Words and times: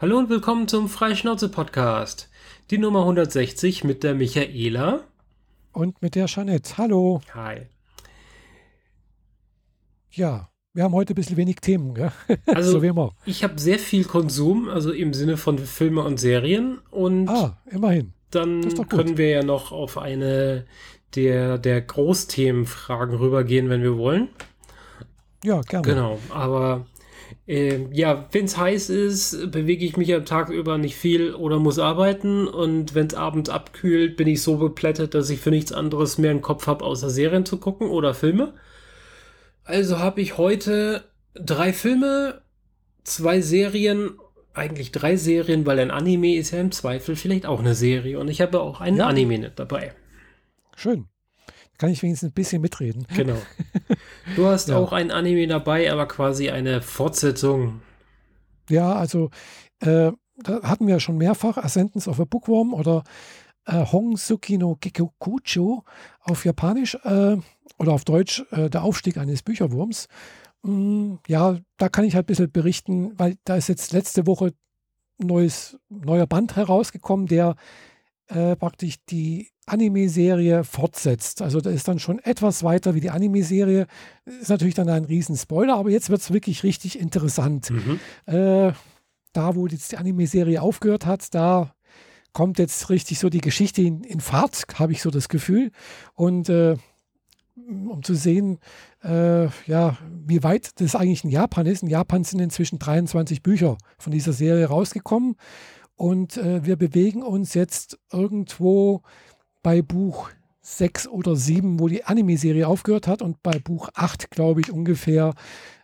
Hallo 0.00 0.18
und 0.18 0.28
willkommen 0.30 0.68
zum 0.68 0.88
Freischnauze-Podcast. 0.88 2.28
Die 2.70 2.78
Nummer 2.78 3.00
160 3.00 3.84
mit 3.84 4.02
der 4.04 4.14
Michaela. 4.14 5.00
Und 5.72 6.00
mit 6.02 6.14
der 6.14 6.26
Jeanette. 6.26 6.78
Hallo. 6.78 7.20
Hi. 7.34 7.62
Ja, 10.10 10.48
wir 10.72 10.84
haben 10.84 10.94
heute 10.94 11.12
ein 11.12 11.16
bisschen 11.16 11.36
wenig 11.36 11.56
Themen, 11.56 11.94
gell? 11.94 12.12
Also, 12.46 12.72
so 12.72 12.82
wie 12.82 12.88
immer. 12.88 13.12
ich 13.26 13.42
habe 13.42 13.58
sehr 13.58 13.78
viel 13.78 14.04
Konsum, 14.04 14.68
also 14.68 14.92
im 14.92 15.12
Sinne 15.14 15.36
von 15.36 15.58
Filme 15.58 16.02
und 16.02 16.18
Serien. 16.20 16.78
Und 16.90 17.28
Ah, 17.28 17.58
immerhin. 17.66 18.12
dann 18.30 18.62
können 18.88 19.16
wir 19.16 19.28
ja 19.28 19.42
noch 19.42 19.72
auf 19.72 19.98
eine 19.98 20.66
der, 21.16 21.58
der 21.58 21.80
Großthemenfragen 21.82 23.16
rübergehen, 23.16 23.68
wenn 23.68 23.82
wir 23.82 23.96
wollen. 23.98 24.28
Ja, 25.44 25.60
gerne. 25.62 25.86
Genau, 25.86 26.18
aber 26.30 26.86
ähm, 27.48 27.90
ja, 27.92 28.28
wenn 28.32 28.44
es 28.44 28.58
heiß 28.58 28.90
ist, 28.90 29.50
bewege 29.50 29.84
ich 29.86 29.96
mich 29.96 30.14
am 30.14 30.26
Tag 30.26 30.50
über 30.50 30.76
nicht 30.76 30.96
viel 30.96 31.34
oder 31.34 31.58
muss 31.58 31.78
arbeiten. 31.78 32.46
Und 32.46 32.94
wenn 32.94 33.06
es 33.06 33.14
abends 33.14 33.48
abkühlt, 33.48 34.18
bin 34.18 34.28
ich 34.28 34.42
so 34.42 34.58
beplättet, 34.58 35.14
dass 35.14 35.30
ich 35.30 35.40
für 35.40 35.50
nichts 35.50 35.72
anderes 35.72 36.18
mehr 36.18 36.30
im 36.30 36.42
Kopf 36.42 36.66
habe, 36.66 36.84
außer 36.84 37.08
Serien 37.08 37.46
zu 37.46 37.56
gucken 37.56 37.88
oder 37.88 38.12
Filme. 38.12 38.52
Also 39.64 39.98
habe 39.98 40.20
ich 40.20 40.36
heute 40.36 41.04
drei 41.34 41.72
Filme, 41.72 42.42
zwei 43.04 43.40
Serien, 43.40 44.18
eigentlich 44.52 44.92
drei 44.92 45.16
Serien, 45.16 45.64
weil 45.64 45.78
ein 45.78 45.90
Anime 45.90 46.36
ist 46.36 46.50
ja 46.50 46.60
im 46.60 46.70
Zweifel 46.70 47.16
vielleicht 47.16 47.46
auch 47.46 47.60
eine 47.60 47.74
Serie. 47.74 48.18
Und 48.18 48.28
ich 48.28 48.42
habe 48.42 48.60
auch 48.60 48.82
einen 48.82 48.98
Ja. 48.98 49.06
Anime 49.06 49.38
nicht 49.38 49.58
dabei. 49.58 49.94
Schön. 50.76 51.08
Kann 51.78 51.90
ich 51.90 52.02
wenigstens 52.02 52.30
ein 52.30 52.34
bisschen 52.34 52.60
mitreden. 52.62 53.06
Genau. 53.14 53.36
Du 54.36 54.46
hast 54.46 54.68
Ja. 54.68 54.76
auch 54.76 54.92
ein 54.92 55.10
Anime 55.10 55.46
dabei, 55.46 55.90
aber 55.90 56.06
quasi 56.06 56.50
eine 56.50 56.82
Fortsetzung. 56.82 57.80
Ja, 58.68 58.92
also 58.92 59.30
äh, 59.80 60.12
da 60.36 60.62
hatten 60.62 60.86
wir 60.86 61.00
schon 61.00 61.16
mehrfach 61.16 61.56
Ascendance 61.56 62.08
of 62.10 62.20
a 62.20 62.24
Bookworm 62.24 62.74
oder 62.74 63.04
äh, 63.64 63.84
Hongsuki 63.86 64.58
no 64.58 64.76
Gekukucho 64.78 65.84
auf 66.20 66.44
Japanisch 66.44 66.94
äh, 67.04 67.36
oder 67.78 67.92
auf 67.92 68.04
Deutsch 68.04 68.44
äh, 68.50 68.68
der 68.68 68.82
Aufstieg 68.84 69.16
eines 69.16 69.42
Bücherwurms. 69.42 70.08
Mm, 70.62 71.14
ja, 71.26 71.56
da 71.78 71.88
kann 71.88 72.04
ich 72.04 72.14
halt 72.14 72.24
ein 72.24 72.26
bisschen 72.26 72.52
berichten, 72.52 73.18
weil 73.18 73.36
da 73.44 73.56
ist 73.56 73.68
jetzt 73.68 73.92
letzte 73.92 74.26
Woche 74.26 74.52
ein 75.20 75.26
neues, 75.26 75.78
neuer 75.88 76.26
Band 76.26 76.54
herausgekommen, 76.56 77.26
der 77.26 77.56
äh, 78.26 78.54
praktisch 78.56 78.96
die 79.08 79.48
Anime-Serie 79.68 80.64
fortsetzt. 80.64 81.42
Also 81.42 81.60
da 81.60 81.70
ist 81.70 81.88
dann 81.88 81.98
schon 81.98 82.18
etwas 82.20 82.62
weiter 82.62 82.94
wie 82.94 83.00
die 83.00 83.10
Anime-Serie. 83.10 83.86
Ist 84.24 84.50
natürlich 84.50 84.74
dann 84.74 84.88
ein 84.88 85.04
riesen 85.04 85.36
Spoiler, 85.36 85.76
aber 85.76 85.90
jetzt 85.90 86.10
wird 86.10 86.20
es 86.20 86.32
wirklich 86.32 86.62
richtig 86.62 86.98
interessant. 86.98 87.70
Mhm. 87.70 88.00
Äh, 88.26 88.72
da, 89.32 89.54
wo 89.54 89.66
jetzt 89.66 89.92
die 89.92 89.96
Anime-Serie 89.96 90.62
aufgehört 90.62 91.06
hat, 91.06 91.34
da 91.34 91.72
kommt 92.32 92.58
jetzt 92.58 92.90
richtig 92.90 93.18
so 93.18 93.28
die 93.28 93.40
Geschichte 93.40 93.82
in, 93.82 94.04
in 94.04 94.20
Fahrt, 94.20 94.64
habe 94.78 94.92
ich 94.92 95.02
so 95.02 95.10
das 95.10 95.28
Gefühl. 95.28 95.70
Und 96.14 96.48
äh, 96.48 96.76
um 97.68 98.02
zu 98.02 98.14
sehen, 98.14 98.58
äh, 99.02 99.46
ja, 99.66 99.98
wie 100.26 100.42
weit 100.42 100.80
das 100.80 100.94
eigentlich 100.94 101.24
in 101.24 101.30
Japan 101.30 101.66
ist. 101.66 101.82
In 101.82 101.88
Japan 101.88 102.24
sind 102.24 102.40
inzwischen 102.40 102.78
23 102.78 103.42
Bücher 103.42 103.76
von 103.98 104.12
dieser 104.12 104.32
Serie 104.32 104.66
rausgekommen. 104.66 105.36
Und 105.96 106.36
äh, 106.36 106.64
wir 106.64 106.76
bewegen 106.76 107.22
uns 107.22 107.54
jetzt 107.54 107.98
irgendwo 108.12 109.02
bei 109.68 109.82
Buch 109.82 110.30
6 110.62 111.08
oder 111.08 111.36
7, 111.36 111.78
wo 111.78 111.88
die 111.88 112.02
Anime-Serie 112.02 112.66
aufgehört 112.66 113.06
hat, 113.06 113.20
und 113.20 113.42
bei 113.42 113.58
Buch 113.58 113.90
8, 113.92 114.30
glaube 114.30 114.62
ich, 114.62 114.72
ungefähr, 114.72 115.34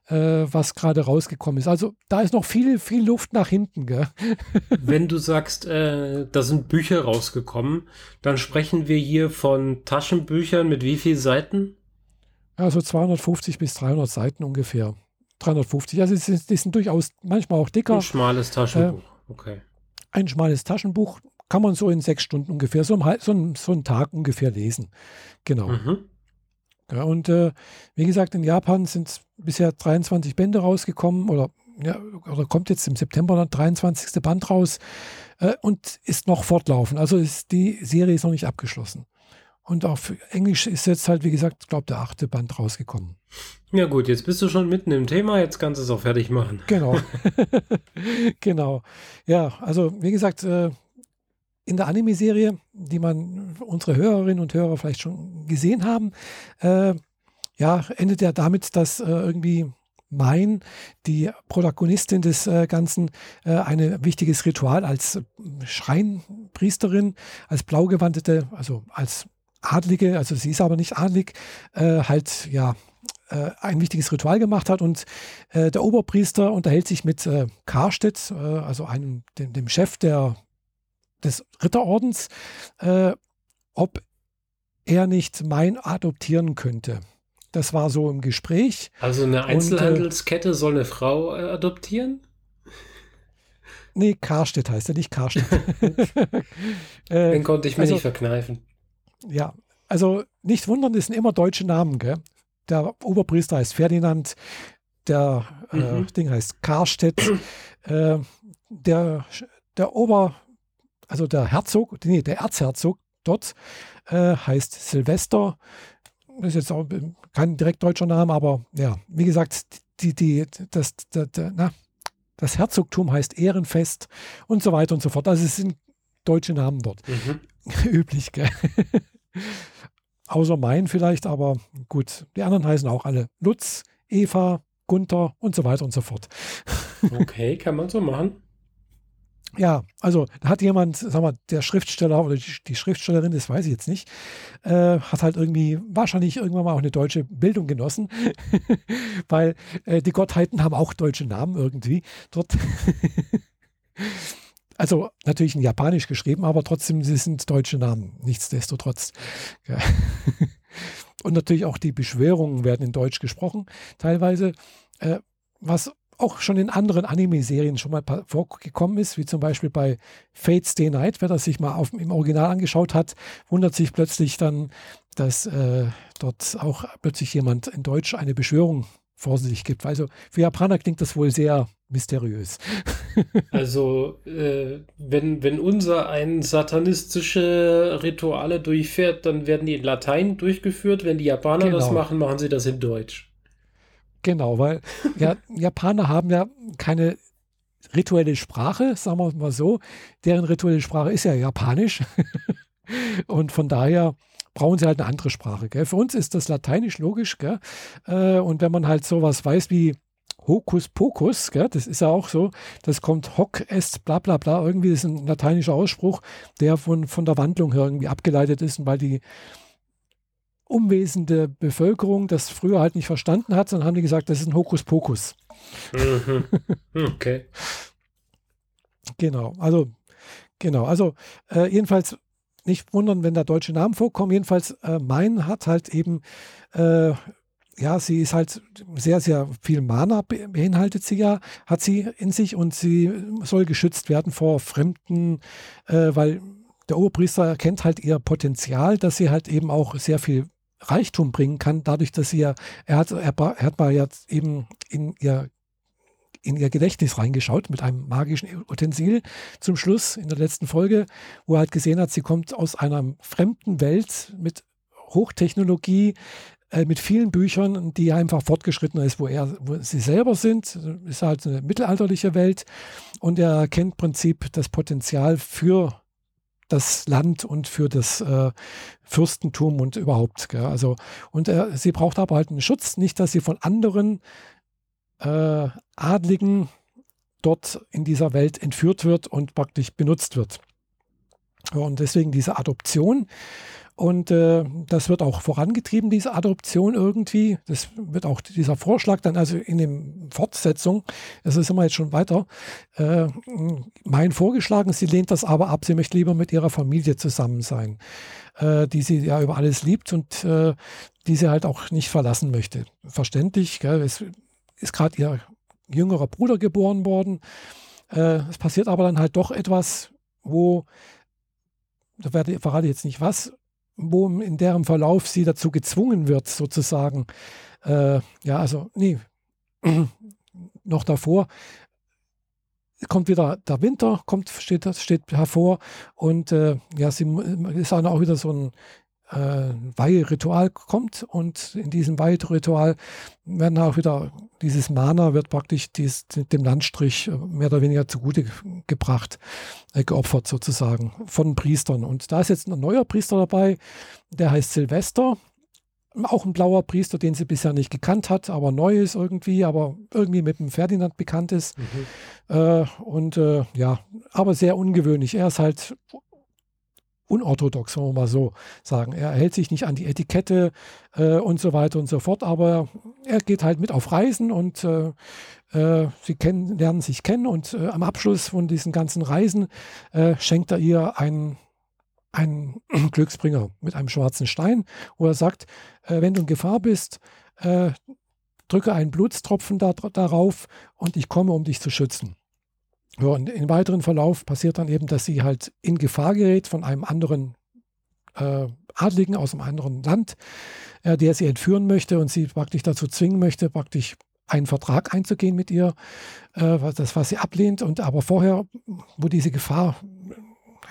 äh, 0.07 0.47
was 0.51 0.75
gerade 0.75 1.03
rausgekommen 1.03 1.59
ist. 1.59 1.69
Also 1.69 1.95
da 2.09 2.23
ist 2.23 2.33
noch 2.33 2.47
viel, 2.47 2.79
viel 2.79 3.05
Luft 3.05 3.35
nach 3.35 3.49
hinten. 3.49 3.85
Gell? 3.85 4.09
Wenn 4.71 5.07
du 5.07 5.19
sagst, 5.19 5.67
äh, 5.67 6.27
da 6.33 6.41
sind 6.41 6.69
Bücher 6.69 7.05
rausgekommen, 7.05 7.87
dann 8.23 8.39
sprechen 8.39 8.89
wir 8.89 8.97
hier 8.97 9.29
von 9.29 9.85
Taschenbüchern 9.85 10.67
mit 10.67 10.83
wie 10.83 10.97
viel 10.97 11.19
Seiten? 11.19 11.77
Also 12.57 12.81
250 12.81 13.59
bis 13.59 13.75
300 13.75 14.09
Seiten 14.09 14.45
ungefähr. 14.45 14.95
350. 15.41 16.01
Also 16.01 16.15
die 16.15 16.57
sind 16.57 16.75
durchaus 16.75 17.11
manchmal 17.23 17.61
auch 17.61 17.69
dicker. 17.69 17.97
Ein 17.97 18.01
schmales 18.01 18.51
Taschenbuch. 18.51 19.03
Okay. 19.29 19.61
Ein 20.11 20.27
schmales 20.27 20.65
Taschenbuch 20.65 21.21
kann 21.49 21.63
man 21.63 21.75
so 21.75 21.91
in 21.91 22.01
sechs 22.01 22.23
Stunden 22.23 22.51
ungefähr, 22.53 22.85
so, 22.85 23.03
Hal- 23.05 23.21
so, 23.21 23.33
ein, 23.33 23.55
so 23.55 23.73
einen 23.73 23.85
Tag 23.85 24.13
ungefähr 24.13 24.51
lesen. 24.51 24.89
Genau. 25.45 25.69
Mhm. 25.69 25.99
Ja, 26.93 27.03
und 27.05 27.29
äh, 27.29 27.53
wie 27.95 28.05
gesagt, 28.05 28.35
in 28.35 28.45
Japan 28.45 28.87
sind 28.87 29.21
bisher 29.37 29.73
23 29.73 30.37
Bände 30.37 30.59
rausgekommen 30.59 31.29
oder, 31.31 31.51
ja, 31.83 31.99
oder 32.31 32.45
kommt 32.45 32.71
jetzt 32.71 32.87
im 32.87 32.97
September 32.97 33.37
dann 33.37 33.51
23. 33.51 34.23
Band 34.23 34.51
raus 34.51 34.79
äh, 35.41 35.55
und 35.63 35.99
ist 36.05 36.27
noch 36.27 36.45
fortlaufend. 36.45 37.01
Also 37.01 37.17
ist 37.17 37.53
die 37.53 37.79
Serie 37.85 38.15
ist 38.15 38.25
noch 38.25 38.31
nicht 38.31 38.47
abgeschlossen. 38.47 39.07
Und 39.63 39.87
auf 39.87 40.13
Englisch 40.31 40.67
ist 40.67 40.87
jetzt 40.87 41.09
halt, 41.09 41.25
wie 41.25 41.31
gesagt, 41.31 41.69
glaube 41.69 41.87
der 41.87 41.99
achte 42.01 42.29
Band 42.29 42.59
rausgekommen. 42.59 43.17
Ja 43.73 43.87
gut, 43.87 44.09
jetzt 44.09 44.27
bist 44.27 44.43
du 44.43 44.49
schon 44.49 44.69
mitten 44.69 44.93
im 44.93 45.07
Thema, 45.07 45.41
jetzt 45.41 45.59
kannst 45.59 45.79
du 45.79 45.85
es 45.85 45.91
auch 45.91 46.01
fertig 46.01 46.29
machen. 46.29 46.63
Genau. 46.67 46.99
genau. 48.41 48.83
Ja, 49.27 49.55
also 49.61 50.03
wie 50.03 50.11
gesagt, 50.11 50.45
äh, 50.45 50.71
in 51.65 51.77
der 51.77 51.87
Anime-Serie, 51.87 52.59
die 52.73 52.99
man 52.99 53.57
unsere 53.61 53.97
Hörerinnen 53.97 54.41
und 54.41 54.55
Hörer 54.55 54.77
vielleicht 54.77 55.01
schon 55.01 55.47
gesehen 55.47 55.85
haben, 55.85 56.13
äh, 56.61 56.95
ja, 57.57 57.85
endet 57.97 58.21
ja 58.21 58.33
damit, 58.33 58.77
dass 58.77 59.01
äh, 59.01 59.05
irgendwie 59.05 59.73
Mein, 60.11 60.61
die 61.07 61.31
Protagonistin 61.49 62.23
des 62.23 62.47
äh, 62.47 62.67
Ganzen, 62.67 63.11
äh, 63.45 63.57
ein 63.57 64.05
wichtiges 64.05 64.45
Ritual 64.45 64.85
als 64.85 65.21
Schreinpriesterin, 65.65 67.15
als 67.49 67.63
blaugewandete, 67.63 68.49
also 68.53 68.85
als 68.91 69.27
Adlige, 69.61 70.19
also 70.19 70.35
sie 70.35 70.51
ist 70.51 70.61
aber 70.61 70.77
nicht 70.77 70.99
adlig, 70.99 71.33
äh, 71.73 72.03
halt 72.03 72.49
ja 72.53 72.77
äh, 73.31 73.51
ein 73.61 73.81
wichtiges 73.81 74.13
Ritual 74.13 74.39
gemacht 74.39 74.69
hat. 74.69 74.83
Und 74.83 75.05
äh, 75.51 75.71
der 75.71 75.83
Oberpriester 75.83 76.53
unterhält 76.53 76.87
sich 76.87 77.05
mit 77.05 77.27
äh, 77.27 77.47
Karstedt, 77.65 78.31
äh, 78.31 78.35
also 78.35 78.85
einem, 78.85 79.23
dem, 79.39 79.53
dem 79.53 79.69
Chef 79.69 79.97
der, 79.97 80.37
des 81.25 81.45
Ritterordens, 81.63 82.29
äh, 82.79 83.13
ob 83.75 84.03
er 84.85 85.07
nicht 85.07 85.45
mein 85.47 85.79
adoptieren 85.79 86.55
könnte. 86.55 87.01
Das 87.53 87.73
war 87.73 87.89
so 87.91 88.11
im 88.11 88.21
Gespräch. 88.21 88.91
Also 89.01 89.25
eine 89.25 89.43
Und, 89.43 89.49
äh, 89.49 89.53
Einzelhandelskette 89.53 90.55
soll 90.55 90.73
eine 90.75 90.85
Frau 90.85 91.35
äh, 91.37 91.41
adoptieren? 91.51 92.21
Nee, 93.95 94.17
Karstedt 94.21 94.71
heißt 94.71 94.89
er, 94.89 94.95
nicht 94.97 95.11
Karstedt. 95.11 95.45
äh, 97.11 97.31
Den 97.31 97.45
konnte 97.45 97.69
ich 97.69 97.77
mir 97.77 97.83
also- 97.83 97.95
nicht 97.95 98.03
verkneifen. 98.03 98.63
Ja, 99.29 99.55
also 99.89 100.25
nicht 100.43 100.69
wundern, 100.69 100.93
das 100.93 101.07
sind 101.07 101.15
immer 101.15 101.33
deutsche 101.33 101.65
Namen, 101.65 101.99
gell? 101.99 102.17
Der 102.69 102.95
Oberpriester 103.05 103.57
heißt 103.59 103.75
Ferdinand, 103.75 104.35
der 105.07 105.47
äh, 105.73 105.77
Mhm. 105.77 106.07
Ding 106.09 106.31
heißt 106.31 106.61
Karstedt, 106.63 107.21
äh, 107.85 108.19
der, 108.69 109.25
der 109.77 109.95
Ober, 109.95 110.35
also 111.09 111.27
der 111.27 111.47
Herzog, 111.47 111.97
nee, 112.05 112.23
der 112.23 112.39
Erzherzog 112.39 112.99
dort 113.25 113.55
äh, 114.07 114.37
heißt 114.37 114.73
Silvester. 114.91 115.59
Das 116.41 116.49
ist 116.49 116.55
jetzt 116.55 116.73
auch 116.73 116.87
kein 117.33 117.57
direkt 117.57 117.83
deutscher 117.83 118.07
Name, 118.07 118.33
aber 118.33 118.65
ja, 118.73 118.97
wie 119.09 119.25
gesagt, 119.25 119.81
die, 120.01 120.15
die, 120.15 120.45
das, 120.71 120.95
das, 121.11 121.29
das, 121.33 121.53
na, 121.55 121.73
das 122.37 122.59
Herzogtum 122.59 123.13
heißt 123.13 123.39
Ehrenfest 123.39 124.09
und 124.47 124.63
so 124.63 124.73
weiter 124.73 124.95
und 124.95 125.01
so 125.03 125.09
fort. 125.09 125.29
Also 125.29 125.45
es 125.45 125.57
sind 125.57 125.77
deutsche 126.25 126.53
Namen 126.53 126.81
dort 126.81 127.01
Mhm. 127.09 127.41
üblich, 127.91 128.33
gell? 128.33 128.51
Außer 130.27 130.57
mein 130.57 130.87
vielleicht, 130.89 131.27
aber 131.27 131.57
gut. 131.89 132.27
Die 132.37 132.43
anderen 132.43 132.67
heißen 132.67 132.89
auch 132.89 133.05
alle 133.05 133.29
Lutz, 133.41 133.83
Eva, 134.09 134.63
Gunther 134.87 135.35
und 135.39 135.55
so 135.55 135.65
weiter 135.65 135.85
und 135.85 135.93
so 135.93 136.01
fort. 136.01 136.29
Okay, 137.21 137.59
kann 137.59 137.77
man 137.77 137.91
so 137.91 138.01
machen. 138.01 138.37
Ja, 139.57 139.85
also 140.01 140.27
hat 140.43 140.63
jemand, 140.63 140.97
sag 140.97 141.23
mal, 141.23 141.39
der 141.51 141.63
Schriftsteller 141.63 142.25
oder 142.25 142.37
die, 142.37 142.57
die 142.67 142.75
Schriftstellerin, 142.75 143.33
das 143.33 143.49
weiß 143.49 143.67
ich 143.67 143.73
jetzt 143.73 143.89
nicht, 143.89 144.11
äh, 144.63 144.99
hat 144.99 145.23
halt 145.23 145.37
irgendwie 145.37 145.79
wahrscheinlich 145.89 146.37
irgendwann 146.37 146.65
mal 146.65 146.73
auch 146.73 146.79
eine 146.79 146.91
deutsche 146.91 147.25
Bildung 147.25 147.67
genossen, 147.67 148.09
weil 149.29 149.55
äh, 149.85 150.03
die 150.03 150.13
Gottheiten 150.13 150.63
haben 150.63 150.75
auch 150.75 150.93
deutsche 150.93 151.27
Namen 151.27 151.57
irgendwie 151.57 152.03
dort. 152.31 152.57
also 154.77 155.11
natürlich 155.25 155.55
in 155.55 155.63
Japanisch 155.63 156.09
geschrieben, 156.09 156.45
aber 156.45 156.65
trotzdem, 156.65 157.03
sie 157.03 157.17
sind 157.17 157.49
deutsche 157.49 157.79
Namen, 157.79 158.19
nichtsdestotrotz. 158.23 159.13
Ja. 159.67 159.79
Und 161.23 161.33
natürlich 161.33 161.65
auch 161.65 161.79
die 161.79 161.93
Beschwörungen 161.93 162.65
werden 162.65 162.85
in 162.85 162.93
Deutsch 162.93 163.19
gesprochen, 163.19 163.67
teilweise, 163.99 164.53
äh, 164.99 165.21
was 165.61 165.91
auch 166.19 166.41
schon 166.41 166.57
in 166.57 166.71
anderen 166.71 167.05
Anime-Serien 167.05 167.79
schon 167.79 167.93
mal 167.93 168.03
vorgekommen 168.27 168.99
ist, 168.99 169.19
wie 169.19 169.25
zum 169.25 169.41
Beispiel 169.41 169.71
bei 169.71 169.99
Fate 170.33 170.67
Stay 170.67 170.91
Night, 170.91 171.21
wer 171.21 171.29
das 171.29 171.45
sich 171.45 171.61
mal 171.61 171.75
auf, 171.75 171.93
im 171.93 172.11
Original 172.11 172.51
angeschaut 172.51 172.95
hat, 172.95 173.15
wundert 173.49 173.75
sich 173.75 173.93
plötzlich 173.93 174.37
dann, 174.37 174.71
dass 175.15 175.47
äh, 175.47 175.87
dort 176.19 176.57
auch 176.61 176.85
plötzlich 177.03 177.33
jemand 177.35 177.69
in 177.69 177.83
Deutsch 177.83 178.15
eine 178.15 178.35
Beschwörung 178.35 178.87
vor 179.17 179.39
sich 179.39 179.65
gibt. 179.65 179.87
Also 179.87 180.07
für 180.31 180.43
Japaner 180.43 180.79
klingt 180.79 181.01
das 181.01 181.17
wohl 181.17 181.31
sehr 181.31 181.69
mysteriös. 181.89 182.59
also, 183.51 184.19
äh, 184.27 184.81
wenn, 184.99 185.43
wenn 185.43 185.61
unser 185.61 186.09
ein 186.09 186.43
satanistische 186.43 188.01
Rituale 188.03 188.61
durchfährt, 188.61 189.25
dann 189.27 189.47
werden 189.47 189.67
die 189.67 189.75
in 189.75 189.85
Latein 189.85 190.37
durchgeführt. 190.37 191.05
Wenn 191.05 191.19
die 191.19 191.25
Japaner 191.25 191.67
genau. 191.67 191.79
das 191.79 191.91
machen, 191.91 192.19
machen 192.19 192.39
sie 192.39 192.49
das 192.49 192.67
in 192.67 192.81
Deutsch. 192.81 193.31
Genau, 194.25 194.59
weil 194.59 194.81
ja, 195.19 195.37
Japaner 195.55 196.09
haben 196.09 196.31
ja 196.31 196.47
keine 196.79 197.17
rituelle 197.95 198.35
Sprache, 198.35 198.97
sagen 198.97 199.19
wir 199.19 199.33
mal 199.35 199.53
so. 199.53 199.79
Deren 200.25 200.45
rituelle 200.47 200.81
Sprache 200.81 201.13
ist 201.13 201.25
ja 201.25 201.35
Japanisch. 201.35 202.03
Und 203.29 203.53
von 203.53 203.69
daher 203.69 204.17
brauchen 204.55 204.79
sie 204.79 204.87
halt 204.87 205.01
eine 205.01 205.09
andere 205.09 205.31
Sprache. 205.31 205.69
Gell? 205.69 205.85
Für 205.85 205.97
uns 205.97 206.15
ist 206.15 206.35
das 206.35 206.49
Lateinisch 206.49 206.99
logisch. 206.99 207.39
Gell? 207.39 207.61
Äh, 208.07 208.39
und 208.39 208.61
wenn 208.61 208.73
man 208.73 208.87
halt 208.87 209.05
sowas 209.05 209.45
weiß 209.45 209.69
wie 209.71 209.97
Hokus 210.47 210.89
Pokus, 210.89 211.51
gell? 211.51 211.69
das 211.69 211.87
ist 211.87 212.01
ja 212.01 212.09
auch 212.09 212.29
so, 212.29 212.51
das 212.83 213.01
kommt 213.01 213.37
Hoc 213.37 213.65
est 213.69 214.05
bla 214.05 214.19
bla 214.21 214.37
bla, 214.37 214.65
irgendwie 214.65 214.91
ist 214.91 215.05
ein 215.05 215.27
lateinischer 215.27 215.75
Ausspruch, 215.75 216.21
der 216.61 216.77
von, 216.77 217.09
von 217.09 217.25
der 217.25 217.37
Wandlung 217.37 217.73
her 217.73 217.85
irgendwie 217.85 218.09
abgeleitet 218.09 218.63
ist, 218.63 218.85
weil 218.87 218.99
die 218.99 219.21
umwesende 220.67 221.49
Bevölkerung 221.49 222.29
das 222.29 222.49
früher 222.49 222.81
halt 222.81 222.95
nicht 222.95 223.07
verstanden 223.07 223.55
hat, 223.55 223.73
dann 223.73 223.85
haben 223.85 223.95
die 223.95 224.03
gesagt, 224.03 224.31
das 224.31 224.41
ist 224.41 224.49
ein 224.49 224.55
Hokuspokus. 224.55 225.35
Mhm. 225.93 226.45
Okay. 226.95 227.47
genau, 229.19 229.53
also 229.59 229.89
genau, 230.59 230.85
also 230.85 231.15
äh, 231.51 231.69
jedenfalls 231.71 232.17
nicht 232.65 232.93
wundern, 232.95 233.23
wenn 233.23 233.35
da 233.35 233.45
deutsche 233.45 233.73
Namen 233.73 233.95
vorkommen. 233.95 234.33
Jedenfalls 234.33 234.71
äh, 234.83 234.99
mein 234.99 235.47
hat 235.47 235.67
halt 235.67 235.91
eben 235.91 236.23
äh, 236.73 237.13
ja, 237.79 237.99
sie 237.99 238.21
ist 238.21 238.35
halt 238.35 238.63
sehr, 238.97 239.21
sehr 239.21 239.49
viel 239.61 239.81
Mana 239.81 240.23
beinhaltet 240.23 241.03
sie 241.03 241.17
ja, 241.17 241.41
hat 241.67 241.81
sie 241.81 242.09
in 242.19 242.31
sich 242.31 242.55
und 242.55 242.75
sie 242.75 243.13
soll 243.43 243.65
geschützt 243.65 244.09
werden 244.09 244.33
vor 244.33 244.61
Fremden, 244.61 245.41
äh, 245.87 246.11
weil 246.15 246.41
der 246.89 246.99
Oberpriester 246.99 247.47
erkennt 247.47 247.85
halt 247.85 248.01
ihr 248.01 248.19
Potenzial, 248.19 248.99
dass 248.99 249.17
sie 249.17 249.31
halt 249.31 249.49
eben 249.49 249.71
auch 249.71 249.97
sehr 249.97 250.19
viel 250.19 250.47
Reichtum 250.91 251.33
bringen 251.33 251.59
kann, 251.59 251.85
dadurch, 251.85 252.13
dass 252.13 252.31
sie 252.31 252.39
ja, 252.39 252.55
er 252.87 252.97
hat, 252.97 253.11
er, 253.11 253.35
er 253.37 253.63
hat 253.63 253.79
mal 253.79 253.93
jetzt 253.93 254.31
eben 254.31 254.67
in 254.89 255.15
ihr 255.21 255.49
in 256.43 256.57
ihr 256.57 256.69
Gedächtnis 256.69 257.17
reingeschaut 257.17 257.71
mit 257.71 257.83
einem 257.83 258.07
magischen 258.07 258.65
Utensil 258.69 259.23
zum 259.61 259.77
Schluss 259.77 260.19
in 260.19 260.29
der 260.29 260.37
letzten 260.37 260.67
Folge, 260.67 261.07
wo 261.47 261.55
er 261.55 261.61
halt 261.61 261.73
gesehen 261.73 261.99
hat, 261.99 262.11
sie 262.11 262.21
kommt 262.21 262.55
aus 262.55 262.75
einer 262.75 263.15
fremden 263.21 263.81
Welt 263.81 264.35
mit 264.39 264.63
Hochtechnologie, 265.15 266.15
äh, 266.71 266.85
mit 266.85 266.99
vielen 266.99 267.31
Büchern, 267.31 267.95
die 267.95 268.13
einfach 268.13 268.43
fortgeschritten 268.43 269.01
ist, 269.01 269.19
wo 269.21 269.27
er, 269.27 269.57
wo 269.61 269.79
sie 269.79 270.01
selber 270.01 270.35
sind. 270.35 270.79
Ist 271.07 271.23
halt 271.23 271.47
eine 271.47 271.63
mittelalterliche 271.63 272.35
Welt 272.35 272.65
und 273.21 273.39
er 273.39 273.53
erkennt 273.53 273.93
im 273.93 273.97
Prinzip 273.97 274.53
das 274.53 274.69
Potenzial 274.69 275.39
für 275.39 276.01
das 276.69 277.07
Land 277.09 277.45
und 277.45 277.69
für 277.69 277.89
das 277.89 278.21
äh, 278.21 278.51
Fürstentum 279.03 279.81
und 279.81 279.97
überhaupt. 279.97 280.49
Gell? 280.49 280.65
Also, 280.65 280.97
und 281.31 281.49
äh, 281.49 281.77
sie 281.77 281.93
braucht 281.93 282.19
aber 282.19 282.37
halt 282.37 282.51
einen 282.51 282.61
Schutz, 282.61 282.97
nicht, 282.97 283.21
dass 283.21 283.33
sie 283.33 283.41
von 283.41 283.59
anderen 283.61 284.21
äh, 285.19 285.69
Adligen 285.97 286.69
dort 287.43 287.85
in 287.91 288.05
dieser 288.05 288.33
Welt 288.33 288.63
entführt 288.63 289.05
wird 289.05 289.27
und 289.27 289.55
praktisch 289.55 289.93
benutzt 289.93 290.37
wird. 290.37 290.61
Und 291.73 292.01
deswegen 292.01 292.33
diese 292.33 292.59
Adoption. 292.59 293.27
Und 293.97 294.33
äh, 294.33 294.65
das 294.89 295.09
wird 295.09 295.23
auch 295.23 295.41
vorangetrieben, 295.41 296.11
diese 296.11 296.35
Adoption 296.35 296.95
irgendwie. 296.95 297.59
Das 297.67 297.89
wird 297.97 298.27
auch 298.27 298.41
dieser 298.41 298.77
Vorschlag 298.77 299.21
dann 299.21 299.37
also 299.37 299.57
in 299.57 299.79
der 299.79 300.35
Fortsetzung, 300.35 301.05
das 301.45 301.57
ist 301.57 301.71
immer 301.71 301.85
jetzt 301.85 301.95
schon 301.95 302.13
weiter, 302.13 302.47
äh, 302.97 303.29
mein 304.03 304.33
vorgeschlagen, 304.33 304.93
sie 304.93 305.07
lehnt 305.07 305.31
das 305.31 305.45
aber 305.45 305.69
ab, 305.69 305.85
sie 305.85 305.95
möchte 305.95 306.17
lieber 306.17 306.35
mit 306.35 306.53
ihrer 306.53 306.71
Familie 306.71 307.15
zusammen 307.15 307.63
sein, 307.63 307.99
äh, 308.57 308.89
die 308.89 309.03
sie 309.03 309.19
ja 309.19 309.41
über 309.41 309.57
alles 309.57 309.85
liebt 309.85 310.13
und 310.13 310.43
äh, 310.43 310.75
die 311.29 311.37
sie 311.37 311.49
halt 311.49 311.65
auch 311.65 311.93
nicht 311.93 312.09
verlassen 312.09 312.51
möchte. 312.51 312.87
Verständlich, 313.05 313.79
gell? 313.79 314.03
es 314.03 314.25
ist 314.81 314.93
gerade 314.93 315.17
ihr 315.19 315.41
jüngerer 315.87 316.27
Bruder 316.27 316.59
geboren 316.59 317.07
worden. 317.07 317.41
Äh, 318.11 318.41
es 318.51 318.59
passiert 318.59 318.89
aber 318.89 319.05
dann 319.05 319.21
halt 319.21 319.37
doch 319.37 319.53
etwas, 319.53 320.11
wo, 320.43 320.85
da 322.19 322.33
werde, 322.33 322.59
verrate 322.59 322.89
ich 322.89 322.91
jetzt 322.93 323.05
nicht 323.05 323.21
was, 323.21 323.53
wo 323.97 324.29
in 324.41 324.57
deren 324.57 324.85
Verlauf 324.85 325.29
sie 325.29 325.45
dazu 325.45 325.71
gezwungen 325.71 326.29
wird, 326.29 326.49
sozusagen, 326.49 327.27
äh, 327.85 328.21
ja, 328.43 328.59
also, 328.59 328.91
nee, 328.95 329.19
noch 330.85 331.05
davor, 331.05 331.47
kommt 333.09 333.29
wieder 333.29 333.59
der 333.69 333.83
Winter, 333.83 334.23
kommt, 334.27 334.49
steht, 334.49 334.95
steht 334.97 335.23
hervor 335.31 335.79
und 336.15 336.53
äh, 336.53 336.77
ja, 336.97 337.11
sie 337.11 337.27
ist 337.75 337.93
dann 337.93 338.07
auch 338.07 338.21
wieder 338.21 338.37
so 338.37 338.53
ein 338.53 338.73
äh, 339.31 339.71
Weiheritual 339.97 340.71
kommt 340.71 341.25
und 341.27 341.75
in 341.75 341.91
diesem 341.91 342.19
Weiheritual 342.19 342.97
werden 343.45 343.79
auch 343.79 343.97
wieder 343.97 344.33
dieses 344.63 344.89
Mana 344.89 345.35
wird 345.35 345.51
praktisch 345.51 345.93
dies, 345.93 346.27
dem 346.27 346.65
Landstrich 346.65 347.29
äh, 347.29 347.33
mehr 347.33 347.67
oder 347.67 347.83
weniger 347.83 348.09
zugute 348.09 348.47
gebracht, 348.87 349.39
äh, 349.93 350.05
geopfert 350.05 350.47
sozusagen 350.47 351.13
von 351.27 351.55
Priestern. 351.55 352.05
Und 352.05 352.33
da 352.33 352.41
ist 352.41 352.49
jetzt 352.49 352.67
ein 352.67 352.81
neuer 352.81 353.05
Priester 353.05 353.39
dabei, 353.39 353.77
der 354.31 354.51
heißt 354.51 354.73
Silvester. 354.73 355.37
Auch 356.23 356.45
ein 356.45 356.53
blauer 356.53 356.85
Priester, 356.85 357.19
den 357.19 357.35
sie 357.35 357.45
bisher 357.45 357.73
nicht 357.73 357.91
gekannt 357.91 358.31
hat, 358.31 358.49
aber 358.49 358.71
neu 358.71 359.01
ist 359.01 359.17
irgendwie, 359.17 359.65
aber 359.65 359.97
irgendwie 360.13 360.43
mit 360.43 360.61
dem 360.61 360.71
Ferdinand 360.71 361.17
bekannt 361.17 361.51
ist. 361.51 361.77
Mhm. 361.77 362.57
Äh, 362.57 362.85
und 363.03 363.37
äh, 363.37 363.65
ja, 363.75 363.99
aber 364.31 364.55
sehr 364.55 364.77
ungewöhnlich. 364.77 365.35
Er 365.35 365.49
ist 365.49 365.59
halt 365.59 365.97
unorthodox, 367.27 367.97
wollen 367.97 368.09
wir 368.09 368.21
mal 368.21 368.27
so 368.27 368.53
sagen. 368.83 369.13
Er 369.13 369.31
hält 369.33 369.55
sich 369.55 369.71
nicht 369.71 369.87
an 369.87 369.95
die 369.95 370.07
Etikette 370.07 370.73
äh, 371.15 371.39
und 371.39 371.61
so 371.61 371.73
weiter 371.73 371.99
und 371.99 372.09
so 372.09 372.21
fort, 372.21 372.43
aber 372.43 372.89
er 373.25 373.39
geht 373.39 373.65
halt 373.65 373.81
mit 373.81 373.93
auf 373.93 374.13
Reisen 374.13 374.53
und 374.53 374.85
äh, 374.85 375.13
äh, 375.73 376.09
sie 376.23 376.37
kennen, 376.37 376.79
lernen 376.79 377.01
sich 377.01 377.23
kennen 377.23 377.47
und 377.47 377.75
äh, 377.75 377.89
am 377.89 378.03
Abschluss 378.03 378.49
von 378.49 378.69
diesen 378.69 378.93
ganzen 378.93 379.23
Reisen 379.23 379.69
äh, 380.13 380.37
schenkt 380.39 380.71
er 380.71 380.79
ihr 380.79 381.19
einen, 381.19 381.59
einen 382.33 382.81
Glücksbringer 383.11 383.71
mit 383.81 383.95
einem 383.95 384.09
schwarzen 384.09 384.47
Stein, 384.47 384.85
wo 385.17 385.27
er 385.27 385.35
sagt, 385.35 385.67
äh, 386.03 386.21
wenn 386.21 386.35
du 386.35 386.43
in 386.43 386.47
Gefahr 386.47 386.81
bist, 386.81 387.19
drücke 388.67 388.93
einen 388.93 389.13
Blutstropfen 389.13 389.79
da, 389.79 389.93
darauf 389.93 390.67
und 390.97 391.17
ich 391.17 391.29
komme, 391.29 391.53
um 391.53 391.63
dich 391.63 391.81
zu 391.81 391.89
schützen. 391.89 392.35
Ja, 393.21 393.29
und 393.29 393.49
im 393.49 393.69
weiteren 393.69 394.03
Verlauf 394.03 394.45
passiert 394.45 394.79
dann 394.79 394.89
eben, 394.89 395.07
dass 395.07 395.25
sie 395.25 395.43
halt 395.43 395.73
in 395.83 395.99
Gefahr 395.99 396.35
gerät 396.35 396.67
von 396.67 396.83
einem 396.83 397.05
anderen 397.05 397.55
äh, 398.35 398.67
Adligen 398.95 399.37
aus 399.37 399.53
einem 399.53 399.63
anderen 399.63 400.03
Land, 400.03 400.35
äh, 401.03 401.17
der 401.17 401.35
sie 401.35 401.47
entführen 401.47 401.87
möchte 401.87 402.19
und 402.19 402.31
sie 402.31 402.47
praktisch 402.47 402.83
dazu 402.83 403.07
zwingen 403.07 403.39
möchte, 403.39 403.71
praktisch 403.71 404.17
einen 404.47 404.67
Vertrag 404.67 405.15
einzugehen 405.15 405.57
mit 405.57 405.71
ihr, 405.71 405.95
äh, 406.55 406.79
das, 406.95 407.17
was 407.17 407.29
sie 407.29 407.39
ablehnt. 407.39 407.83
Und 407.83 408.01
aber 408.01 408.23
vorher, 408.23 408.65
wo 409.17 409.29
diese 409.29 409.51
Gefahr 409.51 409.97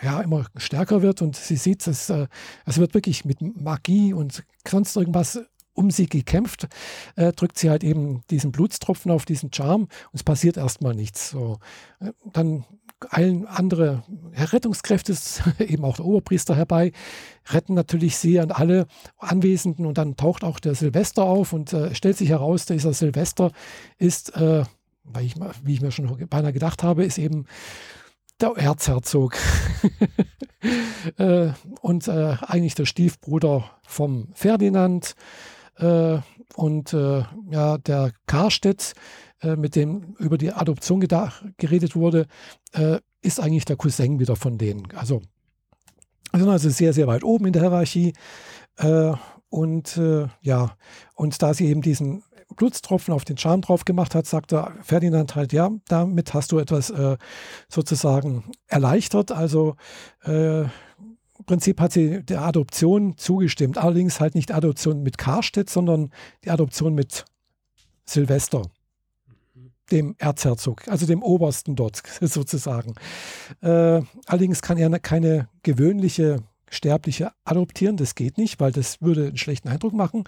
ja 0.02 0.22
immer 0.22 0.46
stärker 0.58 1.02
wird 1.02 1.22
und 1.22 1.36
sie 1.36 1.56
sieht, 1.56 1.86
dass 1.88 2.10
äh, 2.10 2.28
es 2.66 2.78
wird 2.78 2.94
wirklich 2.94 3.26
mit 3.26 3.42
Magie 3.42 4.14
und 4.14 4.44
sonst 4.68 4.96
irgendwas 4.96 5.40
um 5.74 5.92
sie 5.92 6.08
gekämpft, 6.08 6.68
äh, 7.16 7.32
drückt 7.32 7.58
sie 7.58 7.70
halt 7.70 7.84
eben 7.84 8.22
diesen 8.30 8.52
Blutstropfen 8.52 9.12
auf 9.12 9.26
diesen 9.26 9.52
Charm 9.52 9.84
und 9.84 9.90
es 10.14 10.24
passiert 10.24 10.58
erstmal 10.58 10.96
nichts. 10.96 11.30
So. 11.32 11.58
Äh, 12.00 12.12
dann 12.32 12.66
eilen 13.10 13.48
andere 13.48 14.04
Rettungskräfte, 14.36 15.16
eben 15.60 15.84
auch 15.84 15.98
der 15.98 16.06
Oberpriester 16.06 16.56
herbei, 16.56 16.92
retten 17.50 17.74
natürlich 17.74 18.18
sie 18.18 18.40
und 18.40 18.52
alle 18.52 18.88
Anwesenden 19.18 19.86
und 19.86 19.98
dann 19.98 20.16
taucht 20.16 20.44
auch 20.44 20.60
der 20.60 20.76
Silvester 20.76 21.24
auf 21.24 21.54
und 21.54 21.74
äh, 21.74 21.94
stellt 21.96 22.18
sich 22.18 22.30
heraus, 22.30 22.66
dieser 22.66 22.94
Silvester 22.94 23.52
ist, 23.98 24.36
äh, 24.38 24.64
weil 25.04 25.26
ich, 25.26 25.36
wie 25.64 25.74
ich 25.74 25.82
mir 25.82 25.92
schon 25.92 26.28
beinahe 26.30 26.54
gedacht 26.54 26.84
habe, 26.84 27.04
ist 27.04 27.18
eben 27.18 27.46
der 28.40 28.52
Erzherzog 28.56 29.38
äh, 31.18 31.50
und 31.82 32.08
äh, 32.08 32.38
eigentlich 32.42 32.76
der 32.76 32.86
Stiefbruder 32.86 33.70
vom 33.86 34.30
Ferdinand. 34.34 35.16
Äh, 35.78 36.20
und 36.56 36.94
äh, 36.94 37.24
ja, 37.50 37.78
der 37.78 38.12
Karstedt, 38.28 38.94
äh, 39.42 39.56
mit 39.56 39.76
dem 39.76 40.16
über 40.20 40.38
die 40.38 40.52
Adoption 40.52 41.00
geredet 41.58 41.96
wurde, 41.96 42.28
ist 43.22 43.40
eigentlich 43.40 43.66
der 43.66 43.76
Cousin 43.76 44.20
wieder 44.20 44.36
von 44.36 44.58
denen. 44.58 44.88
Also, 44.96 45.22
sind 46.34 46.50
also 46.50 46.70
sehr, 46.70 46.92
sehr 46.94 47.08
weit 47.08 47.24
oben 47.24 47.46
in 47.46 47.54
der 47.54 47.62
Hierarchie. 47.62 48.14
und 49.50 50.02
ja, 50.42 50.76
und 51.14 51.42
da 51.42 51.54
sie 51.54 51.68
eben 51.68 51.82
diesen 51.84 52.24
Blutstropfen 52.56 53.14
auf 53.14 53.26
den 53.26 53.38
Charme 53.38 53.62
drauf 53.62 53.86
gemacht 53.86 54.16
hat, 54.16 54.26
sagte 54.26 54.72
Ferdinand 54.82 55.36
halt, 55.36 55.54
ja, 55.54 55.70
damit 55.88 56.34
hast 56.34 56.52
du 56.52 56.60
etwas 56.60 56.90
äh, 56.90 57.18
sozusagen 57.70 58.44
erleichtert. 58.68 59.32
Also 59.32 59.76
äh, 60.24 60.64
Prinzip 61.46 61.80
hat 61.80 61.94
sie 61.94 62.24
der 62.24 62.42
Adoption 62.42 63.18
zugestimmt. 63.18 63.78
Allerdings 63.78 64.20
halt 64.20 64.36
nicht 64.36 64.52
Adoption 64.52 65.04
mit 65.04 65.18
Karstedt, 65.18 65.70
sondern 65.70 66.12
die 66.44 66.52
Adoption 66.52 66.94
mit 66.94 67.26
Silvester. 68.06 68.64
dem 69.92 70.16
Erzherzog, 70.18 70.88
also 70.88 71.06
dem 71.06 71.22
Obersten 71.22 71.76
dort 71.76 72.02
sozusagen. 72.22 72.96
Äh, 73.62 74.02
allerdings 74.26 74.62
kann 74.62 74.78
er 74.78 74.98
keine 75.00 75.50
gewöhnliche 75.62 76.42
Sterbliche 76.70 77.32
adoptieren, 77.44 77.98
das 77.98 78.16
geht 78.16 78.38
nicht, 78.38 78.60
weil 78.60 78.72
das 78.72 79.02
würde 79.02 79.28
einen 79.28 79.38
schlechten 79.38 79.70
Eindruck 79.70 79.94
machen. 79.94 80.24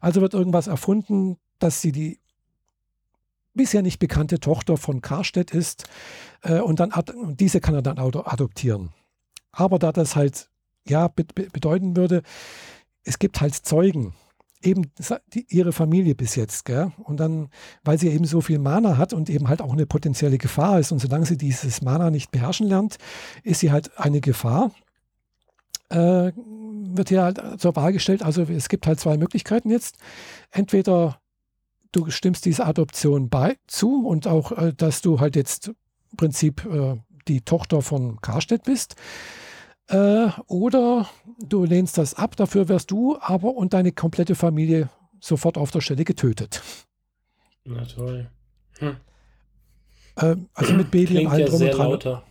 Also 0.00 0.20
wird 0.20 0.34
irgendwas 0.34 0.66
erfunden, 0.66 1.36
dass 1.58 1.80
sie 1.80 1.92
die 1.92 2.20
bisher 3.54 3.82
nicht 3.82 3.98
bekannte 3.98 4.38
Tochter 4.38 4.76
von 4.76 5.00
Karstedt 5.00 5.50
ist 5.50 5.84
äh, 6.42 6.60
und 6.60 6.80
dann 6.80 6.92
diese 7.36 7.60
kann 7.60 7.74
er 7.74 7.82
dann 7.82 7.98
adoptieren. 7.98 8.90
Aber 9.52 9.78
da 9.78 9.92
das 9.92 10.14
halt 10.14 10.49
ja 10.88 11.08
be 11.08 11.24
bedeuten 11.24 11.96
würde, 11.96 12.22
es 13.04 13.18
gibt 13.18 13.40
halt 13.40 13.54
Zeugen, 13.54 14.14
eben 14.62 14.90
die, 15.32 15.46
ihre 15.48 15.72
Familie 15.72 16.14
bis 16.14 16.36
jetzt, 16.36 16.64
gell? 16.64 16.92
Und 17.04 17.18
dann, 17.18 17.48
weil 17.82 17.98
sie 17.98 18.08
eben 18.08 18.24
so 18.24 18.40
viel 18.40 18.58
Mana 18.58 18.98
hat 18.98 19.12
und 19.12 19.30
eben 19.30 19.48
halt 19.48 19.62
auch 19.62 19.72
eine 19.72 19.86
potenzielle 19.86 20.38
Gefahr 20.38 20.78
ist 20.78 20.92
und 20.92 20.98
solange 20.98 21.26
sie 21.26 21.38
dieses 21.38 21.82
Mana 21.82 22.10
nicht 22.10 22.30
beherrschen 22.30 22.68
lernt, 22.68 22.96
ist 23.42 23.60
sie 23.60 23.72
halt 23.72 23.98
eine 23.98 24.20
Gefahr. 24.20 24.70
Äh, 25.88 26.32
wird 26.36 27.08
hier 27.08 27.22
halt 27.22 27.40
zur 27.60 27.74
Wahl 27.76 27.92
gestellt. 27.92 28.22
Also 28.22 28.42
es 28.42 28.68
gibt 28.68 28.86
halt 28.86 29.00
zwei 29.00 29.16
Möglichkeiten 29.16 29.70
jetzt. 29.70 29.96
Entweder 30.50 31.20
du 31.92 32.10
stimmst 32.10 32.44
dieser 32.44 32.66
Adoption 32.66 33.28
bei 33.28 33.56
zu 33.66 34.06
und 34.06 34.26
auch, 34.26 34.52
äh, 34.52 34.72
dass 34.72 35.02
du 35.02 35.20
halt 35.20 35.36
jetzt 35.36 35.68
im 35.68 36.16
Prinzip 36.16 36.64
äh, 36.66 36.96
die 37.28 37.40
Tochter 37.42 37.82
von 37.82 38.20
Karstedt 38.20 38.64
bist. 38.64 38.96
Äh, 39.90 40.30
oder 40.46 41.08
du 41.38 41.64
lehnst 41.64 41.98
das 41.98 42.14
ab, 42.14 42.36
dafür 42.36 42.68
wirst 42.68 42.92
du 42.92 43.18
aber 43.20 43.54
und 43.54 43.72
deine 43.72 43.90
komplette 43.90 44.36
Familie 44.36 44.88
sofort 45.18 45.58
auf 45.58 45.72
der 45.72 45.80
Stelle 45.80 46.04
getötet. 46.04 46.62
Na 47.64 47.84
toll. 47.84 48.30
Hm. 48.78 48.96
Äh, 50.16 50.36
also 50.54 50.74
mit 50.74 50.92
Baby 50.92 51.26
und 51.26 51.32
allem 51.32 51.46
drum 51.46 51.62
und 51.62 51.70
dran. 51.70 51.90
Lauter. 51.90 52.24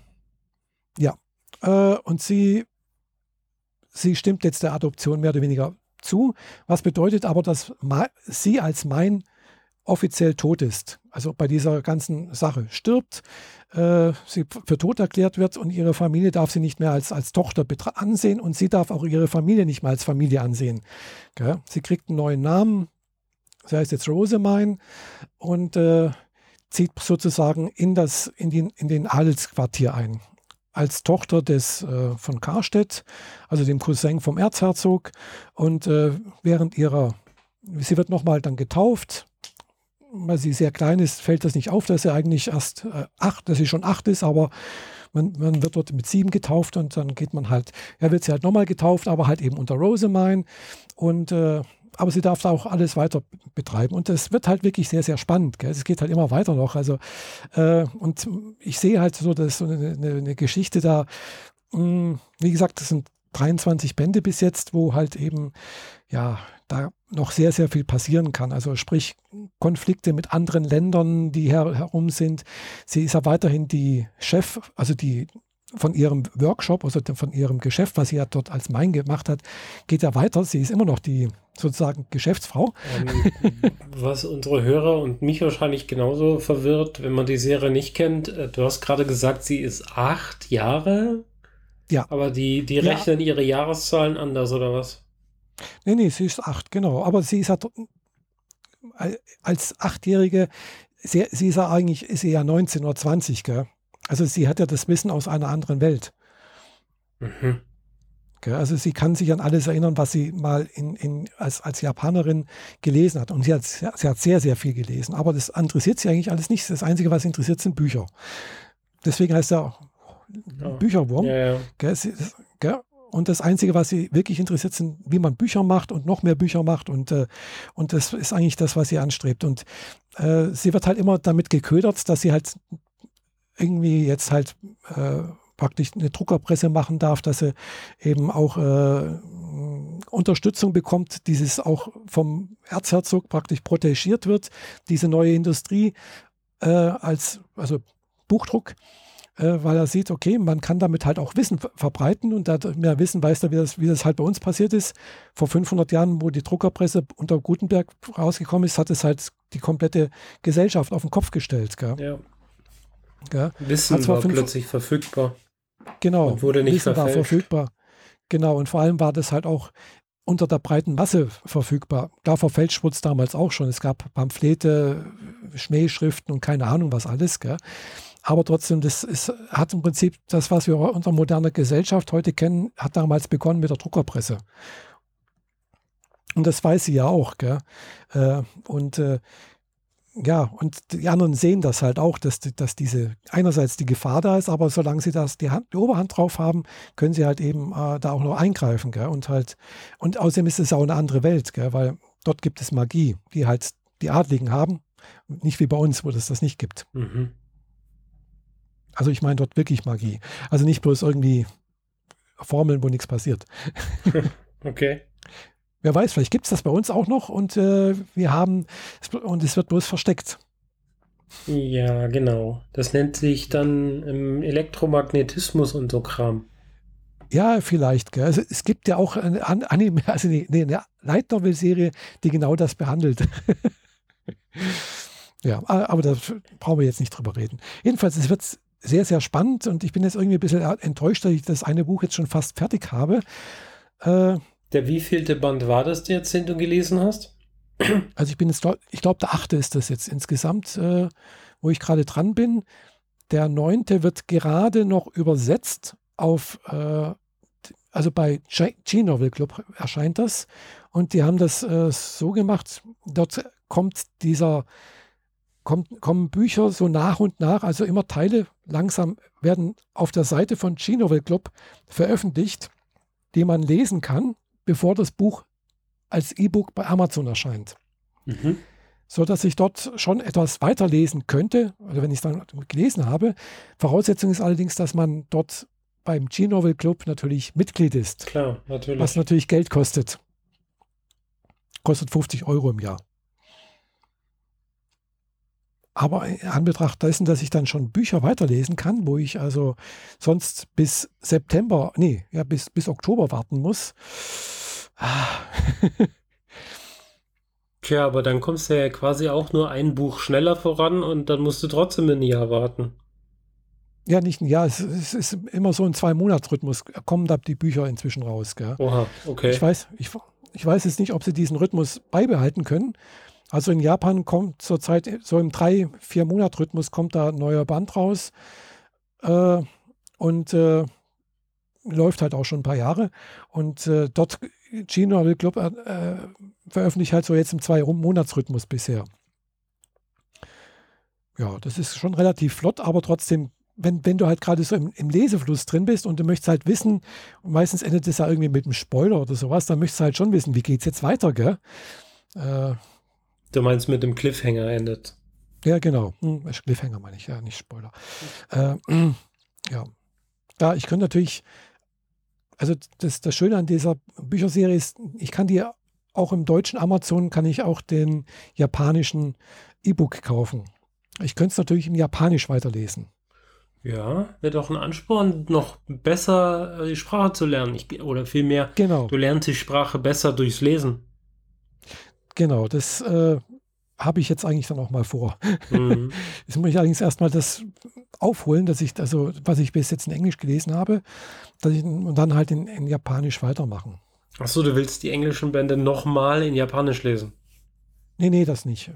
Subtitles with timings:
[0.98, 1.16] Ja.
[1.62, 2.66] Äh, und sie,
[3.89, 6.36] sie stimmt jetzt der Adoption mehr oder weniger zu,
[6.66, 7.74] was bedeutet aber, dass
[8.24, 9.25] sie als mein
[9.89, 13.22] offiziell tot ist, also bei dieser ganzen Sache stirbt,
[13.74, 17.31] äh, sie für tot erklärt wird und ihre Familie darf sie nicht mehr als, als
[17.31, 17.65] Tochter
[17.96, 20.81] ansehen und sie darf auch ihre Familie nicht mehr als Familie ansehen.
[21.36, 21.60] Gell?
[21.69, 22.88] Sie kriegt einen neuen Namen,
[23.65, 24.77] sie heißt jetzt Rosamine
[25.38, 26.12] und äh,
[26.69, 30.22] zieht sozusagen in, das, in, den, in den Adelsquartier ein.
[30.72, 33.03] Als Tochter des äh, von Karstedt,
[33.48, 35.12] also dem Cousin vom Erzherzog.
[35.53, 36.12] Und äh,
[36.43, 37.15] während ihrer,
[37.63, 39.25] sie wird nochmal dann getauft,
[40.12, 43.48] weil sie sehr klein ist, fällt das nicht auf, dass sie eigentlich erst äh, acht,
[43.50, 44.50] dass sie schon acht ist, aber
[45.13, 48.32] man, man, wird dort mit sieben getauft und dann geht man halt, er wird sie
[48.32, 50.46] halt nochmal getauft, aber halt eben unter Rosamine
[50.96, 51.62] und äh,
[51.98, 53.24] aber sie darf da auch alles weiter
[53.56, 53.94] betreiben.
[53.94, 55.62] Und das wird halt wirklich sehr, sehr spannend.
[55.62, 56.75] Es geht halt immer weiter noch.
[56.75, 56.98] Also,
[57.56, 61.06] äh, und ich sehe halt so, dass so eine, eine, eine Geschichte da,
[61.74, 65.51] mh, hm, wie gesagt, das sind 23 Bände bis jetzt, wo halt eben,
[66.10, 68.51] ja, da noch sehr, sehr viel passieren kann.
[68.51, 69.16] Also sprich
[69.60, 72.44] Konflikte mit anderen Ländern, die her herum sind.
[72.86, 75.28] Sie ist ja weiterhin die Chef, also die
[75.75, 79.42] von ihrem Workshop, also von ihrem Geschäft, was sie ja dort als Main gemacht hat,
[79.88, 80.44] geht ja weiter.
[80.44, 82.74] Sie ist immer noch die sozusagen Geschäftsfrau.
[82.98, 88.30] Ähm, was unsere Hörer und mich wahrscheinlich genauso verwirrt, wenn man die Serie nicht kennt.
[88.30, 91.24] Äh, du hast gerade gesagt, sie ist acht Jahre.
[91.92, 92.06] Ja.
[92.10, 93.28] Aber die, die rechnen ja.
[93.28, 95.04] ihre Jahreszahlen anders, oder was?
[95.86, 97.04] Nee, nee, sie ist acht, genau.
[97.04, 97.66] Aber sie ist halt
[99.42, 100.48] als Achtjährige,
[100.98, 103.68] sie, sie ist ja eigentlich, ist sie ja 19 oder 20, gell?
[104.08, 106.13] Also sie hat ja das Wissen aus einer anderen Welt.
[107.20, 107.62] Mhm.
[108.46, 112.46] Also sie kann sich an alles erinnern, was sie mal in, in, als, als Japanerin
[112.82, 113.32] gelesen hat.
[113.32, 115.13] Und sie hat, sie hat sehr, sehr viel gelesen.
[115.13, 116.70] Aber das interessiert sie eigentlich alles nicht.
[116.70, 118.06] Das Einzige, was sie interessiert, sind Bücher.
[119.04, 119.78] Deswegen heißt er
[120.60, 120.70] ja.
[120.70, 121.25] Bücherwurm.
[121.25, 121.96] Ja, ja.
[121.96, 122.13] Sie,
[123.12, 126.36] und das Einzige, was sie wirklich interessiert, sind, wie man Bücher macht und noch mehr
[126.36, 126.89] Bücher macht.
[126.89, 127.28] Und, äh,
[127.74, 129.44] und das ist eigentlich das, was sie anstrebt.
[129.44, 129.63] Und
[130.18, 132.56] äh, sie wird halt immer damit geködert, dass sie halt
[133.58, 134.56] irgendwie jetzt halt
[134.96, 135.24] äh,
[135.58, 137.54] praktisch eine Druckerpresse machen darf, dass sie
[138.00, 139.20] eben auch äh,
[140.10, 144.50] Unterstützung bekommt, dieses auch vom Erzherzog praktisch protegiert wird,
[144.88, 145.94] diese neue Industrie
[146.62, 147.80] äh, als also
[148.28, 148.75] Buchdruck
[149.39, 153.24] weil er sieht, okay, man kann damit halt auch Wissen verbreiten und da mehr Wissen
[153.24, 154.96] weiß er, wie das, wie das halt bei uns passiert ist.
[155.34, 160.10] Vor 500 Jahren, wo die Druckerpresse unter Gutenberg rausgekommen ist, hat es halt die komplette
[160.41, 161.77] Gesellschaft auf den Kopf gestellt.
[161.77, 161.96] Gell?
[162.00, 162.19] Ja.
[163.29, 163.51] Gell?
[163.60, 165.36] Wissen war plötzlich verfügbar.
[166.00, 166.29] Genau.
[166.29, 167.17] Und wurde nicht Wissen verfälscht.
[167.17, 167.72] war verfügbar.
[168.29, 169.72] Genau, und vor allem war das halt auch
[170.25, 172.12] unter der breiten Masse verfügbar.
[172.24, 173.67] Da verfälscht wurde es damals auch schon.
[173.67, 175.12] Es gab Pamphlete,
[175.55, 177.39] Schmähschriften und keine Ahnung was alles.
[177.39, 177.58] Gell?
[178.21, 182.71] Aber trotzdem, das ist, hat im Prinzip das, was wir unter moderner Gesellschaft heute kennen,
[182.75, 184.38] hat damals begonnen mit der Druckerpresse.
[186.35, 187.33] Und das weiß sie ja auch.
[187.39, 189.19] Äh, und äh,
[190.15, 194.38] ja, und die anderen sehen das halt auch, dass, dass diese einerseits die Gefahr da
[194.38, 196.63] ist, aber solange sie das die, Hand, die Oberhand drauf haben,
[196.95, 198.91] können sie halt eben äh, da auch noch eingreifen.
[198.91, 199.07] Gell?
[199.07, 199.55] Und halt,
[199.97, 201.73] und außerdem ist es auch eine andere Welt, gell?
[201.73, 203.69] weil dort gibt es Magie, die halt
[204.01, 204.81] die Adligen haben,
[205.27, 206.85] nicht wie bei uns, wo es das nicht gibt.
[206.93, 207.31] Mhm.
[209.00, 210.20] Also ich meine dort wirklich Magie.
[210.50, 211.46] Also nicht bloß irgendwie
[212.36, 213.46] Formeln, wo nichts passiert.
[214.65, 215.03] okay.
[215.82, 218.65] Wer weiß, vielleicht gibt es das bei uns auch noch und äh, wir haben,
[219.24, 220.38] und es wird bloß versteckt.
[221.48, 222.62] Ja, genau.
[222.74, 226.50] Das nennt sich dann ähm, Elektromagnetismus und so Kram.
[227.32, 228.12] Ja, vielleicht.
[228.12, 228.25] Gell.
[228.25, 231.91] Also, es gibt ja auch eine Anime, also eine, eine Light Novel Serie,
[232.25, 233.24] die genau das behandelt.
[235.44, 236.15] Ja, aber da
[236.60, 237.60] brauchen wir jetzt nicht drüber reden.
[237.84, 241.31] Jedenfalls, es wird sehr, sehr spannend und ich bin jetzt irgendwie ein bisschen enttäuscht, dass
[241.31, 243.19] ich das eine Buch jetzt schon fast fertig habe.
[244.01, 244.38] Äh,
[244.71, 247.36] der wievielte Band war das jetzt, den du gelesen hast?
[248.15, 251.07] Also ich bin jetzt, ich glaube, der achte ist das jetzt insgesamt, äh,
[251.62, 252.63] wo ich gerade dran bin.
[253.31, 257.13] Der neunte wird gerade noch übersetzt auf, äh,
[257.91, 260.48] also bei G-Novel Club erscheint das.
[260.91, 264.65] Und die haben das äh, so gemacht, dort kommt dieser,
[265.69, 270.55] kommt, kommen Bücher so nach und nach, also immer Teile langsam werden auf der Seite
[270.55, 271.51] von G-Novel Club
[271.85, 272.71] veröffentlicht,
[273.35, 274.35] die man lesen kann,
[274.65, 275.45] bevor das Buch
[276.09, 277.75] als E-Book bei Amazon erscheint.
[278.25, 278.57] Mhm.
[279.07, 283.35] So dass ich dort schon etwas weiterlesen könnte, also wenn ich es dann gelesen habe.
[283.77, 285.67] Voraussetzung ist allerdings, dass man dort
[286.03, 288.25] beim G-Novel Club natürlich Mitglied ist.
[288.25, 288.99] Klar, natürlich.
[288.99, 290.19] Was natürlich Geld kostet.
[291.83, 292.97] Kostet 50 Euro im Jahr.
[296.00, 299.75] Aber in Anbetracht dessen, dass ich dann schon Bücher weiterlesen kann, wo ich also
[300.18, 303.94] sonst bis September, nee, ja, bis, bis Oktober warten muss.
[307.82, 311.41] Tja, aber dann kommst du ja quasi auch nur ein Buch schneller voran und dann
[311.41, 312.94] musst du trotzdem ein Jahr warten.
[314.08, 317.86] Ja, nicht ein Jahr, es, es ist immer so ein Zwei-Monats-Rhythmus, kommen da die Bücher
[317.88, 318.56] inzwischen raus.
[318.56, 318.75] Gell?
[318.77, 319.51] Oha, okay.
[319.51, 320.10] Ich weiß, ich,
[320.53, 322.94] ich weiß jetzt nicht, ob sie diesen Rhythmus beibehalten können.
[323.51, 327.65] Also in Japan kommt zurzeit so im drei, vier Monat Rhythmus kommt da ein neuer
[327.65, 328.32] Band raus
[329.24, 329.62] äh,
[330.18, 330.86] und äh,
[331.84, 333.10] läuft halt auch schon ein paar Jahre.
[333.50, 334.39] Und äh, dort
[334.72, 336.18] G-Novel Club äh,
[336.70, 339.06] veröffentlicht halt so jetzt im Zwei-Monats-Rhythmus bisher.
[341.38, 344.91] Ja, das ist schon relativ flott, aber trotzdem, wenn, wenn du halt gerade so im,
[344.96, 347.01] im, Lesefluss drin bist und du möchtest halt wissen,
[347.44, 350.34] meistens endet es ja irgendwie mit einem Spoiler oder sowas, dann möchtest du halt schon
[350.34, 351.58] wissen, wie geht es jetzt weiter, gell?
[352.36, 352.74] Äh,
[353.51, 355.15] du meinst mit dem Cliffhanger endet.
[355.65, 356.13] Ja, genau.
[356.20, 357.91] Hm, Cliffhanger meine ich, ja, nicht Spoiler.
[358.50, 358.75] Äh,
[359.70, 359.84] ja.
[360.62, 361.44] Ja, ich könnte natürlich
[362.60, 365.73] also das, das Schöne an dieser Bücherserie ist, ich kann dir
[366.13, 369.36] auch im deutschen Amazon kann ich auch den japanischen
[369.84, 370.65] E-Book kaufen.
[371.23, 373.08] Ich könnte es natürlich im Japanisch weiterlesen.
[373.82, 377.76] Ja, wäre doch ein Ansporn, noch besser äh, die Sprache zu lernen.
[377.76, 379.08] Ich, oder vielmehr, genau.
[379.08, 381.06] du lernst die Sprache besser durchs Lesen.
[382.39, 383.38] Genau, das äh,
[383.97, 385.38] habe ich jetzt eigentlich dann auch mal vor.
[385.71, 386.10] Mhm.
[386.47, 387.65] Jetzt muss ich allerdings erstmal das
[388.17, 391.02] aufholen, dass ich, also was ich bis jetzt in Englisch gelesen habe,
[391.60, 393.99] dass ich, und dann halt in, in Japanisch weitermachen.
[394.38, 397.34] Achso, du willst die englischen Bände nochmal in Japanisch lesen?
[398.17, 398.91] Nee, nee, das nicht.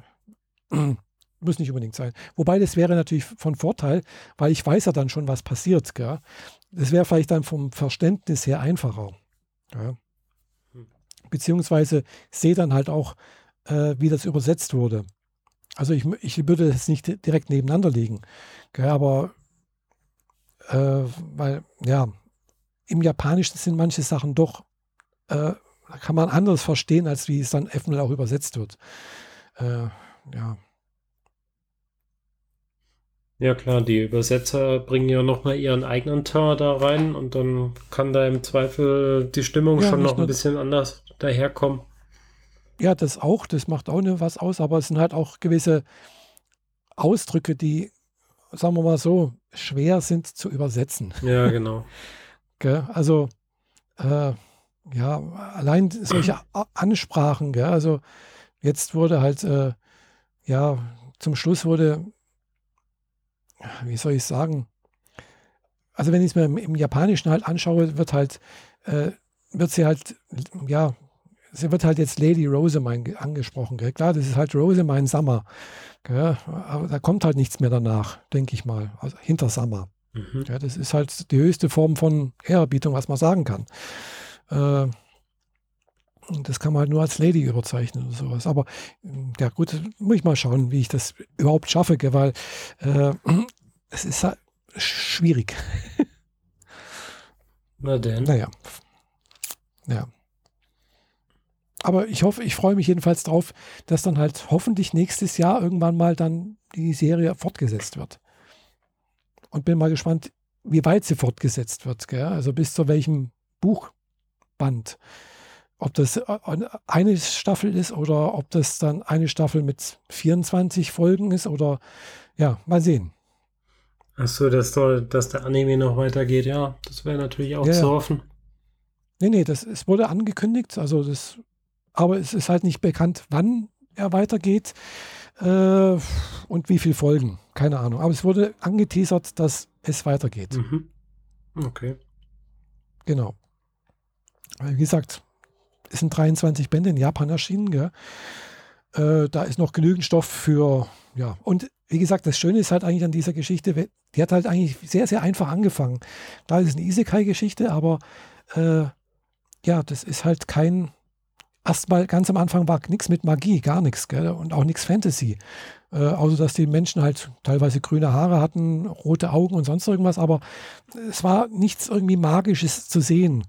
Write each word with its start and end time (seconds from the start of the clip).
Muss 1.41 1.59
nicht 1.59 1.69
unbedingt 1.69 1.95
sein. 1.95 2.13
Wobei 2.37 2.59
das 2.59 2.77
wäre 2.77 2.95
natürlich 2.95 3.25
von 3.25 3.55
Vorteil, 3.55 4.03
weil 4.37 4.53
ich 4.53 4.65
weiß 4.65 4.85
ja 4.85 4.93
dann 4.93 5.09
schon, 5.09 5.27
was 5.27 5.43
passiert. 5.43 5.93
Gell? 5.95 6.19
Das 6.71 6.93
wäre 6.93 7.03
vielleicht 7.03 7.31
dann 7.31 7.43
vom 7.43 7.73
Verständnis 7.73 8.47
her 8.47 8.61
einfacher. 8.61 9.11
Gell? 9.69 9.97
Beziehungsweise 11.33 12.03
sehe 12.29 12.53
dann 12.53 12.75
halt 12.75 12.89
auch, 12.89 13.15
äh, 13.65 13.95
wie 13.97 14.09
das 14.09 14.23
übersetzt 14.23 14.75
wurde. 14.75 15.03
Also 15.75 15.93
ich, 15.93 16.05
ich 16.21 16.47
würde 16.47 16.69
es 16.69 16.87
nicht 16.87 17.25
direkt 17.25 17.49
nebeneinander 17.49 17.89
legen. 17.89 18.21
Aber 18.77 19.33
äh, 20.69 21.03
weil, 21.35 21.63
ja, 21.83 22.07
im 22.85 23.01
Japanischen 23.01 23.57
sind 23.57 23.75
manche 23.75 24.03
Sachen 24.03 24.35
doch, 24.35 24.63
äh, 25.27 25.53
kann 26.01 26.15
man 26.15 26.29
anders 26.29 26.61
verstehen, 26.61 27.07
als 27.07 27.27
wie 27.27 27.39
es 27.39 27.49
dann 27.49 27.65
eventuell 27.65 28.01
auch 28.01 28.11
übersetzt 28.11 28.57
wird. 28.59 28.77
Äh, 29.55 29.87
ja. 30.35 30.57
Ja 33.43 33.55
klar, 33.55 33.81
die 33.81 33.99
Übersetzer 33.99 34.79
bringen 34.79 35.09
ja 35.09 35.21
nochmal 35.21 35.57
ihren 35.59 35.83
eigenen 35.83 36.23
Tar 36.23 36.55
da 36.55 36.77
rein 36.77 37.13
und 37.13 37.35
dann 37.35 37.73
kann 37.89 38.13
da 38.13 38.25
im 38.25 38.41
Zweifel 38.41 39.25
die 39.25 39.43
Stimmung 39.43 39.81
ja, 39.81 39.89
schon 39.89 40.01
noch 40.01 40.17
ein 40.17 40.27
bisschen 40.27 40.55
anders 40.55 41.03
daherkommen. 41.19 41.81
Ja, 42.79 42.95
das 42.95 43.17
auch, 43.17 43.45
das 43.45 43.67
macht 43.67 43.89
auch 43.89 44.01
ne, 44.01 44.21
was 44.21 44.37
aus, 44.37 44.61
aber 44.61 44.77
es 44.77 44.87
sind 44.87 44.97
halt 44.97 45.13
auch 45.13 45.41
gewisse 45.41 45.83
Ausdrücke, 46.95 47.57
die, 47.57 47.91
sagen 48.53 48.77
wir 48.77 48.81
mal 48.83 48.97
so, 48.97 49.33
schwer 49.51 49.99
sind 49.99 50.25
zu 50.25 50.49
übersetzen. 50.49 51.13
Ja, 51.21 51.49
genau. 51.49 51.85
gell? 52.59 52.87
Also, 52.93 53.27
äh, 53.97 54.31
ja, 54.93 55.19
allein 55.53 55.91
solche 55.91 56.39
Ansprachen, 56.73 57.51
gell? 57.51 57.65
also 57.65 57.99
jetzt 58.61 58.95
wurde 58.95 59.19
halt, 59.19 59.43
äh, 59.43 59.73
ja, 60.45 60.77
zum 61.19 61.35
Schluss 61.35 61.65
wurde, 61.65 62.05
wie 63.85 63.97
soll 63.97 64.13
ich 64.13 64.23
sagen, 64.23 64.67
also 65.93 66.11
wenn 66.11 66.21
ich 66.21 66.31
es 66.31 66.35
mir 66.35 66.45
im, 66.45 66.57
im, 66.57 66.75
Japanischen 66.75 67.31
halt 67.31 67.45
anschaue, 67.45 67.97
wird 67.97 68.13
halt, 68.13 68.39
äh, 68.85 69.11
wird 69.51 69.71
sie 69.71 69.85
halt, 69.85 70.15
ja, 70.67 70.95
sie 71.51 71.71
wird 71.71 71.83
halt 71.83 71.99
jetzt 71.99 72.19
Lady 72.19 72.45
Rosamine 72.47 73.19
angesprochen. 73.19 73.77
Gell? 73.77 73.91
Klar, 73.91 74.13
das 74.13 74.25
ist 74.25 74.35
halt 74.35 74.55
Rosamine 74.55 75.07
Summer. 75.07 75.45
Gell? 76.03 76.37
Aber 76.47 76.87
da 76.87 76.99
kommt 76.99 77.23
halt 77.23 77.37
nichts 77.37 77.59
mehr 77.59 77.69
danach, 77.69 78.17
denke 78.33 78.55
ich 78.55 78.65
mal. 78.65 78.91
Also 78.99 79.17
hinter 79.21 79.49
Summer. 79.49 79.89
Mhm. 80.13 80.45
Ja, 80.47 80.59
das 80.59 80.77
ist 80.77 80.93
halt 80.93 81.31
die 81.31 81.37
höchste 81.37 81.69
Form 81.69 81.95
von 81.95 82.33
Ehrerbietung, 82.43 82.93
was 82.93 83.07
man 83.07 83.17
sagen 83.17 83.43
kann. 83.43 83.65
Äh, 84.49 84.87
das 86.43 86.59
kann 86.59 86.73
man 86.73 86.81
halt 86.81 86.89
nur 86.89 87.01
als 87.01 87.19
Lady 87.19 87.41
überzeichnen 87.41 88.07
oder 88.07 88.15
sowas. 88.15 88.47
Aber 88.47 88.65
ja 89.39 89.49
gut, 89.49 89.79
muss 89.99 90.15
ich 90.15 90.23
mal 90.23 90.35
schauen, 90.35 90.71
wie 90.71 90.79
ich 90.79 90.87
das 90.87 91.13
überhaupt 91.37 91.69
schaffe, 91.69 91.97
gell? 91.97 92.13
weil 92.13 92.33
äh, 92.79 93.13
es 93.93 94.05
ist 94.05 94.23
halt 94.23 94.39
schwierig. 94.75 95.55
Na 97.77 97.97
denn. 97.97 98.23
Naja. 98.23 98.49
Ja. 99.87 100.07
Aber 101.83 102.07
ich 102.07 102.23
hoffe, 102.23 102.43
ich 102.43 102.55
freue 102.55 102.75
mich 102.75 102.87
jedenfalls 102.87 103.23
drauf, 103.23 103.53
dass 103.85 104.01
dann 104.01 104.17
halt 104.17 104.49
hoffentlich 104.49 104.93
nächstes 104.93 105.37
Jahr 105.37 105.61
irgendwann 105.61 105.97
mal 105.97 106.15
dann 106.15 106.57
die 106.75 106.93
Serie 106.93 107.35
fortgesetzt 107.35 107.97
wird. 107.97 108.19
Und 109.49 109.65
bin 109.65 109.77
mal 109.77 109.89
gespannt, 109.89 110.31
wie 110.63 110.83
weit 110.85 111.03
sie 111.03 111.15
fortgesetzt 111.15 111.85
wird. 111.85 112.07
Gell? 112.07 112.23
Also 112.23 112.53
bis 112.53 112.73
zu 112.73 112.87
welchem 112.87 113.31
Buchband. 113.59 114.97
Ob 115.77 115.93
das 115.93 116.17
äh, 116.17 116.39
eine 116.87 117.17
Staffel 117.17 117.75
ist 117.75 117.91
oder 117.91 118.33
ob 118.33 118.49
das 118.49 118.79
dann 118.79 119.03
eine 119.03 119.27
Staffel 119.27 119.61
mit 119.61 119.99
24 120.09 120.91
Folgen 120.91 121.31
ist 121.31 121.45
oder 121.45 121.79
ja, 122.37 122.59
mal 122.65 122.81
sehen. 122.81 123.12
Achso, 124.15 124.49
dass, 124.49 124.71
dass 124.71 125.29
der 125.29 125.45
Anime 125.45 125.77
noch 125.77 125.97
weitergeht, 125.97 126.45
ja. 126.45 126.75
Das 126.85 127.03
wäre 127.03 127.17
natürlich 127.17 127.55
auch 127.55 127.65
ja, 127.65 127.73
zu 127.73 127.89
hoffen. 127.89 128.21
Nee, 129.19 129.29
nee, 129.29 129.43
das, 129.43 129.63
es 129.63 129.87
wurde 129.87 130.09
angekündigt, 130.09 130.77
also 130.77 131.03
das 131.03 131.37
aber 131.93 132.17
es 132.17 132.33
ist 132.33 132.49
halt 132.49 132.63
nicht 132.63 132.81
bekannt, 132.81 133.23
wann 133.29 133.69
er 133.95 134.11
weitergeht. 134.11 134.73
Äh, 135.39 135.97
und 136.47 136.69
wie 136.69 136.79
viel 136.79 136.93
Folgen? 136.93 137.39
Keine 137.53 137.79
Ahnung. 137.79 138.01
Aber 138.01 138.11
es 138.11 138.23
wurde 138.23 138.55
angeteasert, 138.59 139.39
dass 139.39 139.67
es 139.83 140.05
weitergeht. 140.05 140.55
Mhm. 140.55 140.89
Okay. 141.55 141.95
Genau. 143.05 143.35
Wie 144.61 144.77
gesagt, 144.77 145.23
es 145.89 145.99
sind 145.99 146.15
23 146.15 146.69
Bände 146.69 146.89
in 146.89 146.97
Japan 146.97 147.29
erschienen. 147.29 147.69
Gell? 147.69 147.91
Äh, 148.93 149.29
da 149.29 149.43
ist 149.43 149.59
noch 149.59 149.71
genügend 149.71 150.03
Stoff 150.03 150.25
für, 150.25 150.87
ja. 151.15 151.37
Und 151.43 151.69
wie 151.87 151.99
gesagt, 151.99 152.25
das 152.25 152.37
Schöne 152.37 152.59
ist 152.59 152.71
halt 152.71 152.83
eigentlich 152.83 153.03
an 153.03 153.11
dieser 153.11 153.33
Geschichte, 153.33 153.87
die 154.15 154.21
hat 154.21 154.31
halt 154.31 154.47
eigentlich 154.47 154.77
sehr, 154.83 155.07
sehr 155.07 155.21
einfach 155.21 155.47
angefangen. 155.47 155.99
Da 156.47 156.59
ist 156.59 156.69
es 156.69 156.75
eine 156.75 156.85
Isekai-Geschichte, 156.85 157.71
aber 157.71 157.99
äh, 158.55 158.85
ja, 159.65 159.83
das 159.83 160.03
ist 160.03 160.25
halt 160.25 160.47
kein, 160.47 160.91
erstmal 161.65 162.07
ganz 162.07 162.29
am 162.29 162.37
Anfang 162.37 162.67
war 162.67 162.79
nichts 162.87 163.09
mit 163.09 163.23
Magie, 163.23 163.61
gar 163.61 163.81
nichts, 163.81 164.07
und 164.11 164.53
auch 164.53 164.65
nichts 164.65 164.85
Fantasy. 164.85 165.37
Äh, 165.91 166.07
außer 166.07 166.37
dass 166.37 166.53
die 166.53 166.65
Menschen 166.65 167.03
halt 167.03 167.29
teilweise 167.43 167.79
grüne 167.79 168.11
Haare 168.11 168.41
hatten, 168.41 168.87
rote 168.87 169.31
Augen 169.31 169.55
und 169.55 169.63
sonst 169.63 169.87
irgendwas, 169.87 170.17
aber 170.17 170.39
es 171.09 171.23
war 171.23 171.47
nichts 171.49 171.87
irgendwie 171.87 172.17
Magisches 172.17 172.89
zu 172.89 172.99
sehen. 172.99 173.43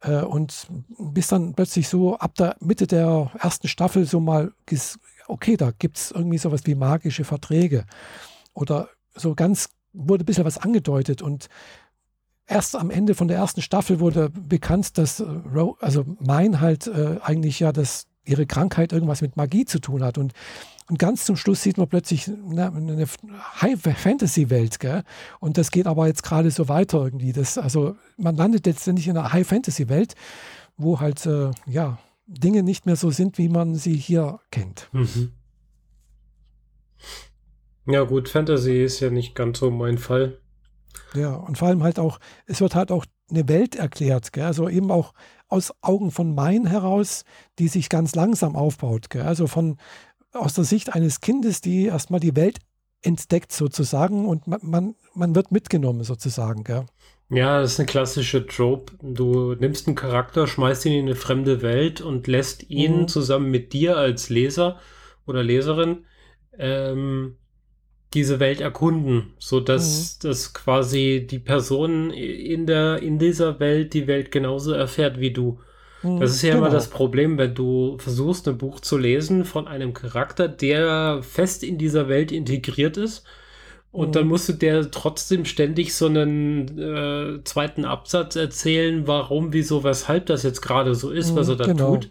Äh, 0.00 0.22
und 0.22 0.68
bis 0.98 1.26
dann 1.28 1.54
plötzlich 1.54 1.88
so 1.88 2.16
ab 2.16 2.36
der 2.36 2.56
Mitte 2.60 2.86
der 2.86 3.32
ersten 3.40 3.66
Staffel 3.66 4.04
so 4.04 4.20
mal, 4.20 4.52
okay, 5.26 5.56
da 5.56 5.72
gibt 5.76 5.98
es 5.98 6.10
irgendwie 6.12 6.38
sowas 6.38 6.62
wie 6.64 6.76
magische 6.76 7.24
Verträge. 7.24 7.84
Oder 8.54 8.88
so 9.14 9.34
ganz 9.34 9.68
wurde 9.98 10.24
ein 10.24 10.26
bisschen 10.26 10.44
was 10.44 10.58
angedeutet 10.58 11.22
und 11.22 11.48
erst 12.46 12.76
am 12.76 12.90
Ende 12.90 13.14
von 13.14 13.28
der 13.28 13.36
ersten 13.36 13.62
Staffel 13.62 14.00
wurde 14.00 14.30
bekannt, 14.30 14.96
dass 14.98 15.20
äh, 15.20 15.26
also 15.80 16.04
Mein 16.20 16.60
halt 16.60 16.86
äh, 16.86 17.18
eigentlich 17.22 17.60
ja 17.60 17.72
das 17.72 18.06
ihre 18.24 18.46
Krankheit 18.46 18.92
irgendwas 18.92 19.22
mit 19.22 19.36
Magie 19.36 19.64
zu 19.64 19.78
tun 19.78 20.02
hat 20.02 20.18
und 20.18 20.32
und 20.90 20.98
ganz 20.98 21.26
zum 21.26 21.36
Schluss 21.36 21.62
sieht 21.62 21.76
man 21.76 21.86
plötzlich 21.86 22.28
eine, 22.28 23.06
High-Fantasy-Welt, 23.60 24.78
Und 25.38 25.58
das 25.58 25.70
geht 25.70 25.86
aber 25.86 26.06
jetzt 26.06 26.22
gerade 26.22 26.50
so 26.50 26.68
weiter 26.68 27.04
irgendwie. 27.04 27.32
Das, 27.32 27.58
also 27.58 27.96
man 28.16 28.36
landet 28.36 28.64
letztendlich 28.64 29.06
in 29.06 29.16
einer 29.16 29.32
High-Fantasy-Welt, 29.32 30.14
wo 30.78 30.98
halt, 30.98 31.26
äh, 31.26 31.50
ja, 31.66 31.98
Dinge 32.26 32.62
nicht 32.62 32.86
mehr 32.86 32.96
so 32.96 33.10
sind, 33.10 33.36
wie 33.36 33.48
man 33.50 33.74
sie 33.74 33.96
hier 33.96 34.40
kennt. 34.50 34.88
Mhm. 34.92 35.32
Ja, 37.90 38.04
gut, 38.04 38.28
Fantasy 38.28 38.84
ist 38.84 39.00
ja 39.00 39.10
nicht 39.10 39.34
ganz 39.34 39.60
so 39.60 39.70
mein 39.70 39.96
Fall. 39.96 40.38
Ja, 41.14 41.34
und 41.34 41.56
vor 41.56 41.68
allem 41.68 41.82
halt 41.82 41.98
auch, 41.98 42.18
es 42.46 42.60
wird 42.60 42.74
halt 42.74 42.92
auch 42.92 43.06
eine 43.30 43.48
Welt 43.48 43.76
erklärt, 43.76 44.32
gell? 44.32 44.44
also 44.44 44.68
eben 44.68 44.90
auch 44.90 45.14
aus 45.48 45.72
Augen 45.80 46.10
von 46.10 46.34
Main 46.34 46.66
heraus, 46.66 47.24
die 47.58 47.68
sich 47.68 47.88
ganz 47.88 48.14
langsam 48.14 48.56
aufbaut. 48.56 49.08
Gell? 49.08 49.22
Also 49.22 49.46
von 49.46 49.78
aus 50.32 50.54
der 50.54 50.64
Sicht 50.64 50.94
eines 50.94 51.22
Kindes, 51.22 51.62
die 51.62 51.86
erstmal 51.86 52.20
die 52.20 52.36
Welt 52.36 52.58
entdeckt 53.00 53.52
sozusagen 53.52 54.26
und 54.26 54.46
man, 54.46 54.60
man, 54.62 54.94
man 55.14 55.34
wird 55.34 55.50
mitgenommen 55.50 56.04
sozusagen. 56.04 56.64
Gell? 56.64 56.84
Ja, 57.30 57.60
das 57.60 57.72
ist 57.72 57.80
eine 57.80 57.86
klassische 57.86 58.46
Trope. 58.46 58.92
Du 59.00 59.54
nimmst 59.54 59.86
einen 59.86 59.96
Charakter, 59.96 60.46
schmeißt 60.46 60.84
ihn 60.86 60.92
in 60.92 61.06
eine 61.06 61.14
fremde 61.14 61.62
Welt 61.62 62.02
und 62.02 62.26
lässt 62.26 62.68
ihn 62.68 63.02
mhm. 63.02 63.08
zusammen 63.08 63.50
mit 63.50 63.72
dir 63.72 63.96
als 63.96 64.28
Leser 64.28 64.78
oder 65.26 65.42
Leserin 65.42 66.04
ähm, 66.58 67.36
diese 68.14 68.40
Welt 68.40 68.60
erkunden, 68.60 69.34
sodass 69.38 70.18
mhm. 70.22 70.28
dass 70.28 70.54
quasi 70.54 71.26
die 71.28 71.38
Person 71.38 72.10
in 72.10 72.66
der 72.66 73.02
in 73.02 73.18
dieser 73.18 73.60
Welt 73.60 73.92
die 73.94 74.06
Welt 74.06 74.32
genauso 74.32 74.72
erfährt 74.72 75.20
wie 75.20 75.32
du. 75.32 75.58
Mhm, 76.02 76.20
das 76.20 76.32
ist 76.32 76.42
ja 76.42 76.54
genau. 76.54 76.66
immer 76.66 76.74
das 76.74 76.88
Problem, 76.88 77.36
wenn 77.38 77.54
du 77.54 77.98
versuchst, 77.98 78.48
ein 78.48 78.58
Buch 78.58 78.80
zu 78.80 78.96
lesen 78.96 79.44
von 79.44 79.68
einem 79.68 79.92
Charakter, 79.92 80.48
der 80.48 81.22
fest 81.22 81.62
in 81.62 81.76
dieser 81.76 82.08
Welt 82.08 82.32
integriert 82.32 82.96
ist 82.96 83.24
und 83.90 84.16
dann 84.16 84.24
mhm. 84.24 84.30
musst 84.30 84.48
du 84.48 84.52
der 84.52 84.90
trotzdem 84.90 85.44
ständig 85.44 85.94
so 85.94 86.06
einen 86.06 86.78
äh, 86.78 87.42
zweiten 87.44 87.84
Absatz 87.84 88.36
erzählen, 88.36 89.06
warum, 89.06 89.52
wieso, 89.52 89.82
weshalb 89.82 90.26
das 90.26 90.42
jetzt 90.42 90.60
gerade 90.60 90.94
so 90.94 91.10
ist, 91.10 91.34
was 91.34 91.48
er 91.48 91.56
da 91.56 91.64
genau. 91.66 91.96
tut. 91.96 92.10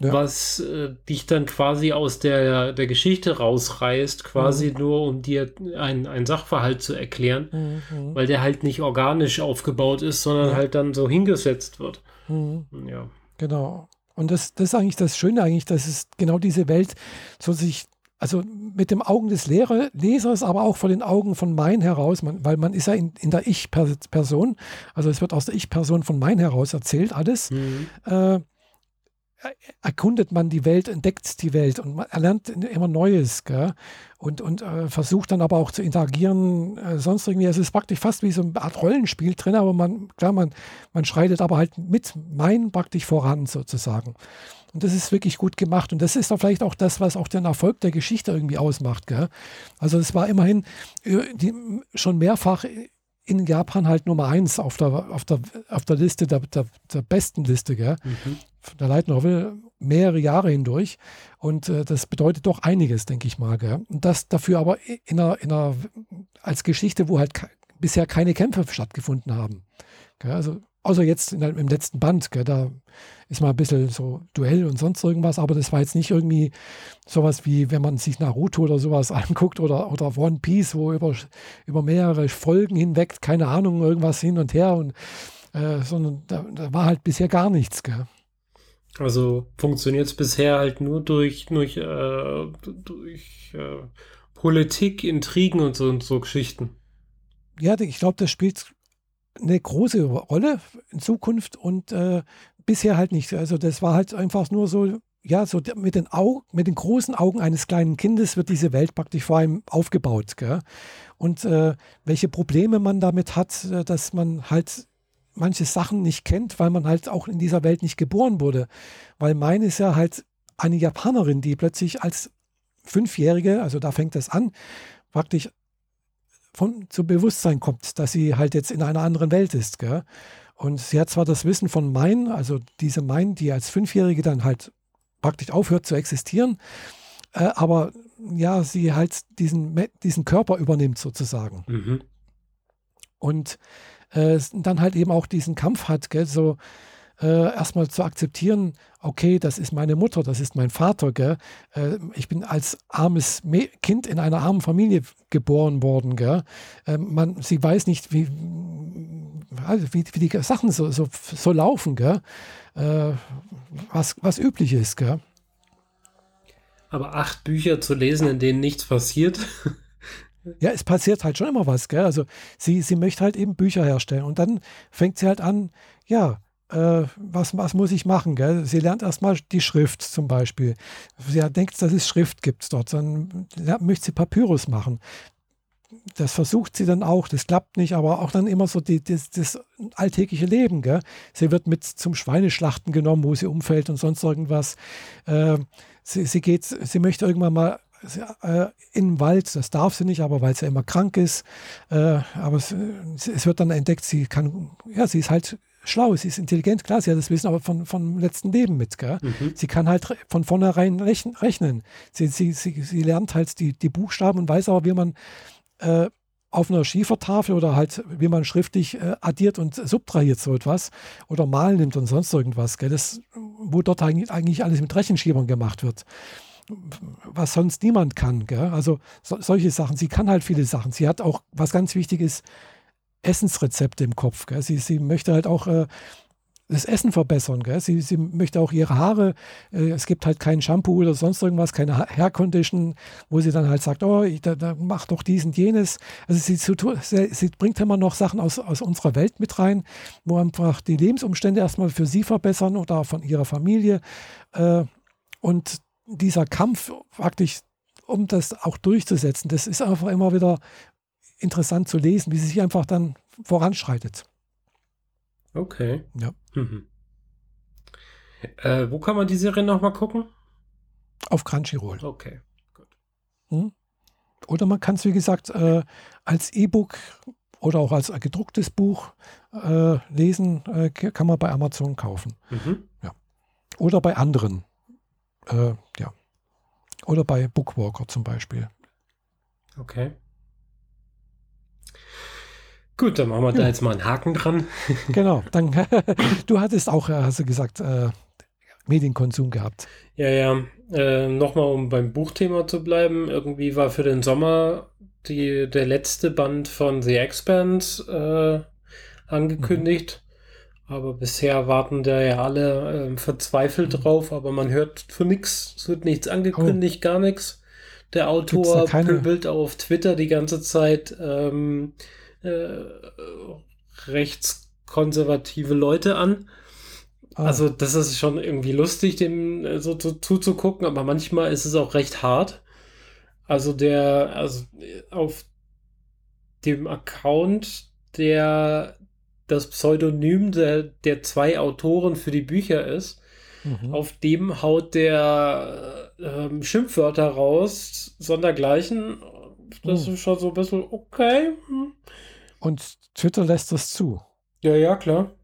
Ja. 0.00 0.12
Was 0.14 0.60
äh, 0.60 0.94
dich 1.08 1.26
dann 1.26 1.44
quasi 1.44 1.92
aus 1.92 2.18
der, 2.18 2.72
der 2.72 2.86
Geschichte 2.86 3.36
rausreißt, 3.36 4.24
quasi 4.24 4.70
mhm. 4.70 4.78
nur 4.78 5.02
um 5.02 5.22
dir 5.22 5.52
einen 5.76 6.24
Sachverhalt 6.24 6.82
zu 6.82 6.94
erklären, 6.94 7.48
mhm. 7.52 8.14
weil 8.14 8.26
der 8.26 8.40
halt 8.40 8.62
nicht 8.62 8.80
organisch 8.80 9.40
aufgebaut 9.40 10.00
ist, 10.00 10.22
sondern 10.22 10.50
ja. 10.50 10.56
halt 10.56 10.74
dann 10.74 10.94
so 10.94 11.08
hingesetzt 11.08 11.80
wird. 11.80 12.02
Mhm. 12.28 12.66
Ja. 12.88 13.08
Genau. 13.36 13.88
Und 14.14 14.30
das, 14.30 14.54
das 14.54 14.64
ist 14.64 14.74
eigentlich 14.74 14.96
das 14.96 15.16
Schöne, 15.18 15.42
eigentlich, 15.42 15.66
dass 15.66 15.86
es 15.86 16.08
genau 16.16 16.38
diese 16.38 16.68
Welt 16.68 16.94
so 17.38 17.52
sich 17.52 17.86
also 18.20 18.42
mit 18.76 18.90
dem 18.90 19.00
Augen 19.00 19.28
des 19.28 19.46
Lehrer, 19.46 19.88
Lesers, 19.94 20.42
aber 20.42 20.62
auch 20.62 20.76
von 20.76 20.90
den 20.90 21.02
Augen 21.02 21.34
von 21.34 21.54
Mein 21.54 21.80
heraus, 21.80 22.22
man, 22.22 22.44
weil 22.44 22.58
man 22.58 22.74
ist 22.74 22.86
ja 22.86 22.92
in, 22.92 23.14
in 23.18 23.30
der 23.30 23.46
Ich-Person, 23.46 24.56
also 24.94 25.08
es 25.08 25.22
wird 25.22 25.32
aus 25.32 25.46
der 25.46 25.54
Ich-Person 25.54 26.02
von 26.02 26.18
Mein 26.18 26.38
heraus 26.38 26.74
erzählt, 26.74 27.14
alles. 27.14 27.50
Mhm. 27.50 27.86
Äh, 28.04 28.40
erkundet 29.82 30.32
man 30.32 30.48
die 30.50 30.64
Welt, 30.64 30.88
entdeckt 30.88 31.42
die 31.42 31.52
Welt 31.52 31.78
und 31.78 31.96
man 31.96 32.06
erlernt 32.10 32.48
immer 32.48 32.88
Neues 32.88 33.44
gell? 33.44 33.74
und, 34.18 34.40
und 34.40 34.62
äh, 34.62 34.88
versucht 34.88 35.32
dann 35.32 35.40
aber 35.40 35.56
auch 35.56 35.70
zu 35.70 35.82
interagieren. 35.82 36.76
Äh, 36.76 36.98
sonst 36.98 37.26
irgendwie, 37.26 37.46
es 37.46 37.56
ist 37.56 37.70
praktisch 37.70 37.98
fast 37.98 38.22
wie 38.22 38.32
so 38.32 38.42
eine 38.42 38.60
Art 38.60 38.82
Rollenspiel 38.82 39.34
drin, 39.34 39.54
aber 39.54 39.72
man, 39.72 40.08
klar, 40.16 40.32
man, 40.32 40.50
man 40.92 41.04
schreitet 41.04 41.40
aber 41.40 41.56
halt 41.56 41.78
mit 41.78 42.12
Mein 42.30 42.70
praktisch 42.70 43.06
voran 43.06 43.46
sozusagen. 43.46 44.14
Und 44.72 44.84
das 44.84 44.92
ist 44.92 45.10
wirklich 45.10 45.36
gut 45.38 45.56
gemacht. 45.56 45.92
Und 45.92 46.00
das 46.00 46.16
ist 46.16 46.30
doch 46.30 46.38
vielleicht 46.38 46.62
auch 46.62 46.74
das, 46.74 47.00
was 47.00 47.16
auch 47.16 47.28
den 47.28 47.44
Erfolg 47.44 47.80
der 47.80 47.90
Geschichte 47.90 48.30
irgendwie 48.32 48.58
ausmacht. 48.58 49.06
Gell? 49.06 49.28
Also 49.78 49.98
es 49.98 50.14
war 50.14 50.28
immerhin 50.28 50.64
äh, 51.02 51.34
die, 51.34 51.52
schon 51.94 52.18
mehrfach 52.18 52.64
in 53.24 53.46
Japan 53.46 53.86
halt 53.86 54.06
Nummer 54.06 54.28
eins 54.28 54.58
auf 54.58 54.76
der, 54.76 55.10
auf 55.10 55.24
der, 55.24 55.40
auf 55.68 55.84
der 55.84 55.96
Liste, 55.96 56.26
der, 56.26 56.40
der, 56.40 56.66
der 56.92 57.02
besten 57.02 57.44
Liste, 57.44 57.76
gell? 57.76 57.96
Mhm. 58.04 58.38
Der 58.78 58.88
Light 58.88 59.08
Novel 59.08 59.56
mehrere 59.78 60.18
Jahre 60.18 60.50
hindurch. 60.50 60.98
Und 61.38 61.68
äh, 61.68 61.84
das 61.84 62.06
bedeutet 62.06 62.46
doch 62.46 62.60
einiges, 62.60 63.06
denke 63.06 63.26
ich 63.26 63.38
mal. 63.38 63.56
Gell? 63.58 63.84
Und 63.88 64.04
das 64.04 64.28
dafür 64.28 64.58
aber 64.58 64.78
in 65.06 65.18
einer, 65.18 65.40
in 65.40 65.50
einer, 65.50 65.74
als 66.42 66.62
Geschichte, 66.62 67.08
wo 67.08 67.18
halt 67.18 67.32
bisher 67.78 68.06
keine 68.06 68.34
Kämpfe 68.34 68.64
stattgefunden 68.70 69.34
haben. 69.34 69.62
Gell? 70.18 70.32
Also 70.32 70.60
Außer 70.82 71.02
jetzt 71.02 71.32
in, 71.32 71.42
im 71.42 71.68
letzten 71.68 72.00
Band, 72.00 72.30
gell, 72.30 72.44
da 72.44 72.70
ist 73.28 73.40
mal 73.40 73.50
ein 73.50 73.56
bisschen 73.56 73.88
so 73.90 74.22
Duell 74.32 74.64
und 74.64 74.78
sonst 74.78 75.04
irgendwas, 75.04 75.38
aber 75.38 75.54
das 75.54 75.72
war 75.72 75.80
jetzt 75.80 75.94
nicht 75.94 76.10
irgendwie 76.10 76.52
sowas 77.06 77.44
wie, 77.44 77.70
wenn 77.70 77.82
man 77.82 77.98
sich 77.98 78.18
Naruto 78.18 78.62
oder 78.62 78.78
sowas 78.78 79.12
anguckt 79.12 79.60
oder, 79.60 79.92
oder 79.92 80.16
One 80.16 80.38
Piece, 80.40 80.74
wo 80.74 80.92
über, 80.92 81.14
über 81.66 81.82
mehrere 81.82 82.28
Folgen 82.28 82.76
hinweg, 82.76 83.20
keine 83.20 83.48
Ahnung, 83.48 83.82
irgendwas 83.82 84.20
hin 84.20 84.38
und 84.38 84.54
her 84.54 84.74
und 84.74 84.94
äh, 85.52 85.82
sondern 85.82 86.22
da, 86.26 86.46
da, 86.52 86.72
war 86.72 86.84
halt 86.84 87.02
bisher 87.04 87.28
gar 87.28 87.50
nichts. 87.50 87.82
Gell. 87.82 88.06
Also 88.98 89.48
funktioniert 89.58 90.06
es 90.06 90.14
bisher 90.14 90.58
halt 90.58 90.80
nur 90.80 91.00
durch, 91.00 91.46
durch, 91.46 91.76
äh, 91.76 92.46
durch 92.62 93.54
äh, 93.54 93.76
Politik, 94.34 95.04
Intrigen 95.04 95.60
und 95.60 95.76
so, 95.76 95.88
und 95.88 96.02
so 96.02 96.20
Geschichten. 96.20 96.70
Ja, 97.60 97.78
ich 97.78 97.98
glaube, 97.98 98.16
das 98.16 98.30
spielt 98.30 98.72
eine 99.40 99.58
große 99.58 100.04
Rolle 100.04 100.60
in 100.90 101.00
Zukunft 101.00 101.56
und 101.56 101.92
äh, 101.92 102.22
bisher 102.66 102.96
halt 102.96 103.12
nicht. 103.12 103.32
Also 103.34 103.58
das 103.58 103.82
war 103.82 103.94
halt 103.94 104.14
einfach 104.14 104.50
nur 104.50 104.68
so, 104.68 104.98
ja, 105.22 105.46
so 105.46 105.60
mit 105.74 105.94
den, 105.94 106.06
Augen, 106.06 106.42
mit 106.52 106.66
den 106.66 106.74
großen 106.74 107.14
Augen 107.14 107.40
eines 107.40 107.66
kleinen 107.66 107.96
Kindes 107.96 108.36
wird 108.36 108.48
diese 108.48 108.72
Welt 108.72 108.94
praktisch 108.94 109.24
vor 109.24 109.38
allem 109.38 109.62
aufgebaut. 109.68 110.36
Gell? 110.36 110.60
Und 111.18 111.44
äh, 111.44 111.74
welche 112.04 112.28
Probleme 112.28 112.78
man 112.78 113.00
damit 113.00 113.36
hat, 113.36 113.64
äh, 113.64 113.84
dass 113.84 114.12
man 114.12 114.50
halt 114.50 114.86
manche 115.34 115.64
Sachen 115.64 116.02
nicht 116.02 116.24
kennt, 116.24 116.58
weil 116.58 116.70
man 116.70 116.86
halt 116.86 117.08
auch 117.08 117.28
in 117.28 117.38
dieser 117.38 117.62
Welt 117.62 117.82
nicht 117.82 117.96
geboren 117.96 118.40
wurde. 118.40 118.66
Weil 119.18 119.34
meine 119.34 119.66
ist 119.66 119.78
ja 119.78 119.94
halt 119.94 120.24
eine 120.56 120.76
Japanerin, 120.76 121.40
die 121.40 121.56
plötzlich 121.56 122.02
als 122.02 122.30
Fünfjährige, 122.84 123.62
also 123.62 123.78
da 123.78 123.92
fängt 123.92 124.14
das 124.14 124.28
an, 124.28 124.52
praktisch 125.12 125.50
von, 126.54 126.86
zu 126.88 127.06
Bewusstsein 127.06 127.60
kommt, 127.60 127.98
dass 127.98 128.12
sie 128.12 128.34
halt 128.34 128.54
jetzt 128.54 128.70
in 128.70 128.82
einer 128.82 129.00
anderen 129.00 129.30
Welt 129.30 129.54
ist. 129.54 129.78
Gell? 129.78 130.04
Und 130.54 130.80
sie 130.80 131.00
hat 131.00 131.10
zwar 131.10 131.24
das 131.24 131.44
Wissen 131.44 131.68
von 131.68 131.92
Mein, 131.92 132.28
also 132.28 132.58
diese 132.80 133.02
Mein, 133.02 133.34
die 133.34 133.52
als 133.52 133.70
Fünfjährige 133.70 134.22
dann 134.22 134.44
halt 134.44 134.72
praktisch 135.22 135.50
aufhört 135.50 135.86
zu 135.86 135.94
existieren, 135.94 136.58
äh, 137.32 137.50
aber 137.54 137.92
ja, 138.34 138.62
sie 138.62 138.92
halt 138.92 139.20
diesen, 139.38 139.88
diesen 140.02 140.24
Körper 140.24 140.56
übernimmt 140.56 140.98
sozusagen. 140.98 141.64
Mhm. 141.66 142.02
Und 143.18 143.58
äh, 144.10 144.38
dann 144.52 144.80
halt 144.80 144.96
eben 144.96 145.10
auch 145.10 145.26
diesen 145.26 145.54
Kampf 145.54 145.88
hat, 145.88 146.10
gell? 146.10 146.26
so 146.26 146.56
äh, 147.20 147.54
erstmal 147.54 147.88
zu 147.88 148.02
akzeptieren, 148.02 148.74
okay, 149.00 149.38
das 149.38 149.58
ist 149.58 149.72
meine 149.72 149.96
Mutter, 149.96 150.22
das 150.22 150.40
ist 150.40 150.56
mein 150.56 150.70
Vater. 150.70 151.12
Gell? 151.12 151.36
Äh, 151.72 151.98
ich 152.14 152.28
bin 152.28 152.44
als 152.44 152.78
armes 152.88 153.44
Me 153.44 153.68
Kind 153.82 154.06
in 154.06 154.18
einer 154.18 154.38
armen 154.38 154.60
Familie 154.60 155.02
geboren 155.30 155.82
worden. 155.82 156.16
Gell? 156.16 156.42
Äh, 156.86 156.98
man, 156.98 157.40
sie 157.42 157.62
weiß 157.62 157.86
nicht, 157.86 158.12
wie, 158.12 158.28
also 159.66 159.86
wie, 159.92 160.04
wie 160.12 160.28
die 160.28 160.42
Sachen 160.42 160.70
so, 160.70 160.90
so, 160.90 161.08
so 161.12 161.52
laufen, 161.52 161.96
gell? 161.96 162.20
Äh, 162.74 163.12
was, 163.92 164.16
was 164.20 164.38
üblich 164.38 164.72
ist. 164.72 164.96
Gell? 164.96 165.20
Aber 166.88 167.14
acht 167.14 167.44
Bücher 167.44 167.80
zu 167.80 167.94
lesen, 167.94 168.26
in 168.28 168.38
denen 168.38 168.60
nichts 168.60 168.84
passiert. 168.84 169.38
Ja, 170.58 170.70
es 170.70 170.84
passiert 170.84 171.22
halt 171.22 171.36
schon 171.36 171.48
immer 171.48 171.66
was, 171.66 171.88
gell? 171.88 172.04
Also 172.04 172.24
sie, 172.56 172.80
sie 172.80 172.96
möchte 172.96 173.22
halt 173.22 173.36
eben 173.36 173.56
Bücher 173.56 173.84
herstellen 173.84 174.24
und 174.24 174.38
dann 174.38 174.60
fängt 174.90 175.18
sie 175.18 175.26
halt 175.26 175.42
an, 175.42 175.70
ja, 176.06 176.40
äh, 176.70 177.04
was, 177.16 177.56
was 177.56 177.74
muss 177.74 177.92
ich 177.92 178.06
machen? 178.06 178.36
Gell? 178.36 178.64
Sie 178.64 178.80
lernt 178.80 179.02
erstmal 179.02 179.36
die 179.52 179.60
Schrift 179.60 180.02
zum 180.02 180.28
Beispiel. 180.28 180.74
Sie 181.18 181.40
denkt, 181.50 181.80
dass 181.80 181.92
es 181.92 182.06
Schrift 182.06 182.42
gibt 182.42 182.72
dort. 182.72 182.92
Dann 182.92 183.46
möchte 183.80 184.06
sie 184.06 184.12
Papyrus 184.12 184.68
machen. 184.68 185.00
Das 186.16 186.32
versucht 186.32 186.76
sie 186.76 186.86
dann 186.86 187.02
auch, 187.02 187.26
das 187.26 187.46
klappt 187.46 187.76
nicht, 187.76 187.94
aber 187.94 188.20
auch 188.20 188.30
dann 188.30 188.46
immer 188.46 188.68
so 188.68 188.80
die, 188.80 189.02
das, 189.02 189.30
das 189.30 189.58
alltägliche 189.94 190.46
Leben. 190.46 190.82
Gell? 190.82 191.00
Sie 191.32 191.50
wird 191.50 191.66
mit 191.66 191.84
zum 191.84 192.14
Schweineschlachten 192.14 192.92
genommen, 192.92 193.24
wo 193.24 193.34
sie 193.34 193.46
umfällt 193.46 193.90
und 193.90 193.96
sonst 193.96 194.22
irgendwas. 194.22 194.76
Äh, 195.26 195.58
sie, 196.04 196.26
sie, 196.26 196.40
geht, 196.40 196.64
sie 196.64 196.98
möchte 197.00 197.26
irgendwann 197.26 197.52
mal 197.52 197.80
äh, 198.42 198.66
in 198.92 199.08
den 199.08 199.20
Wald, 199.20 199.54
das 199.54 199.70
darf 199.70 199.94
sie 199.94 200.04
nicht, 200.04 200.20
aber 200.20 200.40
weil 200.40 200.54
sie 200.54 200.66
immer 200.66 200.82
krank 200.82 201.16
ist. 201.16 201.44
Äh, 201.90 202.20
aber 202.34 202.56
es, 202.56 202.72
es, 202.72 203.46
wird 203.46 203.60
dann 203.60 203.70
entdeckt, 203.70 204.04
sie 204.04 204.26
kann, 204.26 204.70
ja, 204.86 205.06
sie 205.06 205.18
ist 205.18 205.30
halt 205.30 205.58
schlau, 205.84 206.14
sie 206.16 206.28
ist 206.28 206.38
intelligent, 206.38 206.84
klar, 206.84 207.00
sie 207.00 207.10
hat 207.10 207.18
das 207.18 207.30
Wissen 207.30 207.46
aber 207.46 207.60
von, 207.60 207.86
vom 207.86 208.18
letzten 208.18 208.52
Leben 208.52 208.76
mit. 208.76 208.96
Mhm. 209.00 209.52
Sie 209.54 209.66
kann 209.66 209.88
halt 209.88 210.16
von 210.28 210.44
vornherein 210.44 211.00
rechnen. 211.00 211.82
Sie, 212.12 212.26
sie, 212.26 212.52
sie, 212.52 212.82
sie 212.82 213.02
lernt 213.02 213.34
halt 213.34 213.58
die, 213.60 213.72
die 213.72 213.88
Buchstaben 213.88 214.38
und 214.38 214.48
weiß 214.48 214.68
aber, 214.68 214.84
wie 214.84 214.92
man 214.92 215.14
äh, 215.78 216.08
auf 216.50 216.70
einer 216.70 216.84
Schiefertafel 216.84 217.54
oder 217.54 217.76
halt, 217.76 218.02
wie 218.18 218.28
man 218.28 218.44
schriftlich 218.44 219.00
äh, 219.00 219.16
addiert 219.20 219.58
und 219.58 219.74
subtrahiert 219.74 220.40
so 220.40 220.54
etwas 220.54 220.90
oder 221.28 221.46
mal 221.46 221.76
nimmt 221.76 221.96
und 221.96 222.06
sonst 222.06 222.32
irgendwas. 222.34 222.76
Gell? 222.76 222.88
Das, 222.88 223.20
wo 223.34 223.82
dort 223.82 224.02
eigentlich, 224.02 224.30
eigentlich 224.30 224.64
alles 224.64 224.80
mit 224.80 224.94
Rechenschiebern 224.94 225.46
gemacht 225.46 225.82
wird 225.82 226.04
was 227.24 227.52
sonst 227.54 227.82
niemand 227.82 228.16
kann. 228.16 228.46
Gell? 228.46 228.70
Also 228.72 228.98
so, 229.22 229.40
solche 229.40 229.70
Sachen. 229.70 229.96
Sie 229.96 230.08
kann 230.08 230.30
halt 230.30 230.44
viele 230.44 230.64
Sachen. 230.64 230.92
Sie 230.92 231.08
hat 231.08 231.20
auch, 231.20 231.42
was 231.52 231.72
ganz 231.72 231.94
wichtig 231.94 232.20
ist, 232.20 232.44
Essensrezepte 233.22 234.04
im 234.04 234.16
Kopf. 234.16 234.46
Gell? 234.46 234.62
Sie, 234.62 234.78
sie 234.78 234.98
möchte 234.98 235.32
halt 235.32 235.46
auch 235.46 235.66
äh, 235.66 235.86
das 236.70 236.84
Essen 236.84 237.12
verbessern. 237.12 237.62
Gell? 237.62 237.80
Sie, 237.80 238.00
sie 238.00 238.16
möchte 238.16 238.60
auch 238.60 238.72
ihre 238.72 238.96
Haare, 238.96 239.34
äh, 239.72 239.90
es 239.90 240.06
gibt 240.06 240.24
halt 240.24 240.40
kein 240.40 240.62
Shampoo 240.62 241.00
oder 241.00 241.14
sonst 241.14 241.42
irgendwas, 241.42 241.72
keine 241.72 241.98
Hair 241.98 242.30
Condition, 242.30 242.94
wo 243.28 243.40
sie 243.40 243.50
dann 243.50 243.68
halt 243.68 243.82
sagt, 243.82 244.02
oh, 244.02 244.22
ich, 244.22 244.40
da, 244.40 244.54
da 244.54 244.74
mach 244.78 245.06
doch 245.06 245.22
dies 245.22 245.44
und 245.44 245.56
jenes. 245.56 245.98
Also 246.26 246.40
sie, 246.40 246.56
sie, 246.56 247.34
sie, 247.34 247.50
bringt 247.58 247.80
immer 247.80 247.96
noch 247.96 248.14
Sachen 248.14 248.40
aus, 248.40 248.58
aus 248.58 248.80
unserer 248.80 249.14
Welt 249.14 249.40
mit 249.40 249.58
rein, 249.58 249.84
wo 250.24 250.38
einfach 250.38 250.80
die 250.80 250.96
Lebensumstände 250.96 251.60
erstmal 251.60 251.90
für 251.90 252.06
sie 252.06 252.22
verbessern 252.22 252.76
oder 252.76 253.04
von 253.04 253.22
ihrer 253.22 253.44
Familie. 253.44 254.00
Äh, 254.52 254.84
und 255.40 255.78
dieser 256.06 256.44
Kampf 256.44 256.92
praktisch 257.10 257.60
um 258.06 258.26
das 258.26 258.52
auch 258.64 258.76
durchzusetzen, 258.76 259.48
das 259.48 259.66
ist 259.66 259.80
einfach 259.80 260.08
immer 260.08 260.34
wieder 260.34 260.58
interessant 261.40 261.88
zu 261.88 261.98
lesen, 261.98 262.32
wie 262.32 262.38
sie 262.38 262.46
sich 262.46 262.60
einfach 262.60 262.86
dann 262.86 263.16
voranschreitet. 263.42 264.24
Okay. 265.54 266.04
Ja. 266.14 266.30
Mhm. 266.54 266.86
Äh, 268.58 268.90
wo 268.90 268.98
kann 268.98 269.16
man 269.16 269.26
die 269.26 269.36
Serie 269.36 269.62
nochmal 269.62 269.92
gucken? 269.92 270.28
Auf 271.28 271.44
Crunchyroll. 271.44 271.98
Okay, 272.02 272.40
gut. 272.74 272.88
Hm? 273.48 273.72
Oder 274.46 274.66
man 274.66 274.80
kann 274.80 274.94
es, 274.94 275.04
wie 275.04 275.12
gesagt, 275.12 275.50
äh, 275.50 275.82
als 276.24 276.52
E-Book 276.52 276.96
oder 277.60 277.78
auch 277.78 277.92
als 277.92 278.10
gedrucktes 278.20 278.70
Buch 278.70 279.12
äh, 279.52 279.98
lesen, 280.08 280.64
äh, 280.66 280.90
kann 280.90 281.26
man 281.26 281.38
bei 281.38 281.50
Amazon 281.50 281.94
kaufen. 281.94 282.34
Mhm. 282.48 282.84
Ja. 283.02 283.14
Oder 283.78 284.00
bei 284.00 284.16
anderen. 284.16 284.64
Äh, 285.46 285.74
ja. 285.98 286.12
Oder 287.04 287.24
bei 287.24 287.48
Bookwalker 287.48 288.08
zum 288.08 288.24
Beispiel. 288.24 288.68
Okay. 289.78 290.12
Gut, 293.00 293.18
dann 293.18 293.30
machen 293.30 293.44
wir 293.44 293.52
ja. 293.52 293.60
da 293.60 293.66
jetzt 293.66 293.80
mal 293.80 293.92
einen 293.92 294.04
Haken 294.04 294.34
dran. 294.34 294.66
Genau, 295.08 295.42
dann, 295.52 295.70
du 296.46 296.60
hattest 296.60 296.90
auch, 296.90 297.08
äh, 297.08 297.14
hast 297.14 297.38
du 297.38 297.46
gesagt, 297.46 297.80
äh, 297.80 298.10
Medienkonsum 298.86 299.48
gehabt. 299.48 299.88
Ja, 300.16 300.28
ja. 300.28 300.60
Äh, 300.92 301.28
Nochmal, 301.28 301.64
um 301.64 301.88
beim 301.88 302.12
Buchthema 302.12 302.66
zu 302.66 302.84
bleiben. 302.84 303.30
Irgendwie 303.30 303.74
war 303.74 303.88
für 303.88 304.02
den 304.02 304.22
Sommer 304.22 304.90
die, 305.28 305.66
der 305.70 305.86
letzte 305.86 306.30
Band 306.30 306.68
von 306.68 307.00
The 307.00 307.16
Expanse 307.16 308.66
äh, 308.68 309.32
angekündigt. 309.32 310.22
Mhm. 310.86 310.94
Aber 310.94 311.14
bisher 311.14 311.66
warten 311.68 312.02
da 312.02 312.20
ja 312.20 312.44
alle 312.44 313.12
äh, 313.12 313.16
verzweifelt 313.16 313.94
mhm. 313.94 314.02
drauf, 314.02 314.30
aber 314.30 314.52
man 314.52 314.68
hört 314.68 315.06
für 315.08 315.24
nichts. 315.24 315.74
Es 315.78 315.88
wird 315.88 316.04
nichts 316.04 316.28
angekündigt, 316.28 316.98
oh. 316.98 317.08
gar 317.08 317.18
nichts. 317.18 317.62
Der 318.12 318.28
Autor 318.28 318.84
pöbelt 318.84 319.46
auf 319.46 319.76
Twitter 319.76 320.16
die 320.16 320.26
ganze 320.26 320.60
Zeit. 320.60 321.16
Ähm, 321.18 321.94
äh, 322.42 322.84
rechtskonservative 324.06 325.74
Leute 325.74 326.16
an. 326.16 326.48
Ah. 327.34 327.46
Also 327.46 327.68
das 327.68 327.94
ist 327.94 328.18
schon 328.18 328.38
irgendwie 328.38 328.72
lustig, 328.72 329.16
dem 329.16 329.64
äh, 329.64 329.80
so 329.80 329.94
zu, 329.94 330.20
zuzugucken, 330.20 330.86
aber 330.86 331.04
manchmal 331.04 331.52
ist 331.52 331.64
es 331.64 331.74
auch 331.74 331.94
recht 331.94 332.22
hart. 332.22 332.62
Also 333.46 333.72
der, 333.72 334.36
also 334.36 334.64
auf 335.10 335.44
dem 336.64 336.86
Account, 336.86 337.86
der 338.16 338.96
das 339.46 339.68
Pseudonym 339.68 340.52
der, 340.52 340.82
der 340.82 341.22
zwei 341.22 341.58
Autoren 341.58 342.14
für 342.14 342.30
die 342.30 342.42
Bücher 342.42 342.86
ist, 342.86 343.20
mhm. 343.64 343.92
auf 343.92 344.12
dem 344.18 344.62
haut 344.62 344.94
der 344.94 346.12
äh, 346.18 346.62
Schimpfwörter 346.62 347.28
raus, 347.28 348.14
sondergleichen. 348.18 349.22
Das 349.82 350.06
mhm. 350.06 350.14
ist 350.14 350.20
schon 350.20 350.38
so 350.38 350.48
ein 350.48 350.54
bisschen 350.54 350.84
okay. 350.88 351.50
Hm. 351.66 351.92
Und 352.60 352.98
Twitter 353.14 353.44
lässt 353.44 353.72
das 353.72 353.90
zu. 353.90 354.20
Ja, 354.62 354.76
ja, 354.76 354.96
klar. 354.96 355.34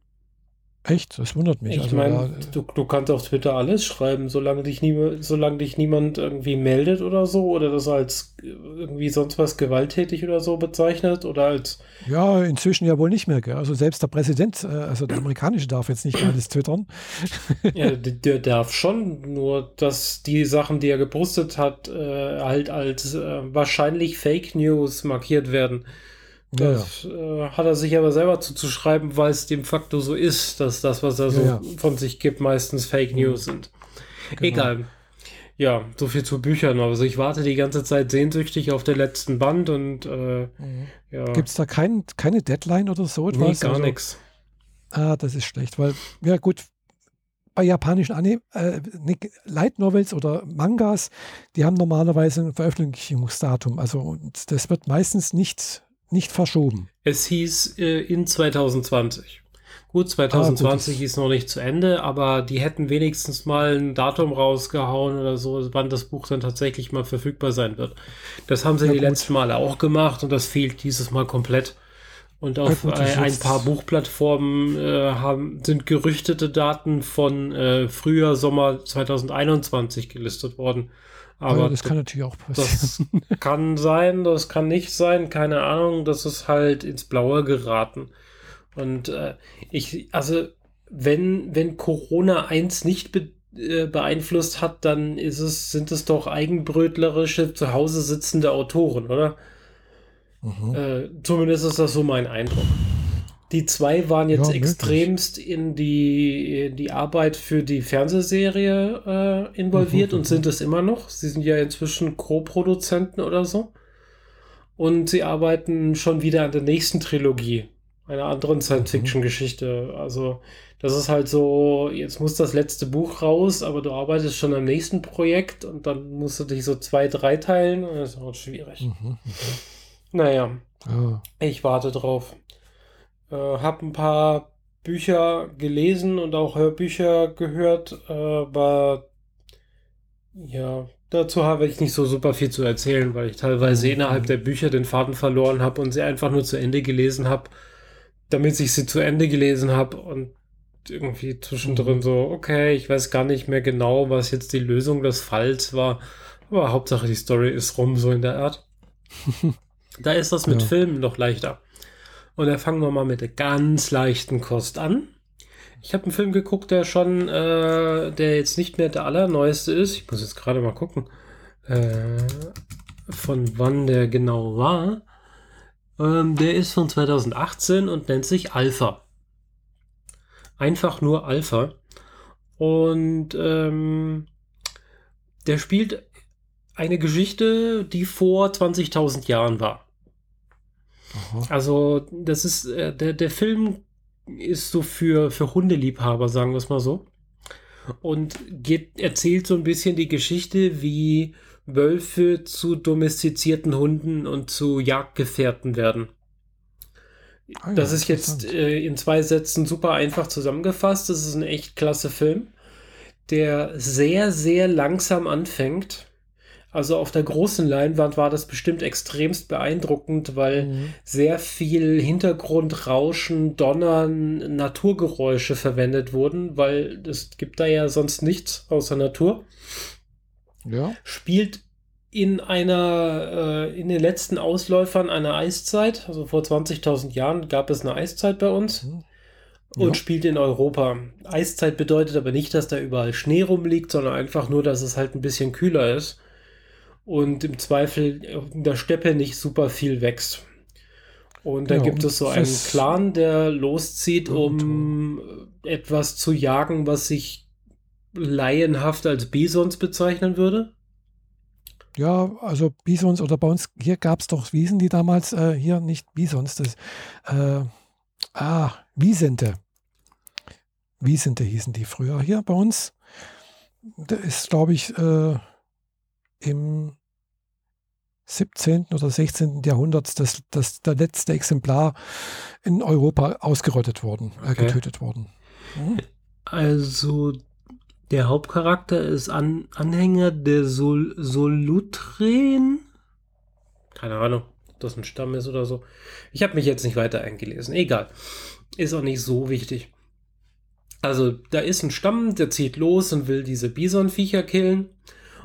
Echt? 0.89 1.19
Das 1.19 1.35
wundert 1.35 1.63
mich. 1.63 1.77
Ich 1.77 1.83
also, 1.83 1.97
meine, 1.97 2.15
ja, 2.15 2.31
du, 2.53 2.63
du 2.63 2.85
kannst 2.85 3.11
auf 3.11 3.27
Twitter 3.27 3.55
alles 3.55 3.85
schreiben, 3.85 4.29
solange 4.29 4.63
dich, 4.63 4.83
nie, 4.83 5.17
solange 5.21 5.59
dich 5.59 5.77
niemand 5.77 6.19
irgendwie 6.19 6.57
meldet 6.57 7.01
oder 7.01 7.27
so 7.27 7.51
oder 7.51 7.71
das 7.71 7.89
als 7.89 8.37
irgendwie 8.41 9.09
sonst 9.09 9.39
was 9.39 9.57
gewalttätig 9.57 10.23
oder 10.23 10.39
so 10.39 10.59
bezeichnet 10.59 11.25
oder 11.25 11.47
als. 11.47 11.81
Ja, 12.09 12.45
inzwischen 12.45 12.87
ja 12.87 12.99
wohl 12.99 13.11
nicht 13.11 13.27
mehr. 13.27 13.41
Gell? 13.41 13.57
Also 13.57 13.75
selbst 13.75 14.03
der 14.03 14.09
Präsident, 14.09 14.63
äh, 14.63 14.69
also 14.69 15.07
der 15.07 15.19
amerikanische, 15.19 15.67
darf 15.67 15.89
jetzt 15.89 16.05
nicht 16.05 16.23
alles 16.23 16.49
twittern. 16.49 16.87
ja, 17.75 17.91
der, 17.97 18.13
der, 18.13 18.39
darf 18.39 18.73
schon, 18.73 19.23
nur 19.23 19.73
dass 19.77 20.23
die 20.23 20.45
Sachen, 20.45 20.79
die 20.79 20.89
er 20.89 20.99
gepostet 20.99 21.59
hat, 21.59 21.89
äh, 21.89 22.41
halt 22.41 22.71
als 22.71 23.15
äh, 23.15 23.43
wahrscheinlich 23.53 24.19
Fake 24.19 24.55
News 24.55 25.03
markiert 25.03 25.51
werden. 25.51 25.85
Das 26.53 27.03
ja, 27.03 27.11
ja. 27.11 27.47
Äh, 27.47 27.51
hat 27.51 27.67
er 27.67 27.75
sich 27.75 27.97
aber 27.97 28.13
selber 28.13 28.41
zuzuschreiben, 28.41 29.17
weil 29.17 29.31
es 29.31 29.47
dem 29.47 29.65
Faktor 29.65 30.01
so 30.01 30.15
ist, 30.15 30.61
dass 30.61 30.81
das, 30.81 31.03
was 31.03 31.19
er 31.19 31.31
so 31.31 31.43
ja, 31.43 31.61
von 31.77 31.99
sich 31.99 32.21
gibt, 32.21 32.41
meistens 32.41 32.87
Fake 32.87 33.13
mhm. 33.13 33.23
News 33.23 33.45
sind. 33.45 33.71
Genau. 34.31 34.43
Egal. 34.43 34.85
Ja, 35.59 35.85
so 35.97 36.07
viel 36.07 36.23
zu 36.23 36.41
Büchern. 36.43 36.79
Also 36.81 37.05
ich 37.05 37.17
warte 37.17 37.43
die 37.43 37.55
ganze 37.55 37.83
Zeit 37.83 38.11
sehnsüchtig 38.11 38.73
auf 38.73 38.85
den 38.85 38.97
letzten 38.97 39.39
Band 39.39 39.71
und 39.71 40.05
äh, 40.05 40.49
mhm. 40.59 40.87
ja. 41.11 41.25
Gibt 41.33 41.49
es 41.49 41.55
da 41.55 41.67
kein, 41.67 42.05
keine 42.17 42.43
Deadline 42.43 42.91
oder 42.91 43.07
so 43.07 43.29
etwas? 43.29 43.49
Nee, 43.49 43.55
gar 43.67 43.73
also, 43.73 43.83
nichts. 43.83 44.19
Ah, 44.91 45.17
das 45.17 45.35
ist 45.35 45.47
schlecht, 45.47 45.79
weil, 45.79 45.95
ja 46.23 46.37
gut, 46.37 46.63
bei 47.55 47.65
japanischen 47.65 48.15
Anime, 48.15 48.43
äh, 48.53 48.81
Light 49.45 49.79
Novels 49.79 50.13
oder 50.13 50.45
Mangas, 50.47 51.09
die 51.57 51.65
haben 51.65 51.75
normalerweise 51.75 52.43
ein 52.43 52.53
Veröffentlichungsdatum. 52.53 53.79
Also 53.79 54.19
das 54.47 54.69
wird 54.69 54.87
meistens 54.87 55.33
nicht 55.33 55.83
nicht 56.11 56.33
verschoben. 56.33 56.89
Es 57.05 57.27
hieß 57.27 57.79
äh, 57.79 58.01
in 58.01 58.27
2020. 58.27 59.43
Gut, 59.97 60.11
2020 60.11 60.95
ah, 60.95 60.99
gut, 60.99 61.05
ist 61.05 61.17
noch 61.17 61.29
nicht 61.29 61.49
zu 61.49 61.61
Ende, 61.61 62.03
aber 62.03 62.43
die 62.43 62.61
hätten 62.61 62.91
wenigstens 62.91 63.47
mal 63.47 63.79
ein 63.79 63.95
Datum 63.95 64.33
rausgehauen 64.33 65.19
oder 65.19 65.39
so, 65.39 65.73
wann 65.73 65.89
das 65.89 66.05
Buch 66.05 66.27
dann 66.27 66.41
tatsächlich 66.41 66.93
mal 66.93 67.05
verfügbar 67.05 67.53
sein 67.53 67.79
wird. 67.79 67.95
Das 68.47 68.65
haben 68.65 68.79
sie 68.79 68.87
ja, 68.87 68.93
die 68.93 68.99
gut. 68.99 69.09
letzten 69.09 69.33
Male 69.33 69.57
auch 69.57 69.79
gemacht 69.79 70.23
und 70.23 70.31
das 70.31 70.47
fehlt 70.47 70.83
dieses 70.83 71.13
Mal 71.13 71.25
komplett. 71.25 71.77
Und 72.41 72.59
auf 72.59 72.85
ja, 72.85 72.91
gut, 72.91 73.01
ein, 73.01 73.19
ein 73.19 73.39
paar 73.39 73.61
Buchplattformen 73.61 74.77
äh, 74.77 75.13
haben, 75.13 75.61
sind 75.65 75.87
gerüchtete 75.87 76.51
Daten 76.51 77.03
von 77.03 77.53
äh, 77.53 77.89
Frühjahr, 77.89 78.37
Sommer 78.37 78.85
2021 78.85 80.11
gelistet 80.11 80.59
worden. 80.59 80.91
Aber 81.39 81.69
das 81.69 81.83
kann 81.83 81.99
natürlich 81.99 82.25
auch 82.25 82.39
passieren. 82.39 83.11
Das 83.29 83.41
kann 83.41 83.77
sein, 83.77 84.25
das 84.25 84.49
kann 84.49 84.69
nicht 84.69 84.93
sein, 84.93 85.29
keine 85.29 85.63
Ahnung. 85.63 86.05
Das 86.05 86.25
ist 86.25 86.49
halt 86.49 86.83
ins 86.83 87.05
Blaue 87.05 87.45
geraten. 87.45 88.09
Und 88.75 89.09
äh, 89.09 89.35
ich, 89.71 90.09
also, 90.13 90.49
wenn, 90.91 91.55
wenn 91.55 91.77
Corona 91.77 92.47
eins 92.47 92.85
nicht 92.85 93.13
be 93.13 93.31
äh, 93.57 93.87
beeinflusst 93.87 94.61
hat, 94.61 94.85
dann 94.85 95.19
ist 95.19 95.41
es, 95.41 95.73
sind 95.73 95.91
es 95.91 96.05
doch 96.05 96.27
eigenbrötlerische, 96.27 97.55
zu 97.55 97.73
Hause 97.73 98.03
sitzende 98.03 98.53
Autoren, 98.53 99.07
oder? 99.07 99.37
Mhm. 100.43 100.75
Äh, 100.75 101.09
zumindest 101.23 101.65
ist 101.65 101.79
das 101.79 101.93
so 101.93 102.03
mein 102.03 102.27
Eindruck. 102.27 102.65
Die 103.53 103.65
zwei 103.65 104.09
waren 104.09 104.29
jetzt 104.29 104.49
ja, 104.49 104.57
extremst 104.57 105.39
in 105.39 105.77
die, 105.77 106.67
in 106.67 106.77
die 106.77 106.91
Arbeit 106.91 107.37
für 107.37 107.63
die 107.63 107.81
Fernsehserie 107.81 109.03
äh, 109.55 109.61
involviert 109.61 110.13
mhm, 110.13 110.19
und 110.19 110.27
sind 110.27 110.47
es 110.47 110.61
immer 110.61 110.83
noch. 110.83 111.09
Sie 111.09 111.29
sind 111.29 111.43
ja 111.43 111.57
inzwischen 111.57 112.17
Co-Produzenten 112.17 113.21
oder 113.21 113.45
so. 113.45 113.73
Und 114.77 115.09
sie 115.09 115.23
arbeiten 115.23 115.95
schon 115.95 116.23
wieder 116.23 116.45
an 116.45 116.53
der 116.53 116.63
nächsten 116.63 116.99
Trilogie, 116.99 117.69
einer 118.09 118.25
anderen 118.25 118.61
Science-Fiction-Geschichte. 118.61 119.95
Also, 119.97 120.41
das 120.81 120.95
ist 120.95 121.09
halt 121.09 121.29
so, 121.29 121.89
jetzt 121.91 122.21
muss 122.21 122.35
das 122.35 122.53
letzte 122.53 122.87
Buch 122.87 123.23
raus, 123.23 123.63
aber 123.63 123.81
du 123.81 123.93
arbeitest 123.93 124.37
schon 124.37 124.55
am 124.55 124.65
nächsten 124.65 125.03
Projekt 125.03 125.65
und 125.65 125.87
dann 125.87 126.11
musst 126.11 126.39
du 126.41 126.45
dich 126.45 126.65
so 126.65 126.75
zwei, 126.75 127.09
drei 127.09 127.37
teilen. 127.37 127.83
Das 127.83 128.15
ist 128.15 128.21
auch 128.21 128.35
schwierig. 128.35 128.83
Mhm, 128.83 128.93
mhm. 129.11 129.19
naja, 130.13 130.51
oh. 130.89 131.19
ich 131.39 131.65
warte 131.65 131.93
drauf. 131.93 132.35
Äh, 133.31 133.35
habe 133.35 133.87
ein 133.87 133.93
paar 133.93 134.53
Bücher 134.85 135.49
gelesen 135.59 136.19
und 136.19 136.35
auch 136.35 136.55
Hörbücher 136.55 137.29
gehört, 137.29 137.99
äh, 138.09 138.13
aber 138.13 139.09
ja, 140.47 140.89
dazu 141.11 141.45
habe 141.45 141.67
ich 141.67 141.81
nicht 141.81 141.93
so 141.93 142.05
super 142.05 142.35
viel 142.35 142.51
zu 142.51 142.63
erzählen, 142.63 143.15
weil 143.15 143.31
ich 143.31 143.37
teilweise 143.37 143.89
innerhalb 143.89 144.27
der 144.27 144.37
Bücher 144.37 144.71
den 144.71 144.85
Faden 144.85 145.15
verloren 145.15 145.61
habe 145.61 145.81
und 145.81 145.93
sie 145.93 146.03
einfach 146.03 146.31
nur 146.31 146.45
zu 146.45 146.57
Ende 146.57 146.83
gelesen 146.83 147.29
habe, 147.29 147.51
damit 148.31 148.61
ich 148.61 148.73
sie 148.73 148.87
zu 148.87 149.01
Ende 149.01 149.29
gelesen 149.29 149.73
habe 149.73 149.97
und 149.97 150.31
irgendwie 150.89 151.41
zwischendrin 151.41 152.01
so, 152.01 152.31
okay, 152.31 152.75
ich 152.75 152.89
weiß 152.89 153.11
gar 153.11 153.25
nicht 153.25 153.49
mehr 153.49 153.61
genau, 153.61 154.09
was 154.09 154.31
jetzt 154.31 154.53
die 154.53 154.61
Lösung 154.61 155.03
des 155.03 155.21
Falls 155.21 155.75
war, 155.75 156.01
aber 156.51 156.71
Hauptsache 156.71 157.09
die 157.09 157.15
Story 157.17 157.51
ist 157.51 157.77
rum, 157.77 157.97
so 157.97 158.13
in 158.13 158.23
der 158.23 158.37
Art. 158.37 158.65
da 160.01 160.13
ist 160.13 160.31
das 160.33 160.47
mit 160.47 160.63
ja. 160.63 160.69
Filmen 160.69 161.01
noch 161.01 161.19
leichter. 161.19 161.61
Und 162.37 162.47
da 162.47 162.59
fangen 162.59 162.83
wir 162.83 162.91
mal 162.91 163.05
mit 163.05 163.23
der 163.23 163.29
ganz 163.29 163.91
leichten 163.91 164.41
Kost 164.41 164.79
an. 164.79 165.09
Ich 165.83 165.95
habe 165.95 166.05
einen 166.05 166.13
Film 166.13 166.33
geguckt, 166.33 166.71
der 166.71 166.85
schon, 166.85 167.29
äh, 167.29 168.13
der 168.13 168.37
jetzt 168.37 168.59
nicht 168.59 168.79
mehr 168.79 168.89
der 168.89 169.05
allerneueste 169.05 169.73
ist. 169.73 169.97
Ich 169.97 170.11
muss 170.11 170.21
jetzt 170.21 170.37
gerade 170.37 170.61
mal 170.61 170.75
gucken, 170.75 171.09
äh, 171.67 172.19
von 173.09 173.59
wann 173.59 173.87
der 173.87 174.09
genau 174.09 174.57
war. 174.57 175.03
Ähm, 175.99 176.37
der 176.37 176.55
ist 176.55 176.73
von 176.73 176.89
2018 176.89 177.89
und 177.89 178.09
nennt 178.09 178.27
sich 178.27 178.53
Alpha. 178.53 179.03
Einfach 180.59 181.01
nur 181.01 181.27
Alpha. 181.27 181.75
Und 182.59 183.35
ähm, 183.35 184.27
der 185.47 185.59
spielt 185.59 186.03
eine 186.75 186.99
Geschichte, 186.99 187.85
die 187.85 188.05
vor 188.05 188.49
20.000 188.49 189.29
Jahren 189.29 189.61
war. 189.61 189.86
Aha. 191.17 191.47
Also, 191.51 192.07
das 192.11 192.45
ist, 192.45 192.67
äh, 192.67 192.95
der, 192.95 193.13
der 193.13 193.31
Film 193.31 193.79
ist 194.27 194.71
so 194.71 194.83
für, 194.83 195.31
für 195.31 195.55
Hundeliebhaber, 195.55 196.29
sagen 196.29 196.53
wir 196.53 196.59
es 196.59 196.69
mal 196.69 196.81
so. 196.81 197.07
Und 198.01 198.39
geht, 198.51 198.99
erzählt 198.99 199.47
so 199.47 199.55
ein 199.55 199.63
bisschen 199.63 199.95
die 199.95 200.09
Geschichte, 200.09 200.83
wie 200.83 201.35
Wölfe 201.67 202.45
zu 202.45 202.75
domestizierten 202.75 203.77
Hunden 203.77 204.27
und 204.27 204.51
zu 204.51 204.81
Jagdgefährten 204.81 205.77
werden. 205.77 206.09
Ah 207.61 207.69
ja, 207.69 207.75
das 207.75 207.93
ist 207.93 208.09
jetzt 208.09 208.45
äh, 208.45 208.81
in 208.81 208.97
zwei 208.97 209.23
Sätzen 209.23 209.67
super 209.67 209.93
einfach 209.93 210.27
zusammengefasst. 210.27 211.09
Das 211.09 211.27
ist 211.27 211.35
ein 211.35 211.43
echt 211.43 211.77
klasse 211.77 212.11
Film, 212.11 212.49
der 213.31 213.79
sehr, 213.79 214.33
sehr 214.33 214.67
langsam 214.67 215.27
anfängt 215.27 216.06
also 216.77 216.99
auf 216.99 217.11
der 217.11 217.23
großen 217.23 217.67
Leinwand 217.67 218.19
war 218.19 218.29
das 218.29 218.45
bestimmt 218.45 218.83
extremst 218.83 219.49
beeindruckend, 219.49 220.37
weil 220.37 220.67
mhm. 220.67 220.95
sehr 221.05 221.39
viel 221.39 221.99
Hintergrundrauschen, 222.03 223.57
Donnern, 223.57 224.57
Naturgeräusche 224.57 225.57
verwendet 225.57 226.13
wurden, 226.13 226.59
weil 226.59 227.03
es 227.09 227.31
gibt 227.39 227.61
da 227.61 227.67
ja 227.67 227.89
sonst 227.89 228.21
nichts 228.21 228.67
außer 228.69 228.95
Natur. 228.95 229.45
Ja. 230.67 230.95
Spielt 231.03 231.61
in 232.11 232.41
einer, 232.41 233.71
äh, 233.73 233.81
in 233.81 233.89
den 233.89 234.01
letzten 234.01 234.37
Ausläufern 234.37 235.09
einer 235.09 235.33
Eiszeit, 235.33 236.07
also 236.09 236.27
vor 236.27 236.43
20.000 236.43 237.15
Jahren 237.15 237.49
gab 237.49 237.71
es 237.71 237.81
eine 237.81 237.95
Eiszeit 237.95 238.39
bei 238.39 238.51
uns. 238.51 238.83
Mhm. 238.83 239.05
Und 239.77 239.89
ja. 239.89 239.95
spielt 239.95 240.27
in 240.27 240.37
Europa. 240.37 240.99
Eiszeit 241.25 241.79
bedeutet 241.79 242.17
aber 242.17 242.33
nicht, 242.33 242.53
dass 242.53 242.69
da 242.69 242.79
überall 242.79 243.15
Schnee 243.15 243.43
rumliegt, 243.43 243.91
sondern 243.91 244.15
einfach 244.15 244.51
nur, 244.51 244.63
dass 244.63 244.83
es 244.83 244.99
halt 244.99 245.15
ein 245.15 245.23
bisschen 245.23 245.53
kühler 245.53 245.97
ist 245.97 246.21
und 247.07 247.45
im 247.45 247.59
Zweifel 247.59 248.23
in 248.53 248.65
der 248.65 248.77
Steppe 248.77 249.15
nicht 249.15 249.37
super 249.37 249.71
viel 249.71 250.03
wächst. 250.03 250.45
Und 251.43 251.71
da 251.71 251.77
ja, 251.77 251.83
gibt 251.83 252.03
es 252.03 252.19
so 252.19 252.27
einen 252.27 252.45
Clan, 252.45 253.13
der 253.13 253.51
loszieht, 253.51 254.29
um 254.29 255.23
etwas 255.65 256.17
zu 256.17 256.33
jagen, 256.33 256.89
was 256.89 257.07
sich 257.07 257.47
laienhaft 258.13 259.07
als 259.07 259.31
Bisons 259.31 259.77
bezeichnen 259.77 260.37
würde. 260.37 260.75
Ja, 261.97 262.33
also 262.41 262.75
Bisons 262.85 263.21
oder 263.21 263.39
bei 263.39 263.47
uns, 263.47 263.71
hier 263.81 263.97
gab 263.97 264.21
es 264.21 264.27
doch, 264.27 264.53
wie 264.53 264.61
hießen 264.61 264.81
die 264.81 264.89
damals? 264.89 265.33
Äh, 265.33 265.55
hier 265.55 265.81
nicht 265.81 266.13
Bisons, 266.15 266.57
das, 266.57 266.75
äh, 267.27 267.65
ah, 268.35 268.73
Wiesente. 268.97 269.55
Wiesente 270.99 271.45
hießen 271.45 271.73
die 271.73 271.85
früher 271.85 272.21
hier 272.21 272.43
bei 272.43 272.55
uns. 272.55 272.93
Da 273.97 274.17
ist, 274.17 274.51
glaube 274.51 274.73
ich, 274.73 274.91
äh, 274.99 275.39
im 276.41 276.97
17. 278.27 278.87
oder 278.93 279.09
16. 279.09 279.63
Jahrhundert 279.65 280.19
das, 280.19 280.43
das, 280.51 280.83
der 280.83 280.97
letzte 280.97 281.33
Exemplar 281.33 281.95
in 282.65 282.83
Europa 282.83 283.37
ausgerottet 283.41 284.03
worden, 284.03 284.33
äh, 284.45 284.51
okay. 284.51 284.67
getötet 284.67 285.01
worden. 285.01 285.29
Mhm. 285.77 285.99
Also 286.45 287.33
der 288.11 288.29
Hauptcharakter 288.29 289.01
ist 289.01 289.29
An 289.29 289.69
Anhänger 289.75 290.33
der 290.33 290.65
Sol 290.65 291.15
Solutren. 291.17 292.81
Keine 293.95 294.19
Ahnung, 294.19 294.43
ob 294.69 294.81
das 294.81 294.97
ein 294.97 295.05
Stamm 295.05 295.35
ist 295.35 295.47
oder 295.47 295.65
so. 295.65 295.83
Ich 296.33 296.43
habe 296.43 296.55
mich 296.55 296.67
jetzt 296.67 296.85
nicht 296.85 296.97
weiter 296.97 297.21
eingelesen. 297.21 297.75
Egal. 297.75 298.09
Ist 298.77 298.93
auch 298.93 299.03
nicht 299.03 299.23
so 299.23 299.49
wichtig. 299.49 299.93
Also, 301.03 301.33
da 301.51 301.61
ist 301.61 301.83
ein 301.83 301.91
Stamm, 301.91 302.35
der 302.35 302.51
zieht 302.51 302.77
los 302.77 303.13
und 303.13 303.29
will 303.29 303.45
diese 303.45 303.69
Bisonviecher 303.69 304.43
killen 304.43 304.89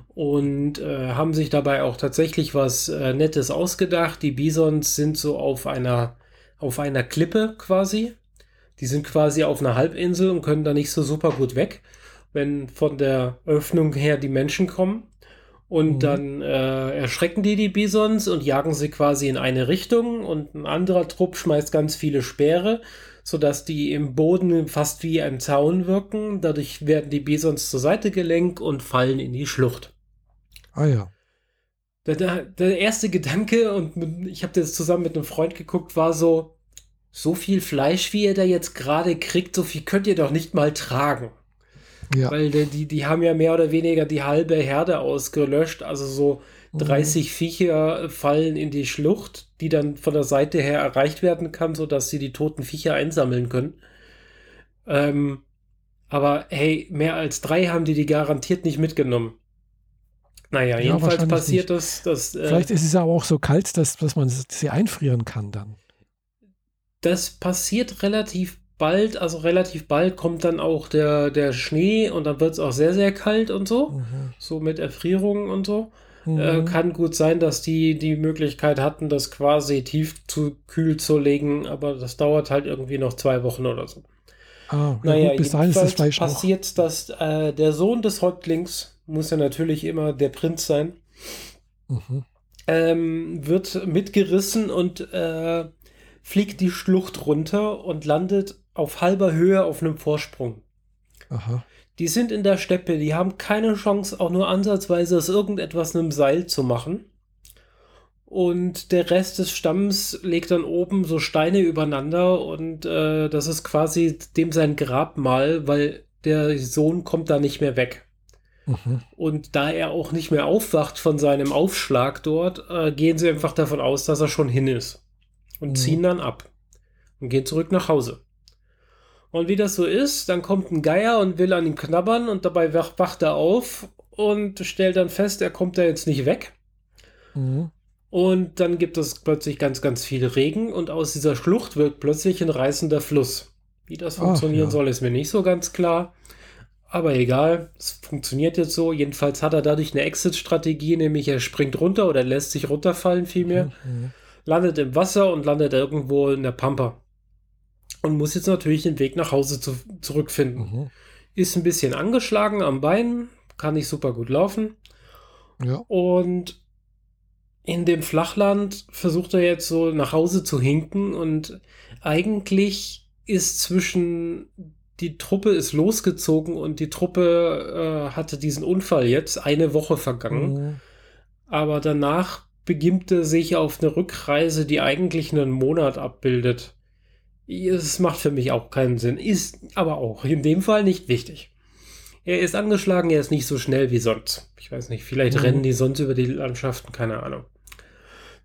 und 0.09 0.79
äh, 0.79 1.09
haben 1.09 1.33
sich 1.33 1.49
dabei 1.49 1.83
auch 1.83 1.97
tatsächlich 1.97 2.53
was 2.55 2.89
äh, 2.89 3.13
Nettes 3.13 3.51
ausgedacht. 3.51 4.21
Die 4.21 4.31
Bisons 4.31 4.95
sind 4.95 5.17
so 5.17 5.37
auf 5.37 5.67
einer, 5.67 6.15
auf 6.57 6.79
einer 6.79 7.03
Klippe 7.03 7.55
quasi. 7.57 8.13
Die 8.79 8.87
sind 8.87 9.05
quasi 9.05 9.43
auf 9.43 9.59
einer 9.59 9.75
Halbinsel 9.75 10.29
und 10.31 10.41
können 10.41 10.63
da 10.63 10.73
nicht 10.73 10.91
so 10.91 11.03
super 11.03 11.31
gut 11.31 11.55
weg, 11.55 11.81
wenn 12.33 12.67
von 12.67 12.97
der 12.97 13.37
Öffnung 13.45 13.93
her 13.93 14.17
die 14.17 14.29
Menschen 14.29 14.67
kommen. 14.67 15.03
Und 15.71 15.93
mhm. 15.93 15.99
dann 15.99 16.41
äh, 16.41 16.97
erschrecken 16.97 17.43
die 17.43 17.55
die 17.55 17.69
Bisons 17.69 18.27
und 18.27 18.43
jagen 18.43 18.73
sie 18.73 18.89
quasi 18.89 19.29
in 19.29 19.37
eine 19.37 19.69
Richtung 19.69 20.25
und 20.25 20.53
ein 20.53 20.65
anderer 20.65 21.07
Trupp 21.07 21.37
schmeißt 21.37 21.71
ganz 21.71 21.95
viele 21.95 22.23
Speere, 22.23 22.81
sodass 23.23 23.63
die 23.63 23.93
im 23.93 24.13
Boden 24.13 24.67
fast 24.67 25.01
wie 25.03 25.21
ein 25.21 25.39
Zaun 25.39 25.87
wirken. 25.87 26.41
Dadurch 26.41 26.85
werden 26.85 27.09
die 27.09 27.21
Bisons 27.21 27.69
zur 27.69 27.79
Seite 27.79 28.11
gelenkt 28.11 28.59
und 28.59 28.83
fallen 28.83 29.19
in 29.19 29.31
die 29.31 29.45
Schlucht. 29.45 29.90
Ah 30.73 30.85
ja. 30.85 31.11
Der, 32.05 32.15
der, 32.15 32.45
der 32.45 32.79
erste 32.79 33.09
Gedanke, 33.09 33.73
und 33.73 33.95
mit, 33.95 34.27
ich 34.27 34.43
habe 34.43 34.59
das 34.59 34.73
zusammen 34.73 35.03
mit 35.03 35.15
einem 35.15 35.25
Freund 35.25 35.55
geguckt, 35.55 35.95
war 35.95 36.13
so, 36.13 36.55
so 37.11 37.35
viel 37.35 37.61
Fleisch, 37.61 38.11
wie 38.13 38.25
ihr 38.25 38.33
da 38.33 38.43
jetzt 38.43 38.73
gerade 38.73 39.15
kriegt, 39.17 39.55
so 39.55 39.63
viel 39.63 39.81
könnt 39.81 40.07
ihr 40.07 40.15
doch 40.15 40.31
nicht 40.31 40.53
mal 40.53 40.73
tragen. 40.73 41.31
Ja. 42.15 42.31
Weil 42.31 42.49
die, 42.49 42.65
die, 42.65 42.87
die 42.87 43.05
haben 43.05 43.23
ja 43.23 43.33
mehr 43.33 43.53
oder 43.53 43.71
weniger 43.71 44.05
die 44.05 44.23
halbe 44.23 44.55
Herde 44.55 44.99
ausgelöscht. 44.99 45.83
Also 45.83 46.05
so 46.05 46.41
30 46.73 47.25
mhm. 47.25 47.29
Viecher 47.29 48.09
fallen 48.09 48.55
in 48.55 48.71
die 48.71 48.85
Schlucht, 48.85 49.47
die 49.61 49.69
dann 49.69 49.97
von 49.97 50.13
der 50.13 50.23
Seite 50.23 50.61
her 50.61 50.79
erreicht 50.79 51.21
werden 51.21 51.51
kann, 51.51 51.75
sodass 51.75 52.09
sie 52.09 52.19
die 52.19 52.33
toten 52.33 52.63
Viecher 52.63 52.93
einsammeln 52.93 53.49
können. 53.49 53.75
Ähm, 54.87 55.43
aber 56.09 56.45
hey, 56.49 56.87
mehr 56.91 57.15
als 57.15 57.41
drei 57.41 57.67
haben 57.67 57.85
die 57.85 57.93
die 57.93 58.05
garantiert 58.05 58.65
nicht 58.65 58.77
mitgenommen. 58.77 59.35
Naja, 60.51 60.77
ja, 60.77 60.83
jedenfalls 60.83 61.27
passiert 61.27 61.69
das. 61.69 62.03
Dass, 62.03 62.35
äh, 62.35 62.47
Vielleicht 62.47 62.71
ist 62.71 62.83
es 62.83 62.95
aber 62.95 63.11
auch 63.11 63.23
so 63.23 63.39
kalt, 63.39 63.75
dass, 63.77 63.95
dass 63.97 64.15
man 64.15 64.29
sie 64.29 64.69
einfrieren 64.69 65.25
kann 65.25 65.51
dann. 65.51 65.75
Das 67.01 67.31
passiert 67.31 68.03
relativ 68.03 68.59
bald, 68.77 69.17
also 69.17 69.39
relativ 69.39 69.87
bald 69.87 70.17
kommt 70.17 70.43
dann 70.43 70.59
auch 70.59 70.87
der, 70.87 71.29
der 71.29 71.53
Schnee 71.53 72.09
und 72.09 72.25
dann 72.25 72.39
wird 72.39 72.53
es 72.53 72.59
auch 72.59 72.71
sehr, 72.71 72.93
sehr 72.93 73.13
kalt 73.13 73.49
und 73.49 73.67
so. 73.67 73.89
Mhm. 73.89 74.33
So 74.39 74.59
mit 74.59 74.79
Erfrierungen 74.79 75.49
und 75.49 75.65
so. 75.65 75.91
Mhm. 76.25 76.39
Äh, 76.39 76.65
kann 76.65 76.93
gut 76.93 77.15
sein, 77.15 77.39
dass 77.39 77.61
die 77.61 77.97
die 77.97 78.15
Möglichkeit 78.15 78.79
hatten, 78.79 79.09
das 79.09 79.31
quasi 79.31 79.83
tief 79.83 80.15
zu 80.27 80.57
kühl 80.67 80.97
zu 80.97 81.17
legen, 81.17 81.65
aber 81.65 81.95
das 81.95 82.17
dauert 82.17 82.51
halt 82.51 82.65
irgendwie 82.65 82.97
noch 82.97 83.13
zwei 83.13 83.43
Wochen 83.43 83.65
oder 83.65 83.87
so. 83.87 84.03
Ah, 84.69 84.75
ja 84.75 84.99
naja, 85.03 85.29
gut, 85.29 85.37
bis 85.37 85.51
dahin 85.51 85.69
ist 85.69 85.81
das 85.81 85.93
Fleisch 85.93 86.19
passiert, 86.19 86.65
auch. 86.65 86.75
dass 86.75 87.09
äh, 87.09 87.53
der 87.53 87.73
Sohn 87.73 88.01
des 88.01 88.21
Häuptlings 88.21 88.90
muss 89.05 89.29
ja 89.29 89.37
natürlich 89.37 89.83
immer 89.83 90.13
der 90.13 90.29
Prinz 90.29 90.67
sein, 90.67 90.93
mhm. 91.87 92.23
ähm, 92.67 93.47
wird 93.47 93.85
mitgerissen 93.87 94.69
und 94.69 95.01
äh, 95.13 95.65
fliegt 96.21 96.61
die 96.61 96.71
Schlucht 96.71 97.25
runter 97.25 97.83
und 97.83 98.05
landet 98.05 98.55
auf 98.73 99.01
halber 99.01 99.33
Höhe 99.33 99.63
auf 99.63 99.81
einem 99.81 99.97
Vorsprung. 99.97 100.61
Aha. 101.29 101.63
Die 101.99 102.07
sind 102.07 102.31
in 102.31 102.43
der 102.43 102.57
Steppe, 102.57 102.97
die 102.97 103.13
haben 103.13 103.37
keine 103.37 103.75
Chance, 103.75 104.19
auch 104.19 104.29
nur 104.29 104.47
ansatzweise 104.47 105.17
aus 105.17 105.29
irgendetwas 105.29 105.95
einem 105.95 106.11
Seil 106.11 106.45
zu 106.47 106.63
machen. 106.63 107.05
Und 108.25 108.93
der 108.93 109.11
Rest 109.11 109.39
des 109.39 109.51
Stamms 109.51 110.17
legt 110.23 110.51
dann 110.51 110.63
oben 110.63 111.03
so 111.03 111.19
Steine 111.19 111.59
übereinander 111.59 112.39
und 112.45 112.85
äh, 112.85 113.27
das 113.27 113.47
ist 113.47 113.63
quasi 113.63 114.17
dem 114.37 114.53
sein 114.53 114.77
Grabmal, 114.77 115.67
weil 115.67 116.05
der 116.23 116.57
Sohn 116.57 117.03
kommt 117.03 117.29
da 117.29 117.39
nicht 117.39 117.59
mehr 117.59 117.75
weg. 117.75 118.07
Mhm. 118.65 119.01
Und 119.17 119.55
da 119.55 119.71
er 119.71 119.91
auch 119.91 120.11
nicht 120.11 120.31
mehr 120.31 120.45
aufwacht 120.45 120.99
von 120.99 121.17
seinem 121.17 121.51
Aufschlag 121.51 122.23
dort, 122.23 122.63
äh, 122.69 122.91
gehen 122.91 123.17
sie 123.17 123.29
einfach 123.29 123.53
davon 123.53 123.81
aus, 123.81 124.05
dass 124.05 124.21
er 124.21 124.27
schon 124.27 124.49
hin 124.49 124.67
ist. 124.67 125.03
Und 125.59 125.69
Mhm. 125.69 125.75
ziehen 125.75 126.03
dann 126.03 126.19
ab. 126.19 126.49
Und 127.19 127.29
gehen 127.29 127.45
zurück 127.45 127.71
nach 127.71 127.87
Hause. 127.87 128.21
Und 129.31 129.47
wie 129.47 129.55
das 129.55 129.75
so 129.75 129.85
ist, 129.85 130.27
dann 130.29 130.41
kommt 130.41 130.71
ein 130.71 130.81
Geier 130.81 131.19
und 131.19 131.37
will 131.37 131.53
an 131.53 131.65
ihm 131.65 131.75
knabbern 131.75 132.27
und 132.27 132.43
dabei 132.45 132.73
wach, 132.73 132.93
wacht 132.97 133.21
er 133.21 133.35
auf 133.35 133.87
und 134.09 134.59
stellt 134.59 134.97
dann 134.97 135.09
fest, 135.09 135.41
er 135.41 135.49
kommt 135.51 135.77
da 135.77 135.83
jetzt 135.83 136.05
nicht 136.05 136.25
weg. 136.25 136.53
Mhm. 137.33 137.71
Und 138.09 138.59
dann 138.59 138.77
gibt 138.77 138.97
es 138.97 139.19
plötzlich 139.19 139.57
ganz, 139.57 139.81
ganz 139.81 140.03
viel 140.03 140.25
Regen 140.25 140.73
und 140.73 140.89
aus 140.89 141.13
dieser 141.13 141.37
Schlucht 141.37 141.77
wird 141.77 142.01
plötzlich 142.01 142.43
ein 142.43 142.49
reißender 142.49 142.99
Fluss. 142.99 143.53
Wie 143.85 143.95
das 143.95 144.19
Ach, 144.19 144.23
funktionieren 144.23 144.65
ja. 144.65 144.71
soll, 144.71 144.89
ist 144.89 144.99
mir 145.01 145.11
nicht 145.11 145.29
so 145.29 145.43
ganz 145.43 145.71
klar. 145.71 146.13
Aber 146.93 147.15
egal, 147.15 147.71
es 147.79 147.91
funktioniert 148.03 148.57
jetzt 148.57 148.73
so. 148.73 148.91
Jedenfalls 148.91 149.41
hat 149.41 149.53
er 149.53 149.61
dadurch 149.61 149.93
eine 149.93 150.01
Exit-Strategie, 150.03 150.97
nämlich 150.97 151.25
er 151.29 151.39
springt 151.39 151.79
runter 151.79 152.09
oder 152.09 152.21
lässt 152.21 152.51
sich 152.51 152.69
runterfallen 152.69 153.25
vielmehr, 153.25 153.71
Mhm. 153.85 154.11
landet 154.43 154.77
im 154.77 154.93
Wasser 154.93 155.31
und 155.31 155.45
landet 155.45 155.71
irgendwo 155.71 156.29
in 156.31 156.43
der 156.43 156.51
Pampa. 156.51 157.01
Und 158.01 158.17
muss 158.17 158.33
jetzt 158.33 158.47
natürlich 158.47 158.83
den 158.83 158.99
Weg 158.99 159.15
nach 159.15 159.31
Hause 159.31 159.61
zu, 159.61 159.77
zurückfinden. 160.01 160.63
Mhm. 160.63 160.91
Ist 161.33 161.55
ein 161.55 161.63
bisschen 161.63 161.93
angeschlagen 161.93 162.61
am 162.61 162.81
Bein, 162.81 163.29
kann 163.57 163.75
nicht 163.75 163.87
super 163.87 164.11
gut 164.11 164.27
laufen. 164.27 164.75
Ja. 165.63 165.75
Und 165.87 166.61
in 167.63 167.85
dem 167.85 168.01
Flachland 168.03 168.85
versucht 168.89 169.33
er 169.33 169.41
jetzt 169.41 169.69
so 169.69 169.91
nach 169.91 170.11
Hause 170.11 170.43
zu 170.43 170.59
hinken 170.59 171.13
und 171.13 171.61
eigentlich 172.01 173.07
ist 173.25 173.59
zwischen 173.61 174.49
die 175.01 175.17
Truppe 175.17 175.49
ist 175.49 175.73
losgezogen 175.73 176.55
und 176.55 176.79
die 176.79 176.89
Truppe 176.89 178.07
äh, 178.11 178.15
hatte 178.15 178.37
diesen 178.37 178.63
Unfall 178.63 179.07
jetzt 179.07 179.37
eine 179.45 179.73
Woche 179.73 179.97
vergangen, 179.97 180.53
Mhm. 180.53 180.75
aber 181.47 181.79
danach 181.81 182.43
begibt 182.65 183.11
er 183.11 183.23
sich 183.25 183.55
auf 183.55 183.81
eine 183.81 183.95
Rückreise, 183.95 184.65
die 184.65 184.79
eigentlich 184.79 185.33
einen 185.33 185.51
Monat 185.51 185.97
abbildet. 185.97 186.75
Es 187.47 187.99
macht 187.99 188.19
für 188.19 188.31
mich 188.31 188.51
auch 188.51 188.69
keinen 188.69 188.97
Sinn, 188.99 189.17
ist 189.17 189.59
aber 189.75 189.97
auch 189.97 190.23
in 190.23 190.43
dem 190.43 190.61
Fall 190.61 190.83
nicht 190.83 191.09
wichtig. 191.09 191.51
Er 192.23 192.39
ist 192.39 192.55
angeschlagen, 192.55 193.09
er 193.09 193.19
ist 193.19 193.31
nicht 193.31 193.47
so 193.47 193.57
schnell 193.57 193.89
wie 193.89 193.97
sonst. 193.97 194.51
Ich 194.59 194.71
weiß 194.71 194.89
nicht, 194.89 195.03
vielleicht 195.03 195.37
Mhm. 195.37 195.41
rennen 195.43 195.63
die 195.63 195.73
sonst 195.73 195.99
über 195.99 196.13
die 196.13 196.27
Landschaften, 196.27 196.91
keine 196.91 197.23
Ahnung. 197.23 197.45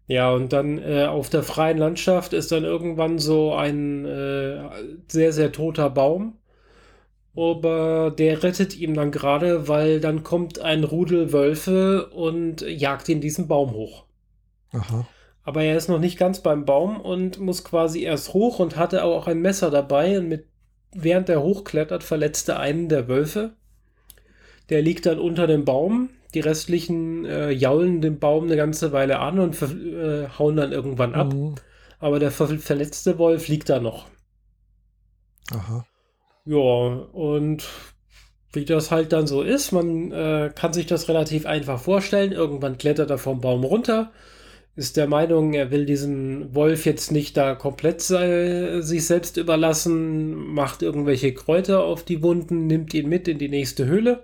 Ja, 0.08 0.32
und 0.32 0.52
dann 0.52 0.78
äh, 0.78 1.04
auf 1.04 1.28
der 1.30 1.42
freien 1.42 1.78
Landschaft 1.78 2.32
ist 2.32 2.52
dann 2.52 2.64
irgendwann 2.64 3.18
so 3.18 3.54
ein 3.54 4.04
äh, 4.06 4.62
sehr, 5.08 5.32
sehr 5.32 5.52
toter 5.52 5.90
Baum. 5.90 6.38
Aber 7.36 8.10
der 8.16 8.42
rettet 8.42 8.76
ihm 8.76 8.94
dann 8.94 9.10
gerade, 9.10 9.68
weil 9.68 10.00
dann 10.00 10.22
kommt 10.22 10.58
ein 10.58 10.84
Rudel 10.84 11.32
Wölfe 11.32 12.06
und 12.06 12.62
jagt 12.62 13.08
ihn 13.10 13.20
diesen 13.20 13.46
Baum 13.46 13.72
hoch. 13.72 14.04
Aha. 14.72 15.06
Aber 15.42 15.62
er 15.62 15.76
ist 15.76 15.88
noch 15.88 16.00
nicht 16.00 16.18
ganz 16.18 16.40
beim 16.40 16.64
Baum 16.64 17.00
und 17.00 17.38
muss 17.38 17.62
quasi 17.62 18.02
erst 18.02 18.32
hoch 18.32 18.58
und 18.58 18.76
hatte 18.76 19.04
auch 19.04 19.26
ein 19.26 19.40
Messer 19.40 19.70
dabei. 19.70 20.18
Und 20.18 20.28
mit, 20.28 20.46
während 20.92 21.28
er 21.28 21.42
hochklettert, 21.42 22.02
verletzt 22.02 22.48
er 22.48 22.58
einen 22.58 22.88
der 22.88 23.06
Wölfe. 23.06 23.52
Der 24.70 24.82
liegt 24.82 25.06
dann 25.06 25.18
unter 25.18 25.46
dem 25.46 25.64
Baum. 25.64 26.10
Die 26.34 26.40
restlichen 26.40 27.24
äh, 27.26 27.50
jaulen 27.50 28.00
den 28.00 28.18
Baum 28.18 28.44
eine 28.44 28.56
ganze 28.56 28.92
Weile 28.92 29.20
an 29.20 29.38
und 29.38 29.60
äh, 29.62 30.26
hauen 30.38 30.56
dann 30.56 30.72
irgendwann 30.72 31.14
ab. 31.14 31.32
Mhm. 31.32 31.54
Aber 31.98 32.18
der 32.18 32.30
ver 32.30 32.48
verletzte 32.48 33.18
Wolf 33.18 33.46
liegt 33.46 33.68
da 33.68 33.78
noch. 33.78 34.06
Aha. 35.52 35.86
Ja, 36.46 36.56
und 36.56 37.64
wie 38.52 38.64
das 38.64 38.90
halt 38.90 39.12
dann 39.12 39.26
so 39.26 39.42
ist, 39.42 39.72
man 39.72 40.12
äh, 40.12 40.50
kann 40.54 40.72
sich 40.72 40.86
das 40.86 41.08
relativ 41.08 41.44
einfach 41.44 41.80
vorstellen. 41.80 42.32
Irgendwann 42.32 42.78
klettert 42.78 43.10
er 43.10 43.18
vom 43.18 43.40
Baum 43.40 43.64
runter, 43.64 44.12
ist 44.76 44.96
der 44.96 45.08
Meinung, 45.08 45.54
er 45.54 45.70
will 45.72 45.86
diesen 45.86 46.54
Wolf 46.54 46.86
jetzt 46.86 47.10
nicht 47.10 47.36
da 47.36 47.54
komplett 47.56 48.00
sei, 48.00 48.80
sich 48.80 49.06
selbst 49.06 49.36
überlassen, 49.38 50.34
macht 50.36 50.82
irgendwelche 50.82 51.34
Kräuter 51.34 51.84
auf 51.84 52.04
die 52.04 52.22
Wunden, 52.22 52.66
nimmt 52.66 52.94
ihn 52.94 53.08
mit 53.08 53.26
in 53.26 53.38
die 53.38 53.48
nächste 53.48 53.86
Höhle 53.86 54.22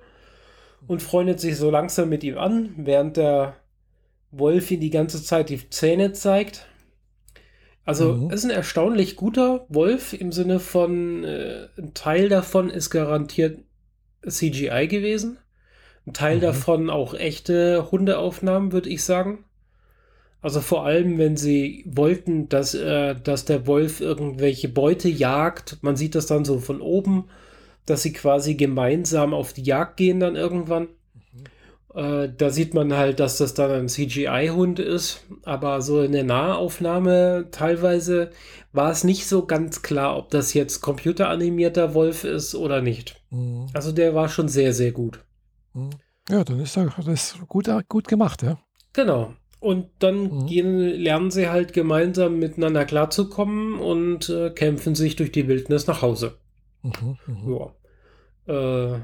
und 0.86 1.02
freundet 1.02 1.40
sich 1.40 1.56
so 1.56 1.70
langsam 1.70 2.08
mit 2.08 2.22
ihm 2.22 2.38
an, 2.38 2.74
während 2.76 3.16
der 3.16 3.56
Wolf 4.30 4.70
ihm 4.70 4.80
die 4.80 4.90
ganze 4.90 5.22
Zeit 5.24 5.50
die 5.50 5.68
Zähne 5.70 6.12
zeigt. 6.12 6.66
Also 7.84 8.14
Mhm. 8.14 8.30
ist 8.30 8.44
ein 8.44 8.50
erstaunlich 8.50 9.16
guter 9.16 9.66
Wolf 9.68 10.12
im 10.12 10.32
Sinne 10.32 10.60
von, 10.60 11.24
äh, 11.24 11.68
ein 11.76 11.94
Teil 11.94 12.28
davon 12.28 12.70
ist 12.70 12.90
garantiert 12.90 13.58
CGI 14.26 14.86
gewesen. 14.86 15.38
Ein 16.06 16.12
Teil 16.12 16.36
Mhm. 16.36 16.42
davon 16.42 16.90
auch 16.90 17.14
echte 17.14 17.90
Hundeaufnahmen, 17.90 18.72
würde 18.72 18.88
ich 18.88 19.02
sagen. 19.04 19.44
Also 20.40 20.60
vor 20.60 20.84
allem, 20.84 21.18
wenn 21.18 21.36
sie 21.36 21.84
wollten, 21.86 22.48
dass, 22.48 22.74
äh, 22.74 23.14
dass 23.14 23.44
der 23.44 23.66
Wolf 23.66 24.00
irgendwelche 24.00 24.68
Beute 24.68 25.08
jagt. 25.08 25.78
Man 25.82 25.96
sieht 25.96 26.14
das 26.16 26.26
dann 26.26 26.44
so 26.44 26.58
von 26.58 26.80
oben, 26.80 27.28
dass 27.86 28.02
sie 28.02 28.12
quasi 28.12 28.54
gemeinsam 28.54 29.34
auf 29.34 29.52
die 29.52 29.62
Jagd 29.62 29.96
gehen 29.96 30.18
dann 30.20 30.34
irgendwann. 30.36 30.88
Äh, 31.94 32.28
da 32.36 32.50
sieht 32.50 32.72
man 32.74 32.94
halt, 32.94 33.20
dass 33.20 33.36
das 33.38 33.54
dann 33.54 33.70
ein 33.70 33.88
CGI-Hund 33.88 34.78
ist, 34.78 35.24
aber 35.44 35.82
so 35.82 36.00
in 36.02 36.12
der 36.12 36.24
Nahaufnahme 36.24 37.48
teilweise 37.50 38.30
war 38.72 38.90
es 38.90 39.04
nicht 39.04 39.26
so 39.26 39.44
ganz 39.46 39.82
klar, 39.82 40.16
ob 40.16 40.30
das 40.30 40.54
jetzt 40.54 40.80
computeranimierter 40.80 41.92
Wolf 41.94 42.24
ist 42.24 42.54
oder 42.54 42.80
nicht. 42.80 43.22
Mhm. 43.30 43.66
Also 43.74 43.92
der 43.92 44.14
war 44.14 44.28
schon 44.28 44.48
sehr, 44.48 44.72
sehr 44.72 44.92
gut. 44.92 45.20
Mhm. 45.74 45.90
Ja, 46.30 46.44
dann 46.44 46.60
ist 46.60 46.76
das 46.76 47.36
gut, 47.48 47.68
gut 47.88 48.08
gemacht, 48.08 48.42
ja. 48.42 48.58
Genau. 48.92 49.34
Und 49.60 49.88
dann 50.00 50.22
Mhm. 50.24 50.46
gehen, 50.46 50.78
lernen 50.78 51.30
sie 51.30 51.48
halt 51.48 51.72
gemeinsam 51.72 52.38
miteinander 52.38 52.84
klarzukommen 52.84 53.78
und 53.78 54.28
äh, 54.28 54.50
kämpfen 54.50 54.94
sich 54.94 55.14
durch 55.16 55.30
die 55.30 55.46
Wildnis 55.46 55.86
nach 55.86 56.02
Hause. 56.02 56.38
Mhm. 56.82 57.18
Mhm. 57.26 57.58
Ja. 58.46 58.94
Äh, 58.94 59.00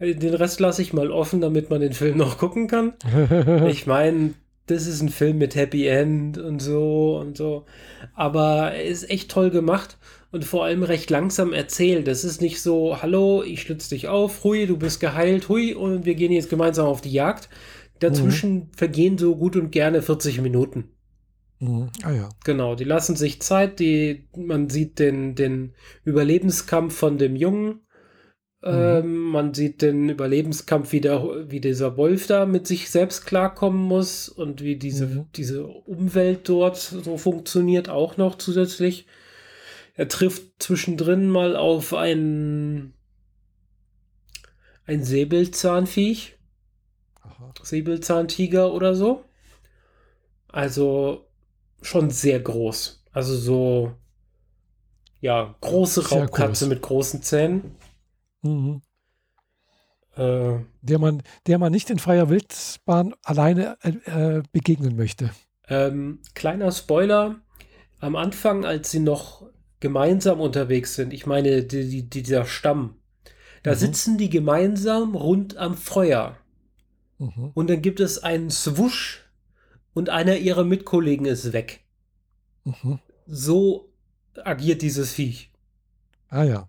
den 0.00 0.34
Rest 0.34 0.60
lasse 0.60 0.82
ich 0.82 0.92
mal 0.92 1.10
offen, 1.10 1.40
damit 1.40 1.70
man 1.70 1.80
den 1.80 1.92
Film 1.92 2.16
noch 2.16 2.38
gucken 2.38 2.66
kann. 2.66 2.94
Ich 3.68 3.86
meine, 3.86 4.34
das 4.66 4.86
ist 4.86 5.02
ein 5.02 5.08
Film 5.08 5.38
mit 5.38 5.54
Happy 5.54 5.86
End 5.86 6.38
und 6.38 6.60
so 6.60 7.18
und 7.18 7.36
so. 7.36 7.66
Aber 8.14 8.72
er 8.72 8.84
ist 8.84 9.08
echt 9.10 9.30
toll 9.30 9.50
gemacht 9.50 9.98
und 10.30 10.44
vor 10.44 10.64
allem 10.64 10.82
recht 10.82 11.10
langsam 11.10 11.52
erzählt. 11.52 12.06
Das 12.06 12.24
ist 12.24 12.40
nicht 12.40 12.62
so, 12.62 13.02
hallo, 13.02 13.42
ich 13.42 13.62
schlitz 13.62 13.88
dich 13.88 14.08
auf, 14.08 14.44
hui, 14.44 14.66
du 14.66 14.76
bist 14.76 15.00
geheilt, 15.00 15.48
hui, 15.48 15.74
und 15.74 16.04
wir 16.04 16.14
gehen 16.14 16.32
jetzt 16.32 16.50
gemeinsam 16.50 16.86
auf 16.86 17.00
die 17.00 17.12
Jagd. 17.12 17.48
Dazwischen 17.98 18.70
vergehen 18.76 19.18
so 19.18 19.36
gut 19.36 19.56
und 19.56 19.70
gerne 19.70 20.00
40 20.00 20.40
Minuten. 20.40 20.84
Mhm. 21.58 21.90
Ah 22.02 22.12
ja. 22.12 22.28
Genau, 22.44 22.74
die 22.74 22.84
lassen 22.84 23.16
sich 23.16 23.42
Zeit, 23.42 23.78
die, 23.78 24.24
man 24.34 24.70
sieht 24.70 24.98
den, 24.98 25.34
den 25.34 25.74
Überlebenskampf 26.04 26.94
von 26.94 27.18
dem 27.18 27.36
Jungen. 27.36 27.80
Ähm, 28.62 29.22
man 29.24 29.54
sieht 29.54 29.80
den 29.80 30.10
Überlebenskampf, 30.10 30.92
wie, 30.92 31.00
der, 31.00 31.50
wie 31.50 31.60
dieser 31.60 31.96
Wolf 31.96 32.26
da 32.26 32.44
mit 32.44 32.66
sich 32.66 32.90
selbst 32.90 33.24
klarkommen 33.24 33.80
muss 33.80 34.28
und 34.28 34.60
wie 34.62 34.76
diese, 34.76 35.06
Mhm. 35.06 35.26
diese 35.34 35.66
Umwelt 35.66 36.46
dort 36.48 36.76
so 36.76 37.16
funktioniert, 37.16 37.88
auch 37.88 38.18
noch 38.18 38.36
zusätzlich. 38.36 39.06
Er 39.94 40.08
trifft 40.08 40.62
zwischendrin 40.62 41.28
mal 41.28 41.56
auf 41.56 41.94
ein, 41.94 42.92
ein 44.84 45.04
Säbelzahnviech, 45.04 46.36
Aha. 47.22 47.52
Säbelzahntiger 47.62 48.72
oder 48.74 48.94
so. 48.94 49.24
Also 50.48 51.26
schon 51.80 52.10
sehr 52.10 52.40
groß. 52.40 53.04
Also 53.12 53.36
so, 53.36 53.92
ja, 55.20 55.54
große 55.60 56.08
Raubkatze 56.10 56.64
groß. 56.64 56.68
mit 56.68 56.82
großen 56.82 57.22
Zähnen. 57.22 57.74
Mhm. 58.42 58.82
Äh, 60.16 60.58
Der, 60.82 60.98
man, 60.98 61.22
der 61.46 61.58
man 61.58 61.72
nicht 61.72 61.90
in 61.90 61.98
freier 61.98 62.28
Wildbahn 62.28 63.14
alleine 63.22 63.76
äh, 63.82 64.38
äh, 64.38 64.42
begegnen 64.52 64.96
möchte. 64.96 65.30
ähm, 65.68 66.20
kleiner 66.34 66.72
Spoiler, 66.72 67.40
am 68.00 68.16
Anfang, 68.16 68.64
als 68.64 68.90
sie 68.90 69.00
noch 69.00 69.46
gemeinsam 69.80 70.40
unterwegs 70.40 70.94
sind, 70.94 71.12
ich 71.12 71.26
meine, 71.26 71.62
die, 71.64 71.88
die, 71.88 72.08
dieser 72.10 72.44
Stamm, 72.46 72.96
da 73.62 73.74
Mhm. 73.74 73.76
sitzen 73.76 74.18
die 74.18 74.30
gemeinsam 74.30 75.14
rund 75.14 75.56
am 75.56 75.76
Feuer. 75.76 76.36
Mhm. 77.18 77.54
Und 77.54 77.70
dann 77.70 77.82
gibt 77.82 78.00
es 78.00 78.18
einen 78.22 78.50
Swusch 78.50 79.24
und 79.94 80.08
einer 80.10 80.36
ihrer 80.36 80.64
Mitkollegen 80.64 81.26
ist 81.26 81.52
weg. 81.52 81.84
Mhm. 82.64 83.00
so 83.26 83.92
agiert 84.44 84.82
dieses 84.82 85.12
Viech. 85.12 85.52
Ah 86.28 86.44
ja. 86.44 86.68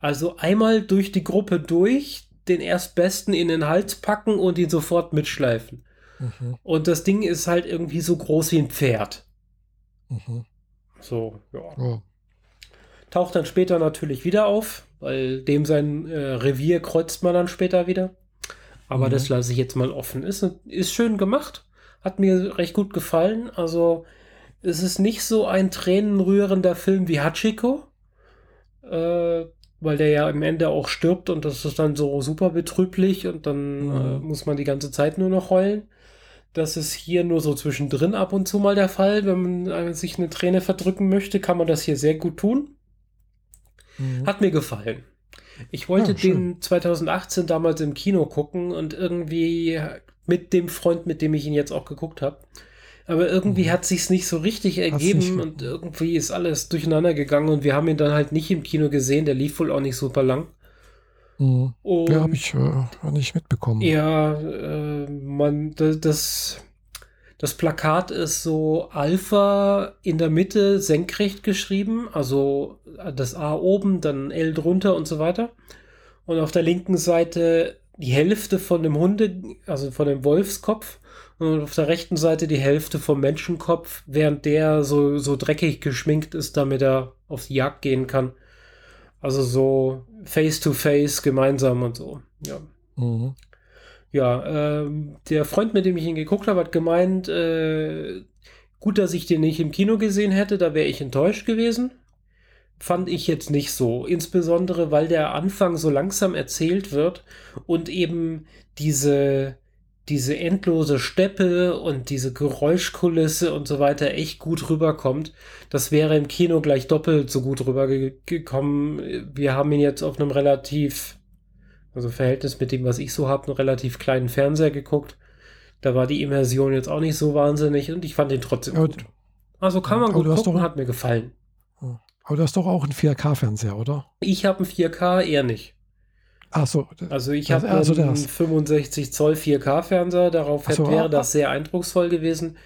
Also 0.00 0.36
einmal 0.38 0.82
durch 0.82 1.12
die 1.12 1.24
Gruppe 1.24 1.60
durch, 1.60 2.28
den 2.48 2.60
Erstbesten 2.60 3.34
in 3.34 3.48
den 3.48 3.68
Hals 3.68 3.96
packen 3.96 4.38
und 4.38 4.58
ihn 4.58 4.70
sofort 4.70 5.12
mitschleifen. 5.12 5.84
Mhm. 6.18 6.56
Und 6.62 6.88
das 6.88 7.04
Ding 7.04 7.22
ist 7.22 7.46
halt 7.46 7.66
irgendwie 7.66 8.00
so 8.00 8.16
groß 8.16 8.52
wie 8.52 8.58
ein 8.58 8.70
Pferd. 8.70 9.26
Mhm. 10.08 10.44
So, 11.00 11.40
ja. 11.52 11.60
Oh. 11.78 12.02
Taucht 13.10 13.34
dann 13.34 13.46
später 13.46 13.78
natürlich 13.78 14.24
wieder 14.24 14.46
auf, 14.46 14.86
weil 15.00 15.42
dem 15.42 15.64
sein 15.64 16.08
äh, 16.08 16.18
Revier 16.18 16.80
kreuzt 16.80 17.22
man 17.22 17.34
dann 17.34 17.48
später 17.48 17.86
wieder. 17.86 18.14
Aber 18.88 19.06
mhm. 19.06 19.10
das 19.12 19.28
lasse 19.28 19.52
ich 19.52 19.58
jetzt 19.58 19.76
mal 19.76 19.90
offen. 19.90 20.22
Ist, 20.22 20.42
ist 20.66 20.92
schön 20.92 21.18
gemacht. 21.18 21.64
Hat 22.02 22.18
mir 22.18 22.58
recht 22.58 22.74
gut 22.74 22.92
gefallen. 22.92 23.50
Also, 23.50 24.04
es 24.62 24.82
ist 24.82 24.98
nicht 24.98 25.22
so 25.22 25.46
ein 25.46 25.70
tränenrührender 25.70 26.74
Film 26.74 27.08
wie 27.08 27.20
Hachiko. 27.20 27.84
Äh, 28.82 29.46
weil 29.80 29.96
der 29.96 30.08
ja 30.08 30.28
am 30.28 30.42
Ende 30.42 30.68
auch 30.68 30.88
stirbt 30.88 31.30
und 31.30 31.44
das 31.44 31.64
ist 31.64 31.78
dann 31.78 31.96
so 31.96 32.20
super 32.20 32.50
betrüblich 32.50 33.26
und 33.26 33.46
dann 33.46 33.86
mhm. 33.86 33.90
äh, 33.90 34.18
muss 34.18 34.46
man 34.46 34.56
die 34.56 34.64
ganze 34.64 34.90
Zeit 34.90 35.18
nur 35.18 35.28
noch 35.28 35.50
heulen. 35.50 35.88
Das 36.52 36.76
ist 36.76 36.92
hier 36.92 37.24
nur 37.24 37.40
so 37.40 37.54
zwischendrin 37.54 38.14
ab 38.14 38.32
und 38.32 38.48
zu 38.48 38.58
mal 38.58 38.74
der 38.74 38.88
Fall. 38.88 39.24
Wenn 39.24 39.42
man 39.42 39.88
äh, 39.88 39.94
sich 39.94 40.18
eine 40.18 40.30
Träne 40.30 40.60
verdrücken 40.60 41.08
möchte, 41.08 41.40
kann 41.40 41.56
man 41.56 41.66
das 41.66 41.82
hier 41.82 41.96
sehr 41.96 42.16
gut 42.16 42.36
tun. 42.36 42.76
Mhm. 43.98 44.26
Hat 44.26 44.40
mir 44.40 44.50
gefallen. 44.50 45.04
Ich 45.70 45.88
wollte 45.88 46.12
ja, 46.12 46.18
den 46.18 46.60
2018 46.60 47.46
damals 47.46 47.80
im 47.80 47.94
Kino 47.94 48.26
gucken 48.26 48.72
und 48.72 48.94
irgendwie 48.94 49.80
mit 50.26 50.52
dem 50.52 50.68
Freund, 50.68 51.06
mit 51.06 51.22
dem 51.22 51.34
ich 51.34 51.46
ihn 51.46 51.52
jetzt 51.54 51.72
auch 51.72 51.84
geguckt 51.84 52.22
habe. 52.22 52.38
Aber 53.10 53.28
irgendwie 53.28 53.64
mhm. 53.64 53.70
hat 53.72 53.84
sich's 53.84 54.08
nicht 54.08 54.28
so 54.28 54.38
richtig 54.38 54.78
ergeben 54.78 55.40
und 55.40 55.62
irgendwie 55.62 56.14
ist 56.14 56.30
alles 56.30 56.68
durcheinander 56.68 57.12
gegangen 57.12 57.48
und 57.48 57.64
wir 57.64 57.74
haben 57.74 57.88
ihn 57.88 57.96
dann 57.96 58.12
halt 58.12 58.30
nicht 58.30 58.52
im 58.52 58.62
Kino 58.62 58.88
gesehen. 58.88 59.24
Der 59.24 59.34
lief 59.34 59.58
wohl 59.58 59.72
auch 59.72 59.80
nicht 59.80 59.96
super 59.96 60.22
lang. 60.22 60.46
Mhm. 61.38 61.74
ja, 61.82 62.20
habe 62.20 62.34
ich 62.34 62.54
äh, 62.54 63.10
nicht 63.10 63.34
mitbekommen. 63.34 63.80
Ja, 63.80 64.34
äh, 64.34 65.10
man, 65.10 65.74
das, 65.74 66.60
das 67.38 67.54
Plakat 67.54 68.12
ist 68.12 68.44
so 68.44 68.90
Alpha 68.92 69.94
in 70.02 70.16
der 70.16 70.30
Mitte 70.30 70.78
senkrecht 70.78 71.42
geschrieben, 71.42 72.08
also 72.12 72.78
das 73.16 73.34
A 73.34 73.54
oben, 73.54 74.00
dann 74.00 74.30
L 74.30 74.54
drunter 74.54 74.94
und 74.94 75.08
so 75.08 75.18
weiter. 75.18 75.50
Und 76.26 76.38
auf 76.38 76.52
der 76.52 76.62
linken 76.62 76.96
Seite 76.96 77.76
die 77.96 78.12
Hälfte 78.12 78.60
von 78.60 78.84
dem 78.84 78.96
Hunde, 78.96 79.42
also 79.66 79.90
von 79.90 80.06
dem 80.06 80.22
Wolfskopf 80.22 81.00
und 81.40 81.62
auf 81.62 81.74
der 81.74 81.88
rechten 81.88 82.18
Seite 82.18 82.46
die 82.46 82.58
Hälfte 82.58 82.98
vom 82.98 83.20
Menschenkopf, 83.20 84.02
während 84.06 84.44
der 84.44 84.84
so, 84.84 85.16
so 85.16 85.36
dreckig 85.36 85.80
geschminkt 85.80 86.34
ist, 86.34 86.56
damit 86.58 86.82
er 86.82 87.14
auf 87.28 87.46
die 87.46 87.54
Jagd 87.54 87.80
gehen 87.80 88.06
kann. 88.06 88.32
Also 89.22 89.42
so 89.42 90.04
face 90.24 90.60
to 90.60 90.74
face 90.74 91.22
gemeinsam 91.22 91.82
und 91.82 91.96
so. 91.96 92.20
Ja. 92.46 92.60
Mhm. 92.96 93.34
Ja, 94.12 94.82
ähm, 94.82 95.16
der 95.30 95.46
Freund, 95.46 95.72
mit 95.72 95.86
dem 95.86 95.96
ich 95.96 96.04
ihn 96.04 96.14
geguckt 96.14 96.46
habe, 96.46 96.60
hat 96.60 96.72
gemeint, 96.72 97.28
äh, 97.28 98.22
gut, 98.78 98.98
dass 98.98 99.14
ich 99.14 99.24
den 99.24 99.40
nicht 99.40 99.60
im 99.60 99.70
Kino 99.70 99.96
gesehen 99.96 100.32
hätte, 100.32 100.58
da 100.58 100.74
wäre 100.74 100.88
ich 100.88 101.00
enttäuscht 101.00 101.46
gewesen. 101.46 101.92
Fand 102.78 103.08
ich 103.08 103.26
jetzt 103.26 103.50
nicht 103.50 103.72
so. 103.72 104.04
Insbesondere, 104.04 104.90
weil 104.90 105.08
der 105.08 105.32
Anfang 105.32 105.78
so 105.78 105.88
langsam 105.88 106.34
erzählt 106.34 106.92
wird 106.92 107.24
und 107.66 107.88
eben 107.88 108.46
diese, 108.78 109.56
diese 110.10 110.36
endlose 110.36 110.98
Steppe 110.98 111.80
und 111.80 112.10
diese 112.10 112.32
Geräuschkulisse 112.32 113.54
und 113.54 113.68
so 113.68 113.78
weiter 113.78 114.10
echt 114.10 114.40
gut 114.40 114.68
rüberkommt. 114.68 115.32
Das 115.70 115.92
wäre 115.92 116.16
im 116.16 116.28
Kino 116.28 116.60
gleich 116.60 116.88
doppelt 116.88 117.30
so 117.30 117.42
gut 117.42 117.64
rübergekommen. 117.64 119.30
Wir 119.34 119.54
haben 119.54 119.70
ihn 119.70 119.80
jetzt 119.80 120.02
auf 120.02 120.18
einem 120.18 120.32
relativ, 120.32 121.16
also 121.94 122.08
Verhältnis 122.08 122.58
mit 122.58 122.72
dem, 122.72 122.84
was 122.84 122.98
ich 122.98 123.14
so 123.14 123.28
habe, 123.28 123.46
einen 123.46 123.56
relativ 123.56 123.98
kleinen 123.98 124.28
Fernseher 124.28 124.72
geguckt. 124.72 125.16
Da 125.80 125.94
war 125.94 126.06
die 126.06 126.22
Immersion 126.22 126.72
jetzt 126.72 126.88
auch 126.88 127.00
nicht 127.00 127.16
so 127.16 127.32
wahnsinnig 127.32 127.92
und 127.92 128.04
ich 128.04 128.14
fand 128.14 128.32
ihn 128.32 128.40
trotzdem 128.40 128.74
ja, 128.74 128.80
gut. 128.80 129.06
Also 129.60 129.80
kann 129.80 130.00
man 130.00 130.12
gut 130.12 130.26
gucken, 130.26 130.54
doch, 130.54 130.60
hat 130.60 130.76
mir 130.76 130.86
gefallen. 130.86 131.32
Aber 132.24 132.36
du 132.36 132.42
hast 132.42 132.56
doch 132.56 132.66
auch 132.66 132.84
einen 132.84 132.92
4K-Fernseher, 132.92 133.76
oder? 133.76 134.06
Ich 134.20 134.44
habe 134.44 134.58
einen 134.58 134.68
4K, 134.68 135.22
eher 135.22 135.42
nicht. 135.42 135.74
Ach 136.50 136.66
so. 136.66 136.88
Also 137.10 137.32
ich 137.32 137.52
habe 137.52 137.68
also 137.68 137.94
einen 137.94 138.16
65 138.16 139.12
Zoll 139.12 139.34
4K-Fernseher, 139.34 140.30
darauf 140.30 140.66
so, 140.68 140.88
wäre 140.88 141.04
ah, 141.04 141.08
das 141.08 141.28
ah. 141.28 141.30
sehr 141.30 141.50
eindrucksvoll 141.50 142.08
gewesen. 142.08 142.56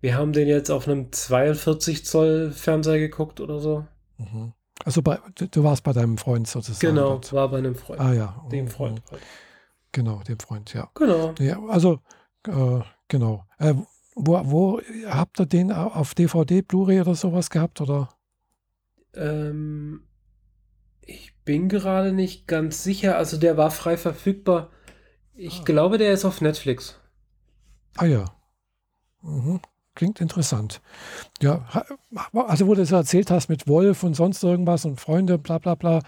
Wir 0.00 0.16
haben 0.16 0.32
den 0.32 0.48
jetzt 0.48 0.70
auf 0.70 0.86
einem 0.86 1.10
42 1.12 2.04
Zoll 2.04 2.52
Fernseher 2.52 2.98
geguckt 2.98 3.40
oder 3.40 3.58
so. 3.60 3.86
Mhm. 4.18 4.52
Also 4.84 5.02
bei, 5.02 5.18
du 5.50 5.64
warst 5.64 5.84
bei 5.84 5.92
deinem 5.92 6.16
Freund 6.18 6.46
sozusagen. 6.46 6.94
Genau, 6.94 7.10
dort. 7.10 7.32
war 7.32 7.48
bei 7.48 7.58
einem 7.58 7.74
Freund. 7.74 8.00
Ah 8.00 8.12
ja. 8.12 8.44
Dem 8.50 8.68
Freund. 8.68 9.02
Mhm. 9.10 9.16
Genau, 9.92 10.20
dem 10.20 10.38
Freund, 10.38 10.72
ja. 10.72 10.88
Genau. 10.94 11.34
Ja, 11.38 11.60
also, 11.68 12.00
äh, 12.46 12.80
genau. 13.08 13.44
Äh, 13.58 13.74
wo, 14.14 14.40
wo 14.44 14.80
habt 15.06 15.40
ihr 15.40 15.46
den 15.46 15.72
auf 15.72 16.14
DVD, 16.14 16.62
Blu-ray 16.62 17.00
oder 17.00 17.14
sowas 17.14 17.50
gehabt, 17.50 17.80
oder? 17.80 18.08
Ähm, 19.14 20.02
bin 21.44 21.68
gerade 21.68 22.12
nicht 22.12 22.46
ganz 22.46 22.82
sicher. 22.82 23.16
Also 23.16 23.36
der 23.36 23.56
war 23.56 23.70
frei 23.70 23.96
verfügbar. 23.96 24.70
Ich 25.34 25.60
ah. 25.60 25.64
glaube, 25.64 25.98
der 25.98 26.12
ist 26.12 26.24
auf 26.24 26.40
Netflix. 26.40 26.98
Ah 27.96 28.06
ja. 28.06 28.24
Mhm. 29.22 29.60
Klingt 29.94 30.20
interessant. 30.20 30.80
Ja, 31.42 31.66
also 32.32 32.66
wo 32.66 32.74
du 32.74 32.80
das 32.80 32.92
erzählt 32.92 33.30
hast 33.30 33.48
mit 33.48 33.66
Wolf 33.68 34.02
und 34.02 34.14
sonst 34.14 34.42
irgendwas 34.42 34.84
und 34.84 35.00
Freunde, 35.00 35.36
bla 35.36 35.58
bla 35.58 35.74
bla, 35.74 36.00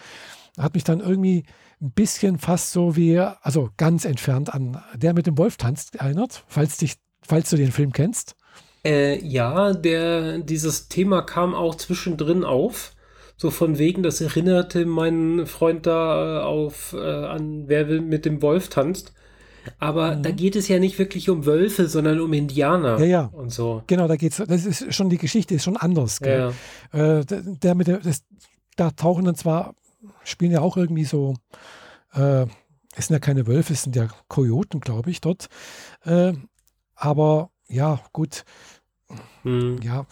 hat 0.58 0.74
mich 0.74 0.84
dann 0.84 1.00
irgendwie 1.00 1.44
ein 1.80 1.90
bisschen 1.90 2.38
fast 2.38 2.72
so 2.72 2.96
wie, 2.96 3.18
also 3.18 3.70
ganz 3.76 4.04
entfernt 4.04 4.54
an 4.54 4.82
der 4.94 5.14
mit 5.14 5.26
dem 5.26 5.36
Wolf 5.36 5.56
tanzt 5.56 5.96
erinnert, 5.96 6.44
falls, 6.46 6.76
dich, 6.76 6.94
falls 7.22 7.50
du 7.50 7.56
den 7.56 7.72
Film 7.72 7.92
kennst. 7.92 8.36
Äh, 8.84 9.22
ja, 9.24 9.72
der, 9.72 10.38
dieses 10.38 10.88
Thema 10.88 11.22
kam 11.22 11.54
auch 11.54 11.74
zwischendrin 11.74 12.44
auf. 12.44 12.94
So 13.36 13.50
von 13.50 13.78
wegen, 13.78 14.02
das 14.02 14.20
erinnerte 14.20 14.86
meinen 14.86 15.46
Freund 15.46 15.86
da 15.86 16.40
äh, 16.40 16.42
auf, 16.44 16.94
äh, 16.96 16.98
an 16.98 17.64
Wer 17.66 17.88
will 17.88 18.00
mit 18.00 18.24
dem 18.24 18.42
Wolf 18.42 18.68
tanzt. 18.68 19.12
Aber 19.78 20.16
mhm. 20.16 20.22
da 20.22 20.30
geht 20.30 20.56
es 20.56 20.68
ja 20.68 20.78
nicht 20.78 20.98
wirklich 20.98 21.30
um 21.30 21.46
Wölfe, 21.46 21.86
sondern 21.86 22.20
um 22.20 22.32
Indianer 22.32 22.98
ja, 22.98 23.04
ja. 23.04 23.30
und 23.32 23.52
so. 23.52 23.82
Genau, 23.86 24.08
da 24.08 24.16
geht's. 24.16 24.42
Das 24.46 24.66
ist 24.66 24.92
schon 24.94 25.08
die 25.08 25.18
Geschichte 25.18 25.54
ist 25.54 25.64
schon 25.64 25.76
anders. 25.76 26.18
Ja. 26.24 26.48
Äh, 26.92 27.24
der, 27.24 27.42
der, 27.42 27.74
mit 27.74 27.86
der, 27.86 27.98
das, 27.98 28.24
da 28.76 28.90
tauchen 28.90 29.24
dann 29.24 29.36
zwar 29.36 29.74
spielen 30.24 30.52
ja 30.52 30.60
auch 30.60 30.76
irgendwie 30.76 31.04
so. 31.04 31.36
Äh, 32.12 32.46
es 32.94 33.06
sind 33.06 33.14
ja 33.14 33.20
keine 33.20 33.46
Wölfe, 33.46 33.72
es 33.72 33.82
sind 33.82 33.96
ja 33.96 34.08
Kojoten, 34.28 34.80
glaube 34.80 35.10
ich, 35.10 35.20
dort. 35.20 35.48
Äh, 36.04 36.34
aber 36.94 37.50
ja, 37.68 38.00
gut. 38.12 38.44
Hm. 39.42 39.80
Ja, 39.82 40.06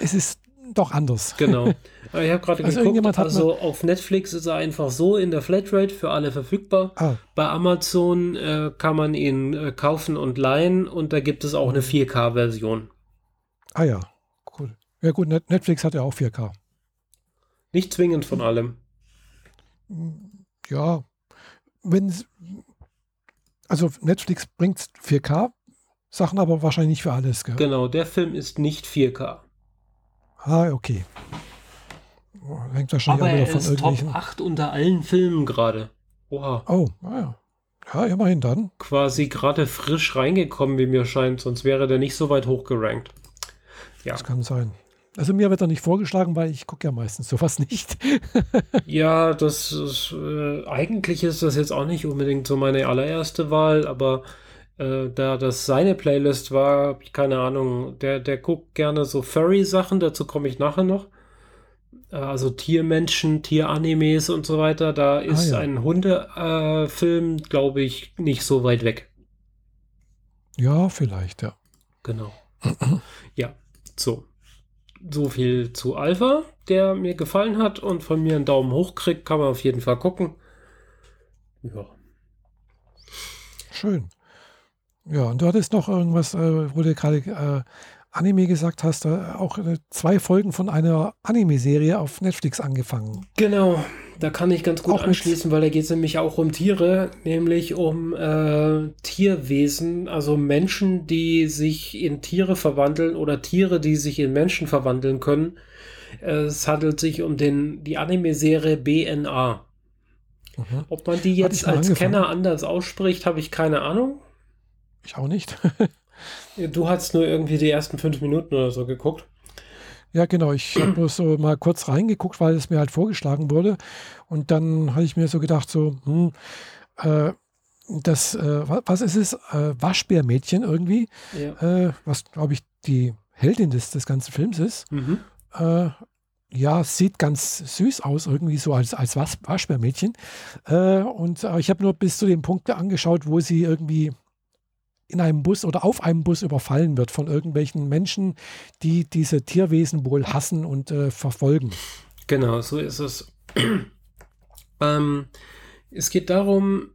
es 0.00 0.14
ist 0.14 0.40
doch 0.74 0.92
anders. 0.92 1.36
Genau. 1.36 1.72
Ich 2.22 2.30
habe 2.30 2.38
gerade 2.38 2.62
also 2.62 2.92
geguckt, 2.92 3.18
also 3.18 3.58
auf 3.58 3.82
Netflix 3.82 4.34
ist 4.34 4.46
er 4.46 4.54
einfach 4.54 4.92
so 4.92 5.16
in 5.16 5.32
der 5.32 5.42
Flatrate 5.42 5.92
für 5.92 6.10
alle 6.10 6.30
verfügbar. 6.30 6.92
Ah. 6.94 7.16
Bei 7.34 7.48
Amazon 7.48 8.36
äh, 8.36 8.70
kann 8.78 8.94
man 8.94 9.14
ihn 9.14 9.52
äh, 9.52 9.72
kaufen 9.72 10.16
und 10.16 10.38
leihen 10.38 10.86
und 10.86 11.12
da 11.12 11.18
gibt 11.18 11.42
es 11.42 11.54
auch 11.54 11.70
eine 11.70 11.80
4K-Version. 11.80 12.88
Ah 13.72 13.82
ja, 13.82 14.00
cool. 14.56 14.76
Ja 15.02 15.10
gut, 15.10 15.26
Netflix 15.26 15.82
hat 15.82 15.94
ja 15.94 16.02
auch 16.02 16.14
4K. 16.14 16.52
Nicht 17.72 17.92
zwingend 17.92 18.24
von 18.24 18.40
allem. 18.40 18.76
Ja, 20.68 21.02
wenn 21.82 22.14
also 23.66 23.90
Netflix 24.02 24.46
bringt 24.46 24.78
4K 25.04 25.50
Sachen, 26.10 26.38
aber 26.38 26.62
wahrscheinlich 26.62 26.90
nicht 26.90 27.02
für 27.02 27.12
alles. 27.12 27.42
Gell? 27.42 27.56
Genau, 27.56 27.88
der 27.88 28.06
Film 28.06 28.36
ist 28.36 28.60
nicht 28.60 28.86
4K. 28.86 29.40
Ah, 30.44 30.70
okay. 30.70 31.04
Hängt 32.72 32.92
wahrscheinlich 32.92 33.22
Aber 33.22 33.32
auch 33.32 33.36
wieder 33.36 33.46
von 33.46 33.60
ist 33.60 33.68
irgendwelchen. 33.68 34.06
Top 34.08 34.16
8 34.16 34.40
unter 34.40 34.72
allen 34.72 35.02
Filmen 35.02 35.46
gerade. 35.46 35.90
Oha. 36.28 36.62
Oh, 36.68 36.88
naja. 37.00 37.36
Ja, 37.92 38.06
immerhin 38.06 38.40
dann. 38.40 38.70
Quasi 38.78 39.28
gerade 39.28 39.66
frisch 39.66 40.16
reingekommen, 40.16 40.78
wie 40.78 40.86
mir 40.86 41.04
scheint, 41.04 41.40
sonst 41.40 41.64
wäre 41.64 41.86
der 41.86 41.98
nicht 41.98 42.16
so 42.16 42.30
weit 42.30 42.46
hochgerankt. 42.46 43.10
Ja. 44.04 44.12
Das 44.12 44.24
kann 44.24 44.42
sein. 44.42 44.72
Also 45.16 45.32
mir 45.32 45.48
wird 45.48 45.60
er 45.60 45.68
nicht 45.68 45.80
vorgeschlagen, 45.80 46.34
weil 46.34 46.50
ich 46.50 46.66
gucke 46.66 46.88
ja 46.88 46.92
meistens 46.92 47.28
sowas 47.28 47.58
nicht. 47.58 47.96
ja, 48.86 49.32
das 49.32 49.72
ist, 49.72 50.12
äh, 50.12 50.66
eigentlich 50.66 51.22
ist 51.22 51.42
das 51.42 51.56
jetzt 51.56 51.72
auch 51.72 51.86
nicht 51.86 52.04
unbedingt 52.04 52.46
so 52.46 52.56
meine 52.56 52.86
allererste 52.88 53.50
Wahl, 53.50 53.86
aber 53.86 54.24
äh, 54.78 55.08
da 55.14 55.36
das 55.36 55.66
seine 55.66 55.94
Playlist 55.94 56.50
war, 56.50 56.98
keine 57.12 57.38
Ahnung, 57.38 57.98
der, 58.00 58.20
der 58.20 58.38
guckt 58.38 58.74
gerne 58.74 59.04
so 59.04 59.22
Furry-Sachen, 59.22 60.00
dazu 60.00 60.26
komme 60.26 60.48
ich 60.48 60.58
nachher 60.58 60.84
noch. 60.84 61.08
Äh, 62.10 62.16
also 62.16 62.50
Tiermenschen, 62.50 63.42
Tieranimes 63.42 64.30
und 64.30 64.46
so 64.46 64.58
weiter. 64.58 64.92
Da 64.92 65.18
ah, 65.18 65.20
ist 65.20 65.52
ah, 65.52 65.56
ja. 65.56 65.58
ein 65.60 65.82
Hundefilm, 65.82 67.36
äh, 67.36 67.42
glaube 67.42 67.82
ich, 67.82 68.14
nicht 68.18 68.42
so 68.42 68.64
weit 68.64 68.84
weg. 68.84 69.10
Ja, 70.56 70.88
vielleicht, 70.88 71.42
ja. 71.42 71.56
Genau. 72.02 72.32
ja, 73.34 73.54
so. 73.96 74.24
so 75.10 75.28
viel 75.28 75.72
zu 75.72 75.96
Alpha, 75.96 76.42
der 76.68 76.94
mir 76.94 77.14
gefallen 77.14 77.58
hat 77.58 77.78
und 77.78 78.02
von 78.02 78.22
mir 78.22 78.36
einen 78.36 78.44
Daumen 78.44 78.72
hoch 78.72 78.94
kriegt, 78.94 79.24
kann 79.24 79.38
man 79.38 79.48
auf 79.48 79.64
jeden 79.64 79.80
Fall 79.80 79.98
gucken. 79.98 80.34
Ja. 81.62 81.86
Schön. 83.72 84.08
Ja, 85.10 85.24
und 85.24 85.42
du 85.42 85.46
hattest 85.46 85.72
noch 85.72 85.88
irgendwas, 85.88 86.34
äh, 86.34 86.74
wo 86.74 86.82
du 86.82 86.94
gerade 86.94 87.18
äh, 87.18 87.62
Anime 88.10 88.46
gesagt 88.46 88.84
hast, 88.84 89.04
äh, 89.04 89.08
auch 89.08 89.58
äh, 89.58 89.76
zwei 89.90 90.18
Folgen 90.18 90.52
von 90.52 90.68
einer 90.68 91.14
Anime-Serie 91.24 91.98
auf 91.98 92.20
Netflix 92.20 92.60
angefangen. 92.60 93.26
Genau, 93.36 93.84
da 94.20 94.30
kann 94.30 94.52
ich 94.52 94.62
ganz 94.62 94.82
gut 94.82 94.94
auch 94.94 95.02
anschließen, 95.02 95.50
weil 95.50 95.60
da 95.60 95.68
geht 95.68 95.82
es 95.82 95.90
nämlich 95.90 96.18
auch 96.18 96.38
um 96.38 96.52
Tiere, 96.52 97.10
nämlich 97.24 97.74
um 97.74 98.14
äh, 98.14 98.90
Tierwesen, 99.02 100.08
also 100.08 100.36
Menschen, 100.36 101.06
die 101.08 101.48
sich 101.48 102.00
in 102.00 102.22
Tiere 102.22 102.54
verwandeln 102.54 103.16
oder 103.16 103.42
Tiere, 103.42 103.80
die 103.80 103.96
sich 103.96 104.20
in 104.20 104.32
Menschen 104.32 104.68
verwandeln 104.68 105.18
können. 105.18 105.58
Es 106.20 106.68
handelt 106.68 107.00
sich 107.00 107.22
um 107.22 107.36
den, 107.36 107.82
die 107.82 107.98
Anime-Serie 107.98 108.76
BNA. 108.76 109.64
Mhm. 110.56 110.84
Ob 110.88 111.04
man 111.08 111.20
die 111.20 111.34
jetzt 111.34 111.66
als 111.66 111.88
angefangen. 111.88 112.12
Kenner 112.12 112.28
anders 112.28 112.62
ausspricht, 112.62 113.26
habe 113.26 113.40
ich 113.40 113.50
keine 113.50 113.82
Ahnung. 113.82 114.20
Ich 115.04 115.16
auch 115.16 115.28
nicht. 115.28 115.56
du 116.56 116.88
hast 116.88 117.14
nur 117.14 117.26
irgendwie 117.26 117.58
die 117.58 117.70
ersten 117.70 117.98
fünf 117.98 118.20
Minuten 118.20 118.54
oder 118.54 118.70
so 118.70 118.86
geguckt. 118.86 119.26
Ja, 120.12 120.26
genau. 120.26 120.52
Ich 120.52 120.76
habe 120.76 120.92
nur 120.92 121.08
so 121.08 121.36
mal 121.38 121.56
kurz 121.56 121.88
reingeguckt, 121.88 122.40
weil 122.40 122.54
es 122.54 122.70
mir 122.70 122.78
halt 122.78 122.92
vorgeschlagen 122.92 123.50
wurde. 123.50 123.76
Und 124.26 124.50
dann 124.50 124.94
habe 124.94 125.04
ich 125.04 125.16
mir 125.16 125.26
so 125.26 125.40
gedacht, 125.40 125.68
so, 125.68 125.96
hm, 126.04 126.32
äh, 126.98 127.32
das, 127.88 128.34
äh, 128.36 128.62
was 128.86 129.00
ist 129.00 129.16
es? 129.16 129.32
Äh, 129.52 129.74
Waschbärmädchen 129.78 130.62
irgendwie, 130.62 131.08
ja. 131.38 131.88
Äh, 131.88 131.92
was, 132.04 132.24
glaube 132.24 132.54
ich, 132.54 132.60
die 132.86 133.12
Heldin 133.32 133.70
des, 133.70 133.90
des 133.90 134.06
ganzen 134.06 134.32
Films 134.32 134.58
ist. 134.60 134.90
Mhm. 134.90 135.18
Äh, 135.52 135.88
ja, 136.52 136.84
sieht 136.84 137.18
ganz 137.18 137.58
süß 137.76 138.02
aus, 138.02 138.26
irgendwie 138.26 138.58
so 138.58 138.72
als, 138.72 138.94
als 138.94 139.16
Waschbärmädchen. 139.16 140.12
Äh, 140.66 140.98
und 141.00 141.42
ich 141.58 141.68
habe 141.68 141.82
nur 141.82 141.92
bis 141.94 142.18
zu 142.18 142.26
dem 142.26 142.42
Punkt 142.42 142.70
angeschaut, 142.70 143.26
wo 143.26 143.40
sie 143.40 143.64
irgendwie 143.64 144.12
in 145.08 145.20
einem 145.20 145.42
Bus 145.42 145.64
oder 145.64 145.84
auf 145.84 146.02
einem 146.02 146.24
Bus 146.24 146.42
überfallen 146.42 146.96
wird 146.96 147.10
von 147.10 147.26
irgendwelchen 147.26 147.88
Menschen, 147.88 148.34
die 148.82 149.08
diese 149.08 149.42
Tierwesen 149.42 150.04
wohl 150.04 150.24
hassen 150.26 150.64
und 150.64 150.90
äh, 150.90 151.10
verfolgen. 151.10 151.70
Genau, 152.26 152.60
so 152.62 152.78
ist 152.78 153.00
es. 153.00 153.32
ähm, 154.80 155.26
es 155.90 156.10
geht 156.10 156.30
darum, 156.30 156.90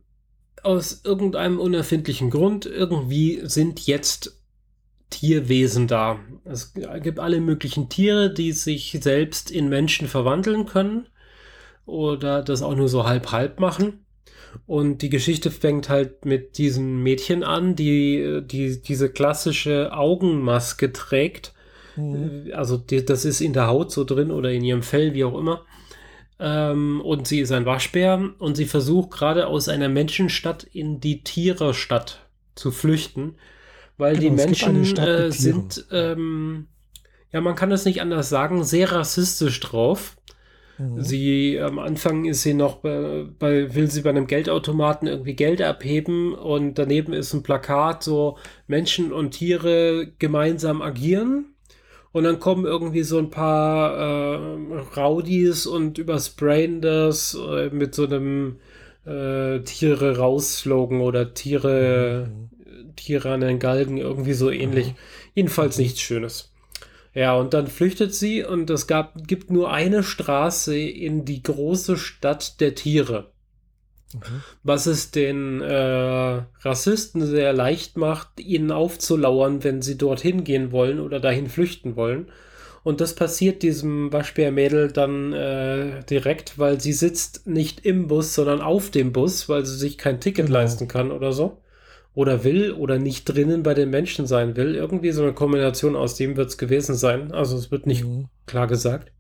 aus 0.64 1.02
irgendeinem 1.04 1.60
unerfindlichen 1.60 2.30
Grund, 2.30 2.66
irgendwie 2.66 3.42
sind 3.44 3.86
jetzt 3.86 4.40
Tierwesen 5.10 5.88
da. 5.88 6.20
Es 6.44 6.74
gibt 6.74 7.20
alle 7.20 7.42
möglichen 7.42 7.90
Tiere, 7.90 8.34
die 8.34 8.52
sich 8.52 8.98
selbst 9.02 9.52
in 9.52 9.70
Menschen 9.70 10.08
verwandeln 10.08 10.66
können 10.66 11.08
oder 11.86 12.44
das 12.44 12.62
auch 12.62 12.76
nur 12.76 12.90
so 12.90 13.06
halb-halb 13.06 13.60
machen. 13.60 14.06
Und 14.66 15.02
die 15.02 15.10
Geschichte 15.10 15.52
fängt 15.52 15.90
halt 15.90 16.26
mit 16.26 16.58
diesem 16.58 17.02
Mädchen 17.02 17.44
an, 17.44 17.76
die, 17.76 18.42
die 18.44 18.82
diese 18.82 19.10
klassische 19.10 19.92
Augenmaske 19.94 20.94
trägt. 20.94 21.54
Mhm. 21.96 22.52
Also 22.54 22.78
die, 22.78 23.04
das 23.04 23.26
ist 23.26 23.42
in 23.42 23.54
der 23.54 23.68
Haut 23.68 23.92
so 23.92 24.04
drin 24.04 24.32
oder 24.32 24.52
in 24.52 24.64
ihrem 24.64 24.84
Fell, 24.84 25.14
wie 25.14 25.24
auch 25.24 25.38
immer. 25.38 25.66
Ähm, 26.40 27.02
und 27.02 27.28
sie 27.28 27.40
ist 27.40 27.52
ein 27.52 27.66
Waschbär 27.66 28.30
und 28.40 28.56
sie 28.56 28.66
versucht 28.66 29.12
gerade 29.12 29.48
aus 29.48 29.68
einer 29.68 29.90
Menschenstadt 29.90 30.64
in 30.64 31.02
die 31.02 31.24
Tiererstadt 31.24 32.26
zu 32.56 32.72
flüchten, 32.72 33.36
weil 33.98 34.18
genau, 34.18 34.30
die 34.30 34.36
Menschen 34.36 34.98
äh, 34.98 35.32
sind, 35.32 35.86
ähm, 35.92 36.68
ja, 37.32 37.42
man 37.42 37.56
kann 37.56 37.72
es 37.72 37.84
nicht 37.84 38.02
anders 38.02 38.30
sagen, 38.30 38.64
sehr 38.64 38.92
rassistisch 38.92 39.60
drauf. 39.60 40.16
Mhm. 40.80 41.02
Sie 41.02 41.60
am 41.60 41.78
Anfang 41.78 42.26
ist 42.26 42.42
sie 42.42 42.54
noch 42.54 42.78
bei, 42.78 43.26
bei, 43.38 43.76
will 43.76 43.92
sie 43.92 44.02
bei 44.02 44.10
einem 44.10 44.28
Geldautomaten 44.28 45.08
irgendwie 45.08 45.36
Geld 45.36 45.62
abheben 45.62 46.34
und 46.34 46.76
daneben 46.80 47.14
ist 47.14 47.34
ein 47.34 47.44
Plakat, 47.44 48.02
so 48.02 48.38
Menschen 48.68 49.12
und 49.12 49.32
Tiere 49.32 50.08
gemeinsam 50.18 50.82
agieren. 50.82 51.54
Und 52.12 52.24
dann 52.24 52.40
kommen 52.40 52.66
irgendwie 52.66 53.04
so 53.04 53.20
ein 53.20 53.30
paar 53.30 53.94
äh, 53.94 54.80
Rowdies 54.98 55.68
und 55.68 56.00
übersprayen 56.00 56.82
das 56.82 57.36
äh, 57.36 57.70
mit 57.70 57.94
so 57.94 58.06
einem 58.06 58.58
äh, 59.06 59.60
Tiere 59.60 60.18
raus-Slogan 60.18 61.02
oder 61.02 61.36
Tiere, 61.36 62.30
mhm. 62.30 62.96
Tiere 62.96 63.32
an 63.32 63.42
den 63.42 63.60
Galgen, 63.60 63.98
irgendwie 63.98 64.34
so 64.34 64.50
ähnlich. 64.50 64.88
Mhm. 64.88 64.96
Jedenfalls 65.36 65.78
nichts 65.78 66.00
Schönes. 66.00 66.49
Ja, 67.14 67.36
und 67.36 67.54
dann 67.54 67.68
flüchtet 67.68 68.14
sie 68.14 68.44
und 68.44 68.70
es 68.70 68.88
gab, 68.88 69.28
gibt 69.28 69.50
nur 69.50 69.72
eine 69.72 70.04
Straße 70.04 70.78
in 70.78 71.26
die 71.26 71.42
große 71.42 71.98
Stadt 71.98 72.62
der 72.62 72.76
Tiere. 72.76 73.32
Mhm. 74.14 74.42
Was 74.64 74.86
es 74.86 75.12
den 75.12 75.62
äh, 75.62 76.42
Rassisten 76.62 77.26
sehr 77.26 77.54
leicht 77.54 77.98
macht, 77.98 78.40
ihnen 78.40 78.72
aufzulauern, 78.72 79.64
wenn 79.64 79.82
sie 79.82 79.98
dorthin 79.98 80.44
gehen 80.44 80.72
wollen 80.72 81.00
oder 81.00 81.20
dahin 81.20 81.48
flüchten 81.48 81.96
wollen. 81.96 82.32
Und 82.84 83.02
das 83.02 83.14
passiert 83.14 83.62
diesem 83.62 84.14
Waschbärmädel 84.14 84.92
dann 84.92 85.34
äh, 85.34 86.04
direkt, 86.10 86.58
weil 86.58 86.80
sie 86.80 86.94
sitzt 86.94 87.46
nicht 87.46 87.86
im 87.86 88.08
Bus, 88.08 88.34
sondern 88.34 88.62
auf 88.62 88.90
dem 88.90 89.12
Bus, 89.12 89.50
weil 89.50 89.66
sie 89.66 89.78
sich 89.78 89.98
kein 89.98 90.22
Ticket 90.22 90.46
genau. 90.46 90.60
leisten 90.60 90.88
kann 90.88 91.12
oder 91.12 91.34
so 91.34 91.58
oder 92.14 92.44
will 92.44 92.72
oder 92.72 92.98
nicht 92.98 93.26
drinnen 93.26 93.64
bei 93.64 93.74
den 93.74 93.90
Menschen 93.90 94.26
sein 94.26 94.56
will. 94.56 94.76
Irgendwie 94.76 95.12
so 95.12 95.24
eine 95.24 95.34
Kombination 95.34 95.96
aus 95.96 96.16
dem 96.16 96.38
wird 96.38 96.50
es 96.50 96.58
gewesen 96.58 96.96
sein. 96.96 97.32
Also 97.32 97.58
es 97.58 97.72
wird 97.72 97.86
nicht 97.86 98.04
mhm. 98.04 98.28
klar 98.46 98.68
gesagt. 98.68 99.12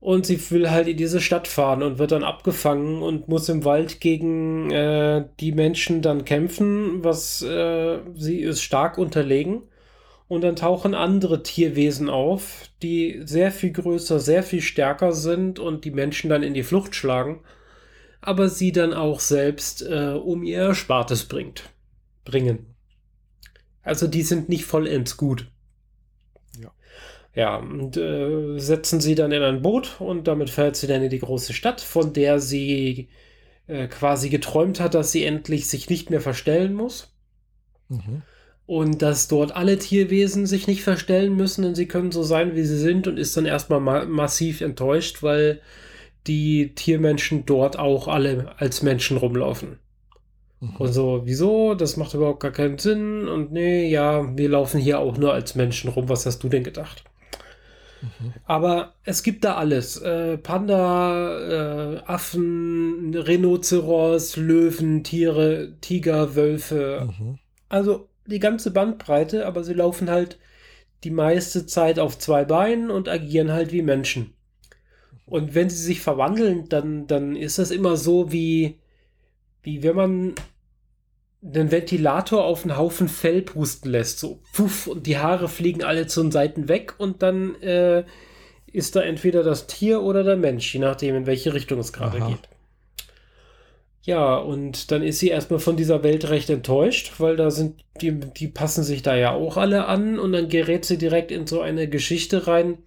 Und 0.00 0.26
sie 0.26 0.38
will 0.50 0.70
halt 0.70 0.86
in 0.86 0.96
diese 0.96 1.20
Stadt 1.20 1.48
fahren 1.48 1.82
und 1.82 1.98
wird 1.98 2.12
dann 2.12 2.22
abgefangen 2.22 3.02
und 3.02 3.26
muss 3.26 3.48
im 3.48 3.64
Wald 3.64 4.00
gegen 4.00 4.70
äh, 4.70 5.24
die 5.40 5.50
Menschen 5.50 6.02
dann 6.02 6.24
kämpfen, 6.24 7.02
was 7.02 7.42
äh, 7.42 7.98
sie 8.14 8.40
ist 8.40 8.62
stark 8.62 8.96
unterlegen. 8.96 9.62
Und 10.28 10.44
dann 10.44 10.56
tauchen 10.56 10.94
andere 10.94 11.42
Tierwesen 11.42 12.10
auf, 12.10 12.68
die 12.82 13.22
sehr 13.24 13.50
viel 13.50 13.72
größer, 13.72 14.20
sehr 14.20 14.42
viel 14.42 14.60
stärker 14.60 15.12
sind 15.12 15.58
und 15.58 15.84
die 15.86 15.90
Menschen 15.90 16.28
dann 16.28 16.42
in 16.42 16.52
die 16.52 16.62
Flucht 16.62 16.94
schlagen, 16.94 17.40
aber 18.20 18.50
sie 18.50 18.70
dann 18.70 18.92
auch 18.92 19.20
selbst 19.20 19.82
äh, 19.82 20.12
um 20.12 20.42
ihr 20.44 20.58
Erspartes 20.58 21.24
bringt 21.24 21.64
bringen. 22.28 22.74
Also 23.82 24.06
die 24.06 24.22
sind 24.22 24.48
nicht 24.48 24.64
vollends 24.64 25.16
gut. 25.16 25.50
Ja. 26.60 26.72
Ja, 27.34 27.56
und 27.56 27.96
äh, 27.96 28.58
setzen 28.58 29.00
sie 29.00 29.14
dann 29.14 29.32
in 29.32 29.42
ein 29.42 29.62
Boot 29.62 29.96
und 29.98 30.28
damit 30.28 30.50
fährt 30.50 30.76
sie 30.76 30.86
dann 30.86 31.02
in 31.02 31.10
die 31.10 31.20
große 31.20 31.52
Stadt, 31.52 31.80
von 31.80 32.12
der 32.12 32.38
sie 32.38 33.08
äh, 33.66 33.86
quasi 33.88 34.28
geträumt 34.28 34.78
hat, 34.80 34.94
dass 34.94 35.12
sie 35.12 35.24
endlich 35.24 35.68
sich 35.68 35.88
nicht 35.88 36.10
mehr 36.10 36.20
verstellen 36.20 36.74
muss. 36.74 37.14
Mhm. 37.88 38.22
Und 38.66 39.00
dass 39.00 39.28
dort 39.28 39.56
alle 39.56 39.78
Tierwesen 39.78 40.46
sich 40.46 40.66
nicht 40.66 40.82
verstellen 40.82 41.34
müssen 41.34 41.64
und 41.64 41.74
sie 41.74 41.88
können 41.88 42.12
so 42.12 42.22
sein, 42.22 42.54
wie 42.54 42.64
sie 42.64 42.78
sind 42.78 43.06
und 43.08 43.18
ist 43.18 43.34
dann 43.36 43.46
erstmal 43.46 43.80
ma 43.80 44.04
massiv 44.04 44.60
enttäuscht, 44.60 45.22
weil 45.22 45.62
die 46.26 46.74
Tiermenschen 46.74 47.46
dort 47.46 47.78
auch 47.78 48.08
alle 48.08 48.54
als 48.58 48.82
Menschen 48.82 49.16
rumlaufen. 49.16 49.78
Mhm. 50.60 50.76
Und 50.76 50.92
so, 50.92 51.22
wieso? 51.24 51.74
Das 51.74 51.96
macht 51.96 52.14
überhaupt 52.14 52.40
gar 52.40 52.50
keinen 52.50 52.78
Sinn. 52.78 53.28
Und 53.28 53.52
nee, 53.52 53.88
ja, 53.88 54.36
wir 54.36 54.48
laufen 54.48 54.80
hier 54.80 54.98
auch 54.98 55.16
nur 55.16 55.32
als 55.32 55.54
Menschen 55.54 55.90
rum. 55.90 56.08
Was 56.08 56.26
hast 56.26 56.42
du 56.42 56.48
denn 56.48 56.64
gedacht? 56.64 57.04
Mhm. 58.02 58.34
Aber 58.44 58.94
es 59.04 59.22
gibt 59.22 59.44
da 59.44 59.54
alles. 59.54 59.96
Äh, 59.98 60.38
Panda, 60.38 61.96
äh, 61.96 62.02
Affen, 62.04 63.14
Rhinoceros, 63.14 64.36
Löwen, 64.36 65.04
Tiere, 65.04 65.74
Tiger, 65.80 66.34
Wölfe. 66.34 67.08
Mhm. 67.18 67.38
Also 67.68 68.08
die 68.26 68.38
ganze 68.38 68.70
Bandbreite, 68.70 69.46
aber 69.46 69.64
sie 69.64 69.74
laufen 69.74 70.10
halt 70.10 70.38
die 71.04 71.10
meiste 71.10 71.66
Zeit 71.66 71.98
auf 71.98 72.18
zwei 72.18 72.44
Beinen 72.44 72.90
und 72.90 73.08
agieren 73.08 73.52
halt 73.52 73.72
wie 73.72 73.82
Menschen. 73.82 74.34
Und 75.26 75.54
wenn 75.54 75.70
sie 75.70 75.82
sich 75.82 76.00
verwandeln, 76.00 76.68
dann, 76.68 77.06
dann 77.06 77.36
ist 77.36 77.58
das 77.58 77.70
immer 77.70 77.96
so 77.96 78.32
wie, 78.32 78.78
wie 79.62 79.82
wenn 79.82 79.96
man 79.96 80.34
einen 81.42 81.70
Ventilator 81.70 82.44
auf 82.44 82.64
einen 82.64 82.76
Haufen 82.76 83.08
Fell 83.08 83.42
pusten 83.42 83.90
lässt, 83.90 84.18
so 84.18 84.40
puff, 84.52 84.86
und 84.86 85.06
die 85.06 85.18
Haare 85.18 85.48
fliegen 85.48 85.84
alle 85.84 86.06
zu 86.06 86.22
den 86.22 86.32
Seiten 86.32 86.68
weg 86.68 86.94
und 86.98 87.22
dann 87.22 87.54
äh, 87.62 88.04
ist 88.66 88.96
da 88.96 89.02
entweder 89.02 89.42
das 89.42 89.66
Tier 89.66 90.02
oder 90.02 90.24
der 90.24 90.36
Mensch, 90.36 90.74
je 90.74 90.80
nachdem, 90.80 91.14
in 91.14 91.26
welche 91.26 91.54
Richtung 91.54 91.78
es 91.78 91.92
gerade 91.92 92.18
geht. 92.18 92.48
Ja, 94.02 94.36
und 94.36 94.90
dann 94.90 95.02
ist 95.02 95.18
sie 95.18 95.28
erstmal 95.28 95.58
von 95.58 95.76
dieser 95.76 96.02
Welt 96.02 96.30
recht 96.30 96.48
enttäuscht, 96.48 97.14
weil 97.18 97.36
da 97.36 97.50
sind, 97.50 97.84
die, 98.00 98.12
die 98.12 98.48
passen 98.48 98.82
sich 98.82 99.02
da 99.02 99.14
ja 99.14 99.32
auch 99.32 99.56
alle 99.56 99.86
an 99.86 100.18
und 100.18 100.32
dann 100.32 100.48
gerät 100.48 100.84
sie 100.86 100.98
direkt 100.98 101.30
in 101.30 101.46
so 101.46 101.60
eine 101.60 101.88
Geschichte 101.88 102.46
rein, 102.46 102.78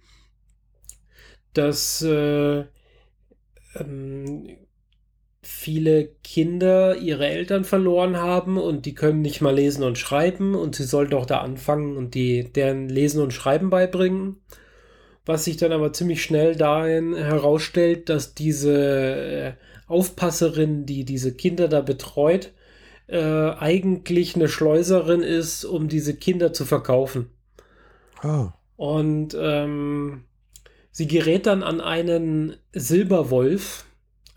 dass 1.54 2.02
äh, 2.02 2.64
ähm, 3.76 4.56
viele 5.54 6.08
Kinder 6.24 6.96
ihre 6.96 7.26
Eltern 7.26 7.64
verloren 7.64 8.16
haben 8.16 8.58
und 8.58 8.84
die 8.84 8.94
können 8.94 9.22
nicht 9.22 9.40
mal 9.40 9.54
lesen 9.54 9.84
und 9.84 9.96
schreiben 9.96 10.54
und 10.54 10.74
sie 10.74 10.84
soll 10.84 11.06
doch 11.08 11.24
da 11.24 11.38
anfangen 11.38 11.96
und 11.96 12.14
die 12.14 12.52
deren 12.52 12.88
Lesen 12.88 13.22
und 13.22 13.32
Schreiben 13.32 13.70
beibringen. 13.70 14.38
was 15.24 15.44
sich 15.44 15.56
dann 15.56 15.70
aber 15.70 15.92
ziemlich 15.92 16.20
schnell 16.20 16.56
dahin 16.56 17.14
herausstellt, 17.14 18.08
dass 18.08 18.34
diese 18.34 18.74
äh, 18.74 19.52
Aufpasserin, 19.86 20.84
die 20.84 21.04
diese 21.04 21.32
Kinder 21.32 21.68
da 21.68 21.80
betreut, 21.80 22.50
äh, 23.06 23.20
eigentlich 23.20 24.34
eine 24.34 24.48
Schleuserin 24.48 25.22
ist, 25.22 25.64
um 25.64 25.86
diese 25.86 26.16
Kinder 26.16 26.52
zu 26.52 26.64
verkaufen. 26.64 27.30
Ah. 28.20 28.52
Und 28.76 29.36
ähm, 29.38 30.24
sie 30.90 31.06
gerät 31.06 31.46
dann 31.46 31.62
an 31.62 31.80
einen 31.80 32.56
Silberwolf, 32.72 33.84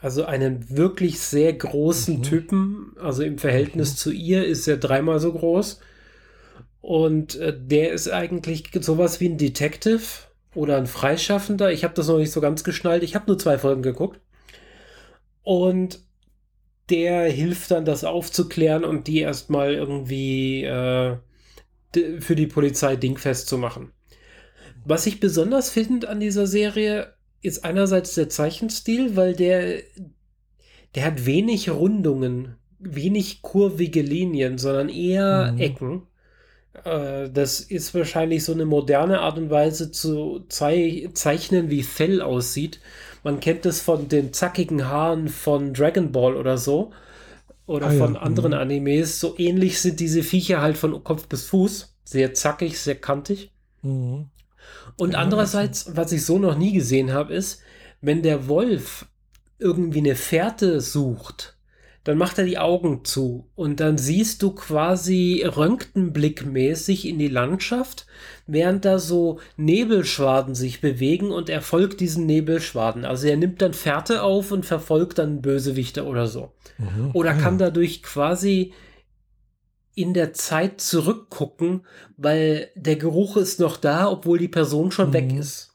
also 0.05 0.23
einen 0.23 0.69
wirklich 0.69 1.19
sehr 1.19 1.51
großen 1.51 2.17
mhm. 2.17 2.21
Typen. 2.21 2.95
Also 3.01 3.23
im 3.23 3.39
Verhältnis 3.39 3.93
mhm. 3.93 3.97
zu 3.97 4.11
ihr 4.11 4.45
ist 4.45 4.67
er 4.67 4.77
dreimal 4.77 5.19
so 5.19 5.33
groß. 5.33 5.79
Und 6.79 7.33
äh, 7.37 7.57
der 7.59 7.91
ist 7.91 8.07
eigentlich 8.11 8.69
sowas 8.81 9.19
wie 9.19 9.29
ein 9.29 9.39
Detective 9.39 10.03
oder 10.53 10.77
ein 10.77 10.85
Freischaffender. 10.85 11.71
Ich 11.71 11.83
habe 11.83 11.95
das 11.95 12.07
noch 12.07 12.19
nicht 12.19 12.31
so 12.31 12.39
ganz 12.39 12.63
geschnallt. 12.63 13.01
Ich 13.01 13.15
habe 13.15 13.25
nur 13.25 13.39
zwei 13.39 13.57
Folgen 13.57 13.81
geguckt. 13.81 14.21
Und 15.41 16.01
der 16.91 17.23
hilft 17.23 17.71
dann, 17.71 17.83
das 17.83 18.03
aufzuklären 18.03 18.83
und 18.83 19.07
die 19.07 19.21
erstmal 19.21 19.73
irgendwie 19.73 20.65
äh, 20.65 21.17
für 22.19 22.35
die 22.35 22.45
Polizei 22.45 22.95
dingfest 22.95 23.47
zu 23.47 23.57
machen. 23.57 23.91
Was 24.85 25.07
ich 25.07 25.19
besonders 25.19 25.71
finde 25.71 26.09
an 26.09 26.19
dieser 26.19 26.45
Serie, 26.45 27.14
ist 27.45 27.63
einerseits 27.63 28.15
der 28.15 28.29
Zeichenstil, 28.29 29.15
weil 29.15 29.35
der, 29.35 29.81
der 30.95 31.05
hat 31.05 31.25
wenig 31.25 31.69
Rundungen, 31.69 32.55
wenig 32.79 33.41
kurvige 33.41 34.01
Linien, 34.01 34.57
sondern 34.57 34.89
eher 34.89 35.51
mhm. 35.51 35.59
Ecken. 35.59 36.01
Äh, 36.83 37.29
das 37.29 37.59
ist 37.61 37.93
wahrscheinlich 37.93 38.43
so 38.43 38.53
eine 38.53 38.65
moderne 38.65 39.21
Art 39.21 39.37
und 39.37 39.49
Weise 39.49 39.91
zu 39.91 40.45
zei 40.49 41.09
zeichnen, 41.13 41.69
wie 41.69 41.83
Fell 41.83 42.21
aussieht. 42.21 42.79
Man 43.23 43.39
kennt 43.39 43.65
es 43.65 43.81
von 43.81 44.07
den 44.07 44.33
zackigen 44.33 44.87
Haaren 44.87 45.29
von 45.29 45.73
Dragon 45.73 46.11
Ball 46.11 46.35
oder 46.35 46.57
so. 46.57 46.91
Oder 47.67 47.87
ah, 47.87 47.91
von 47.91 48.13
ja. 48.13 48.19
anderen 48.19 48.51
mhm. 48.51 48.59
Animes. 48.59 49.19
So 49.19 49.35
ähnlich 49.37 49.79
sind 49.81 49.99
diese 49.99 50.21
Viecher 50.21 50.61
halt 50.61 50.77
von 50.77 51.03
Kopf 51.03 51.27
bis 51.27 51.45
Fuß. 51.45 51.95
Sehr 52.03 52.33
zackig, 52.35 52.79
sehr 52.79 52.95
kantig. 52.95 53.51
Mhm. 53.81 54.27
Und 54.97 55.13
ja, 55.13 55.19
andererseits, 55.19 55.95
was 55.95 56.11
ich 56.11 56.25
so 56.25 56.39
noch 56.39 56.57
nie 56.57 56.73
gesehen 56.73 57.11
habe, 57.13 57.33
ist, 57.33 57.61
wenn 58.01 58.21
der 58.21 58.47
Wolf 58.47 59.07
irgendwie 59.59 59.99
eine 59.99 60.15
Fährte 60.15 60.81
sucht, 60.81 61.55
dann 62.05 62.19
macht 62.19 62.37
er 62.37 62.45
die 62.45 62.59
Augen 62.59 63.03
zu 63.03 63.47
und 63.55 63.79
dann 63.79 63.97
siehst 63.97 64.43
du 64.43 64.51
quasi 64.51 65.43
röntgenblickmäßig 65.43 67.07
in 67.07 67.17
die 67.17 67.27
Landschaft, 67.27 68.05
während 68.45 68.85
da 68.85 68.99
so 68.99 69.39
Nebelschwaden 69.57 70.53
sich 70.53 70.81
bewegen 70.81 71.31
und 71.31 71.49
er 71.49 71.63
folgt 71.63 71.99
diesen 72.01 72.27
Nebelschwaden. 72.27 73.05
Also 73.05 73.27
er 73.27 73.37
nimmt 73.37 73.59
dann 73.63 73.73
Fährte 73.73 74.21
auf 74.21 74.51
und 74.51 74.67
verfolgt 74.67 75.17
dann 75.17 75.41
Bösewichte 75.41 76.05
oder 76.05 76.27
so. 76.27 76.51
Mhm. 76.77 77.09
Oder 77.13 77.33
kann 77.33 77.57
dadurch 77.57 78.03
quasi 78.03 78.71
in 79.95 80.13
der 80.13 80.33
Zeit 80.33 80.81
zurückgucken, 80.81 81.85
weil 82.17 82.69
der 82.75 82.97
Geruch 82.97 83.37
ist 83.37 83.59
noch 83.59 83.77
da, 83.77 84.09
obwohl 84.09 84.37
die 84.37 84.49
Person 84.49 84.91
schon 84.91 85.09
mhm. 85.09 85.13
weg 85.13 85.33
ist. 85.33 85.71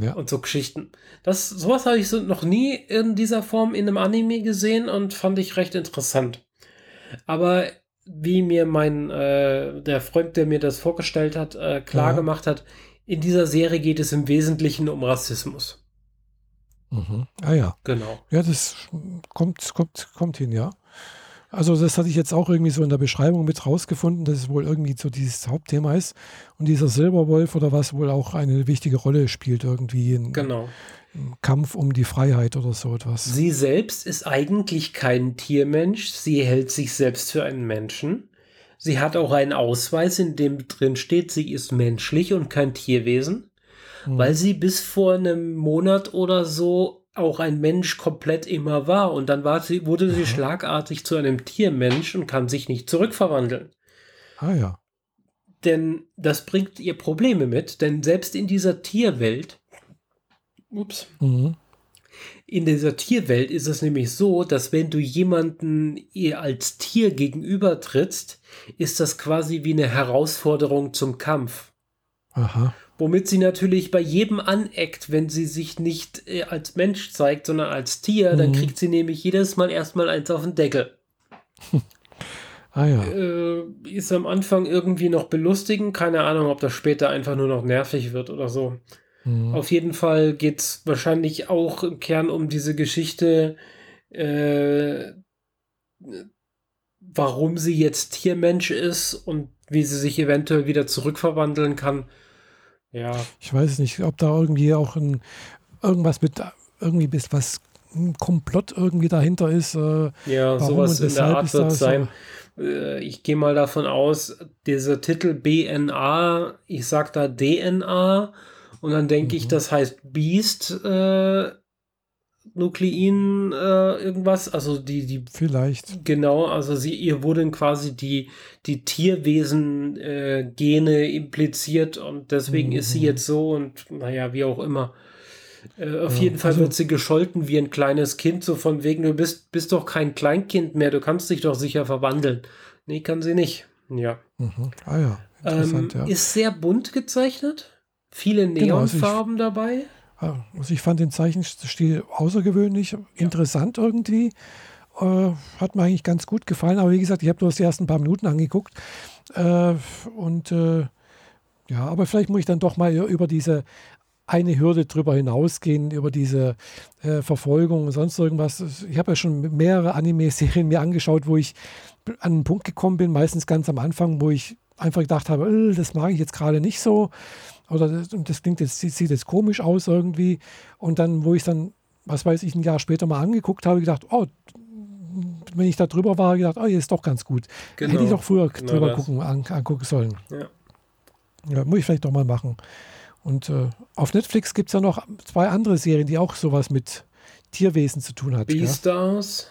Ja. 0.00 0.14
Und 0.14 0.28
so 0.28 0.40
Geschichten. 0.40 0.90
Das, 1.22 1.48
sowas 1.48 1.86
habe 1.86 1.98
ich 1.98 2.08
so 2.08 2.20
noch 2.20 2.42
nie 2.42 2.74
in 2.74 3.14
dieser 3.14 3.42
Form 3.42 3.74
in 3.74 3.86
einem 3.86 3.98
Anime 3.98 4.42
gesehen 4.42 4.88
und 4.88 5.14
fand 5.14 5.38
ich 5.38 5.56
recht 5.56 5.74
interessant. 5.74 6.44
Aber 7.26 7.66
wie 8.06 8.42
mir 8.42 8.66
mein, 8.66 9.10
äh, 9.10 9.82
der 9.82 10.00
Freund, 10.00 10.36
der 10.36 10.46
mir 10.46 10.58
das 10.58 10.78
vorgestellt 10.78 11.36
hat, 11.36 11.54
äh, 11.54 11.80
klar 11.80 12.10
ja. 12.10 12.16
gemacht 12.16 12.46
hat, 12.46 12.64
in 13.06 13.20
dieser 13.20 13.46
Serie 13.46 13.80
geht 13.80 14.00
es 14.00 14.12
im 14.12 14.28
Wesentlichen 14.28 14.88
um 14.88 15.04
Rassismus. 15.04 15.84
Mhm. 16.90 17.26
Ah 17.42 17.54
ja. 17.54 17.76
Genau. 17.84 18.20
Ja, 18.30 18.42
das 18.42 18.76
kommt, 19.28 19.74
kommt, 19.74 20.08
kommt 20.14 20.36
hin, 20.38 20.52
ja. 20.52 20.70
Also 21.50 21.74
das 21.74 21.98
hatte 21.98 22.08
ich 22.08 22.14
jetzt 22.14 22.32
auch 22.32 22.48
irgendwie 22.48 22.70
so 22.70 22.82
in 22.82 22.90
der 22.90 22.98
Beschreibung 22.98 23.44
mit 23.44 23.66
rausgefunden, 23.66 24.24
dass 24.24 24.36
es 24.36 24.48
wohl 24.48 24.64
irgendwie 24.64 24.94
so 24.96 25.10
dieses 25.10 25.48
Hauptthema 25.48 25.94
ist 25.94 26.14
und 26.58 26.68
dieser 26.68 26.86
Silberwolf 26.86 27.56
oder 27.56 27.72
was 27.72 27.92
wohl 27.92 28.08
auch 28.08 28.34
eine 28.34 28.68
wichtige 28.68 28.96
Rolle 28.96 29.26
spielt 29.26 29.64
irgendwie 29.64 30.14
in, 30.14 30.32
genau. 30.32 30.68
im 31.12 31.34
Kampf 31.42 31.74
um 31.74 31.92
die 31.92 32.04
Freiheit 32.04 32.56
oder 32.56 32.72
so 32.72 32.94
etwas. 32.94 33.24
Sie 33.24 33.50
selbst 33.50 34.06
ist 34.06 34.28
eigentlich 34.28 34.92
kein 34.92 35.36
Tiermensch, 35.36 36.10
sie 36.10 36.44
hält 36.44 36.70
sich 36.70 36.92
selbst 36.92 37.32
für 37.32 37.42
einen 37.42 37.66
Menschen. 37.66 38.28
Sie 38.78 39.00
hat 39.00 39.16
auch 39.16 39.32
einen 39.32 39.52
Ausweis, 39.52 40.20
in 40.20 40.36
dem 40.36 40.68
drin 40.68 40.96
steht, 40.96 41.32
sie 41.32 41.52
ist 41.52 41.72
menschlich 41.72 42.32
und 42.32 42.48
kein 42.48 42.74
Tierwesen, 42.74 43.50
hm. 44.04 44.18
weil 44.18 44.34
sie 44.34 44.54
bis 44.54 44.80
vor 44.80 45.14
einem 45.14 45.56
Monat 45.56 46.14
oder 46.14 46.44
so 46.44 46.99
auch 47.14 47.40
ein 47.40 47.60
Mensch 47.60 47.96
komplett 47.96 48.46
immer 48.46 48.86
war. 48.86 49.12
Und 49.12 49.28
dann 49.28 49.44
war 49.44 49.60
sie, 49.60 49.86
wurde 49.86 50.10
sie 50.10 50.22
Aha. 50.22 50.30
schlagartig 50.30 51.04
zu 51.04 51.16
einem 51.16 51.44
Tiermensch 51.44 52.14
und 52.14 52.26
kann 52.26 52.48
sich 52.48 52.68
nicht 52.68 52.88
zurückverwandeln. 52.88 53.70
Ah 54.38 54.54
ja. 54.54 54.78
Denn 55.64 56.04
das 56.16 56.46
bringt 56.46 56.80
ihr 56.80 56.96
Probleme 56.96 57.46
mit, 57.46 57.82
denn 57.82 58.02
selbst 58.02 58.34
in 58.34 58.46
dieser 58.46 58.80
Tierwelt, 58.80 59.60
ups, 60.70 61.06
mhm. 61.20 61.56
in 62.46 62.64
dieser 62.64 62.96
Tierwelt 62.96 63.50
ist 63.50 63.66
es 63.66 63.82
nämlich 63.82 64.10
so, 64.12 64.44
dass 64.44 64.72
wenn 64.72 64.88
du 64.88 64.98
jemanden 64.98 65.98
ihr 66.12 66.40
als 66.40 66.78
Tier 66.78 67.10
gegenüber 67.10 67.80
trittst, 67.80 68.40
ist 68.78 69.00
das 69.00 69.18
quasi 69.18 69.64
wie 69.64 69.74
eine 69.74 69.88
Herausforderung 69.88 70.94
zum 70.94 71.18
Kampf. 71.18 71.72
Aha. 72.32 72.74
Womit 73.00 73.28
sie 73.28 73.38
natürlich 73.38 73.90
bei 73.90 73.98
jedem 73.98 74.40
aneckt, 74.40 75.10
wenn 75.10 75.30
sie 75.30 75.46
sich 75.46 75.78
nicht 75.78 76.28
äh, 76.28 76.42
als 76.42 76.76
Mensch 76.76 77.12
zeigt, 77.12 77.46
sondern 77.46 77.70
als 77.70 78.02
Tier, 78.02 78.34
mhm. 78.34 78.38
dann 78.38 78.52
kriegt 78.52 78.76
sie 78.76 78.88
nämlich 78.88 79.24
jedes 79.24 79.56
Mal 79.56 79.70
erstmal 79.70 80.10
eins 80.10 80.30
auf 80.30 80.42
den 80.42 80.54
Deckel. 80.54 80.92
ah 82.72 82.86
ja. 82.86 83.02
Äh, 83.04 83.64
ist 83.88 84.12
am 84.12 84.26
Anfang 84.26 84.66
irgendwie 84.66 85.08
noch 85.08 85.24
belustigend, 85.24 85.96
keine 85.96 86.24
Ahnung, 86.24 86.48
ob 86.48 86.60
das 86.60 86.74
später 86.74 87.08
einfach 87.08 87.36
nur 87.36 87.48
noch 87.48 87.64
nervig 87.64 88.12
wird 88.12 88.28
oder 88.28 88.50
so. 88.50 88.76
Mhm. 89.24 89.54
Auf 89.54 89.70
jeden 89.70 89.94
Fall 89.94 90.34
geht 90.34 90.60
es 90.60 90.82
wahrscheinlich 90.84 91.48
auch 91.48 91.82
im 91.82 92.00
Kern 92.00 92.28
um 92.28 92.50
diese 92.50 92.74
Geschichte, 92.74 93.56
äh, 94.10 95.12
warum 97.00 97.56
sie 97.56 97.74
jetzt 97.74 98.10
Tiermensch 98.10 98.70
ist 98.70 99.14
und 99.14 99.48
wie 99.70 99.84
sie 99.84 99.98
sich 99.98 100.18
eventuell 100.18 100.66
wieder 100.66 100.86
zurückverwandeln 100.86 101.76
kann. 101.76 102.04
Ja. 102.92 103.12
Ich 103.38 103.52
weiß 103.52 103.78
nicht, 103.78 104.00
ob 104.00 104.16
da 104.16 104.28
irgendwie 104.28 104.74
auch 104.74 104.96
ein, 104.96 105.20
irgendwas 105.82 106.22
mit, 106.22 106.42
irgendwie 106.80 107.06
bis 107.06 107.32
was 107.32 107.60
ein 107.94 108.14
Komplott 108.14 108.72
irgendwie 108.76 109.08
dahinter 109.08 109.50
ist. 109.50 109.74
Äh, 109.74 110.10
ja, 110.26 110.58
sowas 110.58 111.00
in 111.00 111.14
der 111.14 111.24
Art 111.24 111.52
wird 111.52 111.72
sein. 111.72 112.08
So? 112.56 112.62
Äh, 112.62 113.00
ich 113.00 113.22
gehe 113.22 113.36
mal 113.36 113.54
davon 113.54 113.86
aus, 113.86 114.38
dieser 114.66 115.00
Titel 115.00 115.34
BNA, 115.34 116.54
ich 116.66 116.86
sag 116.86 117.12
da 117.12 117.28
DNA 117.28 118.32
und 118.80 118.92
dann 118.92 119.08
denke 119.08 119.34
mhm. 119.34 119.38
ich, 119.38 119.48
das 119.48 119.72
heißt 119.72 120.00
Beast 120.04 120.84
äh, 120.84 121.50
Nuklein 122.54 123.52
äh, 123.52 124.02
irgendwas, 124.02 124.48
also 124.48 124.78
die, 124.78 125.06
die. 125.06 125.24
Vielleicht. 125.32 126.04
Genau, 126.04 126.46
also 126.46 126.76
sie, 126.76 126.94
ihr 126.94 127.22
wurden 127.22 127.50
quasi 127.50 127.96
die, 127.96 128.28
die 128.66 128.84
Tierwesen-Gene 128.84 130.90
äh, 130.90 131.16
impliziert 131.16 131.96
und 131.98 132.32
deswegen 132.32 132.70
mhm. 132.70 132.76
ist 132.76 132.90
sie 132.90 133.00
mhm. 133.00 133.04
jetzt 133.04 133.26
so 133.26 133.52
und 133.52 133.86
naja, 133.90 134.32
wie 134.32 134.44
auch 134.44 134.58
immer. 134.58 134.94
Äh, 135.78 135.98
auf 136.00 136.16
ja, 136.16 136.22
jeden 136.22 136.38
Fall 136.38 136.52
also, 136.52 136.62
wird 136.62 136.74
sie 136.74 136.86
gescholten 136.86 137.48
wie 137.48 137.58
ein 137.58 137.70
kleines 137.70 138.16
Kind, 138.16 138.44
so 138.44 138.54
von 138.54 138.82
wegen, 138.82 139.02
du 139.02 139.14
bist, 139.14 139.52
bist 139.52 139.72
doch 139.72 139.86
kein 139.86 140.14
Kleinkind 140.14 140.74
mehr, 140.74 140.90
du 140.90 141.00
kannst 141.00 141.30
dich 141.30 141.42
doch 141.42 141.54
sicher 141.54 141.86
verwandeln. 141.86 142.42
Nee, 142.86 143.00
kann 143.00 143.22
sie 143.22 143.34
nicht. 143.34 143.66
Ja. 143.88 144.18
Mhm. 144.38 144.70
Ah 144.84 144.98
ja. 144.98 145.20
Ähm, 145.44 145.88
ja. 145.92 146.06
Ist 146.06 146.32
sehr 146.32 146.50
bunt 146.50 146.92
gezeichnet. 146.92 147.70
Viele 148.10 148.48
Neonfarben 148.48 149.36
genau, 149.36 149.48
also 149.48 149.60
dabei. 149.60 149.84
Also 150.20 150.74
ich 150.74 150.82
fand 150.82 151.00
den 151.00 151.10
Zeichenstil 151.10 152.04
außergewöhnlich, 152.14 152.92
ja. 152.92 152.98
interessant 153.14 153.78
irgendwie. 153.78 154.32
Äh, 155.00 155.30
hat 155.58 155.74
mir 155.74 155.84
eigentlich 155.84 156.02
ganz 156.02 156.26
gut 156.26 156.46
gefallen. 156.46 156.78
Aber 156.78 156.90
wie 156.90 157.00
gesagt, 157.00 157.22
ich 157.22 157.28
habe 157.28 157.38
nur 157.40 157.52
die 157.52 157.62
ersten 157.62 157.86
paar 157.86 157.98
Minuten 157.98 158.26
angeguckt. 158.26 158.74
Äh, 159.34 159.74
und 160.16 160.52
äh, 160.52 160.86
ja, 161.68 161.86
aber 161.86 162.06
vielleicht 162.06 162.28
muss 162.28 162.40
ich 162.40 162.46
dann 162.46 162.58
doch 162.58 162.76
mal 162.76 162.94
über 162.94 163.26
diese 163.26 163.64
eine 164.26 164.58
Hürde 164.58 164.86
drüber 164.86 165.14
hinausgehen, 165.16 165.90
über 165.90 166.10
diese 166.10 166.56
äh, 167.02 167.20
Verfolgung 167.22 167.86
und 167.86 167.92
sonst 167.92 168.18
irgendwas. 168.18 168.62
Ich 168.88 168.98
habe 168.98 169.12
ja 169.12 169.16
schon 169.16 169.56
mehrere 169.56 169.94
Anime-Serien 169.94 170.68
mir 170.68 170.80
angeschaut, 170.80 171.26
wo 171.26 171.36
ich 171.36 171.54
an 172.20 172.32
einen 172.32 172.44
Punkt 172.44 172.64
gekommen 172.64 172.96
bin, 172.96 173.10
meistens 173.10 173.46
ganz 173.46 173.68
am 173.68 173.78
Anfang, 173.78 174.20
wo 174.20 174.30
ich 174.30 174.56
einfach 174.76 175.00
gedacht 175.02 175.28
habe, 175.28 175.48
äh, 175.48 175.74
das 175.74 175.94
mag 175.94 176.12
ich 176.12 176.18
jetzt 176.18 176.32
gerade 176.32 176.60
nicht 176.60 176.80
so 176.80 177.10
oder 177.70 177.88
das, 177.88 178.08
das 178.10 178.42
klingt 178.42 178.60
jetzt, 178.60 178.78
sieht, 178.78 178.92
sieht 178.92 179.10
jetzt 179.10 179.26
komisch 179.26 179.60
aus 179.60 179.86
irgendwie. 179.86 180.38
Und 180.78 180.98
dann, 180.98 181.24
wo 181.24 181.34
ich 181.34 181.44
dann, 181.44 181.72
was 182.04 182.26
weiß 182.26 182.42
ich, 182.42 182.54
ein 182.54 182.62
Jahr 182.62 182.78
später 182.78 183.06
mal 183.06 183.20
angeguckt 183.20 183.64
habe, 183.66 183.80
gedacht, 183.80 184.06
oh, 184.10 184.26
wenn 185.54 185.66
ich 185.66 185.76
da 185.76 185.86
drüber 185.86 186.18
war, 186.18 186.36
gedacht, 186.36 186.56
oh, 186.58 186.64
ist 186.64 186.92
doch 186.92 187.02
ganz 187.02 187.24
gut. 187.24 187.46
Genau, 187.76 187.92
Hätte 187.92 188.04
ich 188.04 188.10
doch 188.10 188.22
früher 188.22 188.48
genau 188.48 188.72
drüber 188.72 188.94
gucken, 188.94 189.20
an, 189.20 189.44
angucken 189.48 189.84
sollen. 189.84 190.16
Ja. 190.30 190.48
ja. 191.48 191.64
Muss 191.64 191.78
ich 191.78 191.84
vielleicht 191.84 192.04
doch 192.04 192.10
mal 192.10 192.24
machen. 192.24 192.56
Und 193.22 193.48
äh, 193.48 193.68
auf 193.96 194.14
Netflix 194.14 194.54
gibt 194.54 194.70
es 194.70 194.72
ja 194.72 194.80
noch 194.80 195.06
zwei 195.24 195.48
andere 195.48 195.76
Serien, 195.76 196.06
die 196.06 196.18
auch 196.18 196.34
sowas 196.34 196.70
mit 196.70 197.04
Tierwesen 197.50 198.00
zu 198.00 198.14
tun 198.14 198.36
hat. 198.36 198.46
Beastars. 198.46 199.48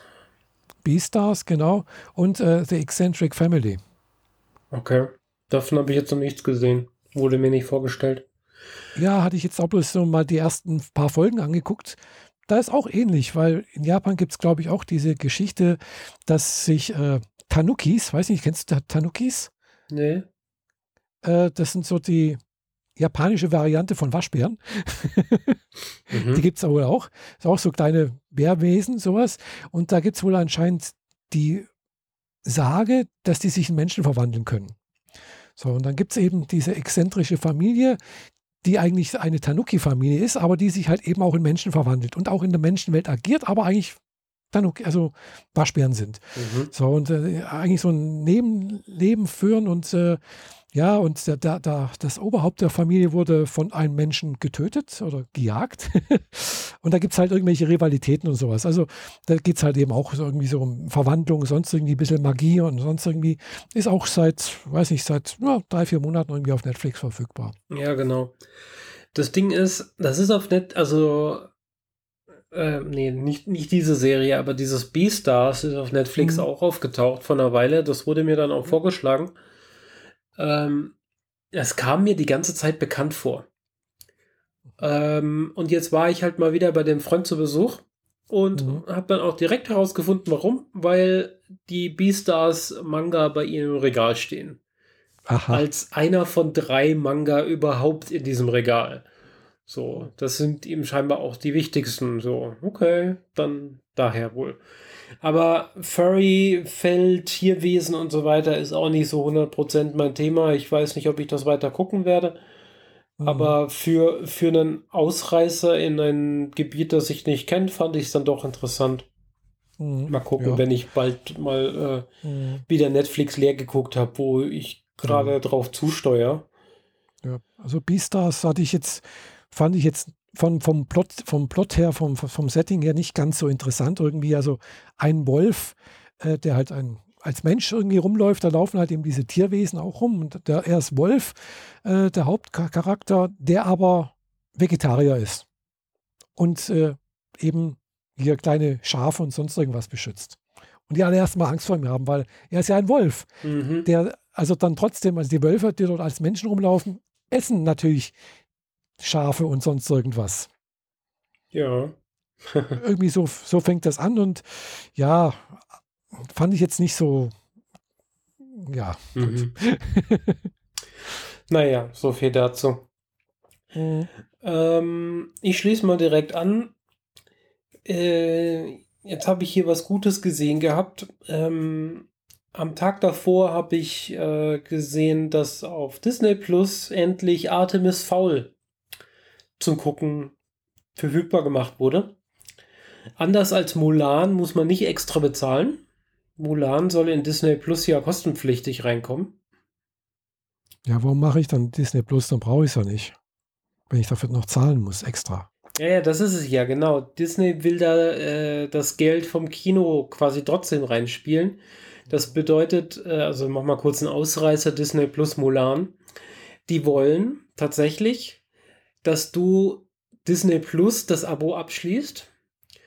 Beastars, 0.83 1.45
genau. 1.45 1.85
Und 2.13 2.39
äh, 2.39 2.65
The 2.65 2.77
Eccentric 2.77 3.35
Family. 3.35 3.77
Okay. 4.71 5.07
Davon 5.49 5.77
habe 5.77 5.91
ich 5.91 5.97
jetzt 5.97 6.11
noch 6.11 6.19
nichts 6.19 6.43
gesehen. 6.43 6.87
Wurde 7.13 7.37
mir 7.37 7.49
nicht 7.49 7.65
vorgestellt. 7.65 8.27
Ja, 8.97 9.23
hatte 9.23 9.35
ich 9.35 9.43
jetzt 9.43 9.59
auch 9.59 9.67
bloß 9.67 9.91
so 9.91 10.05
mal 10.05 10.25
die 10.25 10.37
ersten 10.37 10.83
paar 10.93 11.09
Folgen 11.09 11.39
angeguckt. 11.39 11.95
Da 12.47 12.57
ist 12.57 12.71
auch 12.71 12.87
ähnlich, 12.89 13.35
weil 13.35 13.65
in 13.73 13.83
Japan 13.83 14.15
gibt 14.15 14.31
es, 14.31 14.37
glaube 14.37 14.61
ich, 14.61 14.69
auch 14.69 14.83
diese 14.83 15.15
Geschichte, 15.15 15.77
dass 16.25 16.65
sich 16.65 16.93
äh, 16.95 17.19
Tanukis, 17.47 18.13
weiß 18.13 18.29
nicht, 18.29 18.43
kennst 18.43 18.71
du 18.71 18.81
Tanukis? 18.87 19.51
Nee. 19.91 20.23
Äh, 21.21 21.51
das 21.51 21.71
sind 21.73 21.85
so 21.85 21.99
die 21.99 22.37
japanische 22.97 23.51
Variante 23.51 23.95
von 23.95 24.13
Waschbären. 24.13 24.57
mhm. 26.11 26.33
Die 26.35 26.41
gibt 26.41 26.57
es 26.57 26.63
wohl 26.63 26.83
auch. 26.83 27.09
Ist 27.37 27.47
auch 27.47 27.59
so 27.59 27.71
kleine 27.71 28.19
Bärwesen, 28.29 28.99
sowas. 28.99 29.37
Und 29.71 29.91
da 29.91 29.99
gibt 29.99 30.17
es 30.17 30.23
wohl 30.23 30.35
anscheinend 30.35 30.91
die 31.33 31.65
Sage, 32.41 33.07
dass 33.23 33.39
die 33.39 33.49
sich 33.49 33.69
in 33.69 33.75
Menschen 33.75 34.03
verwandeln 34.03 34.45
können. 34.45 34.67
So, 35.59 35.71
und 35.71 35.85
dann 35.85 35.97
gibt 35.97 36.13
es 36.13 36.17
eben 36.17 36.47
diese 36.47 36.73
exzentrische 36.73 37.35
Familie, 37.35 37.97
die 38.65 38.79
eigentlich 38.79 39.19
eine 39.19 39.41
Tanuki-Familie 39.41 40.23
ist, 40.23 40.37
aber 40.37 40.55
die 40.55 40.69
sich 40.69 40.87
halt 40.87 41.05
eben 41.05 41.21
auch 41.21 41.35
in 41.35 41.41
Menschen 41.41 41.73
verwandelt 41.73 42.15
und 42.15 42.29
auch 42.29 42.43
in 42.43 42.51
der 42.51 42.61
Menschenwelt 42.61 43.09
agiert, 43.09 43.49
aber 43.49 43.65
eigentlich 43.65 43.97
Tanuki, 44.51 44.85
also 44.85 45.13
Waschbären 45.53 45.93
sind. 45.93 46.19
Mhm. 46.35 46.69
So, 46.71 46.87
und 46.87 47.09
äh, 47.09 47.43
eigentlich 47.43 47.81
so 47.81 47.89
ein 47.89 48.23
Nebenleben 48.23 49.27
führen 49.27 49.67
und 49.67 49.93
äh, 49.93 50.17
ja, 50.71 50.97
und 50.97 51.25
der, 51.25 51.59
der, 51.59 51.89
das 51.97 52.19
Oberhaupt 52.19 52.61
der 52.61 52.69
Familie 52.69 53.11
wurde 53.11 53.47
von 53.47 53.73
einem 53.73 53.95
Menschen 53.95 54.37
getötet 54.39 55.01
oder 55.01 55.25
gejagt. 55.33 55.89
und 56.81 56.93
da 56.93 56.99
gibt 56.99 57.13
es 57.13 57.19
halt 57.19 57.31
irgendwelche 57.31 57.67
Rivalitäten 57.67 58.29
und 58.29 58.35
sowas. 58.35 58.67
Also 58.67 58.85
da 59.25 59.37
geht 59.37 59.57
es 59.57 59.63
halt 59.63 59.77
eben 59.77 59.91
auch 59.91 60.13
so 60.13 60.23
irgendwie 60.23 60.45
so 60.45 60.61
um 60.61 60.87
Verwandlung, 60.89 61.45
sonst 61.47 61.73
irgendwie 61.73 61.95
ein 61.95 61.97
bisschen 61.97 62.21
Magie 62.21 62.61
und 62.61 62.77
sonst 62.77 63.07
irgendwie. 63.07 63.37
Ist 63.73 63.87
auch 63.87 64.05
seit, 64.05 64.57
weiß 64.65 64.91
nicht, 64.91 65.03
seit 65.03 65.37
ja, 65.41 65.59
drei, 65.69 65.87
vier 65.87 66.01
Monaten 66.01 66.33
irgendwie 66.33 66.51
auf 66.51 66.63
Netflix 66.63 66.99
verfügbar. 66.99 67.55
Ja, 67.69 67.95
genau. 67.95 68.35
Das 69.15 69.31
Ding 69.31 69.49
ist, 69.49 69.95
das 69.97 70.19
ist 70.19 70.29
auf 70.29 70.51
Net, 70.51 70.75
also 70.75 71.48
äh, 72.51 72.79
nee, 72.79 73.11
nicht, 73.11 73.47
nicht 73.47 73.71
diese 73.71 73.95
Serie, 73.95 74.37
aber 74.37 74.53
dieses 74.53 74.85
Beastars 74.91 75.63
ist 75.63 75.75
auf 75.75 75.91
Netflix 75.91 76.37
mhm. 76.37 76.43
auch 76.43 76.61
aufgetaucht 76.61 77.23
vor 77.23 77.35
einer 77.35 77.53
Weile. 77.53 77.83
Das 77.83 78.07
wurde 78.07 78.23
mir 78.23 78.35
dann 78.35 78.51
auch 78.51 78.65
mhm. 78.65 78.69
vorgeschlagen. 78.69 79.31
Ähm, 80.37 80.95
das 81.51 81.75
kam 81.75 82.03
mir 82.03 82.15
die 82.15 82.25
ganze 82.25 82.55
Zeit 82.55 82.79
bekannt 82.79 83.13
vor. 83.13 83.47
Ähm, 84.81 85.51
und 85.55 85.71
jetzt 85.71 85.91
war 85.91 86.09
ich 86.09 86.23
halt 86.23 86.39
mal 86.39 86.53
wieder 86.53 86.71
bei 86.71 86.83
dem 86.83 86.99
Freund 86.99 87.27
zu 87.27 87.37
Besuch 87.37 87.81
und 88.27 88.65
mhm. 88.65 88.83
habe 88.87 89.07
dann 89.07 89.19
auch 89.19 89.35
direkt 89.35 89.69
herausgefunden, 89.69 90.31
warum. 90.31 90.67
Weil 90.73 91.39
die 91.69 91.89
Beastars 91.89 92.79
Manga 92.83 93.27
bei 93.27 93.43
ihnen 93.43 93.75
im 93.75 93.77
Regal 93.77 94.15
stehen. 94.15 94.61
Aha. 95.25 95.53
Als 95.53 95.91
einer 95.91 96.25
von 96.25 96.53
drei 96.53 96.95
Manga 96.95 97.43
überhaupt 97.43 98.09
in 98.09 98.23
diesem 98.23 98.49
Regal. 98.49 99.03
So, 99.71 100.07
das 100.17 100.37
sind 100.37 100.65
ihm 100.65 100.83
scheinbar 100.83 101.19
auch 101.19 101.37
die 101.37 101.53
wichtigsten. 101.53 102.21
So, 102.21 102.55
okay, 102.63 103.17
dann 103.35 103.81
daher 103.93 104.33
wohl. 104.33 104.57
Aber 105.21 105.69
Furry, 105.79 106.63
Fell, 106.65 107.21
Tierwesen 107.21 107.93
und 107.93 108.11
so 108.11 108.23
weiter 108.23 108.57
ist 108.57 108.73
auch 108.73 108.89
nicht 108.89 109.09
so 109.09 109.27
100% 109.27 109.91
mein 109.93 110.15
Thema. 110.15 110.53
Ich 110.53 110.71
weiß 110.71 110.95
nicht, 110.95 111.07
ob 111.07 111.19
ich 111.19 111.27
das 111.27 111.45
weiter 111.45 111.69
gucken 111.69 112.03
werde. 112.03 112.39
Mhm. 113.19 113.27
Aber 113.27 113.69
für, 113.69 114.25
für 114.25 114.47
einen 114.47 114.85
Ausreißer 114.89 115.77
in 115.77 115.99
ein 115.99 116.49
Gebiet, 116.49 116.91
das 116.91 117.11
ich 117.11 117.27
nicht 117.27 117.45
kenne, 117.45 117.67
fand 117.67 117.95
ich 117.95 118.05
es 118.05 118.11
dann 118.11 118.25
doch 118.25 118.45
interessant. 118.45 119.07
Mhm. 119.77 120.09
Mal 120.09 120.21
gucken, 120.21 120.49
ja. 120.49 120.57
wenn 120.57 120.71
ich 120.71 120.89
bald 120.89 121.37
mal 121.37 122.07
äh, 122.23 122.27
mhm. 122.27 122.61
wieder 122.67 122.89
Netflix 122.89 123.37
leer 123.37 123.53
geguckt 123.53 123.95
habe, 123.95 124.17
wo 124.17 124.41
ich 124.41 124.87
gerade 124.97 125.35
mhm. 125.35 125.41
drauf 125.41 125.71
zusteuere. 125.71 126.49
Ja, 127.23 127.37
also 127.59 127.79
Beastars 127.81 128.43
hatte 128.43 128.63
ich 128.63 128.73
jetzt, 128.73 129.03
fand 129.51 129.75
ich 129.75 129.83
jetzt 129.83 130.09
von, 130.35 130.61
vom, 130.61 130.87
Plot, 130.87 131.13
vom 131.25 131.49
Plot 131.49 131.77
her, 131.77 131.91
vom, 131.91 132.15
vom 132.15 132.49
Setting 132.49 132.81
her 132.81 132.93
nicht 132.93 133.15
ganz 133.15 133.39
so 133.39 133.47
interessant 133.47 133.99
irgendwie. 133.99 134.35
Also 134.35 134.59
ein 134.97 135.27
Wolf, 135.27 135.75
äh, 136.19 136.37
der 136.37 136.55
halt 136.55 136.71
ein, 136.71 136.99
als 137.21 137.43
Mensch 137.43 137.71
irgendwie 137.71 137.97
rumläuft, 137.97 138.43
da 138.43 138.49
laufen 138.49 138.79
halt 138.79 138.91
eben 138.91 139.03
diese 139.03 139.25
Tierwesen 139.25 139.79
auch 139.79 140.01
rum. 140.01 140.21
Und 140.21 140.47
der, 140.47 140.65
er 140.67 140.77
ist 140.77 140.97
Wolf, 140.97 141.33
äh, 141.83 142.11
der 142.11 142.25
Hauptcharakter, 142.25 143.29
der 143.37 143.65
aber 143.65 144.13
Vegetarier 144.53 145.17
ist. 145.17 145.45
Und 146.35 146.69
äh, 146.69 146.95
eben 147.39 147.77
hier 148.17 148.37
kleine 148.37 148.79
Schafe 148.81 149.23
und 149.23 149.33
sonst 149.33 149.57
irgendwas 149.57 149.87
beschützt. 149.87 150.37
Und 150.89 150.97
die 150.97 151.03
alle 151.03 151.17
erstmal 151.17 151.51
Angst 151.51 151.67
vor 151.67 151.75
ihm 151.75 151.87
haben, 151.87 152.07
weil 152.07 152.25
er 152.49 152.61
ist 152.61 152.69
ja 152.69 152.77
ein 152.77 152.89
Wolf, 152.89 153.25
mhm. 153.43 153.83
der 153.85 154.17
also 154.31 154.55
dann 154.55 154.75
trotzdem, 154.75 155.17
also 155.17 155.29
die 155.29 155.43
Wölfe, 155.43 155.73
die 155.73 155.85
dort 155.85 155.99
als 155.99 156.19
Menschen 156.19 156.47
rumlaufen, 156.49 157.01
essen 157.29 157.63
natürlich 157.63 158.13
Schafe 159.01 159.45
und 159.45 159.63
sonst 159.63 159.89
irgendwas. 159.89 160.49
Ja. 161.49 161.89
Irgendwie 162.53 163.09
so, 163.09 163.25
so 163.25 163.59
fängt 163.59 163.85
das 163.85 163.99
an 163.99 164.19
und 164.19 164.43
ja, 164.93 165.33
fand 166.33 166.53
ich 166.53 166.61
jetzt 166.61 166.79
nicht 166.79 166.95
so. 166.95 167.29
Ja. 168.73 168.95
Mhm. 169.13 169.53
naja, 171.49 171.89
so 171.93 172.11
viel 172.11 172.31
dazu. 172.31 172.87
Mhm. 173.73 174.07
Ähm, 174.41 175.33
ich 175.41 175.57
schließe 175.57 175.85
mal 175.85 175.97
direkt 175.97 176.35
an. 176.35 176.73
Äh, 177.85 178.83
jetzt 179.03 179.27
habe 179.27 179.43
ich 179.43 179.51
hier 179.51 179.67
was 179.67 179.85
Gutes 179.85 180.21
gesehen 180.21 180.59
gehabt. 180.59 181.07
Ähm, 181.27 182.09
am 182.53 182.75
Tag 182.75 183.01
davor 183.01 183.51
habe 183.51 183.75
ich 183.75 184.13
äh, 184.13 184.59
gesehen, 184.59 185.29
dass 185.29 185.63
auf 185.63 185.99
Disney 185.99 186.35
Plus 186.35 186.91
endlich 186.91 187.51
Artemis 187.51 188.03
Fowl 188.03 188.55
zum 189.59 189.77
Gucken 189.77 190.31
verfügbar 190.95 191.43
gemacht 191.43 191.79
wurde. 191.79 192.15
Anders 193.15 193.53
als 193.53 193.75
Mulan 193.75 194.33
muss 194.33 194.55
man 194.55 194.67
nicht 194.67 194.85
extra 194.85 195.19
bezahlen. 195.19 195.79
Mulan 196.37 196.89
soll 196.89 197.09
in 197.09 197.23
Disney 197.23 197.55
Plus 197.55 197.85
ja 197.87 198.01
kostenpflichtig 198.01 198.83
reinkommen. 198.83 199.39
Ja, 200.85 201.03
warum 201.03 201.19
mache 201.19 201.39
ich 201.39 201.47
dann 201.47 201.71
Disney 201.71 202.01
Plus? 202.01 202.27
Dann 202.29 202.39
brauche 202.39 202.65
ich 202.65 202.71
es 202.71 202.75
ja 202.75 202.83
nicht. 202.83 203.13
Wenn 203.89 203.99
ich 203.99 204.07
dafür 204.07 204.29
noch 204.29 204.45
zahlen 204.45 204.79
muss, 204.79 205.03
extra. 205.03 205.51
Ja, 205.77 205.87
ja, 205.87 206.01
das 206.01 206.19
ist 206.19 206.33
es 206.33 206.49
ja, 206.49 206.65
genau. 206.65 207.01
Disney 207.01 207.63
will 207.63 207.77
da 207.77 207.95
äh, 208.11 208.69
das 208.69 208.97
Geld 208.97 209.25
vom 209.25 209.49
Kino 209.49 210.03
quasi 210.09 210.43
trotzdem 210.43 210.83
reinspielen. 210.83 211.59
Das 212.09 212.33
bedeutet, 212.33 213.01
äh, 213.05 213.09
also 213.09 213.49
mach 213.49 213.63
mal 213.63 213.77
kurz 213.77 214.01
einen 214.01 214.11
Ausreißer, 214.11 214.71
Disney 214.71 215.07
Plus 215.07 215.37
Mulan. 215.37 215.93
Die 216.69 216.85
wollen 216.85 217.41
tatsächlich 217.55 218.38
dass 219.03 219.31
du 219.31 219.87
Disney 220.27 220.59
Plus 220.59 221.05
das 221.05 221.25
Abo 221.25 221.55
abschließt 221.55 222.27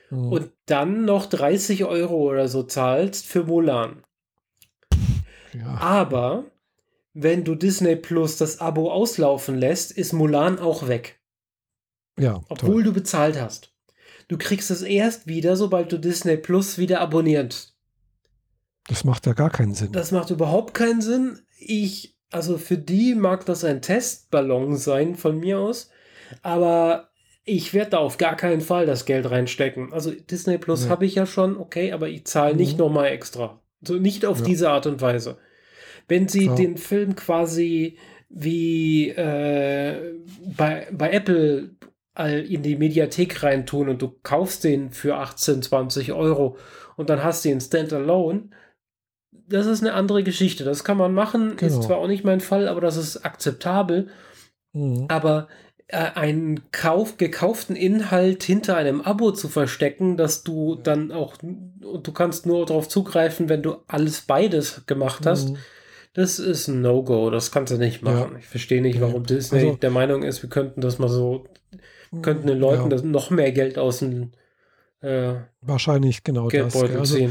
mhm. 0.09 0.31
und 0.31 0.51
dann 0.65 1.05
noch 1.05 1.25
30 1.25 1.85
Euro 1.85 2.15
oder 2.29 2.47
so 2.47 2.63
zahlst 2.63 3.25
für 3.25 3.43
Mulan. 3.43 4.03
Ja. 5.53 5.77
Aber 5.77 6.45
wenn 7.13 7.43
du 7.43 7.55
Disney 7.55 7.95
Plus 7.95 8.37
das 8.37 8.59
Abo 8.59 8.91
auslaufen 8.91 9.57
lässt, 9.57 9.91
ist 9.91 10.13
Mulan 10.13 10.59
auch 10.59 10.87
weg. 10.87 11.19
Ja. 12.17 12.43
Obwohl 12.49 12.75
toll. 12.75 12.83
du 12.83 12.93
bezahlt 12.93 13.39
hast. 13.39 13.73
Du 14.27 14.37
kriegst 14.37 14.71
es 14.71 14.81
erst 14.81 15.27
wieder, 15.27 15.55
sobald 15.55 15.91
du 15.91 15.99
Disney 15.99 16.37
Plus 16.37 16.77
wieder 16.77 17.01
abonnierst. 17.01 17.75
Das 18.87 19.03
macht 19.03 19.25
ja 19.25 19.33
gar 19.33 19.49
keinen 19.49 19.73
Sinn. 19.73 19.91
Das 19.91 20.11
macht 20.11 20.29
überhaupt 20.29 20.73
keinen 20.73 21.01
Sinn. 21.01 21.39
Ich, 21.57 22.17
also 22.31 22.57
für 22.57 22.77
die 22.77 23.15
mag 23.15 23.45
das 23.45 23.63
ein 23.63 23.81
Testballon 23.81 24.75
sein 24.75 25.15
von 25.15 25.39
mir 25.39 25.59
aus. 25.59 25.89
Aber 26.41 27.09
ich 27.45 27.73
werde 27.73 27.91
da 27.91 27.97
auf 27.97 28.17
gar 28.17 28.35
keinen 28.35 28.61
Fall 28.61 28.85
das 28.85 29.05
Geld 29.05 29.29
reinstecken. 29.29 29.91
Also 29.93 30.11
Disney 30.11 30.57
Plus 30.57 30.85
ja. 30.85 30.89
habe 30.89 31.05
ich 31.05 31.15
ja 31.15 31.25
schon, 31.25 31.57
okay, 31.57 31.91
aber 31.91 32.07
ich 32.07 32.25
zahle 32.25 32.55
nicht 32.55 32.73
mhm. 32.73 32.85
nochmal 32.85 33.07
extra. 33.07 33.59
So 33.81 33.95
nicht 33.95 34.25
auf 34.25 34.39
ja. 34.39 34.45
diese 34.45 34.69
Art 34.69 34.87
und 34.87 35.01
Weise. 35.01 35.37
Wenn 36.07 36.27
sie 36.27 36.45
ja. 36.45 36.55
den 36.55 36.77
Film 36.77 37.15
quasi 37.15 37.97
wie 38.29 39.09
äh, 39.09 40.15
bei, 40.57 40.87
bei 40.91 41.11
Apple 41.11 41.71
in 42.15 42.61
die 42.61 42.75
Mediathek 42.75 43.41
reintun 43.41 43.89
und 43.89 44.01
du 44.01 44.13
kaufst 44.21 44.63
den 44.63 44.91
für 44.91 45.15
18, 45.15 45.63
20 45.63 46.13
Euro 46.13 46.57
und 46.95 47.09
dann 47.09 47.23
hast 47.23 47.43
du 47.43 47.49
ihn 47.49 47.59
Standalone, 47.59 48.49
das 49.31 49.65
ist 49.65 49.81
eine 49.81 49.93
andere 49.93 50.23
Geschichte. 50.23 50.63
Das 50.63 50.83
kann 50.83 50.97
man 50.97 51.13
machen, 51.13 51.55
genau. 51.57 51.71
ist 51.71 51.83
zwar 51.83 51.97
auch 51.97 52.07
nicht 52.07 52.23
mein 52.23 52.39
Fall, 52.39 52.67
aber 52.67 52.81
das 52.81 52.97
ist 52.97 53.25
akzeptabel. 53.25 54.09
Mhm. 54.73 55.05
Aber 55.09 55.47
einen 55.89 56.71
Kauf, 56.71 57.17
gekauften 57.17 57.75
Inhalt 57.75 58.43
hinter 58.43 58.75
einem 58.77 59.01
Abo 59.01 59.31
zu 59.31 59.47
verstecken, 59.47 60.17
dass 60.17 60.43
du 60.43 60.75
dann 60.75 61.11
auch, 61.11 61.35
du 61.39 62.11
kannst 62.13 62.45
nur 62.45 62.65
darauf 62.65 62.87
zugreifen, 62.87 63.49
wenn 63.49 63.61
du 63.61 63.77
alles 63.87 64.21
beides 64.21 64.85
gemacht 64.85 65.25
hast. 65.25 65.49
Mhm. 65.49 65.57
Das 66.13 66.39
ist 66.39 66.67
ein 66.67 66.81
No-Go, 66.81 67.29
das 67.29 67.51
kannst 67.51 67.73
du 67.73 67.77
nicht 67.77 68.03
machen. 68.03 68.33
Ja. 68.33 68.39
Ich 68.39 68.45
verstehe 68.45 68.81
nicht, 68.81 69.01
warum 69.01 69.23
Disney 69.25 69.59
also, 69.59 69.75
der 69.75 69.89
Meinung 69.89 70.23
ist, 70.23 70.43
wir 70.43 70.49
könnten 70.49 70.81
das 70.81 70.99
mal 70.99 71.09
so, 71.09 71.45
könnten 72.21 72.47
den 72.47 72.59
Leuten 72.59 72.83
ja. 72.83 72.89
das 72.89 73.03
noch 73.03 73.29
mehr 73.29 73.51
Geld 73.51 73.77
aus 73.77 73.99
dem 73.99 74.31
äh, 75.01 75.33
Wahrscheinlich 75.61 76.23
genau 76.23 76.47
Geldbeutel 76.47 76.97
das. 76.97 77.13
Also, 77.13 77.29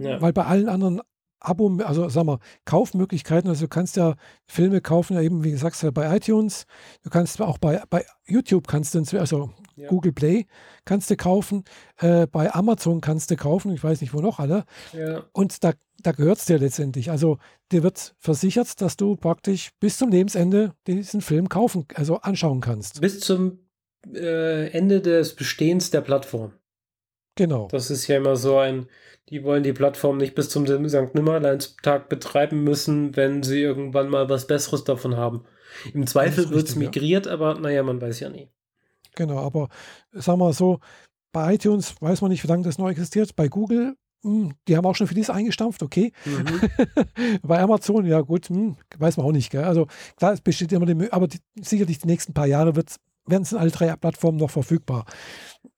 ja. 0.00 0.20
Weil 0.20 0.32
bei 0.32 0.44
allen 0.44 0.68
anderen 0.68 1.00
Abo, 1.40 1.78
also 1.84 2.08
sag 2.08 2.24
mal, 2.24 2.38
Kaufmöglichkeiten, 2.64 3.48
also 3.48 3.66
du 3.66 3.68
kannst 3.68 3.96
ja 3.96 4.16
Filme 4.46 4.80
kaufen, 4.80 5.14
ja 5.14 5.20
eben, 5.20 5.44
wie 5.44 5.50
gesagt, 5.50 5.76
bei 5.92 6.16
iTunes, 6.16 6.66
du 7.02 7.10
kannst 7.10 7.40
auch 7.40 7.58
bei, 7.58 7.82
bei 7.90 8.04
YouTube 8.26 8.66
kannst 8.66 8.94
du, 8.94 9.18
also 9.18 9.50
ja. 9.76 9.88
Google 9.88 10.12
Play 10.12 10.46
kannst 10.84 11.10
du 11.10 11.16
kaufen, 11.16 11.64
äh, 11.98 12.26
bei 12.26 12.52
Amazon 12.52 13.00
kannst 13.00 13.30
du 13.30 13.36
kaufen, 13.36 13.72
ich 13.72 13.84
weiß 13.84 14.00
nicht, 14.00 14.14
wo 14.14 14.20
noch 14.20 14.38
alle. 14.38 14.64
Ja. 14.92 15.24
Und 15.32 15.62
da, 15.62 15.72
da 16.02 16.12
gehört 16.12 16.38
es 16.38 16.46
dir 16.46 16.58
letztendlich. 16.58 17.10
Also 17.10 17.38
dir 17.70 17.82
wird 17.82 18.14
versichert, 18.18 18.80
dass 18.80 18.96
du 18.96 19.16
praktisch 19.16 19.70
bis 19.78 19.98
zum 19.98 20.10
Lebensende 20.10 20.72
diesen 20.86 21.20
Film 21.20 21.48
kaufen, 21.48 21.86
also 21.94 22.16
anschauen 22.20 22.60
kannst. 22.60 23.00
Bis 23.00 23.20
zum 23.20 23.58
äh, 24.14 24.70
Ende 24.70 25.00
des 25.00 25.34
Bestehens 25.34 25.90
der 25.90 26.00
Plattform. 26.00 26.52
Genau. 27.34 27.68
Das 27.70 27.90
ist 27.90 28.06
ja 28.06 28.16
immer 28.16 28.36
so 28.36 28.56
ein, 28.56 28.88
die 29.28 29.42
wollen 29.42 29.62
die 29.62 29.72
Plattform 29.72 30.18
nicht 30.18 30.34
bis 30.34 30.50
zum 30.50 30.66
St. 30.66 31.14
Nimmerleinstag 31.14 32.08
betreiben 32.08 32.62
müssen, 32.62 33.16
wenn 33.16 33.42
sie 33.42 33.60
irgendwann 33.60 34.08
mal 34.08 34.28
was 34.28 34.46
Besseres 34.46 34.84
davon 34.84 35.16
haben. 35.16 35.44
Im 35.92 36.06
Zweifel 36.06 36.50
wird 36.50 36.68
es 36.68 36.76
migriert, 36.76 37.26
ja. 37.26 37.32
aber 37.32 37.58
naja, 37.58 37.82
man 37.82 38.00
weiß 38.00 38.20
ja 38.20 38.28
nie. 38.28 38.48
Genau, 39.14 39.38
aber 39.38 39.68
sagen 40.12 40.38
wir 40.38 40.52
so, 40.52 40.78
bei 41.32 41.54
iTunes 41.54 41.94
weiß 42.00 42.20
man 42.20 42.30
nicht, 42.30 42.44
wie 42.44 42.48
lange 42.48 42.62
das 42.62 42.78
noch 42.78 42.88
existiert. 42.88 43.34
Bei 43.34 43.48
Google, 43.48 43.96
mh, 44.22 44.30
hm, 44.30 44.54
die 44.68 44.76
haben 44.76 44.86
auch 44.86 44.94
schon 44.94 45.06
vieles 45.06 45.30
eingestampft, 45.30 45.82
okay. 45.82 46.12
Mhm. 46.24 46.60
bei 47.42 47.60
Amazon, 47.60 48.06
ja 48.06 48.20
gut, 48.20 48.48
mh, 48.48 48.56
hm, 48.56 48.76
weiß 48.98 49.16
man 49.16 49.26
auch 49.26 49.32
nicht. 49.32 49.50
Gell? 49.50 49.64
Also 49.64 49.86
klar, 50.16 50.32
es 50.32 50.40
besteht 50.40 50.72
immer 50.72 50.86
die 50.86 51.12
aber 51.12 51.26
die, 51.26 51.40
sicherlich 51.60 51.98
die 51.98 52.06
nächsten 52.06 52.32
paar 52.32 52.46
Jahre 52.46 52.76
wird 52.76 52.96
werden 53.26 53.42
es 53.42 53.52
in 53.52 53.58
alle 53.58 53.70
drei 53.70 53.94
Plattformen 53.96 54.38
noch 54.38 54.50
verfügbar. 54.50 55.04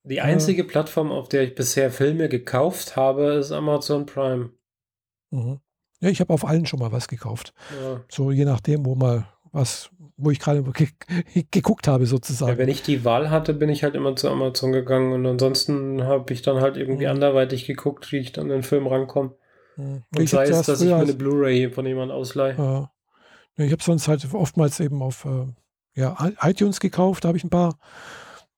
Die 0.03 0.21
einzige 0.21 0.63
äh, 0.63 0.65
Plattform, 0.65 1.11
auf 1.11 1.29
der 1.29 1.43
ich 1.43 1.55
bisher 1.55 1.91
Filme 1.91 2.29
gekauft 2.29 2.95
habe, 2.95 3.33
ist 3.33 3.51
Amazon 3.51 4.05
Prime. 4.05 4.51
Mhm. 5.31 5.59
Ja, 6.01 6.09
ich 6.09 6.21
habe 6.21 6.33
auf 6.33 6.45
allen 6.45 6.65
schon 6.65 6.79
mal 6.79 6.91
was 6.91 7.07
gekauft. 7.07 7.53
Ja. 7.81 8.01
So 8.09 8.31
je 8.31 8.45
nachdem, 8.45 8.85
wo 8.85 8.95
mal 8.95 9.27
was, 9.51 9.89
wo 10.17 10.31
ich 10.31 10.39
gerade 10.39 10.63
ge 10.63 10.87
geguckt 11.51 11.87
habe, 11.87 12.05
sozusagen. 12.05 12.51
Ja, 12.51 12.57
wenn 12.57 12.69
ich 12.69 12.83
die 12.83 13.03
Wahl 13.03 13.29
hatte, 13.29 13.53
bin 13.53 13.69
ich 13.69 13.83
halt 13.83 13.95
immer 13.95 14.15
zu 14.15 14.29
Amazon 14.29 14.71
gegangen 14.71 15.13
und 15.13 15.25
ansonsten 15.25 16.03
habe 16.03 16.31
ich 16.33 16.41
dann 16.41 16.61
halt 16.61 16.77
irgendwie 16.77 17.05
mhm. 17.05 17.11
anderweitig 17.11 17.65
geguckt, 17.65 18.11
wie 18.11 18.17
ich 18.17 18.31
dann 18.31 18.45
in 18.45 18.51
den 18.51 18.63
Film 18.63 18.87
rankomme. 18.87 19.35
Mhm. 19.75 20.03
Und 20.15 20.21
ich 20.21 20.29
sei 20.29 20.43
es, 20.43 20.61
dass 20.61 20.81
ich 20.81 20.87
mir 20.87 20.97
eine 20.97 21.13
Blu-ray 21.13 21.71
von 21.71 21.85
jemandem 21.85 22.15
ausleihe. 22.15 22.55
Ja. 22.57 22.91
Ich 23.57 23.71
habe 23.71 23.83
sonst 23.83 24.07
halt 24.07 24.25
oftmals 24.33 24.79
eben 24.79 25.01
auf 25.01 25.25
äh, 25.25 25.45
ja, 25.99 26.31
iTunes 26.41 26.79
gekauft, 26.79 27.23
da 27.23 27.29
habe 27.29 27.37
ich 27.37 27.43
ein 27.43 27.49
paar 27.49 27.77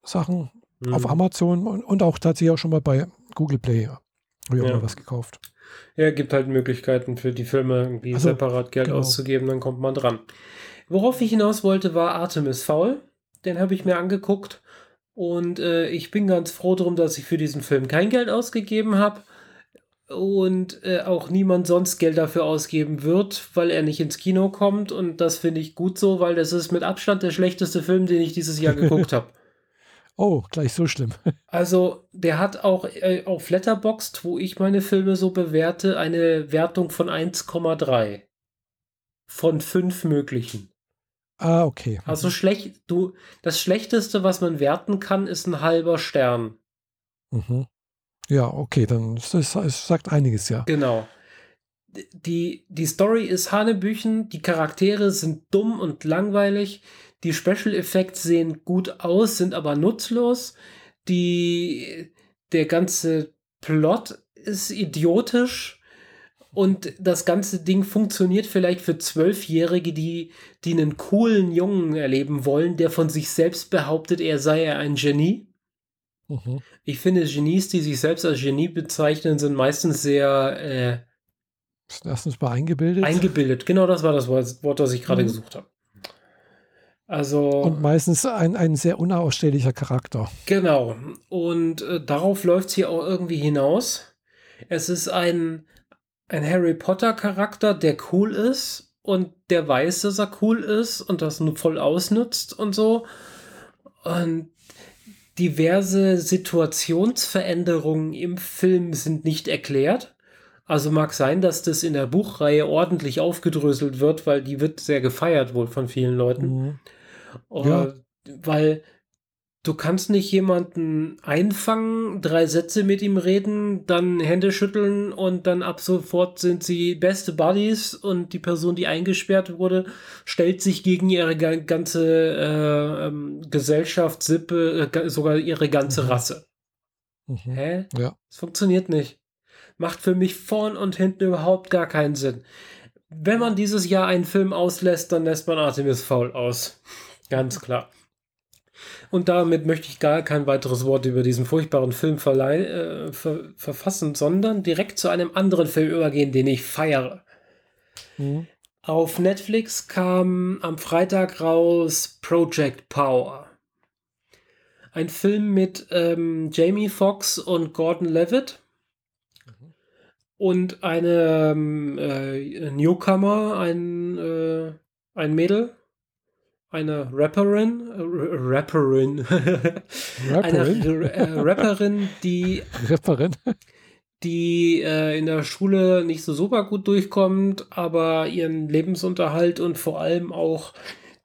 Sachen 0.03 0.51
mhm. 0.79 0.93
auf 0.93 1.09
Amazon 1.09 1.67
und, 1.67 1.83
und, 1.83 2.03
auch 2.03 2.19
tatsächlich 2.19 2.51
auch 2.51 2.57
schon 2.57 2.71
mal 2.71 2.81
bei 2.81 3.07
Google 3.35 3.59
Play 3.59 3.87
habe 3.87 3.99
ich 4.57 4.61
auch 4.61 4.67
ja. 4.67 4.75
mal 4.75 4.83
was 4.83 4.95
gekauft. 4.95 5.39
Ja, 5.95 6.11
gibt 6.11 6.33
halt 6.33 6.47
Möglichkeiten 6.47 7.17
für 7.17 7.31
die 7.31 7.45
Filme 7.45 7.83
irgendwie 7.83 8.13
also, 8.13 8.29
separat 8.29 8.71
Geld 8.71 8.87
genau. 8.87 8.99
auszugeben, 8.99 9.47
dann 9.47 9.59
kommt 9.59 9.79
man 9.79 9.93
dran. 9.93 10.19
Worauf 10.89 11.21
ich 11.21 11.29
hinaus 11.29 11.63
wollte, 11.63 11.95
war 11.95 12.15
Artemis 12.15 12.63
Foul. 12.63 13.01
Den 13.45 13.59
habe 13.59 13.73
ich 13.73 13.85
mir 13.85 13.97
angeguckt 13.97 14.61
und 15.13 15.59
äh, 15.59 15.87
ich 15.89 16.11
bin 16.11 16.27
ganz 16.27 16.51
froh 16.51 16.75
darum, 16.75 16.95
dass 16.95 17.17
ich 17.17 17.25
für 17.25 17.37
diesen 17.37 17.61
Film 17.61 17.87
kein 17.87 18.09
Geld 18.09 18.29
ausgegeben 18.29 18.97
habe 18.97 19.23
und 20.13 20.83
äh, 20.83 21.01
auch 21.01 21.29
niemand 21.29 21.67
sonst 21.67 21.97
Geld 21.97 22.17
dafür 22.17 22.43
ausgeben 22.43 23.03
wird, 23.03 23.49
weil 23.53 23.69
er 23.69 23.83
nicht 23.83 23.99
ins 23.99 24.17
Kino 24.17 24.49
kommt. 24.49 24.91
Und 24.91 25.21
das 25.21 25.37
finde 25.37 25.61
ich 25.61 25.75
gut 25.75 25.97
so, 25.97 26.19
weil 26.19 26.35
das 26.35 26.53
ist 26.53 26.71
mit 26.71 26.83
Abstand 26.83 27.23
der 27.23 27.31
schlechteste 27.31 27.81
Film, 27.83 28.05
den 28.05 28.21
ich 28.21 28.33
dieses 28.33 28.59
Jahr 28.59 28.73
geguckt 28.75 29.13
habe. 29.13 29.27
Oh, 30.17 30.43
gleich 30.51 30.73
so 30.73 30.87
schlimm. 30.87 31.11
also, 31.47 32.07
der 32.11 32.37
hat 32.39 32.63
auch 32.63 32.85
äh, 32.85 33.23
auf 33.25 33.49
Letterboxd, 33.49 34.23
wo 34.23 34.37
ich 34.37 34.59
meine 34.59 34.81
Filme 34.81 35.15
so 35.15 35.31
bewerte, 35.31 35.97
eine 35.97 36.51
Wertung 36.51 36.89
von 36.89 37.09
1,3 37.09 38.21
von 39.31 39.61
fünf 39.61 40.03
möglichen. 40.03 40.69
Ah, 41.37 41.63
okay. 41.63 42.01
Also 42.05 42.29
schlecht, 42.29 42.81
du, 42.87 43.13
das 43.41 43.59
Schlechteste, 43.59 44.23
was 44.23 44.41
man 44.41 44.59
werten 44.59 44.99
kann, 44.99 45.25
ist 45.25 45.47
ein 45.47 45.61
halber 45.61 45.97
Stern. 45.97 46.57
Mhm. 47.31 47.65
Ja, 48.31 48.47
okay, 48.47 48.85
dann 48.85 49.15
das, 49.15 49.51
das 49.51 49.87
sagt 49.87 50.09
einiges, 50.09 50.47
ja. 50.47 50.63
Genau. 50.65 51.05
Die, 52.13 52.63
die 52.69 52.85
Story 52.85 53.25
ist 53.25 53.51
Hanebüchen, 53.51 54.29
die 54.29 54.41
Charaktere 54.41 55.11
sind 55.11 55.43
dumm 55.51 55.81
und 55.81 56.05
langweilig, 56.05 56.81
die 57.25 57.33
Special 57.33 57.75
Effects 57.75 58.23
sehen 58.23 58.63
gut 58.63 59.01
aus, 59.01 59.37
sind 59.37 59.53
aber 59.53 59.75
nutzlos. 59.75 60.53
Die, 61.09 62.13
der 62.53 62.67
ganze 62.67 63.33
Plot 63.59 64.19
ist 64.35 64.71
idiotisch 64.71 65.81
und 66.53 66.93
das 66.99 67.25
ganze 67.25 67.59
Ding 67.59 67.83
funktioniert 67.83 68.45
vielleicht 68.45 68.79
für 68.79 68.97
Zwölfjährige, 68.97 69.91
die, 69.91 70.31
die 70.63 70.71
einen 70.71 70.95
coolen 70.95 71.51
Jungen 71.51 71.97
erleben 71.97 72.45
wollen, 72.45 72.77
der 72.77 72.91
von 72.91 73.09
sich 73.09 73.29
selbst 73.29 73.69
behauptet, 73.71 74.21
er 74.21 74.39
sei 74.39 74.73
ein 74.73 74.95
Genie. 74.95 75.50
Mhm. 76.31 76.59
Ich 76.83 76.99
finde, 76.99 77.25
Genies, 77.25 77.67
die 77.69 77.81
sich 77.81 77.99
selbst 77.99 78.25
als 78.25 78.41
Genie 78.41 78.69
bezeichnen, 78.69 79.37
sind 79.37 79.53
meistens 79.53 80.01
sehr. 80.01 80.57
Äh, 80.59 80.97
Erstens 82.05 82.39
mal 82.39 82.51
eingebildet. 82.51 83.03
Eingebildet, 83.03 83.65
genau 83.65 83.85
das 83.85 84.01
war 84.03 84.13
das 84.13 84.29
Wort, 84.29 84.79
das 84.79 84.93
ich 84.93 85.03
gerade 85.03 85.23
mhm. 85.23 85.27
gesucht 85.27 85.55
habe. 85.55 85.67
Also, 87.05 87.49
und 87.49 87.81
meistens 87.81 88.25
ein, 88.25 88.55
ein 88.55 88.77
sehr 88.77 88.97
unausstehlicher 88.97 89.73
Charakter. 89.73 90.31
Genau. 90.45 90.95
Und 91.27 91.81
äh, 91.81 91.99
darauf 92.01 92.45
läuft 92.45 92.69
es 92.69 92.75
hier 92.75 92.89
auch 92.89 93.05
irgendwie 93.05 93.35
hinaus. 93.35 94.15
Es 94.69 94.87
ist 94.87 95.09
ein, 95.09 95.65
ein 96.29 96.49
Harry 96.49 96.73
Potter-Charakter, 96.73 97.73
der 97.73 97.97
cool 98.13 98.33
ist 98.33 98.95
und 99.01 99.33
der 99.49 99.67
weiß, 99.67 100.03
dass 100.03 100.19
er 100.19 100.31
cool 100.41 100.63
ist 100.63 101.01
und 101.01 101.21
das 101.21 101.41
nur 101.41 101.57
voll 101.57 101.77
ausnutzt 101.77 102.57
und 102.57 102.73
so. 102.73 103.05
Und 104.05 104.49
diverse 105.41 106.17
Situationsveränderungen 106.17 108.13
im 108.13 108.37
Film 108.37 108.93
sind 108.93 109.25
nicht 109.25 109.47
erklärt. 109.47 110.15
Also 110.65 110.91
mag 110.91 111.13
sein, 111.13 111.41
dass 111.41 111.63
das 111.63 111.81
in 111.81 111.93
der 111.93 112.05
Buchreihe 112.05 112.67
ordentlich 112.67 113.19
aufgedröselt 113.19 113.99
wird, 113.99 114.27
weil 114.27 114.43
die 114.43 114.61
wird 114.61 114.79
sehr 114.79 115.01
gefeiert 115.01 115.55
wohl 115.55 115.65
von 115.65 115.87
vielen 115.87 116.15
Leuten. 116.15 116.79
Mhm. 117.49 117.65
Ja. 117.65 117.93
Weil 118.43 118.83
Du 119.63 119.75
kannst 119.75 120.09
nicht 120.09 120.31
jemanden 120.31 121.17
einfangen, 121.21 122.19
drei 122.23 122.47
Sätze 122.47 122.83
mit 122.83 123.03
ihm 123.03 123.17
reden, 123.17 123.85
dann 123.85 124.19
Hände 124.19 124.51
schütteln 124.51 125.13
und 125.13 125.45
dann 125.45 125.61
ab 125.61 125.79
sofort 125.79 126.39
sind 126.39 126.63
sie 126.63 126.95
beste 126.95 127.31
Buddies 127.31 127.93
und 127.93 128.33
die 128.33 128.39
Person, 128.39 128.75
die 128.75 128.87
eingesperrt 128.87 129.59
wurde, 129.59 129.85
stellt 130.25 130.63
sich 130.63 130.81
gegen 130.81 131.11
ihre 131.11 131.37
ganze 131.37 132.03
äh, 132.07 133.07
ähm, 133.07 133.41
Gesellschaft, 133.51 134.23
Sippe, 134.23 134.89
äh, 134.91 135.09
sogar 135.11 135.37
ihre 135.37 135.69
ganze 135.69 136.03
mhm. 136.03 136.09
Rasse. 136.09 136.47
Mhm. 137.27 137.51
Hä? 137.51 137.85
Ja. 137.95 138.17
Das 138.29 138.39
funktioniert 138.39 138.89
nicht. 138.89 139.19
Macht 139.77 139.99
für 139.99 140.15
mich 140.15 140.33
vorn 140.33 140.75
und 140.75 140.95
hinten 140.95 141.25
überhaupt 141.25 141.69
gar 141.69 141.87
keinen 141.87 142.15
Sinn. 142.15 142.43
Wenn 143.09 143.39
man 143.39 143.55
dieses 143.55 143.87
Jahr 143.87 144.07
einen 144.07 144.25
Film 144.25 144.53
auslässt, 144.53 145.11
dann 145.11 145.25
lässt 145.25 145.47
man 145.47 145.59
Artemis 145.59 146.01
faul 146.01 146.31
aus. 146.31 146.81
Ganz 147.29 147.59
klar. 147.59 147.91
Und 149.09 149.29
damit 149.29 149.65
möchte 149.65 149.87
ich 149.87 149.99
gar 149.99 150.21
kein 150.23 150.47
weiteres 150.47 150.85
Wort 150.85 151.05
über 151.05 151.23
diesen 151.23 151.45
furchtbaren 151.45 151.91
Film 151.91 152.15
äh, 152.15 153.11
ver 153.11 153.49
verfassen, 153.55 154.15
sondern 154.15 154.63
direkt 154.63 154.97
zu 154.99 155.09
einem 155.09 155.31
anderen 155.33 155.67
Film 155.67 155.91
übergehen, 155.91 156.31
den 156.31 156.47
ich 156.47 156.63
feiere. 156.63 157.23
Mhm. 158.17 158.47
Auf 158.83 159.19
Netflix 159.19 159.87
kam 159.87 160.59
am 160.61 160.77
Freitag 160.77 161.39
raus 161.39 162.19
Project 162.21 162.89
Power. 162.89 163.47
Ein 164.91 165.09
Film 165.09 165.53
mit 165.53 165.87
ähm, 165.91 166.49
Jamie 166.51 166.89
Foxx 166.89 167.37
und 167.37 167.73
Gordon 167.73 168.07
Levitt. 168.07 168.59
Mhm. 169.45 169.73
Und 170.37 170.83
eine 170.83 171.51
ähm, 171.51 171.97
äh, 171.97 172.71
Newcomer, 172.71 173.57
ein, 173.59 174.17
äh, 174.17 174.73
ein 175.13 175.35
Mädel, 175.35 175.75
eine 176.71 177.09
Rapperin, 177.11 177.81
äh, 177.89 178.01
Rapperin, 178.01 179.19
Rapperin? 180.29 180.81
eine 180.81 181.13
äh, 181.13 181.39
Rapperin, 181.39 182.09
die 182.23 182.63
Rapperin? 182.89 183.35
die 184.23 184.81
äh, 184.81 185.17
in 185.17 185.25
der 185.25 185.43
Schule 185.43 186.05
nicht 186.05 186.23
so 186.23 186.33
super 186.33 186.65
gut 186.65 186.87
durchkommt, 186.87 187.67
aber 187.71 188.27
ihren 188.27 188.69
Lebensunterhalt 188.69 189.59
und 189.59 189.77
vor 189.77 189.99
allem 189.99 190.31
auch 190.31 190.73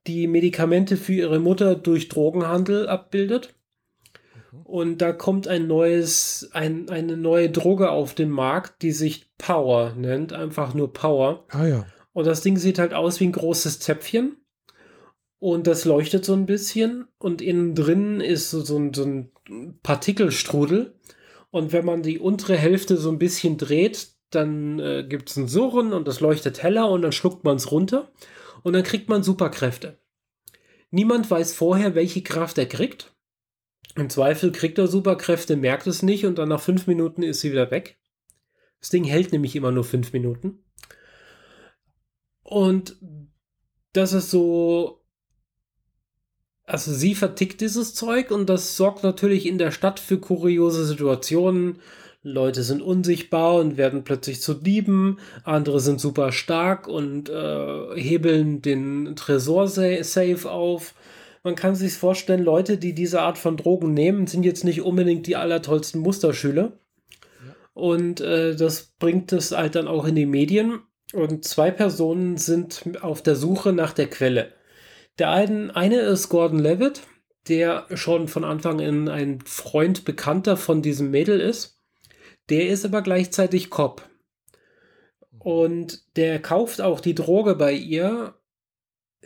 die 0.06 0.26
Medikamente 0.26 0.96
für 0.96 1.12
ihre 1.12 1.38
Mutter 1.38 1.74
durch 1.74 2.08
Drogenhandel 2.08 2.88
abbildet. 2.88 3.54
Und 4.64 5.02
da 5.02 5.12
kommt 5.12 5.46
ein 5.46 5.66
neues, 5.66 6.50
ein, 6.52 6.88
eine 6.88 7.16
neue 7.16 7.50
Droge 7.50 7.90
auf 7.90 8.14
den 8.14 8.30
Markt, 8.30 8.82
die 8.82 8.92
sich 8.92 9.30
Power 9.38 9.92
nennt, 9.96 10.32
einfach 10.32 10.74
nur 10.74 10.92
Power. 10.92 11.44
Ah 11.50 11.66
ja. 11.66 11.86
Und 12.12 12.26
das 12.26 12.40
Ding 12.40 12.56
sieht 12.56 12.78
halt 12.78 12.94
aus 12.94 13.20
wie 13.20 13.26
ein 13.26 13.32
großes 13.32 13.78
Zäpfchen. 13.78 14.38
Und 15.38 15.66
das 15.66 15.84
leuchtet 15.84 16.24
so 16.24 16.32
ein 16.32 16.46
bisschen. 16.46 17.06
Und 17.18 17.42
innen 17.42 17.74
drin 17.74 18.20
ist 18.20 18.50
so, 18.50 18.60
so, 18.60 18.78
ein, 18.78 18.94
so 18.94 19.04
ein 19.04 19.30
Partikelstrudel. 19.82 20.94
Und 21.50 21.72
wenn 21.72 21.84
man 21.84 22.02
die 22.02 22.18
untere 22.18 22.56
Hälfte 22.56 22.96
so 22.96 23.10
ein 23.10 23.18
bisschen 23.18 23.58
dreht, 23.58 24.08
dann 24.30 24.78
äh, 24.78 25.04
gibt 25.08 25.30
es 25.30 25.36
ein 25.36 25.48
Surren 25.48 25.92
und 25.92 26.08
das 26.08 26.20
leuchtet 26.20 26.62
heller 26.62 26.90
und 26.90 27.02
dann 27.02 27.12
schluckt 27.12 27.44
man 27.44 27.56
es 27.56 27.70
runter. 27.70 28.10
Und 28.62 28.72
dann 28.72 28.82
kriegt 28.82 29.08
man 29.08 29.22
Superkräfte. 29.22 29.98
Niemand 30.90 31.30
weiß 31.30 31.52
vorher, 31.54 31.94
welche 31.94 32.22
Kraft 32.22 32.58
er 32.58 32.66
kriegt. 32.66 33.14
Im 33.96 34.10
Zweifel 34.10 34.52
kriegt 34.52 34.78
er 34.78 34.88
Superkräfte, 34.88 35.56
merkt 35.56 35.86
es 35.86 36.02
nicht 36.02 36.26
und 36.26 36.38
dann 36.38 36.48
nach 36.48 36.60
fünf 36.60 36.86
Minuten 36.86 37.22
ist 37.22 37.40
sie 37.40 37.52
wieder 37.52 37.70
weg. 37.70 37.98
Das 38.80 38.90
Ding 38.90 39.04
hält 39.04 39.32
nämlich 39.32 39.56
immer 39.56 39.72
nur 39.72 39.84
fünf 39.84 40.12
Minuten. 40.12 40.64
Und 42.42 42.96
das 43.92 44.12
ist 44.12 44.30
so. 44.30 45.02
Also 46.66 46.92
sie 46.92 47.14
vertickt 47.14 47.60
dieses 47.60 47.94
Zeug 47.94 48.32
und 48.32 48.50
das 48.50 48.76
sorgt 48.76 49.04
natürlich 49.04 49.46
in 49.46 49.56
der 49.56 49.70
Stadt 49.70 50.00
für 50.00 50.18
kuriose 50.18 50.84
Situationen. 50.84 51.78
Leute 52.24 52.64
sind 52.64 52.82
unsichtbar 52.82 53.54
und 53.54 53.76
werden 53.76 54.02
plötzlich 54.02 54.42
zu 54.42 54.52
Dieben, 54.52 55.18
andere 55.44 55.78
sind 55.78 56.00
super 56.00 56.32
stark 56.32 56.88
und 56.88 57.28
äh, 57.28 57.94
hebeln 57.94 58.62
den 58.62 59.14
Tresor-Safe 59.14 60.50
auf. 60.50 60.94
Man 61.44 61.54
kann 61.54 61.76
sich 61.76 61.92
vorstellen, 61.92 62.42
Leute, 62.42 62.78
die 62.78 62.92
diese 62.92 63.22
Art 63.22 63.38
von 63.38 63.56
Drogen 63.56 63.94
nehmen, 63.94 64.26
sind 64.26 64.42
jetzt 64.42 64.64
nicht 64.64 64.82
unbedingt 64.82 65.28
die 65.28 65.36
allertollsten 65.36 66.00
Musterschüler. 66.00 66.72
Ja. 67.22 67.54
Und 67.74 68.20
äh, 68.20 68.56
das 68.56 68.94
bringt 68.98 69.32
es 69.32 69.52
halt 69.52 69.76
dann 69.76 69.86
auch 69.86 70.04
in 70.06 70.16
die 70.16 70.26
Medien. 70.26 70.80
Und 71.12 71.44
zwei 71.44 71.70
Personen 71.70 72.36
sind 72.36 72.82
auf 73.02 73.22
der 73.22 73.36
Suche 73.36 73.72
nach 73.72 73.92
der 73.92 74.08
Quelle. 74.08 74.55
Der 75.18 75.30
eine, 75.30 75.74
eine 75.74 76.00
ist 76.00 76.28
Gordon 76.28 76.58
Levitt, 76.58 77.02
der 77.48 77.86
schon 77.94 78.28
von 78.28 78.44
Anfang 78.44 78.80
an 78.80 79.08
ein 79.08 79.40
Freund, 79.40 80.04
Bekannter 80.04 80.56
von 80.56 80.82
diesem 80.82 81.10
Mädel 81.10 81.40
ist. 81.40 81.80
Der 82.50 82.68
ist 82.68 82.84
aber 82.84 83.02
gleichzeitig 83.02 83.70
Cop. 83.70 84.08
Und 85.38 86.16
der 86.16 86.40
kauft 86.40 86.80
auch 86.80 87.00
die 87.00 87.14
Droge 87.14 87.54
bei 87.54 87.72
ihr 87.72 88.34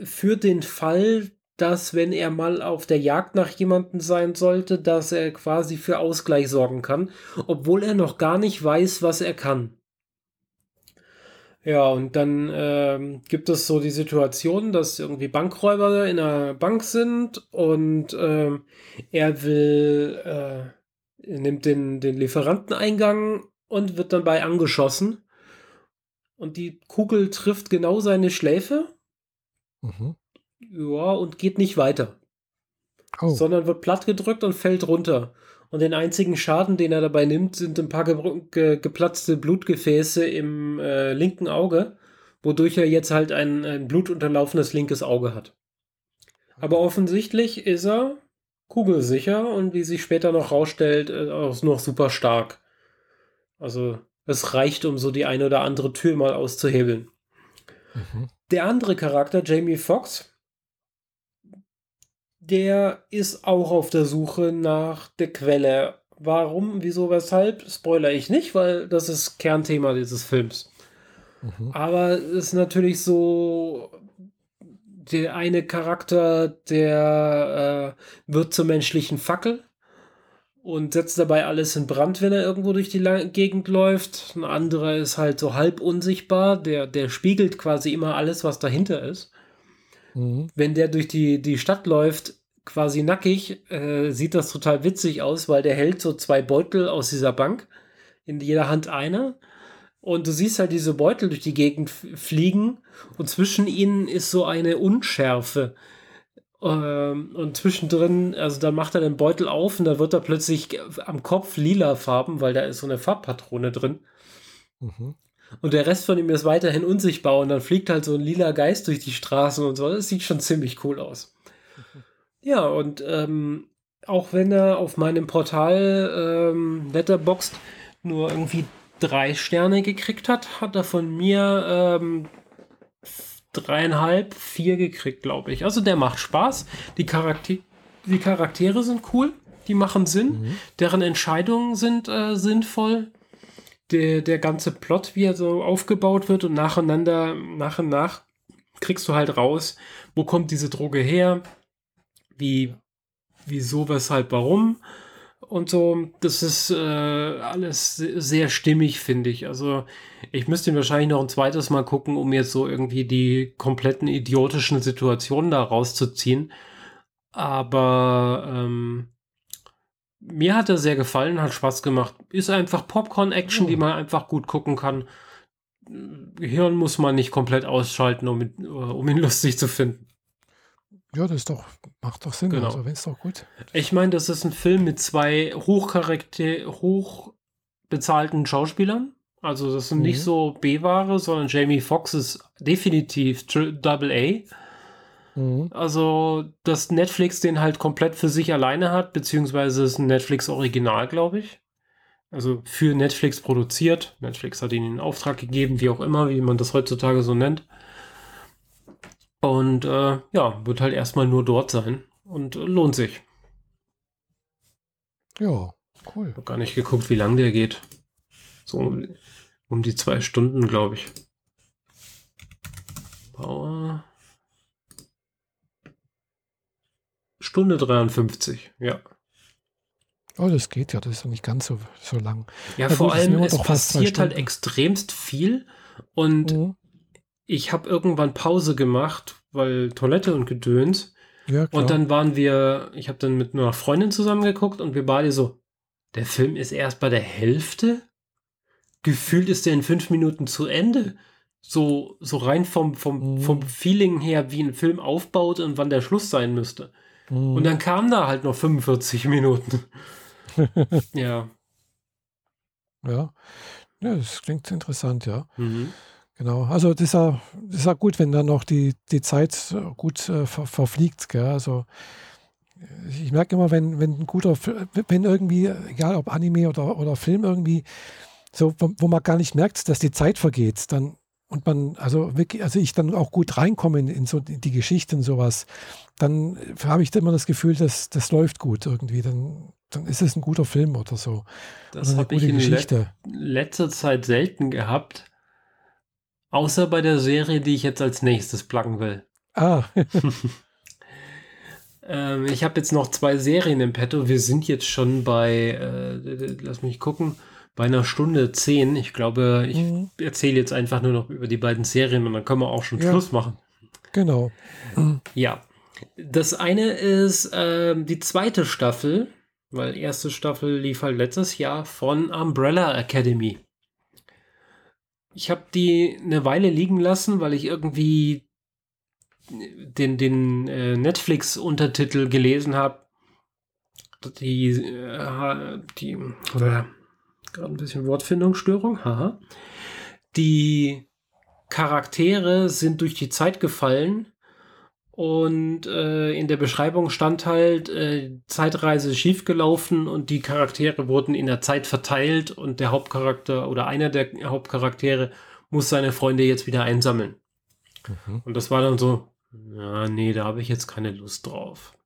für 0.03 0.36
den 0.36 0.62
Fall, 0.62 1.30
dass 1.57 1.93
wenn 1.95 2.12
er 2.12 2.30
mal 2.30 2.62
auf 2.62 2.86
der 2.86 2.99
Jagd 2.99 3.34
nach 3.34 3.51
jemandem 3.51 4.01
sein 4.01 4.34
sollte, 4.34 4.78
dass 4.78 5.12
er 5.12 5.32
quasi 5.32 5.76
für 5.76 5.99
Ausgleich 5.99 6.49
sorgen 6.49 6.82
kann, 6.82 7.11
obwohl 7.47 7.82
er 7.82 7.95
noch 7.95 8.16
gar 8.16 8.38
nicht 8.38 8.62
weiß, 8.62 9.03
was 9.03 9.20
er 9.20 9.34
kann. 9.34 9.80
Ja, 11.63 11.89
und 11.89 12.17
dann 12.17 12.51
ähm, 12.53 13.23
gibt 13.29 13.51
es 13.51 13.67
so 13.67 13.81
die 13.81 13.91
Situation, 13.91 14.73
dass 14.73 14.99
irgendwie 14.99 15.29
Bankräuber 15.29 16.07
in 16.07 16.19
einer 16.19 16.55
Bank 16.55 16.83
sind 16.83 17.47
und 17.53 18.17
ähm, 18.19 18.65
er 19.13 19.43
will, 19.43 20.23
äh, 20.25 21.31
nimmt 21.39 21.67
den, 21.67 22.01
den 22.01 22.17
Lieferanteneingang 22.17 23.45
und 23.69 23.99
wird 23.99 24.15
dabei 24.15 24.43
angeschossen. 24.43 25.23
Und 26.37 26.57
die 26.57 26.81
Kugel 26.89 27.29
trifft 27.29 27.69
genau 27.69 28.01
seine 28.01 28.31
Schläfe. 28.31 28.89
Mhm. 29.83 30.17
Ja, 30.61 31.13
und 31.13 31.39
geht 31.39 31.59
nicht 31.59 31.77
weiter. 31.77 32.19
Oh. 33.21 33.29
Sondern 33.29 33.67
wird 33.67 33.83
platt 33.83 34.07
gedrückt 34.07 34.45
und 34.45 34.55
fällt 34.55 34.89
runter. 34.89 35.35
Und 35.71 35.81
den 35.81 35.95
einzigen 35.95 36.37
Schaden, 36.37 36.77
den 36.77 36.93
er 36.93 37.01
dabei 37.01 37.25
nimmt, 37.25 37.57
sind 37.57 37.79
ein 37.79 37.89
paar 37.89 38.05
ge 38.05 38.43
ge 38.51 38.77
geplatzte 38.79 39.37
Blutgefäße 39.37 40.27
im 40.27 40.81
äh, 40.81 41.12
linken 41.12 41.47
Auge, 41.49 41.97
wodurch 42.43 42.77
er 42.77 42.89
jetzt 42.89 43.12
halt 43.12 43.31
ein, 43.31 43.64
ein 43.64 43.87
blutunterlaufenes 43.87 44.73
linkes 44.73 45.03
Auge 45.03 45.35
hat. 45.35 45.55
Aber 46.61 46.79
offensichtlich 46.81 47.66
ist 47.66 47.87
er 47.87 48.16
kugelsicher 48.68 49.49
und 49.49 49.73
wie 49.73 49.85
sich 49.85 50.03
später 50.03 50.33
noch 50.33 50.51
rausstellt, 50.51 51.11
äh, 51.11 51.31
auch 51.31 51.62
noch 51.62 51.79
super 51.79 52.11
stark. 52.11 52.61
Also 53.59 53.99
es 54.27 54.55
reicht, 54.55 54.85
um 54.85 54.99
so 54.99 55.11
die 55.11 55.27
eine 55.27 55.47
oder 55.47 55.61
andere 55.61 55.93
Tür 55.93 56.16
mal 56.16 56.35
auszuhebeln. 56.35 57.09
Mhm. 57.95 58.29
Der 58.51 58.64
andere 58.64 58.97
Charakter, 58.97 59.43
Jamie 59.45 59.77
Foxx, 59.77 60.30
der 62.51 63.05
ist 63.11 63.45
auch 63.45 63.71
auf 63.71 63.91
der 63.91 64.05
Suche 64.05 64.53
nach 64.53 65.09
der 65.19 65.33
Quelle. 65.33 65.95
Warum, 66.19 66.83
wieso, 66.83 67.09
weshalb, 67.09 67.71
spoiler 67.71 68.13
ich 68.13 68.29
nicht, 68.29 68.55
weil 68.55 68.89
das 68.89 69.09
ist 69.09 69.39
Kernthema 69.39 69.95
dieses 69.95 70.23
Films. 70.23 70.71
Mhm. 71.43 71.71
Aber 71.73 72.11
es 72.11 72.23
ist 72.23 72.53
natürlich 72.53 73.03
so, 73.03 73.91
der 75.13 75.35
eine 75.35 75.63
Charakter, 75.63 76.49
der 76.49 77.97
äh, 77.97 78.33
wird 78.33 78.53
zur 78.53 78.65
menschlichen 78.65 79.19
Fackel 79.19 79.65
und 80.63 80.93
setzt 80.93 81.19
dabei 81.19 81.47
alles 81.47 81.75
in 81.77 81.87
Brand, 81.87 82.21
wenn 82.21 82.33
er 82.33 82.43
irgendwo 82.43 82.73
durch 82.73 82.91
die 82.91 83.03
Gegend 83.33 83.69
läuft. 83.69 84.35
Ein 84.37 84.45
anderer 84.45 84.97
ist 84.97 85.17
halt 85.17 85.41
so 85.41 85.55
halb 85.55 85.81
unsichtbar, 85.81 86.61
der, 86.63 86.87
der 86.87 87.09
spiegelt 87.09 87.57
quasi 87.59 87.93
immer 87.93 88.15
alles, 88.15 88.45
was 88.45 88.59
dahinter 88.59 89.03
ist. 89.03 89.31
Mhm. 90.15 90.49
Wenn 90.55 90.75
der 90.75 90.89
durch 90.89 91.09
die, 91.09 91.41
die 91.41 91.59
Stadt 91.59 91.87
läuft, 91.87 92.35
quasi 92.73 93.03
nackig, 93.03 93.71
äh, 93.71 94.11
sieht 94.11 94.35
das 94.35 94.53
total 94.53 94.85
witzig 94.85 95.23
aus, 95.23 95.49
weil 95.49 95.62
der 95.62 95.75
hält 95.75 96.01
so 96.01 96.12
zwei 96.12 96.43
Beutel 96.43 96.89
aus 96.89 97.11
dieser 97.11 97.33
Bank, 97.33 97.66
in 98.27 98.41
jeder 98.41 98.68
Hand 98.68 98.89
einer. 98.89 99.39
Und 100.01 100.27
du 100.27 100.33
siehst 100.33 100.59
halt 100.59 100.73
diese 100.73 100.95
Beutel 100.95 101.29
durch 101.29 101.41
die 101.41 101.55
Gegend 101.55 101.91
fliegen 101.91 102.79
und 103.18 103.29
zwischen 103.29 103.66
ihnen 103.66 104.09
ist 104.09 104.31
so 104.31 104.45
eine 104.45 104.79
Unschärfe. 104.79 105.75
Ähm, 106.62 107.35
und 107.35 107.57
zwischendrin, 107.57 108.35
also 108.35 108.61
dann 108.61 108.75
macht 108.75 108.95
er 108.95 109.01
den 109.01 109.16
Beutel 109.16 109.49
auf 109.49 109.79
und 109.79 109.85
da 109.85 109.99
wird 109.99 110.14
er 110.14 110.21
plötzlich 110.21 110.79
am 111.07 111.23
Kopf 111.23 111.57
lila 111.57 111.97
Farben, 111.97 112.41
weil 112.41 112.55
da 112.55 112.62
ist 112.62 112.79
so 112.79 112.87
eine 112.87 112.99
Farbpatrone 112.99 113.73
drin. 113.73 114.01
Mhm. 114.79 115.14
Und 115.61 115.73
der 115.75 115.87
Rest 115.87 116.07
von 116.07 116.16
ihm 116.16 116.31
ist 116.31 116.45
weiterhin 116.45 116.85
unsichtbar 116.85 117.39
und 117.39 117.49
dann 117.49 117.61
fliegt 117.61 117.91
halt 117.91 118.05
so 118.05 118.14
ein 118.14 118.21
lila 118.21 118.53
Geist 118.53 118.87
durch 118.87 119.01
die 119.01 119.12
Straßen 119.12 119.64
und 119.64 119.77
so. 119.77 119.89
Das 119.89 120.09
sieht 120.09 120.23
schon 120.23 120.41
ziemlich 120.41 120.85
cool 120.85 121.01
aus. 121.01 121.35
Ja, 122.43 122.66
und 122.66 123.05
ähm, 123.07 123.66
auch 124.07 124.32
wenn 124.32 124.51
er 124.53 124.78
auf 124.78 124.97
meinem 124.97 125.26
Portal 125.26 126.53
ähm, 126.53 126.91
Letterboxd 126.93 127.55
nur 128.03 128.30
irgendwie 128.30 128.64
drei 128.99 129.34
Sterne 129.34 129.82
gekriegt 129.82 130.28
hat, 130.28 130.61
hat 130.61 130.74
er 130.76 130.84
von 130.84 131.16
mir 131.16 131.99
ähm, 131.99 132.28
dreieinhalb, 133.53 134.34
vier 134.34 134.76
gekriegt, 134.76 135.22
glaube 135.22 135.53
ich. 135.53 135.64
Also 135.64 135.80
der 135.80 135.97
macht 135.97 136.18
Spaß. 136.18 136.66
Die, 136.97 137.07
Charakter 137.07 137.55
die 138.05 138.18
Charaktere 138.18 138.82
sind 138.82 139.03
cool, 139.12 139.32
die 139.68 139.74
machen 139.74 140.07
Sinn, 140.07 140.41
mhm. 140.41 140.57
deren 140.78 141.03
Entscheidungen 141.03 141.74
sind 141.74 142.09
äh, 142.09 142.37
sinnvoll. 142.37 143.11
Der, 143.91 144.22
der 144.22 144.38
ganze 144.38 144.71
Plot, 144.71 145.12
wie 145.17 145.25
er 145.25 145.34
so 145.34 145.64
aufgebaut 145.64 146.29
wird 146.29 146.45
und 146.45 146.54
nacheinander, 146.54 147.34
nach 147.34 147.80
und 147.80 147.88
nach 147.88 148.22
kriegst 148.80 149.08
du 149.08 149.14
halt 149.14 149.37
raus, 149.37 149.76
wo 150.14 150.25
kommt 150.25 150.53
diese 150.53 150.71
Droge 150.71 151.00
her, 151.00 151.42
wie, 152.41 152.75
wieso, 153.46 153.88
weshalb, 153.88 154.33
warum 154.33 154.79
und 155.50 155.68
so. 155.68 156.08
Das 156.21 156.42
ist 156.42 156.71
äh, 156.71 156.75
alles 156.76 157.96
sehr 157.96 158.49
stimmig, 158.49 159.00
finde 159.00 159.30
ich. 159.30 159.46
Also 159.46 159.84
ich 160.33 160.49
müsste 160.49 160.71
ihn 160.71 160.76
wahrscheinlich 160.76 161.08
noch 161.08 161.21
ein 161.21 161.29
zweites 161.29 161.71
Mal 161.71 161.84
gucken, 161.84 162.17
um 162.17 162.33
jetzt 162.33 162.53
so 162.53 162.68
irgendwie 162.68 163.04
die 163.04 163.54
kompletten 163.58 164.08
idiotischen 164.08 164.80
Situationen 164.80 165.50
da 165.50 165.62
rauszuziehen. 165.62 166.53
Aber 167.33 168.45
ähm, 168.49 169.08
mir 170.21 170.54
hat 170.54 170.68
er 170.68 170.79
sehr 170.79 170.96
gefallen, 170.96 171.41
hat 171.42 171.53
Spaß 171.53 171.83
gemacht. 171.83 172.14
Ist 172.30 172.50
einfach 172.50 172.87
Popcorn-Action, 172.87 173.67
die 173.67 173.76
man 173.76 173.92
einfach 173.92 174.29
gut 174.29 174.46
gucken 174.46 174.76
kann. 174.76 175.08
Hirn 176.38 176.75
muss 176.76 176.99
man 176.99 177.14
nicht 177.17 177.30
komplett 177.30 177.64
ausschalten, 177.64 178.29
um, 178.29 178.41
um 178.64 179.08
ihn 179.08 179.18
lustig 179.18 179.58
zu 179.58 179.67
finden. 179.67 180.09
Ja, 181.14 181.26
das 181.26 181.38
ist 181.38 181.50
doch, 181.50 181.64
macht 182.03 182.24
doch 182.24 182.32
Sinn. 182.32 182.50
Genau. 182.50 182.66
Also, 182.66 182.84
wenn 182.84 182.92
es 182.92 183.03
doch 183.03 183.18
gut. 183.18 183.46
Ich 183.72 183.92
meine, 183.92 184.11
das 184.11 184.28
ist 184.28 184.45
ein 184.45 184.53
Film 184.53 184.84
mit 184.84 184.99
zwei 184.99 185.53
hochcharakter 185.54 186.66
hochbezahlten 186.66 188.46
Schauspielern. 188.46 189.14
Also, 189.42 189.72
das 189.72 189.88
sind 189.88 189.99
mhm. 189.99 190.04
nicht 190.04 190.22
so 190.22 190.53
B-Ware, 190.61 191.18
sondern 191.18 191.49
Jamie 191.49 191.80
Foxx 191.80 192.14
ist 192.14 192.45
definitiv 192.61 193.46
Double 193.46 194.12
A. 194.12 195.38
Mhm. 195.38 195.70
Also, 195.72 196.45
dass 196.62 196.91
Netflix 196.91 197.41
den 197.41 197.61
halt 197.61 197.78
komplett 197.78 198.14
für 198.14 198.28
sich 198.28 198.53
alleine 198.53 198.92
hat, 198.92 199.12
beziehungsweise 199.12 199.84
ist 199.84 199.99
ein 199.99 200.07
Netflix-Original, 200.07 201.08
glaube 201.08 201.41
ich. 201.41 201.61
Also 202.30 202.62
für 202.64 202.95
Netflix 202.95 203.41
produziert. 203.41 204.16
Netflix 204.20 204.62
hat 204.62 204.72
ihn 204.72 204.84
in 204.84 205.00
Auftrag 205.00 205.38
gegeben, 205.38 205.80
wie 205.80 205.88
auch 205.88 206.00
immer, 206.00 206.28
wie 206.28 206.41
man 206.41 206.58
das 206.58 206.74
heutzutage 206.74 207.22
so 207.22 207.34
nennt. 207.34 207.66
Und 209.41 209.84
äh, 209.84 210.21
ja, 210.33 210.67
wird 210.67 210.80
halt 210.80 210.95
erstmal 210.95 211.26
nur 211.26 211.45
dort 211.45 211.71
sein 211.71 212.04
und 212.25 212.57
äh, 212.57 212.61
lohnt 212.61 212.95
sich. 212.95 213.22
Ja, 215.38 215.72
cool. 216.14 216.29
Ich 216.29 216.37
habe 216.37 216.42
gar 216.42 216.58
nicht 216.58 216.75
geguckt, 216.75 217.08
wie 217.08 217.14
lang 217.14 217.37
der 217.37 217.50
geht. 217.50 217.80
So 218.67 218.79
um, 218.79 219.17
um 219.68 219.83
die 219.83 219.95
zwei 219.95 220.21
Stunden, 220.21 220.68
glaube 220.68 220.96
ich. 220.96 221.07
Power. 223.33 224.04
Stunde 227.41 227.79
53, 227.79 228.75
ja. 228.79 229.00
Oh, 230.37 230.49
das 230.49 230.68
geht 230.68 230.92
ja, 230.92 231.00
das 231.00 231.18
ist 231.18 231.25
ja 231.25 231.30
nicht 231.30 231.42
ganz 231.42 231.67
so, 231.67 231.80
so 232.00 232.18
lang. 232.18 232.46
Ja, 232.76 232.88
ja 232.88 232.95
vor 232.95 233.08
gut, 233.08 233.17
allem, 233.17 233.42
es 233.42 233.58
passiert 233.58 234.18
halt 234.18 234.34
extremst 234.34 235.12
viel 235.12 235.67
und 236.14 236.53
mhm. 236.53 236.76
Ich 237.51 237.72
habe 237.72 237.89
irgendwann 237.89 238.33
Pause 238.33 238.77
gemacht, 238.77 239.43
weil 239.51 239.91
Toilette 239.91 240.35
und 240.35 240.47
Gedöns. 240.47 241.14
Ja, 241.49 241.67
klar. 241.67 241.83
und 241.83 241.91
dann 241.91 242.09
waren 242.09 242.37
wir, 242.37 242.93
ich 242.95 243.09
habe 243.09 243.18
dann 243.18 243.37
mit 243.37 243.55
einer 243.55 243.72
Freundin 243.72 244.13
zusammengeguckt 244.13 244.81
und 244.81 244.95
wir 244.95 245.05
beide 245.05 245.33
so, 245.33 245.61
der 246.14 246.27
Film 246.27 246.55
ist 246.55 246.71
erst 246.71 247.01
bei 247.01 247.09
der 247.09 247.21
Hälfte? 247.21 248.03
Gefühlt 249.03 249.49
ist 249.49 249.67
der 249.67 249.72
in 249.72 249.83
fünf 249.83 250.11
Minuten 250.11 250.47
zu 250.47 250.67
Ende. 250.67 251.17
So, 251.61 252.17
so 252.21 252.37
rein 252.37 252.64
vom, 252.64 252.95
vom, 252.95 253.35
mhm. 253.35 253.41
vom 253.41 253.63
Feeling 253.63 254.21
her, 254.21 254.53
wie 254.53 254.63
ein 254.63 254.75
Film 254.75 255.01
aufbaut 255.01 255.59
und 255.59 255.77
wann 255.77 255.91
der 255.91 256.03
Schluss 256.03 256.31
sein 256.31 256.55
müsste. 256.55 256.93
Mhm. 257.31 257.57
Und 257.57 257.64
dann 257.64 257.79
kam 257.79 258.13
da 258.13 258.29
halt 258.29 258.45
noch 258.45 258.55
45 258.55 259.25
Minuten. 259.25 259.85
ja. 261.14 261.51
Ja. 263.05 263.35
Ja, 264.03 264.14
das 264.14 264.41
klingt 264.43 264.71
interessant, 264.71 265.27
ja. 265.27 265.49
Mhm. 265.57 265.93
Genau. 266.41 266.62
Also 266.64 266.95
das 266.95 267.03
ist, 267.03 267.12
ja, 267.12 267.38
das 267.68 267.80
ist 267.80 267.87
ja 267.87 267.92
gut, 267.92 268.18
wenn 268.18 268.33
dann 268.33 268.46
noch 268.46 268.64
die, 268.64 268.95
die 269.12 269.21
Zeit 269.21 269.76
gut 269.99 270.26
äh, 270.30 270.46
ver, 270.46 270.64
verfliegt. 270.64 271.29
Gell? 271.29 271.45
Also 271.45 271.84
ich 273.11 273.30
merke 273.30 273.57
immer, 273.57 273.71
wenn, 273.71 274.00
wenn 274.00 274.21
ein 274.21 274.26
guter, 274.26 274.54
wenn 275.07 275.25
irgendwie, 275.25 275.67
egal 275.67 276.14
ob 276.14 276.33
Anime 276.33 276.67
oder, 276.71 276.96
oder 276.99 277.14
Film 277.14 277.45
irgendwie, 277.45 277.84
so, 278.54 278.75
wo, 278.79 278.91
wo 278.96 279.07
man 279.07 279.22
gar 279.22 279.37
nicht 279.37 279.54
merkt, 279.54 279.87
dass 279.91 279.99
die 279.99 280.12
Zeit 280.12 280.38
vergeht, 280.38 280.91
dann 280.92 281.18
und 281.49 281.67
man, 281.67 281.96
also 281.96 282.38
wirklich, 282.38 282.62
also 282.62 282.79
ich 282.79 282.95
dann 282.95 283.12
auch 283.12 283.33
gut 283.33 283.58
reinkomme 283.58 283.99
in, 283.99 284.08
in 284.08 284.25
so 284.25 284.38
in 284.38 284.62
die 284.62 284.71
Geschichte 284.71 285.17
und 285.17 285.22
sowas, 285.22 285.67
dann 286.17 286.57
habe 286.87 287.03
ich 287.03 287.14
immer 287.14 287.33
das 287.33 287.45
Gefühl, 287.45 287.75
dass 287.75 288.08
das 288.08 288.33
läuft 288.33 288.61
gut 288.61 288.87
irgendwie. 288.87 289.21
Dann, 289.21 289.75
dann 289.91 290.07
ist 290.07 290.22
es 290.22 290.37
ein 290.37 290.41
guter 290.41 290.64
Film 290.64 290.96
oder 290.96 291.17
so. 291.17 291.45
Das 291.92 292.17
habe 292.17 292.34
ich 292.34 292.45
in 292.45 292.54
Geschichte. 292.54 293.12
Le 293.26 293.62
letzter 293.62 293.91
Zeit 293.91 294.25
selten 294.25 294.71
gehabt. 294.71 295.30
Außer 296.51 296.87
bei 296.87 297.01
der 297.01 297.18
Serie, 297.18 297.61
die 297.61 297.75
ich 297.75 297.83
jetzt 297.83 298.03
als 298.03 298.22
nächstes 298.22 298.64
placken 298.64 298.99
will. 298.99 299.25
Ah. 299.55 299.85
ähm, 302.07 302.47
ich 302.47 302.64
habe 302.64 302.81
jetzt 302.81 302.93
noch 302.93 303.11
zwei 303.11 303.37
Serien 303.37 303.81
im 303.81 303.93
Petto. 303.93 304.29
Wir 304.29 304.41
sind 304.41 304.67
jetzt 304.67 304.87
schon 304.87 305.25
bei, 305.25 305.71
äh, 305.71 306.57
lass 306.63 306.83
mich 306.83 306.99
gucken, 306.99 307.37
bei 307.77 307.85
einer 307.85 308.05
Stunde 308.05 308.53
zehn. 308.53 308.97
Ich 308.97 309.13
glaube, 309.13 309.67
ich 309.68 309.79
mhm. 309.79 310.11
erzähle 310.21 310.57
jetzt 310.57 310.72
einfach 310.72 311.03
nur 311.03 311.13
noch 311.13 311.31
über 311.31 311.47
die 311.47 311.57
beiden 311.57 311.85
Serien 311.85 312.27
und 312.27 312.33
dann 312.33 312.45
können 312.45 312.61
wir 312.61 312.68
auch 312.68 312.83
schon 312.83 313.01
ja. 313.01 313.11
Schluss 313.11 313.33
machen. 313.33 313.57
Genau. 314.13 314.51
Ja. 315.35 315.63
Das 316.17 316.55
eine 316.55 316.93
ist 316.93 317.53
äh, 317.53 317.95
die 317.95 318.18
zweite 318.18 318.64
Staffel, 318.64 319.29
weil 319.71 319.97
erste 319.97 320.31
Staffel 320.31 320.79
lief 320.79 321.03
halt 321.03 321.17
letztes 321.17 321.59
Jahr 321.59 321.85
von 321.85 322.31
Umbrella 322.31 322.99
Academy. 322.99 323.59
Ich 325.35 325.51
habe 325.51 325.65
die 325.75 326.19
eine 326.23 326.45
Weile 326.45 326.71
liegen 326.71 326.99
lassen, 326.99 327.41
weil 327.41 327.55
ich 327.55 327.65
irgendwie 327.65 328.49
den, 329.51 330.19
den 330.19 330.69
äh, 330.69 330.97
Netflix-Untertitel 330.97 332.29
gelesen 332.29 332.75
habe. 332.75 333.07
Die, 334.39 334.69
äh, 334.71 335.81
die, 335.99 336.17
oder 336.55 336.87
Gerade 337.53 337.73
ein 337.73 337.77
bisschen 337.77 338.07
Wortfindungsstörung, 338.07 339.05
haha. 339.05 339.41
Die 340.37 341.09
Charaktere 341.69 342.69
sind 342.69 343.01
durch 343.01 343.15
die 343.15 343.29
Zeit 343.29 343.61
gefallen 343.61 344.30
und 345.21 345.84
äh, 345.84 346.33
in 346.33 346.49
der 346.49 346.57
Beschreibung 346.57 347.11
stand 347.11 347.45
halt 347.45 347.91
äh, 347.91 348.38
Zeitreise 348.47 349.14
schiefgelaufen 349.14 350.09
und 350.09 350.30
die 350.30 350.41
Charaktere 350.41 351.09
wurden 351.09 351.34
in 351.34 351.45
der 351.45 351.61
Zeit 351.61 351.87
verteilt 351.87 352.53
und 352.53 352.80
der 352.80 352.91
Hauptcharakter 352.91 353.68
oder 353.68 353.87
einer 353.87 354.09
der 354.09 354.30
Hauptcharaktere 354.45 355.30
muss 355.68 355.91
seine 355.91 356.13
Freunde 356.13 356.45
jetzt 356.45 356.67
wieder 356.67 356.84
einsammeln. 356.84 357.34
Mhm. 358.09 358.41
Und 358.47 358.55
das 358.55 358.71
war 358.71 358.80
dann 358.80 358.97
so, 358.97 359.29
ja, 359.76 360.09
nee, 360.09 360.33
da 360.33 360.45
habe 360.45 360.63
ich 360.63 360.68
jetzt 360.68 360.87
keine 360.87 361.11
Lust 361.11 361.47
drauf. 361.47 361.99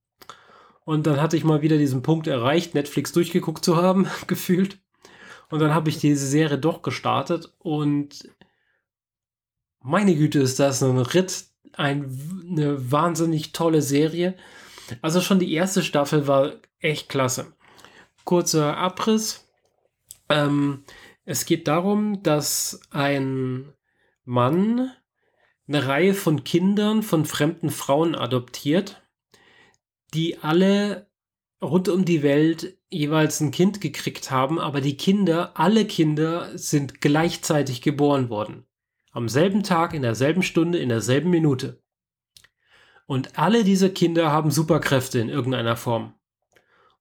Und 0.84 1.06
dann 1.06 1.22
hatte 1.22 1.36
ich 1.36 1.44
mal 1.44 1.62
wieder 1.62 1.78
diesen 1.78 2.02
Punkt 2.02 2.26
erreicht, 2.26 2.74
Netflix 2.74 3.12
durchgeguckt 3.12 3.64
zu 3.64 3.76
haben, 3.76 4.08
gefühlt. 4.26 4.78
Und 5.50 5.60
dann 5.60 5.72
habe 5.72 5.88
ich 5.88 5.98
diese 5.98 6.26
Serie 6.26 6.58
doch 6.58 6.82
gestartet 6.82 7.54
und 7.60 8.28
meine 9.82 10.16
Güte, 10.16 10.40
ist 10.40 10.58
das 10.58 10.82
ein 10.82 10.98
Ritt, 10.98 11.53
ein, 11.72 12.46
eine 12.50 12.90
wahnsinnig 12.90 13.52
tolle 13.52 13.82
Serie. 13.82 14.36
Also 15.02 15.20
schon 15.20 15.38
die 15.38 15.52
erste 15.52 15.82
Staffel 15.82 16.26
war 16.26 16.52
echt 16.78 17.08
klasse. 17.08 17.52
Kurzer 18.24 18.76
Abriss. 18.76 19.48
Ähm, 20.28 20.84
es 21.24 21.46
geht 21.46 21.68
darum, 21.68 22.22
dass 22.22 22.80
ein 22.90 23.72
Mann 24.24 24.90
eine 25.66 25.86
Reihe 25.86 26.14
von 26.14 26.44
Kindern 26.44 27.02
von 27.02 27.24
fremden 27.24 27.70
Frauen 27.70 28.14
adoptiert, 28.14 29.02
die 30.12 30.38
alle 30.38 31.08
rund 31.62 31.88
um 31.88 32.04
die 32.04 32.22
Welt 32.22 32.78
jeweils 32.90 33.40
ein 33.40 33.50
Kind 33.50 33.80
gekriegt 33.80 34.30
haben, 34.30 34.58
aber 34.58 34.80
die 34.80 34.96
Kinder, 34.96 35.52
alle 35.54 35.86
Kinder 35.86 36.56
sind 36.56 37.00
gleichzeitig 37.00 37.80
geboren 37.80 38.28
worden. 38.28 38.66
Am 39.14 39.28
selben 39.28 39.62
Tag, 39.62 39.94
in 39.94 40.02
derselben 40.02 40.42
Stunde, 40.42 40.78
in 40.78 40.88
derselben 40.88 41.30
Minute. 41.30 41.80
Und 43.06 43.38
alle 43.38 43.62
diese 43.62 43.90
Kinder 43.90 44.32
haben 44.32 44.50
Superkräfte 44.50 45.20
in 45.20 45.28
irgendeiner 45.28 45.76
Form. 45.76 46.14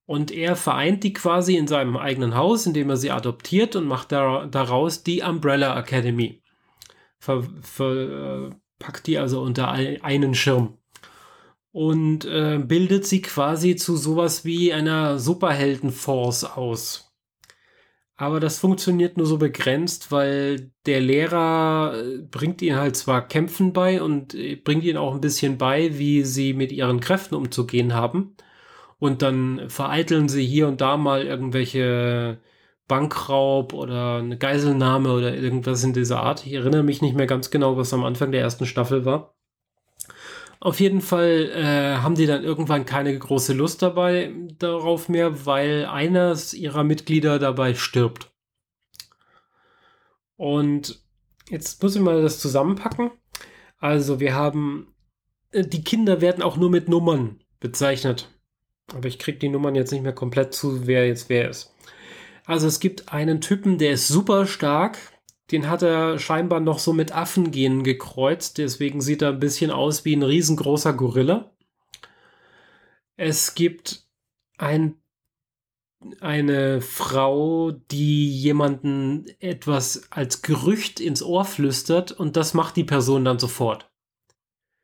Und 0.06 0.32
er 0.32 0.56
vereint 0.56 1.04
die 1.04 1.14
quasi 1.14 1.58
in 1.58 1.68
seinem 1.68 1.98
eigenen 1.98 2.36
Haus, 2.36 2.68
indem 2.68 2.92
er 2.92 2.98
sie 2.98 3.10
adoptiert 3.10 3.76
und 3.76 3.88
macht 3.88 4.12
daraus 4.12 5.04
die 5.04 5.22
Umbrella 5.24 5.76
Academy. 5.80 6.44
Ver, 7.18 7.44
ver, 7.62 8.50
äh, 8.50 8.50
packt 8.78 9.08
die 9.08 9.18
also 9.18 9.42
unter 9.42 9.72
einen 9.72 10.36
Schirm 10.36 10.78
und 11.72 12.26
äh, 12.26 12.60
bildet 12.60 13.08
sie 13.08 13.24
quasi 13.24 13.76
zu 13.76 13.98
sowas 13.98 14.46
wie 14.46 14.72
einer 14.72 15.18
Superheldenforce 15.18 16.44
aus. 16.44 17.13
Aber 18.24 18.40
das 18.40 18.58
funktioniert 18.60 19.18
nur 19.18 19.26
so 19.28 19.38
begrenzt, 19.38 20.10
weil 20.10 20.72
der 20.86 21.02
Lehrer 21.02 21.94
äh, 21.94 22.20
bringt 22.20 22.62
ihnen 22.62 22.78
halt 22.78 22.96
zwar 22.96 23.28
Kämpfen 23.28 23.74
bei 23.74 24.02
und 24.02 24.34
äh, 24.34 24.56
bringt 24.56 24.86
ihnen 24.86 24.98
auch 24.98 25.14
ein 25.16 25.20
bisschen 25.22 25.58
bei, 25.58 25.98
wie 25.98 26.24
sie 26.24 26.54
mit 26.54 26.72
ihren 26.72 27.02
Kräften 27.02 27.36
umzugehen 27.36 27.94
haben. 27.94 28.38
Und 29.00 29.22
dann 29.24 29.70
vereiteln 29.70 30.30
sie 30.30 30.46
hier 30.46 30.70
und 30.70 30.80
da 30.82 30.96
mal 30.98 31.24
irgendwelche 31.26 32.40
Bankraub 32.88 33.74
oder 33.74 34.18
eine 34.20 34.38
Geiselnahme 34.38 35.12
oder 35.14 35.36
irgendwas 35.36 35.84
in 35.84 35.94
dieser 35.94 36.22
Art. 36.24 36.46
Ich 36.46 36.54
erinnere 36.54 36.84
mich 36.84 37.02
nicht 37.02 37.16
mehr 37.16 37.28
ganz 37.28 37.52
genau, 37.52 37.78
was 37.78 37.94
am 37.94 38.06
Anfang 38.06 38.32
der 38.32 38.42
ersten 38.42 38.66
Staffel 38.66 39.06
war. 39.06 39.36
Auf 40.64 40.80
jeden 40.80 41.02
Fall 41.02 41.52
äh, 41.54 41.98
haben 42.02 42.16
die 42.16 42.26
dann 42.26 42.46
irgendwann 42.46 42.86
keine 42.86 43.20
große 43.20 43.52
Lust 43.52 43.82
dabei 43.82 44.34
darauf 44.60 45.10
mehr, 45.10 45.46
weil 45.46 45.86
eines 45.86 46.54
ihrer 46.54 46.86
Mitglieder 46.86 47.38
dabei 47.38 47.74
stirbt. 47.74 48.32
Und 50.38 51.04
jetzt 51.50 51.84
muss 51.84 51.98
ich 51.98 52.02
mal 52.02 52.22
das 52.22 52.40
zusammenpacken. 52.40 53.12
Also 53.78 54.22
wir 54.22 54.36
haben, 54.36 54.96
äh, 55.52 55.68
die 55.68 55.84
Kinder 55.84 56.22
werden 56.22 56.42
auch 56.42 56.56
nur 56.56 56.70
mit 56.70 56.88
Nummern 56.88 57.42
bezeichnet. 57.60 58.30
Aber 58.94 59.10
ich 59.10 59.20
kriege 59.20 59.40
die 59.40 59.50
Nummern 59.50 59.76
jetzt 59.76 59.92
nicht 59.92 60.04
mehr 60.04 60.16
komplett 60.16 60.54
zu, 60.54 60.88
wer 60.88 61.06
jetzt 61.06 61.28
wer 61.28 61.50
ist. 61.50 61.76
Also 62.46 62.68
es 62.68 62.80
gibt 62.80 63.12
einen 63.12 63.42
Typen, 63.42 63.80
der 63.80 63.92
ist 63.92 64.08
super 64.08 64.46
stark, 64.46 64.98
den 65.54 65.70
hat 65.70 65.84
er 65.84 66.18
scheinbar 66.18 66.60
noch 66.60 66.80
so 66.80 66.94
mit 66.94 67.16
Affengenen 67.16 67.84
gekreuzt. 67.84 68.58
Deswegen 68.58 69.02
sieht 69.02 69.22
er 69.22 69.30
ein 69.30 69.40
bisschen 69.40 69.70
aus 69.70 70.04
wie 70.04 70.16
ein 70.16 70.24
riesengroßer 70.24 70.94
Gorilla. 70.94 71.52
Es 73.18 73.54
gibt 73.54 74.08
ein, 74.58 74.96
eine 76.20 76.82
Frau, 76.82 77.70
die 77.72 78.36
jemanden 78.36 79.28
etwas 79.40 80.12
als 80.12 80.42
Gerücht 80.42 81.00
ins 81.00 81.22
Ohr 81.22 81.46
flüstert 81.46 82.12
und 82.12 82.36
das 82.36 82.56
macht 82.56 82.76
die 82.76 82.84
Person 82.84 83.24
dann 83.24 83.38
sofort. 83.38 83.92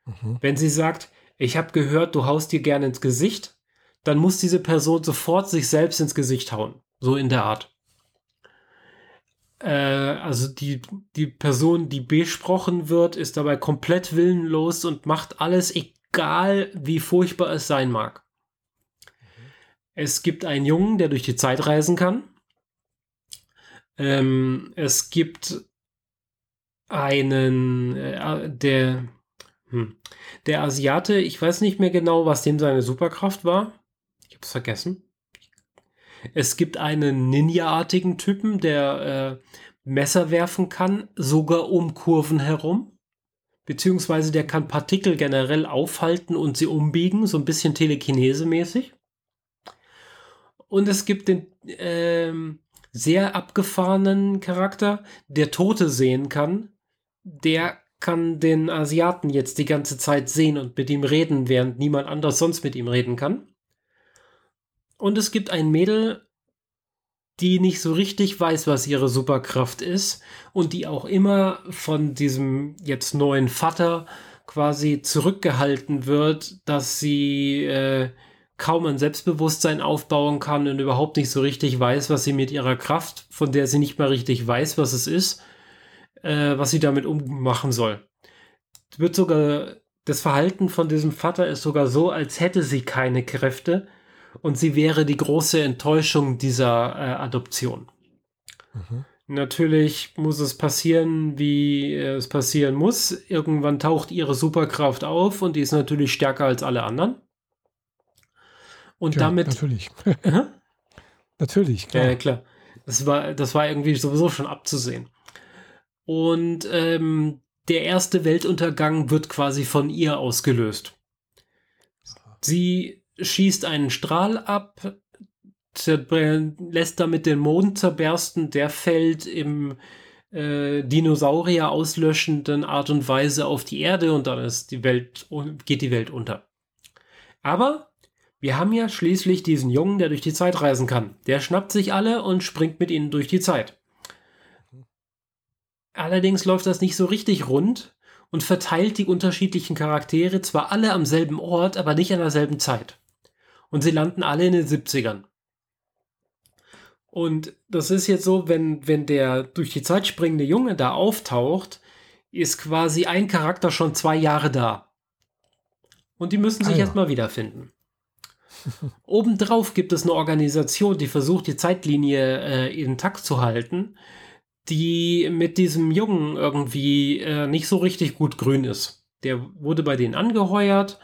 Mhm. 0.06 0.38
Wenn 0.40 0.56
sie 0.56 0.70
sagt, 0.70 1.12
ich 1.40 1.58
habe 1.58 1.72
gehört, 1.72 2.14
du 2.14 2.26
haust 2.26 2.52
dir 2.52 2.62
gerne 2.62 2.86
ins 2.86 3.02
Gesicht, 3.02 3.58
dann 4.04 4.20
muss 4.20 4.38
diese 4.38 4.60
Person 4.60 5.04
sofort 5.04 5.50
sich 5.50 5.68
selbst 5.68 6.00
ins 6.00 6.14
Gesicht 6.14 6.52
hauen. 6.52 6.76
So 7.00 7.16
in 7.16 7.30
der 7.30 7.44
Art 7.44 7.76
äh, 9.60 9.70
also 9.70 10.48
die, 10.48 10.82
die 11.16 11.28
Person, 11.28 11.90
die 11.90 12.02
besprochen 12.02 12.90
wird, 12.90 13.16
ist 13.16 13.38
dabei 13.38 13.58
komplett 13.58 14.16
willenlos 14.16 14.86
und 14.86 15.06
macht 15.06 15.42
alles, 15.42 15.76
egal 15.76 16.72
wie 16.74 17.00
furchtbar 17.00 17.52
es 17.52 17.68
sein 17.68 17.92
mag. 17.92 18.24
Es 19.96 20.24
gibt 20.24 20.46
einen 20.46 20.66
Jungen, 20.66 20.98
der 20.98 21.10
durch 21.10 21.24
die 21.24 21.36
Zeit 21.36 21.66
reisen 21.66 21.96
kann. 21.96 22.24
Ähm, 23.98 24.72
es 24.76 25.10
gibt 25.10 25.66
einen, 26.88 27.98
äh, 27.98 28.50
der, 28.50 29.10
Hm. 29.70 29.98
Der 30.46 30.64
Asiate, 30.64 31.20
ich 31.20 31.42
weiß 31.42 31.62
nicht 31.62 31.80
mehr 31.80 31.92
genau, 31.92 32.26
was 32.26 32.42
dem 32.44 32.60
seine 32.60 32.82
Superkraft 32.82 33.46
war. 33.46 33.74
Ich 34.28 34.36
habe 34.36 34.44
es 34.44 34.52
vergessen. 34.52 35.04
Es 36.34 36.58
gibt 36.58 36.78
einen 36.78 37.30
Ninja-artigen 37.30 38.18
Typen, 38.18 38.60
der 38.60 39.40
äh, 39.42 39.50
Messer 39.84 40.32
werfen 40.32 40.70
kann, 40.70 41.10
sogar 41.16 41.70
um 41.70 41.94
Kurven 41.94 42.40
herum. 42.40 42.98
Beziehungsweise 43.66 44.32
der 44.32 44.48
kann 44.48 44.68
Partikel 44.68 45.16
generell 45.16 45.66
aufhalten 45.66 46.36
und 46.36 46.58
sie 46.58 46.66
umbiegen, 46.66 47.28
so 47.28 47.38
ein 47.38 47.46
bisschen 47.46 47.76
telekinese-mäßig. 47.76 48.94
Und 50.68 50.88
es 50.88 51.06
gibt 51.06 51.28
den 51.28 51.48
ähm, 51.66 52.60
sehr 52.92 53.36
abgefahrenen 53.36 54.40
Charakter, 54.40 55.04
der 55.28 55.52
Tote 55.52 55.90
sehen 55.90 56.30
kann. 56.30 56.70
Der 57.24 57.80
kann 58.00 58.40
den 58.40 58.70
Asiaten 58.70 59.30
jetzt 59.30 59.58
die 59.58 59.66
ganze 59.66 59.98
Zeit 59.98 60.30
sehen 60.30 60.58
und 60.58 60.78
mit 60.78 60.90
ihm 60.90 61.04
reden, 61.04 61.50
während 61.50 61.80
niemand 61.80 62.08
anders 62.08 62.38
sonst 62.40 62.64
mit 62.64 62.76
ihm 62.76 62.88
reden 62.88 63.16
kann. 63.16 63.48
Und 65.00 65.18
es 65.18 65.32
gibt 65.32 65.50
ein 65.50 65.72
Mädel, 65.72 66.28
die 67.40 67.62
nicht 67.62 67.82
so 67.82 67.94
richtig 67.94 68.38
weiß, 68.38 68.68
was 68.68 68.86
ihre 68.86 69.08
Superkraft 69.08 69.82
ist 69.82 70.22
und 70.52 70.74
die 70.74 70.88
auch 70.88 71.06
immer 71.06 71.60
von 71.70 72.14
diesem 72.14 72.76
jetzt 72.84 73.14
neuen 73.16 73.48
Vater 73.48 74.06
quasi 74.46 75.02
zurückgehalten 75.02 76.06
wird, 76.06 76.68
dass 76.68 77.00
sie 77.00 77.64
äh, 77.64 78.10
kaum 78.58 78.86
ein 78.88 78.98
Selbstbewusstsein 78.98 79.80
aufbauen 79.80 80.40
kann 80.40 80.68
und 80.68 80.80
überhaupt 80.80 81.16
nicht 81.16 81.30
so 81.30 81.40
richtig 81.40 81.80
weiß, 81.80 82.10
was 82.10 82.26
sie 82.26 82.34
mit 82.34 82.52
ihrer 82.52 82.76
Kraft, 82.76 83.26
von 83.30 83.54
der 83.54 83.68
sie 83.68 83.80
nicht 83.80 84.00
mal 84.00 84.10
richtig 84.10 84.46
weiß, 84.46 84.78
was 84.78 84.92
es 84.92 85.08
ist, 85.08 85.42
äh, 86.24 86.58
was 86.58 86.72
sie 86.72 86.80
damit 86.80 87.06
ummachen 87.06 87.72
soll. 87.72 88.06
Wird 88.98 89.16
sogar 89.16 89.78
das 90.04 90.20
Verhalten 90.22 90.68
von 90.68 90.90
diesem 90.90 91.14
Vater 91.14 91.48
ist 91.48 91.62
sogar 91.62 91.88
so, 91.88 92.10
als 92.10 92.42
hätte 92.42 92.64
sie 92.64 92.82
keine 92.82 93.24
Kräfte 93.24 93.88
und 94.42 94.58
sie 94.58 94.76
wäre 94.76 95.06
die 95.06 95.18
große 95.18 95.62
Enttäuschung 95.62 96.38
dieser 96.38 96.96
äh, 96.96 97.14
Adoption. 97.16 97.88
Mhm. 98.74 99.06
Natürlich 99.28 100.14
muss 100.18 100.40
es 100.40 100.58
passieren, 100.58 101.38
wie 101.38 101.94
es 101.94 102.28
passieren 102.28 102.74
muss. 102.74 103.12
Irgendwann 103.12 103.78
taucht 103.78 104.10
ihre 104.10 104.34
Superkraft 104.34 105.04
auf 105.04 105.44
und 105.44 105.56
die 105.56 105.62
ist 105.62 105.72
natürlich 105.72 106.12
stärker 106.14 106.46
als 106.46 106.64
alle 106.64 106.82
anderen. 106.82 107.22
Und 108.98 109.16
ja, 109.16 109.22
damit. 109.22 109.48
Natürlich. 109.48 109.92
natürlich, 111.40 111.88
klar. 111.88 112.06
Ja, 112.06 112.16
klar. 112.16 112.44
Das 112.88 113.06
war, 113.06 113.36
das 113.36 113.54
war 113.54 113.68
irgendwie 113.68 113.94
sowieso 113.94 114.30
schon 114.30 114.48
abzusehen. 114.48 115.10
Und 116.06 116.68
ähm, 116.72 117.42
der 117.68 117.84
erste 117.84 118.26
Weltuntergang 118.26 119.12
wird 119.12 119.30
quasi 119.30 119.64
von 119.64 119.92
ihr 119.92 120.18
ausgelöst. 120.18 120.98
Sie 122.42 123.04
schießt 123.22 123.66
einen 123.66 123.90
Strahl 123.90 124.38
ab, 124.38 124.96
lässt 125.88 127.00
damit 127.00 127.26
den 127.26 127.40
Mond 127.40 127.78
zerbersten, 127.78 128.50
der 128.50 128.70
fällt 128.70 129.26
im 129.26 129.78
äh, 130.32 130.84
Dinosaurier 130.84 131.70
auslöschenden 131.70 132.64
Art 132.64 132.90
und 132.90 133.08
Weise 133.08 133.46
auf 133.46 133.64
die 133.64 133.82
Erde 133.82 134.14
und 134.14 134.28
dann 134.28 134.40
ist 134.40 134.72
die 134.72 134.84
Welt, 134.84 135.28
geht 135.66 135.82
die 135.82 135.92
Welt 135.92 136.10
unter. 136.10 136.48
Aber 137.42 137.92
wir 138.40 138.58
haben 138.58 138.74
ja 138.74 138.90
schließlich 138.90 139.44
diesen 139.44 139.70
Jungen, 139.70 140.00
der 140.00 140.10
durch 140.10 140.22
die 140.22 140.34
Zeit 140.34 140.62
reisen 140.62 140.88
kann. 140.88 141.16
Der 141.28 141.40
schnappt 141.40 141.72
sich 141.72 141.94
alle 141.94 142.24
und 142.24 142.44
springt 142.44 142.80
mit 142.80 142.92
ihnen 142.92 143.12
durch 143.12 143.28
die 143.28 143.40
Zeit. 143.40 143.78
Allerdings 145.94 146.46
läuft 146.46 146.66
das 146.66 146.80
nicht 146.80 146.96
so 146.96 147.06
richtig 147.06 147.50
rund 147.50 147.96
und 148.32 148.44
verteilt 148.44 148.98
die 148.98 149.06
unterschiedlichen 149.06 149.76
Charaktere 149.76 150.42
zwar 150.42 150.72
alle 150.72 150.94
am 150.94 151.06
selben 151.06 151.40
Ort, 151.40 151.76
aber 151.76 151.96
nicht 151.96 152.14
an 152.14 152.20
derselben 152.20 152.60
Zeit 152.60 153.00
und 153.70 153.82
sie 153.82 153.92
landen 153.92 154.24
alle 154.24 154.46
in 154.46 154.54
den 154.54 154.68
70ern. 154.68 155.24
Und 157.12 157.54
das 157.70 157.92
ist 157.92 158.08
jetzt 158.08 158.24
so, 158.24 158.48
wenn, 158.48 158.88
wenn 158.88 159.06
der 159.06 159.44
durch 159.44 159.72
die 159.72 159.82
Zeit 159.82 160.08
springende 160.08 160.44
Junge 160.44 160.76
da 160.76 160.92
auftaucht, 160.92 161.82
ist 162.32 162.60
quasi 162.60 163.06
ein 163.06 163.28
Charakter 163.28 163.72
schon 163.72 163.96
zwei 163.96 164.16
Jahre 164.16 164.52
da. 164.52 164.92
Und 166.18 166.34
die 166.34 166.38
müssen 166.38 166.64
sich 166.64 166.76
ah, 166.76 166.78
ja. 166.78 166.86
erstmal 166.86 167.10
wiederfinden. 167.10 167.72
Obendrauf 169.06 169.74
gibt 169.74 169.94
es 169.94 170.04
eine 170.04 170.14
Organisation, 170.14 170.98
die 170.98 171.08
versucht, 171.08 171.48
die 171.48 171.56
Zeitlinie 171.56 172.42
äh, 172.42 172.82
intakt 172.82 173.26
zu 173.26 173.42
halten, 173.42 173.98
die 174.68 175.30
mit 175.32 175.58
diesem 175.58 175.92
Jungen 175.92 176.36
irgendwie 176.36 177.20
äh, 177.20 177.48
nicht 177.48 177.68
so 177.68 177.78
richtig 177.78 178.16
gut 178.16 178.38
grün 178.38 178.66
ist. 178.66 179.08
Der 179.24 179.42
wurde 179.60 179.82
bei 179.82 179.96
denen 179.96 180.16
angeheuert 180.16 181.00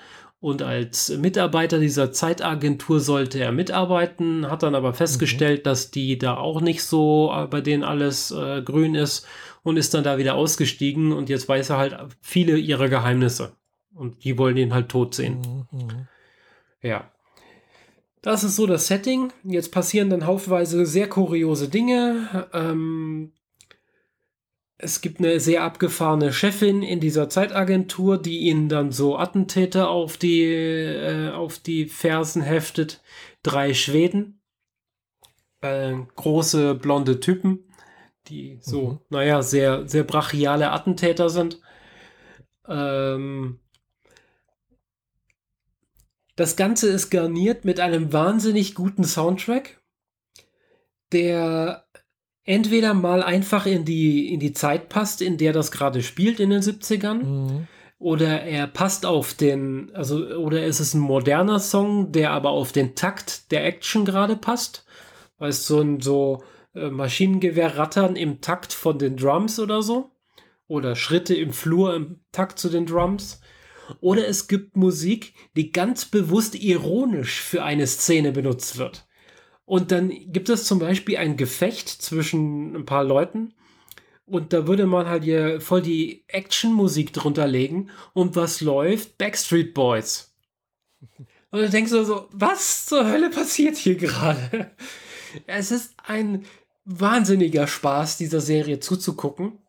und 0.45 0.61
als 0.61 1.09
Mitarbeiter 1.09 1.80
dieser 1.80 2.11
Zeitagentur 2.11 2.99
sollte 2.99 3.39
er 3.39 3.51
mitarbeiten, 3.51 4.47
hat 4.51 4.61
dann 4.61 4.76
aber 4.76 4.93
festgestellt, 4.93 5.61
mhm. 5.61 5.63
dass 5.63 5.89
die 5.89 6.19
da 6.19 6.38
auch 6.38 6.61
nicht 6.61 6.84
so 6.84 7.34
äh, 7.35 7.47
bei 7.47 7.61
denen 7.61 7.84
alles 7.84 8.30
äh, 8.30 8.61
grün 8.61 8.93
ist 8.93 9.26
und 9.63 9.77
ist 9.77 9.95
dann 9.95 10.03
da 10.03 10.19
wieder 10.19 10.35
ausgestiegen 10.35 11.13
und 11.13 11.30
jetzt 11.30 11.49
weiß 11.49 11.72
er 11.72 11.77
halt 11.77 11.97
viele 12.22 12.59
ihrer 12.59 12.89
Geheimnisse 12.89 13.53
und 13.95 14.23
die 14.23 14.38
wollen 14.38 14.55
ihn 14.57 14.72
halt 14.72 14.89
tot 14.89 15.15
sehen. 15.15 15.65
Mhm. 15.72 16.07
Ja. 16.84 17.09
Das 18.22 18.43
ist 18.43 18.55
so 18.55 18.67
das 18.67 18.85
Setting. 18.85 19.34
Jetzt 19.45 19.72
passieren 19.72 20.11
dann 20.11 20.27
haufenweise 20.27 20.85
sehr 20.85 21.09
kuriose 21.09 21.69
Dinge. 21.69 22.47
Ähm, 22.53 23.31
es 24.77 25.02
gibt 25.02 25.19
eine 25.19 25.39
sehr 25.39 25.64
abgefahrene 25.64 26.34
Chefin 26.34 26.84
in 26.84 26.99
dieser 26.99 27.30
Zeitagentur, 27.30 28.22
die 28.22 28.39
ihnen 28.39 28.68
dann 28.68 28.91
so 28.91 29.18
Attentäter 29.18 29.89
auf 29.89 30.18
die, 30.18 30.43
äh, 30.43 31.31
auf 31.31 31.60
die 31.60 31.85
Fersen 31.85 32.41
heftet. 32.41 33.02
Drei 33.41 33.73
Schweden, 33.73 34.41
äh, 35.61 35.95
große 36.15 36.76
blonde 36.76 37.19
Typen, 37.19 37.72
die 38.27 38.57
so, 38.61 38.81
mhm. 38.81 38.99
naja, 39.10 39.41
sehr, 39.41 39.88
sehr 39.88 40.03
brachiale 40.03 40.72
Attentäter 40.72 41.30
sind. 41.30 41.61
Ähm, 42.68 43.60
das 46.35 46.57
Ganze 46.57 46.89
ist 46.89 47.11
garniert 47.11 47.64
mit 47.64 47.80
einem 47.80 48.11
wahnsinnig 48.11 48.76
guten 48.76 49.06
Soundtrack, 49.06 49.81
der 51.14 51.88
entweder 52.45 52.93
mal 52.93 53.23
einfach 53.23 53.65
in 53.65 53.85
die, 53.85 54.31
in 54.31 54.39
die 54.39 54.53
Zeit 54.53 54.89
passt, 54.89 55.22
in 55.22 55.38
der 55.38 55.51
das 55.51 55.72
gerade 55.72 56.01
spielt 56.01 56.39
in 56.39 56.51
den 56.51 56.61
70ern. 56.61 57.23
Mhm. 57.23 57.67
Oder 57.97 58.43
er 58.43 58.67
passt 58.67 59.05
auf 59.05 59.34
den, 59.34 59.91
also, 59.93 60.17
oder 60.35 60.65
ist 60.65 60.80
es 60.80 60.93
ein 60.93 60.99
moderner 60.99 61.59
Song, 61.59 62.11
der 62.11 62.31
aber 62.31 62.51
auf 62.51 62.72
den 62.72 62.95
Takt 62.95 63.51
der 63.51 63.65
Action 63.65 64.05
gerade 64.05 64.35
passt. 64.35 64.85
Weißt 65.39 65.65
so 65.65 65.81
ein 65.81 66.01
so 66.01 66.43
äh, 66.76 66.89
Maschinengewehr-Rattern 66.89 68.15
im 68.15 68.41
Takt 68.41 68.73
von 68.73 68.99
den 68.99 69.17
Drums 69.17 69.59
oder 69.59 69.81
so. 69.81 70.11
Oder 70.67 70.95
Schritte 70.95 71.35
im 71.35 71.53
Flur 71.53 71.95
im 71.95 72.19
Takt 72.31 72.59
zu 72.59 72.69
den 72.69 72.85
Drums. 72.85 73.39
Oder 74.01 74.27
es 74.27 74.47
gibt 74.47 74.76
Musik, 74.76 75.34
die 75.55 75.72
ganz 75.72 76.05
bewusst 76.05 76.55
ironisch 76.55 77.41
für 77.41 77.63
eine 77.63 77.88
Szene 77.88 78.31
benutzt 78.31 78.77
wird. 78.77 79.07
Und 79.65 79.91
dann 79.91 80.09
gibt 80.31 80.49
es 80.49 80.65
zum 80.65 80.79
Beispiel 80.79 81.17
ein 81.17 81.37
Gefecht 81.37 81.89
zwischen 81.89 82.75
ein 82.75 82.85
paar 82.85 83.03
Leuten. 83.03 83.53
Und 84.27 84.53
da 84.53 84.67
würde 84.67 84.85
man 84.85 85.07
halt 85.07 85.23
hier 85.23 85.61
voll 85.61 85.81
die 85.81 86.23
Action-Musik 86.27 87.13
drunter 87.13 87.47
legen. 87.47 87.89
Und 88.13 88.35
was 88.35 88.61
läuft? 88.61 89.17
Backstreet 89.17 89.73
Boys. 89.73 90.33
Und 91.51 91.61
du 91.61 91.69
denkst 91.69 91.91
so, 91.91 92.27
was 92.31 92.85
zur 92.85 93.07
Hölle 93.07 93.29
passiert 93.29 93.77
hier 93.77 93.95
gerade? 93.95 94.71
Es 95.47 95.71
ist 95.71 95.93
ein 96.05 96.45
wahnsinniger 96.85 97.67
Spaß, 97.67 98.17
dieser 98.17 98.41
Serie 98.41 98.79
zuzugucken. 98.79 99.59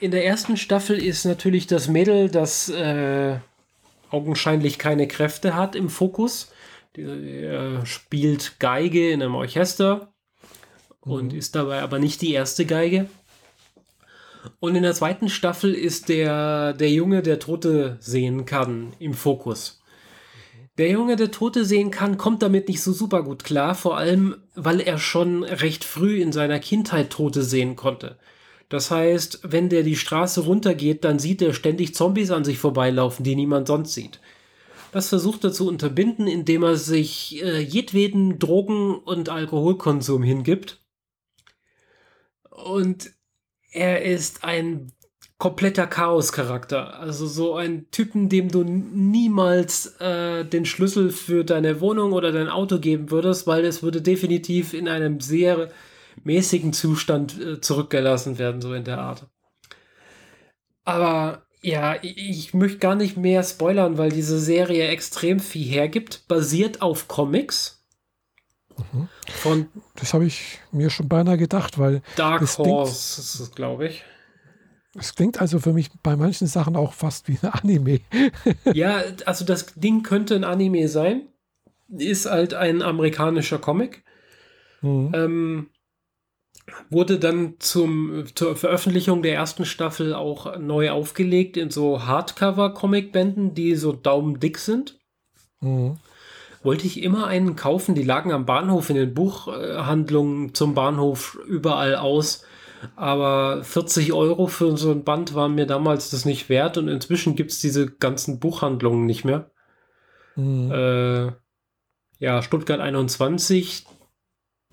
In 0.00 0.12
der 0.12 0.24
ersten 0.24 0.56
Staffel 0.56 1.02
ist 1.02 1.24
natürlich 1.24 1.66
das 1.66 1.88
Mädel, 1.88 2.30
das 2.30 2.68
äh, 2.68 3.38
augenscheinlich 4.10 4.78
keine 4.78 5.08
Kräfte 5.08 5.54
hat, 5.54 5.74
im 5.74 5.90
Fokus. 5.90 6.52
Er 6.98 7.86
spielt 7.86 8.58
Geige 8.58 9.10
in 9.10 9.22
einem 9.22 9.34
Orchester 9.34 10.12
mhm. 11.04 11.12
und 11.12 11.32
ist 11.32 11.54
dabei 11.54 11.82
aber 11.82 11.98
nicht 11.98 12.20
die 12.22 12.32
erste 12.32 12.66
Geige. 12.66 13.08
Und 14.60 14.74
in 14.74 14.82
der 14.82 14.94
zweiten 14.94 15.28
Staffel 15.28 15.74
ist 15.74 16.08
der, 16.08 16.72
der 16.72 16.90
Junge, 16.90 17.22
der 17.22 17.38
Tote 17.38 17.96
sehen 18.00 18.44
kann, 18.44 18.92
im 18.98 19.14
Fokus. 19.14 19.82
Der 20.78 20.90
Junge, 20.90 21.16
der 21.16 21.32
Tote 21.32 21.64
sehen 21.64 21.90
kann, 21.90 22.18
kommt 22.18 22.42
damit 22.42 22.68
nicht 22.68 22.82
so 22.82 22.92
super 22.92 23.24
gut 23.24 23.42
klar, 23.42 23.74
vor 23.74 23.96
allem, 23.96 24.36
weil 24.54 24.80
er 24.80 24.98
schon 24.98 25.42
recht 25.42 25.82
früh 25.82 26.20
in 26.22 26.30
seiner 26.30 26.60
Kindheit 26.60 27.10
Tote 27.10 27.42
sehen 27.42 27.74
konnte. 27.74 28.16
Das 28.68 28.90
heißt, 28.90 29.40
wenn 29.42 29.68
der 29.68 29.82
die 29.82 29.96
Straße 29.96 30.42
runtergeht, 30.42 31.04
dann 31.04 31.18
sieht 31.18 31.42
er 31.42 31.52
ständig 31.52 31.94
Zombies 31.94 32.30
an 32.30 32.44
sich 32.44 32.58
vorbeilaufen, 32.58 33.24
die 33.24 33.34
niemand 33.34 33.66
sonst 33.66 33.94
sieht. 33.94 34.20
Das 34.92 35.08
versucht 35.08 35.44
er 35.44 35.52
zu 35.52 35.68
unterbinden, 35.68 36.26
indem 36.26 36.62
er 36.62 36.76
sich 36.76 37.42
äh, 37.42 37.60
jedweden 37.60 38.38
Drogen- 38.38 38.96
und 38.96 39.28
Alkoholkonsum 39.28 40.22
hingibt. 40.22 40.82
Und 42.50 43.10
er 43.70 44.02
ist 44.02 44.44
ein 44.44 44.92
kompletter 45.36 45.86
Chaos-Charakter. 45.86 46.98
Also 46.98 47.26
so 47.26 47.54
ein 47.54 47.90
Typen, 47.90 48.28
dem 48.28 48.48
du 48.50 48.64
niemals 48.64 49.94
äh, 50.00 50.44
den 50.44 50.64
Schlüssel 50.64 51.10
für 51.10 51.44
deine 51.44 51.80
Wohnung 51.80 52.12
oder 52.12 52.32
dein 52.32 52.48
Auto 52.48 52.80
geben 52.80 53.10
würdest, 53.10 53.46
weil 53.46 53.64
es 53.64 53.82
würde 53.82 54.02
definitiv 54.02 54.74
in 54.74 54.88
einem 54.88 55.20
sehr 55.20 55.70
mäßigen 56.24 56.72
Zustand 56.72 57.40
äh, 57.40 57.60
zurückgelassen 57.60 58.38
werden, 58.38 58.60
so 58.60 58.74
in 58.74 58.84
der 58.84 58.98
Art. 58.98 59.28
Aber 60.84 61.46
ja, 61.68 61.96
ich, 62.02 62.54
möchte 62.54 62.78
gar 62.78 62.94
nicht 62.94 63.16
mehr 63.16 63.42
spoilern, 63.42 63.98
weil 63.98 64.10
diese 64.10 64.38
Serie 64.38 64.88
extrem 64.88 65.40
viel 65.40 65.66
hergibt, 65.66 66.26
basiert 66.28 66.82
auf 66.82 67.08
Comics. 67.08 67.84
Mhm. 68.76 69.08
Von 69.28 69.66
das 69.96 70.14
habe 70.14 70.26
ich 70.26 70.60
mir 70.72 70.90
schon 70.90 71.08
beinahe 71.08 71.36
gedacht, 71.36 71.78
weil 71.78 72.02
Dark 72.16 72.42
Horse 72.58 73.20
ist 73.20 73.40
es, 73.40 73.50
glaube 73.54 73.88
ich. 73.88 74.04
Es 74.94 75.14
klingt 75.14 75.40
also 75.40 75.58
für 75.58 75.72
mich 75.72 75.90
bei 76.02 76.16
manchen 76.16 76.46
Sachen 76.46 76.76
auch 76.76 76.92
fast 76.92 77.28
wie 77.28 77.38
ein 77.42 77.50
Anime. 77.50 78.00
ja, 78.72 79.02
also 79.26 79.44
das 79.44 79.74
Ding 79.74 80.02
könnte 80.02 80.34
ein 80.34 80.44
Anime 80.44 80.88
sein. 80.88 81.28
Ist 81.88 82.26
halt 82.26 82.54
ein 82.54 82.82
amerikanischer 82.82 83.58
Comic. 83.58 84.04
Mhm. 84.80 85.12
Ähm, 85.14 85.70
wurde 86.90 87.18
dann 87.18 87.54
zum, 87.58 88.24
zur 88.34 88.56
Veröffentlichung 88.56 89.22
der 89.22 89.34
ersten 89.34 89.64
Staffel 89.64 90.14
auch 90.14 90.58
neu 90.58 90.90
aufgelegt 90.90 91.56
in 91.56 91.70
so 91.70 92.04
Hardcover-Comic-Bänden, 92.04 93.54
die 93.54 93.74
so 93.74 93.92
daumendick 93.92 94.58
sind. 94.58 94.98
Mhm. 95.60 95.98
Wollte 96.62 96.86
ich 96.86 97.02
immer 97.02 97.26
einen 97.26 97.56
kaufen, 97.56 97.94
die 97.94 98.02
lagen 98.02 98.32
am 98.32 98.46
Bahnhof 98.46 98.90
in 98.90 98.96
den 98.96 99.14
Buchhandlungen 99.14 100.54
zum 100.54 100.74
Bahnhof 100.74 101.38
überall 101.46 101.96
aus. 101.96 102.44
Aber 102.94 103.62
40 103.64 104.12
Euro 104.12 104.46
für 104.46 104.76
so 104.76 104.90
ein 104.92 105.04
Band 105.04 105.34
waren 105.34 105.54
mir 105.54 105.66
damals 105.66 106.10
das 106.10 106.24
nicht 106.24 106.48
wert 106.48 106.78
und 106.78 106.88
inzwischen 106.88 107.34
gibt 107.34 107.50
es 107.50 107.60
diese 107.60 107.86
ganzen 107.86 108.38
Buchhandlungen 108.38 109.04
nicht 109.06 109.24
mehr. 109.24 109.50
Mhm. 110.36 110.70
Äh, 110.70 111.32
ja, 112.20 112.42
Stuttgart 112.42 112.80
21, 112.80 113.84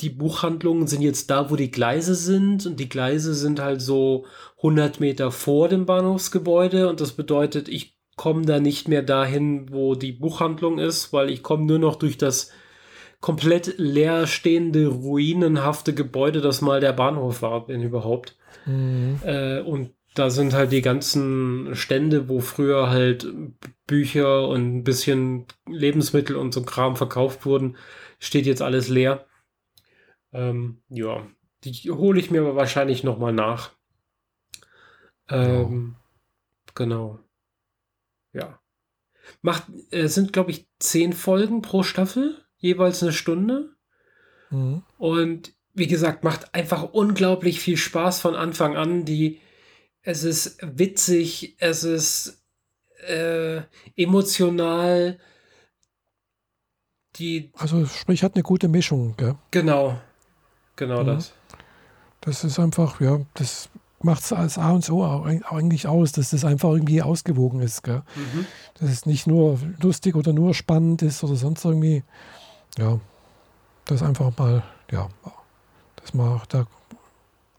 die 0.02 0.10
Buchhandlungen 0.10 0.88
sind 0.88 1.02
jetzt 1.02 1.30
da, 1.30 1.50
wo 1.50 1.56
die 1.56 1.72
Gleise 1.72 2.16
sind 2.16 2.66
und 2.66 2.80
die 2.80 2.90
Gleise 2.90 3.34
sind 3.34 3.60
halt 3.62 3.82
so 3.82 4.26
100 4.58 5.00
Meter 5.00 5.32
vor 5.32 5.70
dem 5.70 5.86
Bahnhofsgebäude 5.86 6.90
und 6.90 7.00
das 7.00 7.14
bedeutet, 7.14 7.70
ich 7.70 7.96
komme 8.18 8.46
da 8.46 8.60
nicht 8.60 8.88
mehr 8.88 9.04
dahin, 9.04 9.72
wo 9.72 9.96
die 9.96 10.12
Buchhandlung 10.12 10.80
ist, 10.80 11.14
weil 11.14 11.30
ich 11.30 11.44
komme 11.44 11.66
nur 11.66 11.80
noch 11.80 11.96
durch 11.96 12.18
das 12.18 12.52
komplett 13.22 13.76
leerstehende, 13.78 14.88
ruinenhafte 14.88 15.94
Gebäude, 15.94 16.42
das 16.42 16.62
mal 16.62 16.80
der 16.80 16.94
Bahnhof 16.94 17.42
war, 17.42 17.68
wenn 17.68 17.82
überhaupt. 17.82 18.38
Mhm. 18.66 19.20
Äh, 19.24 19.62
und 19.62 19.92
da 20.14 20.30
sind 20.30 20.54
halt 20.54 20.72
die 20.72 20.82
ganzen 20.82 21.76
Stände, 21.76 22.30
wo 22.30 22.40
früher 22.40 22.90
halt 22.90 23.28
Bücher 23.88 24.48
und 24.48 24.78
ein 24.78 24.84
bisschen 24.84 25.46
Lebensmittel 25.68 26.36
und 26.36 26.54
so 26.54 26.64
Kram 26.64 26.96
verkauft 26.96 27.46
wurden, 27.46 27.76
steht 28.20 28.46
jetzt 28.46 28.62
alles 28.62 28.88
leer. 28.88 29.26
Ähm, 30.36 30.82
ja, 30.90 31.26
die 31.64 31.90
hole 31.90 32.20
ich 32.20 32.30
mir 32.30 32.42
aber 32.42 32.58
wahrscheinlich 32.58 33.06
nochmal 33.06 33.32
nach. 33.32 33.72
Ähm, 35.30 35.96
genau. 36.76 37.20
Ja. 38.34 38.60
Macht, 39.42 39.64
äh, 39.92 40.08
sind, 40.08 40.34
glaube 40.34 40.52
ich, 40.52 40.68
zehn 40.78 41.14
Folgen 41.14 41.62
pro 41.62 41.84
Staffel 41.84 42.46
jeweils 42.58 43.02
eine 43.02 43.14
Stunde. 43.14 43.76
Mhm. 44.50 44.84
Und 44.98 45.56
wie 45.74 45.88
gesagt, 45.88 46.26
macht 46.26 46.54
einfach 46.54 46.84
unglaublich 46.84 47.62
viel 47.62 47.78
Spaß 47.78 48.20
von 48.20 48.36
Anfang 48.36 48.76
an. 48.76 49.06
Die, 49.06 49.40
es 50.02 50.24
ist 50.24 50.58
witzig, 50.62 51.56
es 51.60 51.86
ist 51.86 52.46
äh, 53.08 53.62
emotional. 53.96 55.18
Die, 57.16 57.52
also 57.54 57.86
sprich, 57.86 58.22
hat 58.22 58.36
eine 58.36 58.44
gute 58.44 58.68
Mischung, 58.68 59.16
gell? 59.16 59.38
Genau, 59.52 59.98
genau 60.76 61.04
mhm. 61.04 61.08
das. 61.08 61.34
Das 62.22 62.44
ist 62.44 62.60
einfach, 62.60 63.00
ja, 63.02 63.20
das 63.36 63.70
macht 64.02 64.24
es 64.24 64.34
als 64.34 64.58
A 64.58 64.72
und 64.72 64.90
O 64.90 65.04
eigentlich 65.24 65.88
aus, 65.88 66.12
dass 66.12 66.30
das 66.32 66.46
einfach 66.46 66.72
irgendwie 66.72 67.02
ausgewogen 67.02 67.62
ist. 67.62 67.84
Gell? 67.84 68.04
Mhm. 68.16 68.46
Dass 68.76 68.90
es 68.90 69.06
nicht 69.06 69.28
nur 69.28 69.60
lustig 69.82 70.16
oder 70.16 70.34
nur 70.34 70.54
spannend 70.54 71.02
ist 71.02 71.24
oder 71.24 71.36
sonst 71.36 71.66
irgendwie 71.66 72.04
ja, 72.78 73.00
das 73.86 74.04
einfach 74.04 74.38
mal, 74.38 74.64
ja, 74.92 75.10
dass 75.98 76.14
man 76.14 76.42
da, 76.50 76.68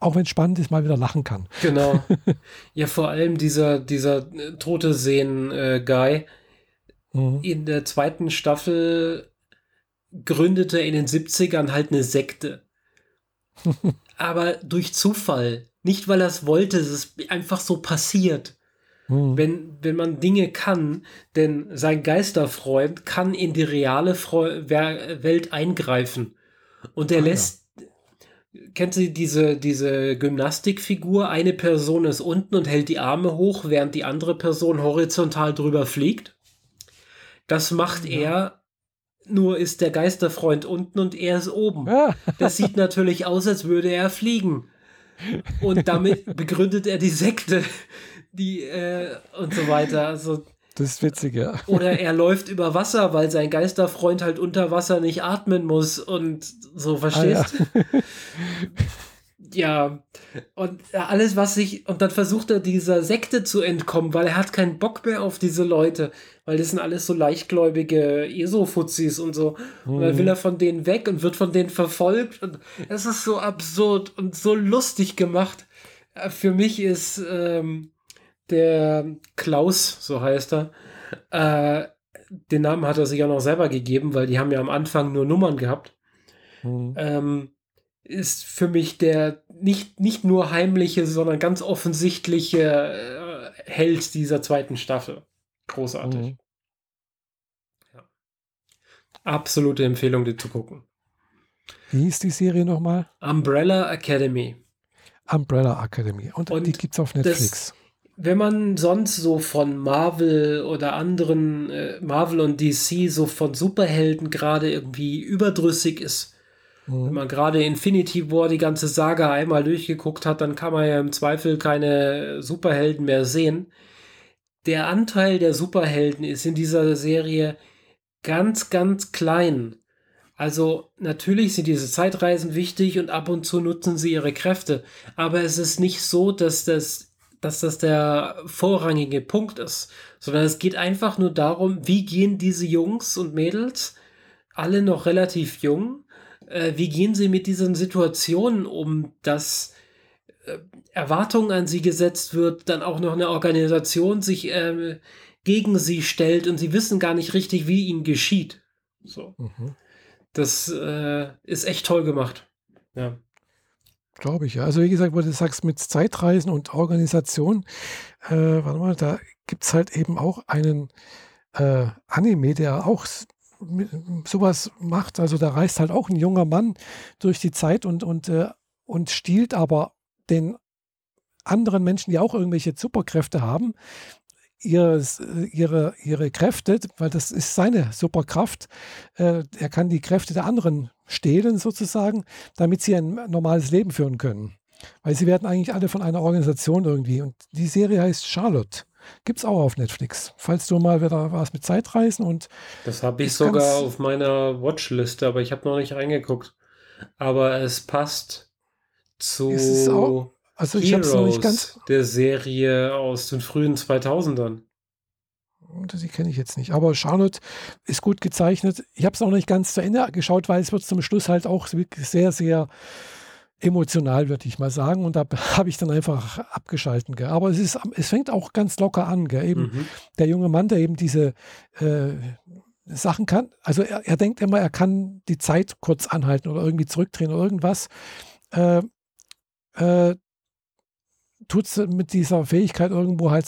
auch 0.00 0.14
wenn 0.14 0.22
es 0.22 0.28
spannend 0.28 0.58
ist, 0.58 0.70
mal 0.70 0.84
wieder 0.84 0.96
lachen 0.96 1.24
kann. 1.24 1.48
Genau. 1.62 2.02
Ja, 2.74 2.86
vor 2.86 3.08
allem 3.08 3.38
dieser, 3.38 3.78
dieser 3.78 4.30
äh, 4.34 4.52
tote 4.58 4.92
Seen-Guy 4.92 6.14
äh, 6.14 6.26
mhm. 7.12 7.40
in 7.42 7.64
der 7.64 7.84
zweiten 7.86 8.30
Staffel 8.30 9.30
gründete 10.24 10.78
in 10.78 10.94
den 10.94 11.06
70ern 11.06 11.72
halt 11.72 11.90
eine 11.90 12.04
Sekte. 12.04 12.65
Aber 14.16 14.54
durch 14.54 14.94
Zufall. 14.94 15.66
Nicht, 15.82 16.08
weil 16.08 16.20
er 16.20 16.26
es 16.26 16.46
wollte, 16.46 16.78
es 16.78 16.90
ist 16.90 17.30
einfach 17.30 17.60
so 17.60 17.78
passiert. 17.78 18.56
Hm. 19.06 19.36
Wenn, 19.36 19.78
wenn 19.82 19.96
man 19.96 20.20
Dinge 20.20 20.50
kann, 20.50 21.06
denn 21.36 21.68
sein 21.72 22.02
Geisterfreund 22.02 23.06
kann 23.06 23.34
in 23.34 23.52
die 23.52 23.62
reale 23.62 24.14
Freu 24.14 24.68
Welt 24.68 25.52
eingreifen. 25.52 26.34
Und 26.94 27.12
er 27.12 27.18
ah, 27.22 27.24
lässt, 27.24 27.66
ja. 27.78 28.60
kennt 28.74 28.94
Sie 28.94 29.12
diese, 29.12 29.56
diese 29.56 30.16
Gymnastikfigur? 30.18 31.28
Eine 31.28 31.52
Person 31.52 32.04
ist 32.04 32.20
unten 32.20 32.56
und 32.56 32.66
hält 32.66 32.88
die 32.88 32.98
Arme 32.98 33.36
hoch, 33.36 33.66
während 33.66 33.94
die 33.94 34.04
andere 34.04 34.36
Person 34.36 34.82
horizontal 34.82 35.54
drüber 35.54 35.86
fliegt. 35.86 36.36
Das 37.46 37.70
macht 37.70 38.04
ja. 38.04 38.20
er, 38.20 38.62
nur 39.28 39.58
ist 39.58 39.80
der 39.80 39.90
Geisterfreund 39.90 40.64
unten 40.64 40.98
und 40.98 41.14
er 41.14 41.38
ist 41.38 41.48
oben. 41.48 41.86
Ja. 41.86 42.14
Das 42.38 42.56
sieht 42.56 42.76
natürlich 42.76 43.26
aus, 43.26 43.46
als 43.46 43.64
würde 43.64 43.90
er 43.90 44.10
fliegen. 44.10 44.68
Und 45.60 45.88
damit 45.88 46.24
begründet 46.36 46.86
er 46.86 46.98
die 46.98 47.10
Sekte 47.10 47.62
die 48.36 48.62
äh, 48.62 49.16
und 49.38 49.54
so 49.54 49.66
weiter. 49.68 50.06
Also, 50.06 50.44
das 50.74 50.90
ist 50.90 51.02
witzig, 51.02 51.34
ja. 51.34 51.54
Oder 51.66 51.98
er 51.98 52.12
läuft 52.12 52.48
über 52.48 52.74
Wasser, 52.74 53.12
weil 53.14 53.30
sein 53.30 53.50
Geisterfreund 53.50 54.22
halt 54.22 54.38
unter 54.38 54.70
Wasser 54.70 55.00
nicht 55.00 55.22
atmen 55.22 55.64
muss 55.64 55.98
und 55.98 56.44
so, 56.74 56.98
verstehst 56.98 57.54
ah, 57.74 57.78
ja. 57.78 58.00
Ja. 59.54 60.02
Und 60.54 60.82
alles, 60.92 61.36
was 61.36 61.54
sich, 61.54 61.88
und 61.88 62.02
dann 62.02 62.10
versucht 62.10 62.50
er 62.50 62.60
dieser 62.60 63.02
Sekte 63.02 63.44
zu 63.44 63.62
entkommen, 63.62 64.14
weil 64.14 64.26
er 64.26 64.36
hat 64.36 64.52
keinen 64.52 64.78
Bock 64.78 65.04
mehr 65.04 65.22
auf 65.22 65.38
diese 65.38 65.64
Leute, 65.64 66.12
weil 66.44 66.56
das 66.56 66.70
sind 66.70 66.78
alles 66.78 67.06
so 67.06 67.14
leichtgläubige 67.14 68.26
ESO-Fuzis 68.26 69.18
und 69.18 69.34
so. 69.34 69.56
Und 69.84 70.00
dann 70.00 70.16
will 70.16 70.24
mhm. 70.24 70.28
er 70.28 70.36
von 70.36 70.58
denen 70.58 70.86
weg 70.86 71.08
und 71.08 71.22
wird 71.22 71.36
von 71.36 71.52
denen 71.52 71.70
verfolgt 71.70 72.42
und 72.42 72.58
es 72.88 73.06
ist 73.06 73.24
so 73.24 73.38
absurd 73.38 74.16
und 74.16 74.34
so 74.34 74.54
lustig 74.54 75.16
gemacht. 75.16 75.66
Äh, 76.14 76.30
für 76.30 76.52
mich 76.52 76.80
ist, 76.80 77.22
ähm, 77.30 77.92
der 78.50 79.16
Klaus, 79.36 79.98
so 80.00 80.20
heißt 80.20 80.54
er, 80.54 80.70
äh, 81.30 81.88
den 82.50 82.62
Namen 82.62 82.86
hat 82.86 82.98
er 82.98 83.06
sich 83.06 83.18
ja 83.18 83.26
noch 83.26 83.40
selber 83.40 83.68
gegeben, 83.68 84.14
weil 84.14 84.26
die 84.26 84.38
haben 84.38 84.50
ja 84.50 84.60
am 84.60 84.70
Anfang 84.70 85.12
nur 85.12 85.24
Nummern 85.24 85.56
gehabt. 85.56 85.96
Mhm. 86.62 86.94
Ähm, 86.96 87.50
ist 88.06 88.44
für 88.44 88.68
mich 88.68 88.98
der 88.98 89.42
nicht, 89.60 90.00
nicht 90.00 90.24
nur 90.24 90.50
heimliche, 90.50 91.06
sondern 91.06 91.38
ganz 91.38 91.62
offensichtliche 91.62 92.60
äh, 92.60 93.70
Held 93.70 94.14
dieser 94.14 94.42
zweiten 94.42 94.76
Staffel. 94.76 95.22
Großartig. 95.66 96.20
Mhm. 96.20 96.38
Ja. 97.94 98.04
Absolute 99.24 99.84
Empfehlung, 99.84 100.24
die 100.24 100.36
zu 100.36 100.48
gucken. 100.48 100.82
Wie 101.90 102.04
hieß 102.04 102.20
die 102.20 102.30
Serie 102.30 102.64
nochmal? 102.64 103.08
Umbrella 103.20 103.90
Academy. 103.92 104.56
Umbrella 105.30 105.82
Academy. 105.84 106.30
Und, 106.34 106.50
Und 106.50 106.66
die 106.66 106.72
gibt 106.72 106.94
es 106.94 107.00
auf 107.00 107.14
Netflix. 107.14 107.50
Das, 107.50 107.74
wenn 108.16 108.38
man 108.38 108.76
sonst 108.76 109.16
so 109.16 109.38
von 109.38 109.76
Marvel 109.76 110.62
oder 110.62 110.94
anderen, 110.94 111.70
äh, 111.70 112.00
Marvel 112.00 112.40
und 112.40 112.60
DC, 112.60 113.10
so 113.10 113.26
von 113.26 113.54
Superhelden 113.54 114.30
gerade 114.30 114.70
irgendwie 114.70 115.20
überdrüssig 115.20 116.00
ist, 116.00 116.35
mhm. 116.86 117.06
wenn 117.06 117.14
man 117.14 117.28
gerade 117.28 117.62
Infinity 117.62 118.30
War 118.30 118.48
die 118.48 118.58
ganze 118.58 118.88
Saga 118.88 119.32
einmal 119.32 119.64
durchgeguckt 119.64 120.26
hat, 120.26 120.40
dann 120.40 120.54
kann 120.54 120.72
man 120.72 120.86
ja 120.86 121.00
im 121.00 121.12
Zweifel 121.12 121.58
keine 121.58 122.42
Superhelden 122.42 123.04
mehr 123.04 123.24
sehen. 123.24 123.72
Der 124.66 124.88
Anteil 124.88 125.38
der 125.38 125.54
Superhelden 125.54 126.24
ist 126.24 126.44
in 126.44 126.54
dieser 126.54 126.96
Serie 126.96 127.56
ganz, 128.22 128.70
ganz 128.70 129.12
klein. 129.12 129.76
Also 130.34 130.90
natürlich 130.98 131.54
sind 131.54 131.66
diese 131.66 131.90
Zeitreisen 131.90 132.54
wichtig 132.54 132.98
und 132.98 133.10
ab 133.10 133.28
und 133.28 133.46
zu 133.46 133.60
nutzen 133.60 133.96
sie 133.96 134.12
ihre 134.12 134.32
Kräfte, 134.32 134.84
aber 135.14 135.42
es 135.42 135.56
ist 135.56 135.80
nicht 135.80 136.02
so, 136.02 136.32
dass 136.32 136.64
das 136.64 137.16
dass 137.40 137.60
das 137.60 137.78
der 137.78 138.36
vorrangige 138.46 139.20
Punkt 139.20 139.58
ist, 139.58 139.90
sondern 140.18 140.44
es 140.44 140.58
geht 140.58 140.74
einfach 140.74 141.18
nur 141.18 141.30
darum, 141.30 141.86
wie 141.86 142.04
gehen 142.04 142.38
diese 142.38 142.66
Jungs 142.66 143.16
und 143.16 143.34
Mädels, 143.34 143.94
alle 144.54 144.82
noch 144.82 145.06
relativ 145.06 145.58
jung, 145.58 146.04
äh, 146.46 146.72
wie 146.76 146.88
gehen 146.88 147.14
sie 147.14 147.28
mit 147.28 147.46
diesen 147.46 147.74
Situationen 147.74 148.66
um, 148.66 149.12
dass 149.22 149.74
äh, 150.44 150.58
Erwartungen 150.92 151.52
an 151.52 151.66
sie 151.66 151.82
gesetzt 151.82 152.34
wird, 152.34 152.68
dann 152.68 152.82
auch 152.82 153.00
noch 153.00 153.12
eine 153.12 153.28
Organisation 153.28 154.22
sich 154.22 154.50
äh, 154.50 154.98
gegen 155.44 155.78
sie 155.78 156.02
stellt 156.02 156.46
und 156.48 156.58
sie 156.58 156.72
wissen 156.72 156.98
gar 156.98 157.14
nicht 157.14 157.34
richtig, 157.34 157.66
wie 157.66 157.86
ihnen 157.86 158.04
geschieht. 158.04 158.62
So. 159.04 159.34
Mhm. 159.38 159.76
Das 160.32 160.68
äh, 160.68 161.28
ist 161.44 161.64
echt 161.64 161.86
toll 161.86 162.04
gemacht. 162.04 162.48
Ja. 162.94 163.18
Glaube 164.14 164.46
ich, 164.46 164.54
ja. 164.54 164.64
Also 164.64 164.82
wie 164.82 164.88
gesagt, 164.88 165.14
wo 165.14 165.20
du 165.20 165.30
sagst, 165.30 165.64
mit 165.64 165.78
Zeitreisen 165.78 166.50
und 166.50 166.74
Organisation, 166.74 167.64
äh, 168.28 168.34
warte 168.34 168.78
mal, 168.78 168.96
da 168.96 169.20
gibt 169.46 169.64
es 169.64 169.74
halt 169.74 169.94
eben 169.94 170.18
auch 170.18 170.42
einen 170.46 170.88
äh, 171.52 171.86
Anime, 172.06 172.54
der 172.54 172.86
auch 172.86 173.06
sowas 174.24 174.70
macht. 174.78 175.20
Also 175.20 175.38
da 175.38 175.50
reist 175.50 175.80
halt 175.80 175.90
auch 175.90 176.08
ein 176.08 176.16
junger 176.16 176.44
Mann 176.44 176.74
durch 177.18 177.38
die 177.40 177.50
Zeit 177.50 177.86
und, 177.86 178.02
und, 178.02 178.28
äh, 178.28 178.48
und 178.84 179.10
stiehlt 179.10 179.54
aber 179.54 179.92
den 180.30 180.56
anderen 181.44 181.84
Menschen, 181.84 182.10
die 182.10 182.18
auch 182.18 182.34
irgendwelche 182.34 182.74
Superkräfte 182.76 183.40
haben, 183.40 183.74
ihre, 184.60 185.02
ihre, 185.52 185.94
ihre 186.02 186.30
Kräfte, 186.30 186.80
weil 186.96 187.10
das 187.10 187.30
ist 187.30 187.54
seine 187.54 187.92
Superkraft. 187.92 188.66
Äh, 189.14 189.44
er 189.58 189.68
kann 189.68 189.88
die 189.88 190.00
Kräfte 190.00 190.34
der 190.34 190.44
anderen 190.44 190.90
stehlen 191.06 191.58
sozusagen, 191.58 192.24
damit 192.56 192.82
sie 192.82 192.96
ein 192.96 193.14
normales 193.28 193.70
Leben 193.70 193.90
führen 193.90 194.18
können. 194.18 194.54
Weil 195.02 195.14
sie 195.14 195.26
werden 195.26 195.46
eigentlich 195.46 195.74
alle 195.74 195.88
von 195.88 196.02
einer 196.02 196.20
Organisation 196.20 196.84
irgendwie. 196.84 197.22
Und 197.22 197.34
die 197.52 197.68
Serie 197.68 198.02
heißt 198.02 198.26
Charlotte. 198.26 198.84
Gibt 199.24 199.40
es 199.40 199.44
auch 199.44 199.60
auf 199.60 199.76
Netflix. 199.76 200.32
Falls 200.36 200.66
du 200.66 200.78
mal 200.78 201.02
wieder 201.02 201.32
was 201.32 201.52
mit 201.52 201.64
Zeitreisen 201.64 202.24
und. 202.24 202.48
Das 202.84 203.02
habe 203.02 203.22
ich 203.24 203.32
sogar 203.32 203.76
auf 203.76 203.98
meiner 203.98 204.62
Watchliste, 204.62 205.26
aber 205.26 205.40
ich 205.40 205.52
habe 205.52 205.68
noch 205.68 205.76
nicht 205.76 205.92
reingeguckt. 205.92 206.54
Aber 207.18 207.60
es 207.60 207.80
passt 207.80 208.50
zu 209.18 209.52
auch, 209.90 210.32
also 210.54 210.78
ich 210.78 210.92
Heroes, 210.92 211.12
noch 211.12 211.26
nicht 211.26 211.42
ganz 211.42 211.78
der 211.88 212.04
Serie 212.04 212.94
aus 212.94 213.28
den 213.28 213.40
frühen 213.40 213.76
2000ern. 213.76 214.62
Die 215.92 216.08
kenne 216.08 216.30
ich 216.30 216.36
jetzt 216.36 216.56
nicht. 216.56 216.72
Aber 216.72 216.94
Charlotte 216.94 217.40
ist 217.84 218.00
gut 218.00 218.20
gezeichnet. 218.20 218.84
Ich 218.94 219.04
habe 219.04 219.14
es 219.14 219.20
auch 219.20 219.30
nicht 219.30 219.46
ganz 219.46 219.74
zu 219.74 219.82
Ende 219.82 220.06
geschaut, 220.10 220.48
weil 220.48 220.60
es 220.62 220.72
wird 220.72 220.84
zum 220.84 221.02
Schluss 221.02 221.28
halt 221.28 221.46
auch 221.46 221.66
sehr, 221.66 222.32
sehr 222.32 222.68
emotional, 223.60 224.28
würde 224.28 224.46
ich 224.46 224.58
mal 224.58 224.70
sagen. 224.70 225.04
Und 225.04 225.16
da 225.16 225.24
habe 225.56 225.68
ich 225.68 225.76
dann 225.76 225.90
einfach 225.90 226.38
abgeschalten. 226.50 227.14
Gell. 227.16 227.28
Aber 227.28 227.50
es, 227.50 227.58
ist, 227.58 227.78
es 227.94 228.08
fängt 228.08 228.30
auch 228.30 228.52
ganz 228.52 228.78
locker 228.78 229.06
an. 229.06 229.28
Gell. 229.28 229.44
Eben 229.44 229.62
mhm. 229.62 229.86
Der 230.18 230.28
junge 230.28 230.48
Mann, 230.48 230.68
der 230.68 230.78
eben 230.78 230.96
diese 230.96 231.34
äh, 231.78 232.12
Sachen 232.84 233.26
kann, 233.26 233.50
also 233.62 233.82
er, 233.82 234.06
er, 234.06 234.16
denkt 234.16 234.40
immer, 234.40 234.60
er 234.60 234.70
kann 234.70 235.22
die 235.28 235.38
Zeit 235.38 235.74
kurz 235.80 236.06
anhalten 236.06 236.48
oder 236.48 236.62
irgendwie 236.62 236.86
zurückdrehen 236.86 237.32
oder 237.32 237.42
irgendwas. 237.42 237.88
Äh, 238.52 238.82
äh, 239.74 240.14
tut 241.48 241.66
es 241.66 241.76
mit 241.76 242.12
dieser 242.12 242.44
Fähigkeit 242.44 242.90
irgendwo 242.90 243.30
halt 243.30 243.46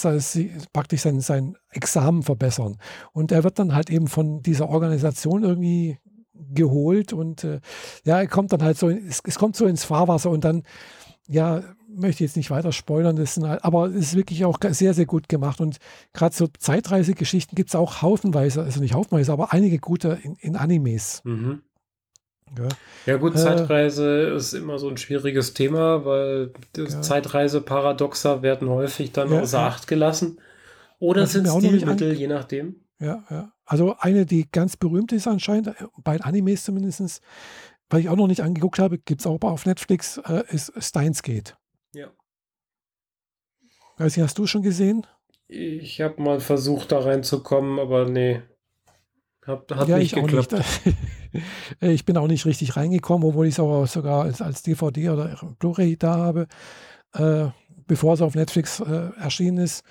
praktisch 0.73 1.03
sein, 1.03 1.21
sein 1.21 1.57
Examen 1.71 2.23
verbessern. 2.23 2.77
Und 3.13 3.33
er 3.33 3.45
wird 3.45 3.59
dann 3.59 3.75
halt 3.75 3.91
eben 3.91 4.09
von 4.09 4.43
dieser 4.43 4.69
Organisation 4.69 5.43
irgendwie 5.43 5.99
geholt 6.55 7.13
und 7.13 7.45
äh, 7.45 7.61
ja, 8.05 8.19
er 8.21 8.27
kommt 8.27 8.53
dann 8.53 8.63
halt 8.63 8.79
so, 8.79 8.89
es, 8.89 9.21
es, 9.25 9.39
kommt 9.39 9.57
so 9.57 9.67
ins 9.67 9.85
Fahrwasser 9.85 10.31
und 10.31 10.45
dann, 10.45 10.63
ja, 11.27 11.63
möchte 11.89 12.23
ich 12.25 12.31
jetzt 12.31 12.37
nicht 12.37 12.51
weiter 12.51 12.73
spoilern, 12.73 13.17
das 13.17 13.37
halt, 13.39 13.65
aber 13.65 13.87
es 13.87 13.97
ist 13.97 14.17
wirklich 14.17 14.45
auch 14.45 14.59
sehr, 14.71 14.95
sehr 14.95 15.07
gut 15.07 15.29
gemacht 15.29 15.61
und 15.61 15.79
gerade 16.13 16.35
so 16.35 16.47
Zeitreisegeschichten 16.47 17.57
gibt 17.57 17.71
es 17.71 17.75
auch 17.75 18.03
haufenweise, 18.03 18.63
also 18.63 18.81
nicht 18.81 18.95
haufenweise, 18.95 19.33
aber 19.33 19.53
einige 19.53 19.79
gute 19.79 20.19
in, 20.23 20.37
in 20.37 20.57
Animes. 20.57 21.23
Mhm. 21.25 21.63
Ja. 22.57 22.69
ja, 23.07 23.17
gut, 23.19 23.35
äh, 23.35 23.39
Zeitreise 23.39 24.29
ist 24.29 24.55
immer 24.55 24.79
so 24.79 24.89
ein 24.89 24.97
schwieriges 24.97 25.55
Thema, 25.55 26.05
weil 26.05 26.53
ja. 26.77 26.87
Zeitreise-Paradoxer 26.87 28.43
werden 28.43 28.69
häufig 28.69 29.13
dann 29.13 29.31
ja, 29.31 29.41
außer 29.41 29.61
Acht 29.61 29.87
gelassen. 29.87 30.41
Oder 30.99 31.27
sind 31.27 31.47
Stilmittel, 31.47 32.13
je 32.15 32.27
nachdem. 32.27 32.77
Ja, 32.99 33.23
ja. 33.31 33.53
Also 33.69 33.97
eine, 33.99 34.25
die 34.25 34.51
ganz 34.51 34.79
berühmt 34.79 35.13
ist 35.13 35.29
anscheinend, 35.29 35.69
äh, 35.69 35.75
bei 36.03 36.19
Animes 36.23 36.65
zumindest, 36.65 37.21
weil 37.91 38.01
ich 38.01 38.09
auch 38.09 38.17
noch 38.17 38.27
nicht 38.27 38.41
angeguckt 38.41 38.79
habe, 38.79 38.99
gibt 38.99 39.21
es 39.21 39.27
auch 39.27 39.39
auf 39.43 39.67
Netflix, 39.67 40.17
äh, 40.27 40.43
ist 40.49 40.73
Steins 40.79 41.23
Gate. 41.23 41.57
Ja. 41.93 42.09
Weiß 43.99 44.17
nicht, 44.17 44.25
hast 44.25 44.39
du 44.39 44.47
schon 44.47 44.63
gesehen? 44.63 45.07
Ich 45.49 46.01
habe 46.01 46.21
mal 46.23 46.41
versucht, 46.41 46.93
da 46.93 47.01
reinzukommen, 47.01 47.79
aber 47.79 48.09
nee. 48.09 48.43
Hat, 49.47 49.71
hat 49.71 49.89
ja, 49.89 49.99
nicht 49.99 50.15
geklappt. 50.15 50.53
Nicht. 50.53 50.97
ich 51.81 52.05
bin 52.07 52.17
auch 52.17 52.27
nicht 52.27 52.47
richtig 52.47 52.77
reingekommen, 52.77 53.29
obwohl 53.29 53.47
ich 53.47 53.55
es 53.55 53.61
auch 53.61 53.87
sogar 53.87 54.23
als, 54.23 54.41
als 54.41 54.63
DVD 54.63 55.11
oder 55.11 55.39
Blu-ray 55.59 55.97
da 55.99 56.17
habe, 56.17 56.49
äh, 57.15 57.49
bevor 57.87 58.15
es 58.15 58.23
auf 58.23 58.35
Netflix 58.35 58.81
äh, 58.81 59.11
erschienen 59.19 59.59
ist. 59.59 59.85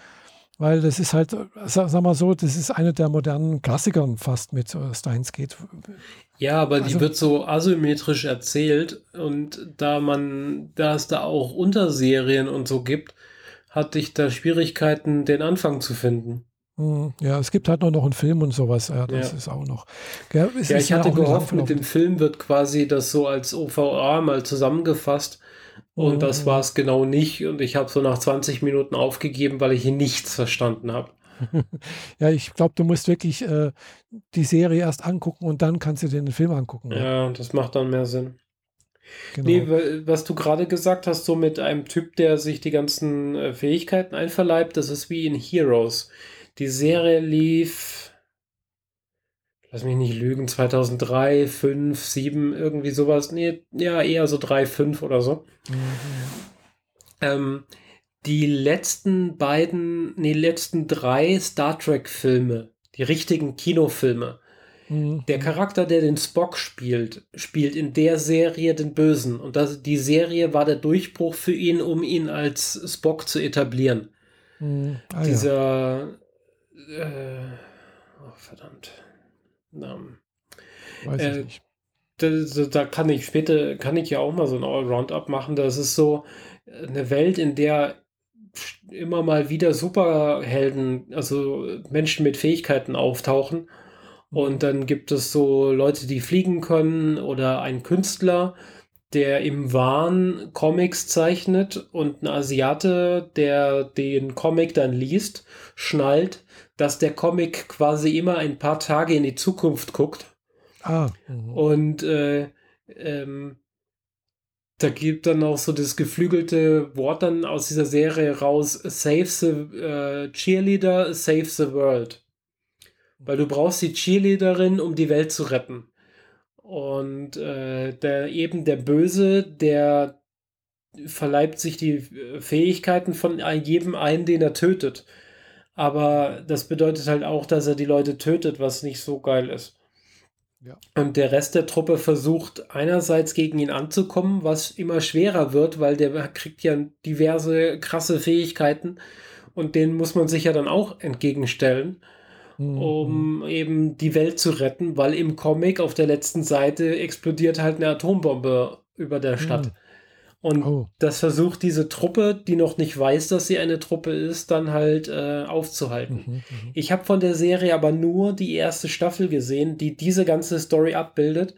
Weil 0.60 0.82
das 0.82 1.00
ist 1.00 1.14
halt, 1.14 1.36
sag, 1.66 1.90
sag, 1.90 2.02
mal 2.02 2.16
so, 2.16 2.34
das 2.34 2.56
ist 2.56 2.72
eine 2.72 2.92
der 2.92 3.10
modernen 3.10 3.62
Klassikern 3.62 4.18
fast 4.18 4.54
mit 4.54 4.74
äh, 4.74 4.94
Steins 4.94 5.32
Gate. 5.32 5.56
Ja, 6.40 6.60
aber 6.60 6.78
also, 6.78 6.88
die 6.88 7.00
wird 7.00 7.16
so 7.16 7.46
asymmetrisch 7.46 8.26
erzählt 8.26 9.02
und 9.14 9.74
da 9.78 10.00
man, 10.00 10.72
da 10.74 10.96
es 10.96 11.08
da 11.08 11.22
auch 11.22 11.54
Unterserien 11.54 12.48
und 12.48 12.68
so 12.68 12.82
gibt, 12.82 13.14
hatte 13.70 14.00
ich 14.00 14.16
da 14.16 14.32
Schwierigkeiten, 14.32 15.26
den 15.26 15.44
Anfang 15.44 15.80
zu 15.80 15.94
finden. 15.94 16.44
Hm, 16.78 17.14
ja, 17.22 17.40
es 17.40 17.52
gibt 17.52 17.70
halt 17.70 17.82
nur 17.82 17.92
noch 17.92 18.04
einen 18.04 18.14
Film 18.14 18.42
und 18.42 18.54
sowas. 18.54 18.90
Ja, 18.90 19.08
das 19.08 19.32
ja. 19.32 19.38
ist 19.38 19.48
auch 19.48 19.66
noch. 19.66 19.86
Ja, 20.34 20.48
ja 20.68 20.78
ich 20.78 20.94
hatte 20.94 21.12
gehofft, 21.12 21.54
mit 21.54 21.70
dem 21.70 21.84
Film 21.84 22.20
wird 22.20 22.40
quasi 22.40 22.88
das 22.88 23.12
so 23.12 23.28
als 23.28 23.54
OVA 23.54 24.22
mal 24.22 24.44
zusammengefasst. 24.44 25.40
Und 25.96 26.16
mhm. 26.16 26.20
das 26.20 26.46
war 26.46 26.60
es 26.60 26.74
genau 26.74 27.06
nicht. 27.06 27.46
Und 27.46 27.62
ich 27.62 27.76
habe 27.76 27.90
so 27.90 28.02
nach 28.02 28.18
20 28.18 28.62
Minuten 28.62 28.96
aufgegeben, 28.96 29.60
weil 29.60 29.72
ich 29.72 29.84
hier 29.84 29.92
nichts 29.92 30.36
verstanden 30.36 30.92
habe. 30.92 31.12
ja, 32.20 32.30
ich 32.30 32.54
glaube, 32.54 32.74
du 32.76 32.84
musst 32.84 33.08
wirklich 33.08 33.44
äh, 33.44 33.72
die 34.34 34.44
Serie 34.44 34.82
erst 34.82 35.06
angucken 35.06 35.46
und 35.46 35.62
dann 35.62 35.80
kannst 35.80 36.04
du 36.04 36.08
dir 36.08 36.22
den 36.22 36.32
Film 36.32 36.52
angucken. 36.52 36.92
Ja, 36.92 37.30
das 37.30 37.54
macht 37.54 37.76
dann 37.76 37.90
mehr 37.90 38.06
Sinn. 38.06 38.40
Genau. 39.34 39.48
Nee, 39.48 40.04
was 40.06 40.24
du 40.24 40.36
gerade 40.36 40.68
gesagt 40.68 41.08
hast, 41.08 41.26
so 41.26 41.36
mit 41.36 41.60
einem 41.60 41.86
Typ, 41.86 42.16
der 42.18 42.38
sich 42.38 42.60
die 42.60 42.72
ganzen 42.72 43.36
äh, 43.36 43.54
Fähigkeiten 43.54 44.16
einverleibt, 44.16 44.76
das 44.78 44.90
ist 44.90 45.10
wie 45.10 45.26
in 45.26 45.36
Heroes. 45.36 46.10
Die 46.58 46.68
Serie 46.68 47.20
lief, 47.20 48.07
lass 49.78 49.84
mich 49.84 49.96
nicht 49.96 50.20
lügen, 50.20 50.48
2003, 50.48 51.46
5, 51.46 52.04
7, 52.04 52.54
irgendwie 52.54 52.90
sowas. 52.90 53.32
Nee, 53.32 53.62
ja, 53.72 54.02
eher 54.02 54.26
so 54.26 54.40
3, 54.40 54.66
5 54.66 55.04
oder 55.04 55.22
so. 55.22 55.46
Mhm. 55.70 55.76
Ähm, 57.22 57.64
die 58.26 58.48
letzten 58.48 59.38
beiden, 59.38 60.16
nee, 60.20 60.34
letzten 60.34 60.88
drei 60.88 61.40
Star 61.40 61.78
Trek-Filme, 61.78 62.72
die 62.96 63.04
richtigen 63.04 63.56
Kinofilme, 63.56 64.40
mhm. 64.90 65.24
der 65.28 65.38
Charakter, 65.38 65.86
der 65.86 66.02
den 66.02 66.18
Spock 66.18 66.58
spielt, 66.58 67.28
spielt 67.36 67.76
in 67.76 67.94
der 67.94 68.18
Serie 68.18 68.74
den 68.74 68.96
Bösen. 68.96 69.40
Und 69.40 69.56
das, 69.56 69.84
die 69.84 69.98
Serie 69.98 70.56
war 70.56 70.66
der 70.66 70.78
Durchbruch 70.78 71.36
für 71.36 71.54
ihn, 71.54 71.82
um 71.82 72.02
ihn 72.02 72.30
als 72.30 72.82
Spock 72.92 73.28
zu 73.28 73.38
etablieren. 73.40 74.10
Mhm. 74.60 75.02
Ah, 75.14 75.24
Dieser 75.24 76.18
äh, 76.90 77.46
oh, 78.26 78.34
verdammt. 78.36 78.92
Namen. 79.72 80.20
Weiß 81.06 81.22
äh, 81.22 81.40
ich 81.40 81.46
nicht. 81.46 81.62
Da, 82.18 82.30
da, 82.66 82.86
kann 82.86 83.10
ich 83.10 83.26
später, 83.26 83.76
kann 83.76 83.96
ich 83.96 84.10
ja 84.10 84.20
auch 84.20 84.34
mal 84.34 84.48
so 84.48 84.56
ein 84.56 84.64
Allround-Up 84.64 85.30
machen. 85.30 85.56
Das 85.56 85.78
ist 85.78 85.96
so 85.96 86.26
eine 86.66 87.10
Welt, 87.12 87.38
in 87.38 87.54
der 87.54 87.96
immer 88.90 89.22
mal 89.22 89.50
wieder 89.50 89.74
Superhelden, 89.74 91.14
also 91.14 91.68
Menschen 91.90 92.24
mit 92.24 92.38
Fähigkeiten 92.38 92.96
auftauchen. 92.96 93.70
Und 94.30 94.56
mhm. 94.56 94.60
dann 94.60 94.86
gibt 94.86 95.12
es 95.12 95.32
so 95.32 95.72
Leute, 95.72 96.08
die 96.08 96.20
fliegen 96.20 96.62
können 96.62 97.18
oder 97.18 97.62
ein 97.62 97.84
Künstler, 97.84 98.56
der 99.14 99.42
im 99.42 99.72
Wahn 99.72 100.50
Comics 100.54 101.08
zeichnet 101.08 101.88
und 101.94 102.24
ein 102.24 102.28
Asiate, 102.28 103.32
der 103.36 103.86
den 103.86 104.36
Comic 104.36 104.74
dann 104.74 104.92
liest, 104.92 105.46
schnallt, 105.76 106.44
dass 106.78 107.00
der 107.00 107.14
Comic 107.14 107.68
quasi 107.68 108.18
immer 108.18 108.38
ein 108.38 108.58
paar 108.60 108.80
Tage 108.80 109.16
in 109.16 109.24
die 109.24 109.36
Zukunft 109.36 109.94
guckt. 109.94 110.26
Ah. 110.84 111.10
Mhm. 111.28 111.54
Und 111.54 112.04
äh, 112.04 112.50
ähm, 112.88 113.58
da 114.78 114.90
gibt 114.90 115.26
dann 115.26 115.44
auch 115.44 115.58
so 115.58 115.72
das 115.72 115.98
geflügelte 115.98 116.96
Wort 116.96 117.24
dann 117.24 117.46
aus 117.46 117.68
dieser 117.68 117.86
Serie 117.86 118.40
raus: 118.40 118.74
Save 118.74 119.26
the 119.26 119.48
äh, 119.78 120.32
Cheerleader, 120.32 121.14
save 121.14 121.46
the 121.46 121.74
world. 121.74 122.24
Weil 123.20 123.38
du 123.38 123.48
brauchst 123.48 123.82
die 123.82 123.94
Cheerleaderin, 123.94 124.80
um 124.80 124.94
die 124.94 125.10
Welt 125.10 125.32
zu 125.32 125.44
retten. 125.44 125.90
Und 126.58 127.38
äh, 127.38 127.94
der, 127.94 128.28
eben 128.28 128.66
der 128.66 128.76
Böse, 128.76 129.44
der 129.44 130.22
verleibt 131.06 131.60
sich 131.60 131.78
die 131.78 132.00
Fähigkeiten 132.40 133.14
von 133.14 133.40
jedem 133.64 133.96
einen, 133.96 134.26
den 134.26 134.42
er 134.42 134.54
tötet. 134.54 135.06
Aber 135.78 136.44
das 136.48 136.64
bedeutet 136.64 137.08
halt 137.08 137.24
auch, 137.24 137.46
dass 137.46 137.68
er 137.68 137.76
die 137.76 137.86
Leute 137.86 138.18
tötet, 138.18 138.60
was 138.60 138.82
nicht 138.82 139.00
so 139.00 139.20
geil 139.20 139.50
ist. 139.50 139.76
Ja. 140.60 140.76
Und 140.96 141.18
der 141.18 141.32
Rest 141.32 141.54
der 141.54 141.68
Truppe 141.68 142.00
versucht 142.00 142.72
einerseits 142.72 143.36
gegen 143.36 143.60
ihn 143.60 143.70
anzukommen, 143.70 144.44
was 144.44 144.72
immer 144.72 145.02
schwerer 145.02 145.54
wird, 145.54 145.80
weil 145.80 145.96
der 145.96 146.10
kriegt 146.30 146.64
ja 146.64 146.76
diverse 147.06 147.80
krasse 147.80 148.20
Fähigkeiten 148.20 148.98
und 149.54 149.76
denen 149.76 149.96
muss 149.96 150.16
man 150.16 150.28
sich 150.28 150.46
ja 150.46 150.52
dann 150.52 150.68
auch 150.68 151.00
entgegenstellen, 151.00 152.02
mhm. 152.58 152.78
um 152.80 153.48
eben 153.48 153.98
die 154.00 154.16
Welt 154.16 154.40
zu 154.40 154.50
retten, 154.50 154.98
weil 154.98 155.14
im 155.14 155.36
Comic 155.36 155.80
auf 155.80 155.94
der 155.94 156.08
letzten 156.08 156.42
Seite 156.42 156.98
explodiert 156.98 157.62
halt 157.62 157.76
eine 157.76 157.90
Atombombe 157.90 158.80
über 158.96 159.20
der 159.20 159.38
Stadt. 159.38 159.68
Mhm. 159.68 159.72
Und 160.42 160.64
oh. 160.64 160.90
das 161.00 161.20
versucht 161.20 161.64
diese 161.64 161.90
Truppe, 161.90 162.36
die 162.36 162.56
noch 162.56 162.78
nicht 162.78 162.98
weiß, 162.98 163.28
dass 163.28 163.48
sie 163.48 163.58
eine 163.58 163.80
Truppe 163.80 164.12
ist, 164.12 164.52
dann 164.52 164.72
halt 164.72 165.08
äh, 165.08 165.44
aufzuhalten. 165.48 166.24
Mhm, 166.26 166.34
mhm. 166.34 166.72
ich 166.74 166.92
habe 166.92 167.06
von 167.06 167.20
der 167.20 167.34
Serie 167.34 167.74
aber 167.74 167.92
nur 167.92 168.34
die 168.34 168.54
erste 168.54 168.88
Staffel 168.88 169.30
gesehen, 169.30 169.78
die 169.78 169.98
diese 169.98 170.26
ganze 170.26 170.60
Story 170.60 170.94
abbildet. 170.94 171.56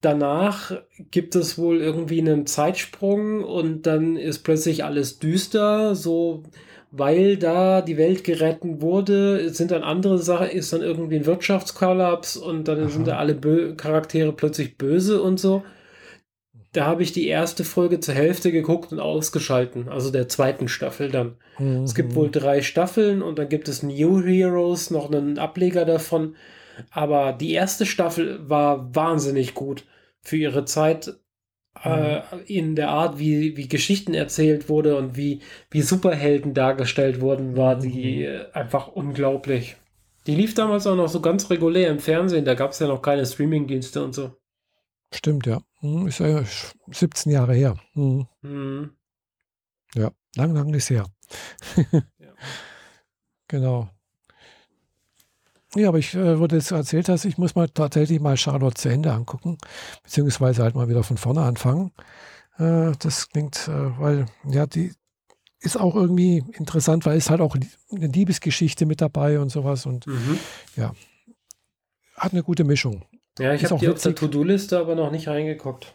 Danach 0.00 0.72
gibt 1.10 1.36
es 1.36 1.58
wohl 1.58 1.80
irgendwie 1.80 2.20
einen 2.20 2.46
Zeitsprung 2.46 3.42
und 3.42 3.86
dann 3.86 4.16
ist 4.16 4.40
plötzlich 4.40 4.84
alles 4.84 5.18
düster, 5.18 5.94
so 5.94 6.44
weil 6.90 7.36
da 7.36 7.82
die 7.82 7.98
Welt 7.98 8.24
gerettet 8.24 8.80
wurde, 8.80 9.50
sind 9.50 9.70
dann 9.70 9.82
andere 9.82 10.18
Sachen, 10.18 10.48
ist 10.48 10.72
dann 10.72 10.82
irgendwie 10.82 11.16
ein 11.16 11.26
Wirtschaftskollaps 11.26 12.36
und 12.36 12.66
dann 12.66 12.80
Aha. 12.80 12.88
sind 12.88 13.06
da 13.06 13.18
alle 13.18 13.34
Bö 13.34 13.74
Charaktere 13.74 14.32
plötzlich 14.32 14.76
böse 14.76 15.22
und 15.22 15.38
so 15.38 15.62
da 16.78 16.86
habe 16.86 17.02
ich 17.02 17.10
die 17.10 17.26
erste 17.26 17.64
Folge 17.64 17.98
zur 17.98 18.14
Hälfte 18.14 18.52
geguckt 18.52 18.92
und 18.92 19.00
ausgeschalten, 19.00 19.88
also 19.88 20.12
der 20.12 20.28
zweiten 20.28 20.68
Staffel 20.68 21.10
dann. 21.10 21.34
Mhm. 21.58 21.82
Es 21.82 21.96
gibt 21.96 22.14
wohl 22.14 22.30
drei 22.30 22.62
Staffeln 22.62 23.20
und 23.20 23.36
dann 23.36 23.48
gibt 23.48 23.66
es 23.66 23.82
New 23.82 24.22
Heroes, 24.22 24.92
noch 24.92 25.10
einen 25.10 25.38
Ableger 25.38 25.84
davon. 25.84 26.36
Aber 26.92 27.32
die 27.32 27.52
erste 27.52 27.84
Staffel 27.84 28.48
war 28.48 28.94
wahnsinnig 28.94 29.54
gut 29.54 29.86
für 30.22 30.36
ihre 30.36 30.66
Zeit. 30.66 31.14
Äh, 31.82 32.18
mhm. 32.18 32.22
in 32.46 32.76
der 32.76 32.90
Art, 32.90 33.18
wie, 33.18 33.56
wie 33.56 33.66
Geschichten 33.66 34.14
erzählt 34.14 34.68
wurde 34.68 34.96
und 34.96 35.16
wie, 35.16 35.40
wie 35.72 35.82
Superhelden 35.82 36.54
dargestellt 36.54 37.20
wurden, 37.20 37.56
war 37.56 37.76
mhm. 37.76 37.80
die 37.80 38.22
äh, 38.22 38.52
einfach 38.52 38.86
unglaublich. 38.86 39.74
Die 40.28 40.36
lief 40.36 40.54
damals 40.54 40.86
auch 40.86 40.94
noch 40.94 41.08
so 41.08 41.20
ganz 41.20 41.50
regulär 41.50 41.90
im 41.90 41.98
Fernsehen, 41.98 42.44
da 42.44 42.54
gab 42.54 42.70
es 42.70 42.78
ja 42.78 42.86
noch 42.86 43.02
keine 43.02 43.26
Streamingdienste 43.26 44.04
und 44.04 44.14
so. 44.14 44.30
Stimmt, 45.12 45.46
ja. 45.46 45.60
Hm, 45.80 46.06
ist 46.06 46.20
ja 46.20 46.42
17 46.90 47.32
Jahre 47.32 47.54
her. 47.54 47.76
Mhm. 47.94 48.26
Mhm. 48.42 48.90
Ja, 49.94 50.10
lang, 50.36 50.54
lang 50.54 50.72
ist 50.74 50.90
her. 50.90 51.06
ja. 51.92 52.02
Genau. 53.48 53.88
Ja, 55.74 55.88
aber 55.88 55.98
ich 55.98 56.14
äh, 56.14 56.38
wurde 56.38 56.56
jetzt 56.56 56.70
erzählt, 56.70 57.08
dass 57.08 57.24
ich 57.24 57.36
muss 57.38 57.54
mal 57.54 57.68
tatsächlich 57.68 58.20
mal 58.20 58.36
Charlotte 58.36 58.74
zu 58.80 58.88
Ende 58.88 59.12
angucken, 59.12 59.58
beziehungsweise 60.02 60.62
halt 60.62 60.74
mal 60.74 60.88
wieder 60.88 61.02
von 61.02 61.18
vorne 61.18 61.42
anfangen. 61.42 61.92
Äh, 62.58 62.92
das 62.98 63.28
klingt, 63.28 63.68
äh, 63.68 63.98
weil 63.98 64.26
ja, 64.44 64.66
die 64.66 64.92
ist 65.60 65.78
auch 65.78 65.94
irgendwie 65.94 66.44
interessant, 66.52 67.04
weil 67.04 67.18
es 67.18 67.30
halt 67.30 67.40
auch 67.40 67.54
eine 67.54 68.06
Liebesgeschichte 68.06 68.86
mit 68.86 69.00
dabei 69.00 69.40
und 69.40 69.50
sowas 69.50 69.86
und 69.86 70.06
mhm. 70.06 70.38
ja, 70.76 70.94
hat 72.16 72.32
eine 72.32 72.42
gute 72.42 72.64
Mischung. 72.64 73.04
Ja, 73.38 73.54
ich 73.54 73.64
habe 73.64 73.78
die 73.78 73.88
auf 73.88 74.02
der 74.02 74.14
To-Do-Liste 74.14 74.78
aber 74.78 74.94
noch 74.94 75.10
nicht 75.10 75.28
reingeguckt. 75.28 75.94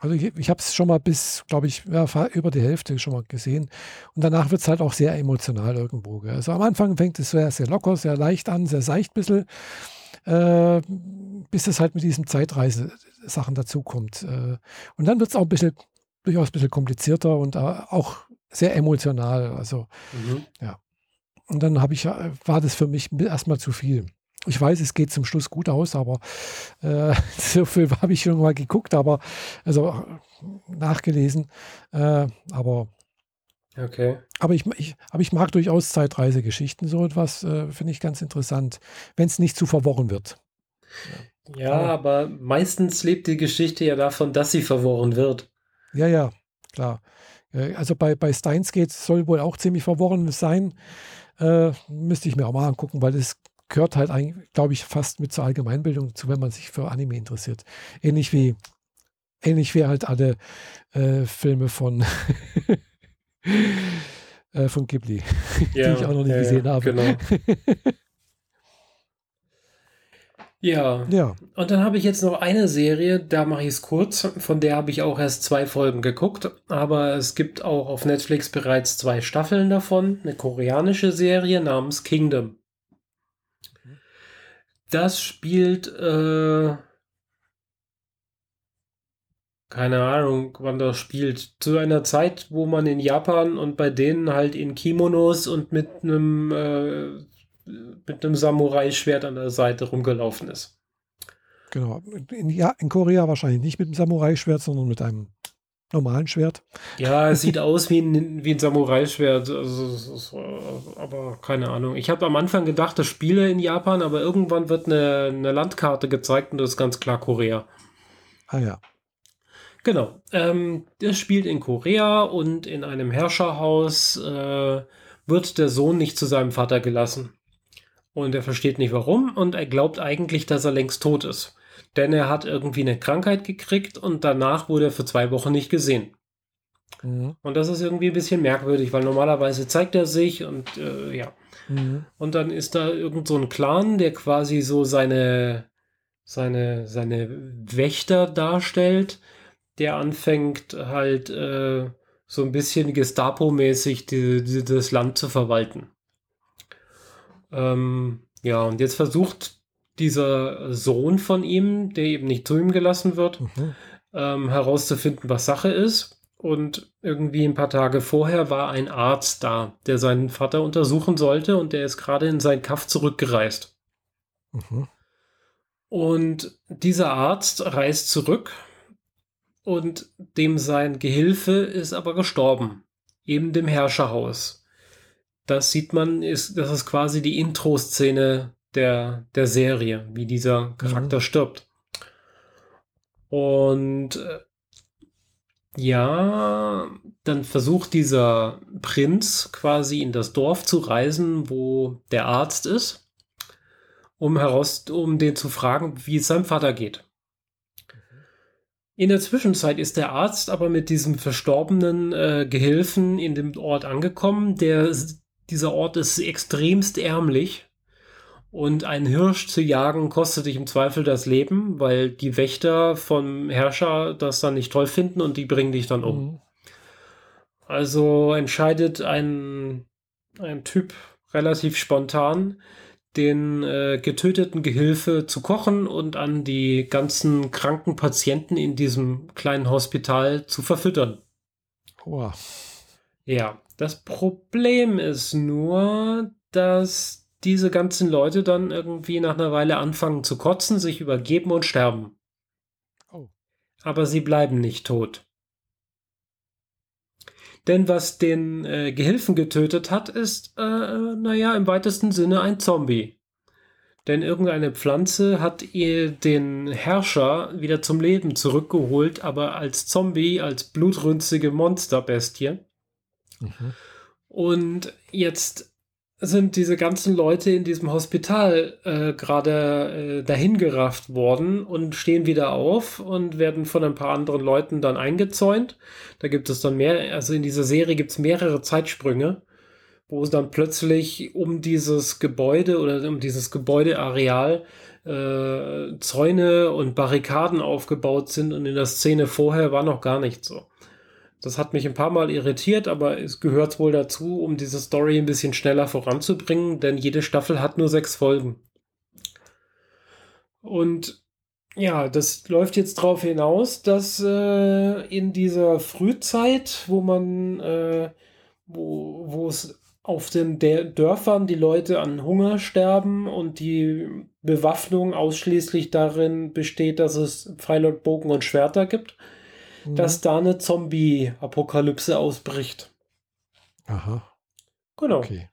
Also 0.00 0.14
ich, 0.14 0.34
ich 0.36 0.48
habe 0.48 0.60
es 0.60 0.74
schon 0.74 0.88
mal 0.88 0.98
bis, 0.98 1.44
glaube 1.46 1.66
ich, 1.66 1.84
ja, 1.84 2.06
über 2.28 2.50
die 2.50 2.62
Hälfte 2.62 2.98
schon 2.98 3.12
mal 3.12 3.22
gesehen. 3.28 3.68
Und 4.14 4.24
danach 4.24 4.50
wird 4.50 4.62
es 4.62 4.68
halt 4.68 4.80
auch 4.80 4.94
sehr 4.94 5.14
emotional 5.18 5.76
irgendwo. 5.76 6.20
Gell? 6.20 6.34
Also 6.36 6.52
am 6.52 6.62
Anfang 6.62 6.96
fängt 6.96 7.18
es 7.18 7.32
sehr, 7.32 7.50
sehr 7.50 7.66
locker, 7.66 7.96
sehr 7.98 8.16
leicht 8.16 8.48
an, 8.48 8.64
sehr 8.64 8.80
seicht 8.80 9.10
ein 9.10 9.14
bisschen, 9.14 9.44
äh, 10.24 10.80
bis 11.50 11.66
es 11.66 11.80
halt 11.80 11.94
mit 11.94 12.02
diesen 12.02 12.26
Zeitreise-Sachen 12.26 13.54
dazukommt. 13.54 14.22
Äh, 14.22 14.56
und 14.96 15.04
dann 15.04 15.20
wird 15.20 15.28
es 15.28 15.36
auch 15.36 15.42
ein 15.42 15.50
bisschen, 15.50 15.72
durchaus 16.22 16.48
ein 16.48 16.52
bisschen 16.52 16.70
komplizierter 16.70 17.36
und 17.36 17.56
äh, 17.56 17.58
auch 17.58 18.16
sehr 18.48 18.74
emotional. 18.74 19.54
Also, 19.54 19.86
mhm. 20.12 20.46
ja. 20.62 20.78
Und 21.46 21.62
dann 21.62 21.82
habe 21.82 21.92
ich, 21.92 22.06
äh, 22.06 22.30
war 22.46 22.62
das 22.62 22.74
für 22.74 22.86
mich 22.86 23.10
erstmal 23.12 23.58
zu 23.58 23.70
viel. 23.70 24.06
Ich 24.46 24.60
weiß, 24.60 24.80
es 24.80 24.94
geht 24.94 25.12
zum 25.12 25.24
Schluss 25.24 25.50
gut 25.50 25.68
aus, 25.68 25.94
aber 25.94 26.18
äh, 26.82 27.14
so 27.38 27.64
viel 27.64 27.90
habe 27.90 28.12
ich 28.12 28.22
schon 28.22 28.38
mal 28.38 28.54
geguckt, 28.54 28.94
aber 28.94 29.20
also 29.64 30.04
nachgelesen. 30.68 31.48
Äh, 31.92 32.26
aber 32.50 32.88
okay. 33.76 34.18
Aber 34.38 34.54
ich, 34.54 34.64
ich, 34.78 34.96
aber 35.10 35.20
ich 35.20 35.32
mag 35.32 35.52
durchaus 35.52 35.90
Zeitreisegeschichten. 35.90 36.88
So 36.88 37.04
etwas 37.04 37.44
äh, 37.44 37.70
finde 37.70 37.92
ich 37.92 38.00
ganz 38.00 38.22
interessant, 38.22 38.80
wenn 39.16 39.26
es 39.26 39.38
nicht 39.38 39.56
zu 39.56 39.66
verworren 39.66 40.10
wird. 40.10 40.38
Ja, 41.56 41.68
ja, 41.68 41.72
aber 41.86 42.28
meistens 42.28 43.02
lebt 43.04 43.26
die 43.26 43.36
Geschichte 43.36 43.84
ja 43.84 43.96
davon, 43.96 44.32
dass 44.32 44.52
sie 44.52 44.62
verworren 44.62 45.16
wird. 45.16 45.50
Ja, 45.92 46.06
ja, 46.06 46.30
klar. 46.72 47.02
Äh, 47.52 47.74
also 47.74 47.94
bei, 47.96 48.14
bei 48.14 48.32
Steins 48.32 48.72
Gate 48.72 48.92
soll 48.92 49.26
wohl 49.26 49.40
auch 49.40 49.56
ziemlich 49.56 49.82
verworren 49.82 50.30
sein. 50.30 50.74
Äh, 51.38 51.72
müsste 51.88 52.28
ich 52.28 52.36
mir 52.36 52.46
auch 52.46 52.52
mal 52.52 52.68
angucken, 52.68 53.02
weil 53.02 53.14
es 53.14 53.36
gehört 53.70 53.96
halt 53.96 54.10
eigentlich, 54.10 54.52
glaube 54.52 54.74
ich, 54.74 54.84
fast 54.84 55.20
mit 55.20 55.32
zur 55.32 55.44
Allgemeinbildung 55.44 56.14
zu, 56.14 56.28
wenn 56.28 56.40
man 56.40 56.50
sich 56.50 56.70
für 56.70 56.90
Anime 56.90 57.16
interessiert. 57.16 57.62
Ähnlich 58.02 58.34
wie, 58.34 58.56
ähnlich 59.42 59.74
wie 59.74 59.86
halt 59.86 60.06
alle 60.08 60.36
äh, 60.92 61.24
Filme 61.24 61.68
von, 61.68 62.04
äh, 64.52 64.68
von 64.68 64.86
Ghibli, 64.86 65.22
ja, 65.74 65.94
die 65.94 66.00
ich 66.00 66.06
auch 66.06 66.12
noch 66.12 66.24
nicht 66.24 66.34
ja, 66.34 66.38
gesehen 66.38 66.68
habe. 66.68 66.84
Genau. 66.84 67.16
ja. 70.60 71.06
ja. 71.08 71.36
Und 71.54 71.70
dann 71.70 71.84
habe 71.84 71.96
ich 71.96 72.04
jetzt 72.04 72.22
noch 72.22 72.40
eine 72.40 72.66
Serie, 72.66 73.20
da 73.20 73.44
mache 73.44 73.62
ich 73.62 73.68
es 73.68 73.82
kurz, 73.82 74.26
von 74.36 74.58
der 74.58 74.76
habe 74.76 74.90
ich 74.90 75.02
auch 75.02 75.18
erst 75.20 75.44
zwei 75.44 75.64
Folgen 75.66 76.02
geguckt, 76.02 76.50
aber 76.68 77.14
es 77.14 77.36
gibt 77.36 77.64
auch 77.64 77.88
auf 77.88 78.04
Netflix 78.04 78.48
bereits 78.48 78.98
zwei 78.98 79.20
Staffeln 79.20 79.70
davon, 79.70 80.18
eine 80.24 80.34
koreanische 80.34 81.12
Serie 81.12 81.60
namens 81.60 82.02
Kingdom. 82.02 82.59
Das 84.90 85.20
spielt, 85.20 85.86
äh, 85.88 86.76
keine 89.68 90.02
Ahnung, 90.02 90.58
wann 90.60 90.78
das 90.78 90.96
spielt. 90.98 91.54
Zu 91.60 91.78
einer 91.78 92.02
Zeit, 92.02 92.48
wo 92.50 92.66
man 92.66 92.86
in 92.86 92.98
Japan 92.98 93.56
und 93.56 93.76
bei 93.76 93.90
denen 93.90 94.30
halt 94.30 94.54
in 94.54 94.74
Kimonos 94.74 95.46
und 95.46 95.70
mit 95.70 95.88
einem 96.02 96.52
äh, 96.52 97.24
mit 97.64 98.24
einem 98.24 98.34
Samurai-Schwert 98.34 99.24
an 99.24 99.36
der 99.36 99.50
Seite 99.50 99.84
rumgelaufen 99.84 100.48
ist. 100.48 100.80
Genau. 101.70 102.02
In, 102.32 102.50
ja, 102.50 102.74
in 102.78 102.88
Korea 102.88 103.28
wahrscheinlich 103.28 103.60
nicht 103.60 103.78
mit 103.78 103.86
einem 103.86 103.94
Samurai-Schwert, 103.94 104.60
sondern 104.60 104.88
mit 104.88 105.00
einem 105.02 105.28
normalen 105.92 106.26
Schwert. 106.26 106.62
Ja, 106.98 107.30
es 107.30 107.40
sieht 107.40 107.58
aus 107.58 107.90
wie 107.90 108.00
ein, 108.00 108.44
wie 108.44 108.52
ein 108.52 108.58
Samurai-Schwert, 108.58 109.50
also, 109.50 110.38
aber 110.96 111.38
keine 111.42 111.70
Ahnung. 111.70 111.96
Ich 111.96 112.10
habe 112.10 112.26
am 112.26 112.36
Anfang 112.36 112.64
gedacht, 112.64 112.98
das 112.98 113.06
spiele 113.06 113.50
in 113.50 113.58
Japan, 113.58 114.02
aber 114.02 114.20
irgendwann 114.20 114.68
wird 114.68 114.86
eine, 114.86 115.26
eine 115.28 115.52
Landkarte 115.52 116.08
gezeigt 116.08 116.52
und 116.52 116.58
das 116.58 116.70
ist 116.70 116.76
ganz 116.76 117.00
klar 117.00 117.18
Korea. 117.18 117.66
Ah 118.46 118.58
ja. 118.58 118.80
Genau. 119.82 120.20
Ähm, 120.32 120.86
das 121.00 121.18
spielt 121.18 121.46
in 121.46 121.60
Korea 121.60 122.22
und 122.22 122.66
in 122.66 122.84
einem 122.84 123.10
Herrscherhaus 123.10 124.16
äh, 124.16 124.82
wird 125.26 125.58
der 125.58 125.68
Sohn 125.68 125.96
nicht 125.96 126.18
zu 126.18 126.26
seinem 126.26 126.52
Vater 126.52 126.80
gelassen. 126.80 127.32
Und 128.12 128.34
er 128.34 128.42
versteht 128.42 128.78
nicht 128.78 128.92
warum 128.92 129.36
und 129.36 129.54
er 129.54 129.66
glaubt 129.66 129.98
eigentlich, 129.98 130.44
dass 130.44 130.64
er 130.64 130.72
längst 130.72 131.02
tot 131.02 131.24
ist 131.24 131.56
denn 131.96 132.12
er 132.12 132.28
hat 132.28 132.44
irgendwie 132.44 132.82
eine 132.82 132.98
Krankheit 132.98 133.44
gekriegt 133.44 133.98
und 133.98 134.24
danach 134.24 134.68
wurde 134.68 134.86
er 134.86 134.90
für 134.92 135.04
zwei 135.04 135.30
Wochen 135.30 135.52
nicht 135.52 135.70
gesehen. 135.70 136.14
Mhm. 137.02 137.36
Und 137.42 137.56
das 137.56 137.68
ist 137.68 137.80
irgendwie 137.80 138.08
ein 138.08 138.14
bisschen 138.14 138.42
merkwürdig, 138.42 138.92
weil 138.92 139.02
normalerweise 139.02 139.66
zeigt 139.66 139.94
er 139.94 140.06
sich 140.06 140.44
und 140.44 140.76
äh, 140.76 141.16
ja. 141.16 141.32
Mhm. 141.68 142.04
Und 142.18 142.34
dann 142.34 142.50
ist 142.50 142.74
da 142.74 142.88
irgend 142.88 143.28
so 143.28 143.36
ein 143.36 143.48
Clan, 143.48 143.98
der 143.98 144.12
quasi 144.12 144.60
so 144.60 144.84
seine, 144.84 145.70
seine, 146.24 146.86
seine 146.86 147.28
Wächter 147.72 148.26
darstellt, 148.26 149.20
der 149.78 149.96
anfängt 149.96 150.74
halt 150.74 151.30
äh, 151.30 151.90
so 152.26 152.44
ein 152.44 152.52
bisschen 152.52 152.92
Gestapo-mäßig 152.92 154.06
die, 154.06 154.44
die, 154.44 154.64
das 154.64 154.90
Land 154.90 155.18
zu 155.18 155.28
verwalten. 155.28 155.90
Ähm, 157.50 158.20
ja, 158.42 158.62
und 158.62 158.80
jetzt 158.80 158.94
versucht 158.94 159.59
dieser 160.00 160.72
Sohn 160.72 161.18
von 161.18 161.44
ihm, 161.44 161.94
der 161.94 162.04
eben 162.04 162.26
nicht 162.26 162.48
zu 162.48 162.58
ihm 162.58 162.72
gelassen 162.72 163.16
wird, 163.16 163.40
mhm. 163.40 163.74
ähm, 164.12 164.48
herauszufinden, 164.48 165.30
was 165.30 165.44
Sache 165.44 165.68
ist. 165.68 166.16
Und 166.36 166.90
irgendwie 167.02 167.44
ein 167.44 167.54
paar 167.54 167.68
Tage 167.68 168.00
vorher 168.00 168.48
war 168.48 168.70
ein 168.70 168.88
Arzt 168.88 169.44
da, 169.44 169.78
der 169.86 169.98
seinen 169.98 170.30
Vater 170.30 170.62
untersuchen 170.62 171.18
sollte 171.18 171.58
und 171.58 171.74
der 171.74 171.84
ist 171.84 171.98
gerade 171.98 172.26
in 172.28 172.40
sein 172.40 172.62
Kaff 172.62 172.86
zurückgereist. 172.86 173.76
Mhm. 174.52 174.88
Und 175.90 176.58
dieser 176.68 177.12
Arzt 177.12 177.62
reist 177.64 178.10
zurück 178.10 178.52
und 179.64 180.10
dem 180.16 180.56
sein 180.56 180.98
Gehilfe 180.98 181.52
ist 181.52 181.92
aber 181.92 182.14
gestorben. 182.14 182.84
Eben 183.26 183.52
dem 183.52 183.68
Herrscherhaus. 183.68 184.64
Das 185.46 185.72
sieht 185.72 185.92
man, 185.92 186.22
ist, 186.22 186.56
das 186.56 186.70
ist 186.70 186.86
quasi 186.86 187.20
die 187.22 187.38
Intro-Szene 187.38 188.54
der, 188.74 189.26
der 189.34 189.46
Serie, 189.46 190.08
wie 190.12 190.26
dieser 190.26 190.74
Charakter 190.78 191.16
mhm. 191.16 191.22
stirbt. 191.22 191.68
Und 193.28 194.16
äh, 194.16 194.40
ja, 195.76 196.90
dann 197.24 197.44
versucht 197.44 197.92
dieser 197.92 198.60
Prinz 198.82 199.50
quasi 199.52 200.00
in 200.00 200.12
das 200.12 200.32
Dorf 200.32 200.64
zu 200.64 200.78
reisen, 200.78 201.48
wo 201.48 202.02
der 202.10 202.26
Arzt 202.26 202.66
ist, 202.66 203.08
um 204.18 204.36
heraus, 204.36 204.84
um 204.90 205.18
den 205.18 205.36
zu 205.36 205.48
fragen, 205.48 205.94
wie 206.04 206.16
es 206.16 206.26
seinem 206.26 206.44
Vater 206.44 206.72
geht. 206.72 207.04
In 208.96 209.08
der 209.08 209.20
Zwischenzeit 209.20 209.78
ist 209.78 209.96
der 209.96 210.12
Arzt 210.12 210.50
aber 210.50 210.68
mit 210.68 210.90
diesem 210.90 211.16
verstorbenen 211.16 212.12
äh, 212.12 212.46
Gehilfen 212.50 213.18
in 213.18 213.34
dem 213.34 213.56
Ort 213.56 213.86
angekommen. 213.86 214.56
Der, 214.56 214.94
dieser 215.48 215.72
Ort 215.72 215.96
ist 215.96 216.18
extremst 216.18 216.98
ärmlich 216.98 217.69
und 218.50 218.84
einen 218.84 219.06
Hirsch 219.06 219.46
zu 219.46 219.60
jagen 219.60 220.08
kostet 220.08 220.46
dich 220.46 220.56
im 220.56 220.66
Zweifel 220.66 221.04
das 221.04 221.26
Leben, 221.26 221.78
weil 221.78 222.10
die 222.10 222.36
Wächter 222.36 222.96
vom 222.96 223.48
Herrscher 223.48 224.14
das 224.14 224.40
dann 224.40 224.54
nicht 224.54 224.72
toll 224.72 224.86
finden 224.86 225.20
und 225.20 225.36
die 225.36 225.46
bringen 225.46 225.72
dich 225.72 225.86
dann 225.86 226.04
um. 226.04 226.24
Mhm. 226.24 226.40
Also 227.66 228.34
entscheidet 228.34 229.00
ein, 229.00 229.86
ein 230.40 230.64
Typ 230.64 230.92
relativ 231.32 231.76
spontan, 231.76 232.60
den 233.16 233.62
äh, 233.62 234.00
getöteten 234.02 234.62
Gehilfe 234.62 235.26
zu 235.26 235.40
kochen 235.40 235.86
und 235.86 236.16
an 236.16 236.42
die 236.42 236.88
ganzen 236.88 237.52
kranken 237.52 237.94
Patienten 237.94 238.56
in 238.56 238.74
diesem 238.74 239.32
kleinen 239.34 239.70
Hospital 239.70 240.46
zu 240.46 240.62
verfüttern. 240.62 241.18
Wow. 242.04 242.34
Ja, 243.24 243.60
das 243.76 244.02
Problem 244.02 244.98
ist 244.98 245.34
nur, 245.34 246.32
dass 246.50 247.19
diese 247.44 247.70
ganzen 247.70 248.08
Leute 248.08 248.42
dann 248.42 248.70
irgendwie 248.70 249.20
nach 249.20 249.34
einer 249.34 249.52
Weile 249.52 249.78
anfangen 249.78 250.24
zu 250.24 250.36
kotzen, 250.36 250.78
sich 250.78 251.00
übergeben 251.00 251.50
und 251.50 251.64
sterben. 251.64 252.18
Oh. 253.12 253.28
Aber 253.82 254.06
sie 254.06 254.20
bleiben 254.20 254.60
nicht 254.60 254.86
tot. 254.86 255.26
Denn 257.66 257.88
was 257.88 258.18
den 258.18 258.64
äh, 258.64 258.92
Gehilfen 258.92 259.34
getötet 259.34 259.90
hat, 259.90 260.08
ist, 260.08 260.54
äh, 260.56 260.62
naja, 260.62 261.54
im 261.54 261.66
weitesten 261.66 262.12
Sinne 262.12 262.40
ein 262.40 262.58
Zombie. 262.58 263.20
Denn 264.06 264.22
irgendeine 264.22 264.72
Pflanze 264.72 265.40
hat 265.40 265.74
ihr 265.74 266.10
den 266.10 266.68
Herrscher 266.68 267.60
wieder 267.60 267.82
zum 267.82 268.00
Leben 268.00 268.34
zurückgeholt, 268.34 269.22
aber 269.22 269.56
als 269.56 269.86
Zombie, 269.86 270.40
als 270.40 270.64
blutrünstige 270.64 271.50
Monsterbestie. 271.50 272.58
Mhm. 273.40 273.74
Und 274.28 274.94
jetzt 275.10 275.69
sind 276.20 276.56
diese 276.56 276.76
ganzen 276.76 277.16
Leute 277.16 277.50
in 277.50 277.64
diesem 277.64 277.90
Hospital 277.92 278.78
äh, 278.84 279.14
gerade 279.14 280.20
äh, 280.20 280.22
dahingerafft 280.22 281.14
worden 281.14 281.64
und 281.64 281.94
stehen 281.94 282.26
wieder 282.26 282.52
auf 282.52 283.00
und 283.00 283.38
werden 283.38 283.64
von 283.64 283.84
ein 283.84 283.94
paar 283.94 284.14
anderen 284.14 284.42
Leuten 284.42 284.82
dann 284.82 284.98
eingezäunt. 284.98 285.78
Da 286.18 286.28
gibt 286.28 286.50
es 286.50 286.60
dann 286.60 286.76
mehr, 286.76 287.14
also 287.14 287.32
in 287.32 287.42
dieser 287.42 287.64
Serie 287.64 287.96
gibt 287.96 288.10
es 288.10 288.18
mehrere 288.18 288.60
Zeitsprünge, 288.60 289.40
wo 290.08 290.22
es 290.22 290.28
dann 290.28 290.50
plötzlich 290.50 291.34
um 291.34 291.62
dieses 291.62 292.18
Gebäude 292.18 292.78
oder 292.80 293.02
um 293.08 293.18
dieses 293.18 293.50
Gebäudeareal 293.50 294.64
äh, 295.06 295.98
Zäune 296.00 296.70
und 296.72 296.94
Barrikaden 296.94 297.62
aufgebaut 297.62 298.28
sind 298.28 298.52
und 298.52 298.66
in 298.66 298.74
der 298.74 298.86
Szene 298.86 299.26
vorher 299.26 299.72
war 299.72 299.82
noch 299.82 300.02
gar 300.02 300.20
nicht 300.20 300.44
so. 300.44 300.66
Das 301.42 301.56
hat 301.56 301.72
mich 301.72 301.86
ein 301.86 301.94
paar 301.94 302.10
Mal 302.10 302.30
irritiert, 302.30 302.86
aber 302.86 303.18
es 303.18 303.40
gehört 303.40 303.78
wohl 303.78 303.92
dazu, 303.92 304.42
um 304.42 304.56
diese 304.56 304.78
Story 304.78 305.18
ein 305.18 305.26
bisschen 305.26 305.54
schneller 305.54 305.88
voranzubringen, 305.88 306.80
denn 306.80 306.98
jede 306.98 307.22
Staffel 307.22 307.60
hat 307.60 307.78
nur 307.78 307.88
sechs 307.88 308.14
Folgen. 308.16 308.60
Und 310.60 311.22
ja, 311.76 312.08
das 312.08 312.48
läuft 312.48 312.76
jetzt 312.76 312.98
darauf 312.98 313.22
hinaus, 313.22 313.82
dass 313.82 314.20
äh, 314.20 315.06
in 315.06 315.32
dieser 315.32 315.80
Frühzeit, 315.80 316.84
wo 316.88 317.00
man, 317.00 317.60
äh, 317.60 318.10
wo, 318.66 319.48
es 319.48 319.80
auf 320.02 320.30
den 320.30 320.58
Dörfern 320.58 321.46
die 321.46 321.54
Leute 321.54 322.00
an 322.00 322.24
Hunger 322.24 322.58
sterben 322.58 323.28
und 323.28 323.60
die 323.60 324.08
Bewaffnung 324.42 325.14
ausschließlich 325.14 325.90
darin 325.90 326.52
besteht, 326.52 326.98
dass 326.98 327.16
es 327.16 327.54
Pfeil 327.58 327.86
und 327.86 328.02
Bogen 328.02 328.30
und 328.30 328.42
Schwerter 328.44 328.86
gibt, 328.86 329.16
mhm. 329.84 329.96
dass 329.96 330.20
da 330.20 330.38
eine 330.38 330.58
Zombie-Apokalypse 330.58 332.18
ausbricht. 332.18 332.92
Aha. 333.86 334.22
Genau. 334.96 335.18
Okay. 335.18 335.48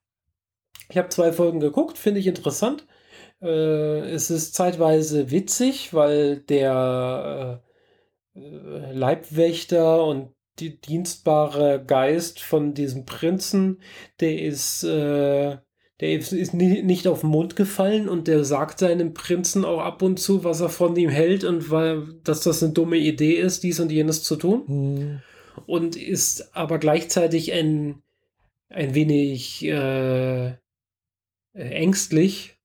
Ich 0.89 0.97
habe 0.97 1.09
zwei 1.09 1.33
Folgen 1.33 1.59
geguckt, 1.59 1.97
finde 1.97 2.19
ich 2.19 2.27
interessant. 2.27 2.85
Äh, 3.41 3.99
es 4.11 4.29
ist 4.29 4.55
zeitweise 4.55 5.31
witzig, 5.31 5.93
weil 5.93 6.37
der 6.37 7.61
äh, 8.35 8.39
äh 8.39 8.91
Leibwächter 8.93 10.03
und 10.03 10.33
die 10.59 10.79
dienstbare 10.79 11.83
Geist 11.85 12.39
von 12.39 12.73
diesem 12.73 13.05
Prinzen, 13.05 13.81
der 14.19 14.41
ist, 14.41 14.83
äh, 14.83 15.57
der 15.99 16.11
ist, 16.11 16.53
nicht 16.53 17.07
auf 17.07 17.21
den 17.21 17.31
Mund 17.31 17.55
gefallen 17.55 18.07
und 18.07 18.27
der 18.27 18.43
sagt 18.43 18.79
seinem 18.79 19.13
Prinzen 19.13 19.65
auch 19.65 19.79
ab 19.79 20.01
und 20.01 20.19
zu, 20.19 20.43
was 20.43 20.61
er 20.61 20.69
von 20.69 20.95
ihm 20.95 21.09
hält 21.09 21.43
und 21.43 21.71
weil, 21.71 22.03
dass 22.23 22.41
das 22.41 22.61
eine 22.61 22.73
dumme 22.73 22.97
Idee 22.97 23.33
ist, 23.33 23.63
dies 23.63 23.79
und 23.79 23.91
jenes 23.91 24.23
zu 24.23 24.35
tun. 24.35 24.63
Mhm. 24.67 25.21
Und 25.65 25.95
ist 25.95 26.55
aber 26.55 26.77
gleichzeitig 26.77 27.51
ein, 27.51 28.03
ein 28.69 28.93
wenig 28.93 29.65
äh, 29.65 30.53
ängstlich 31.53 32.57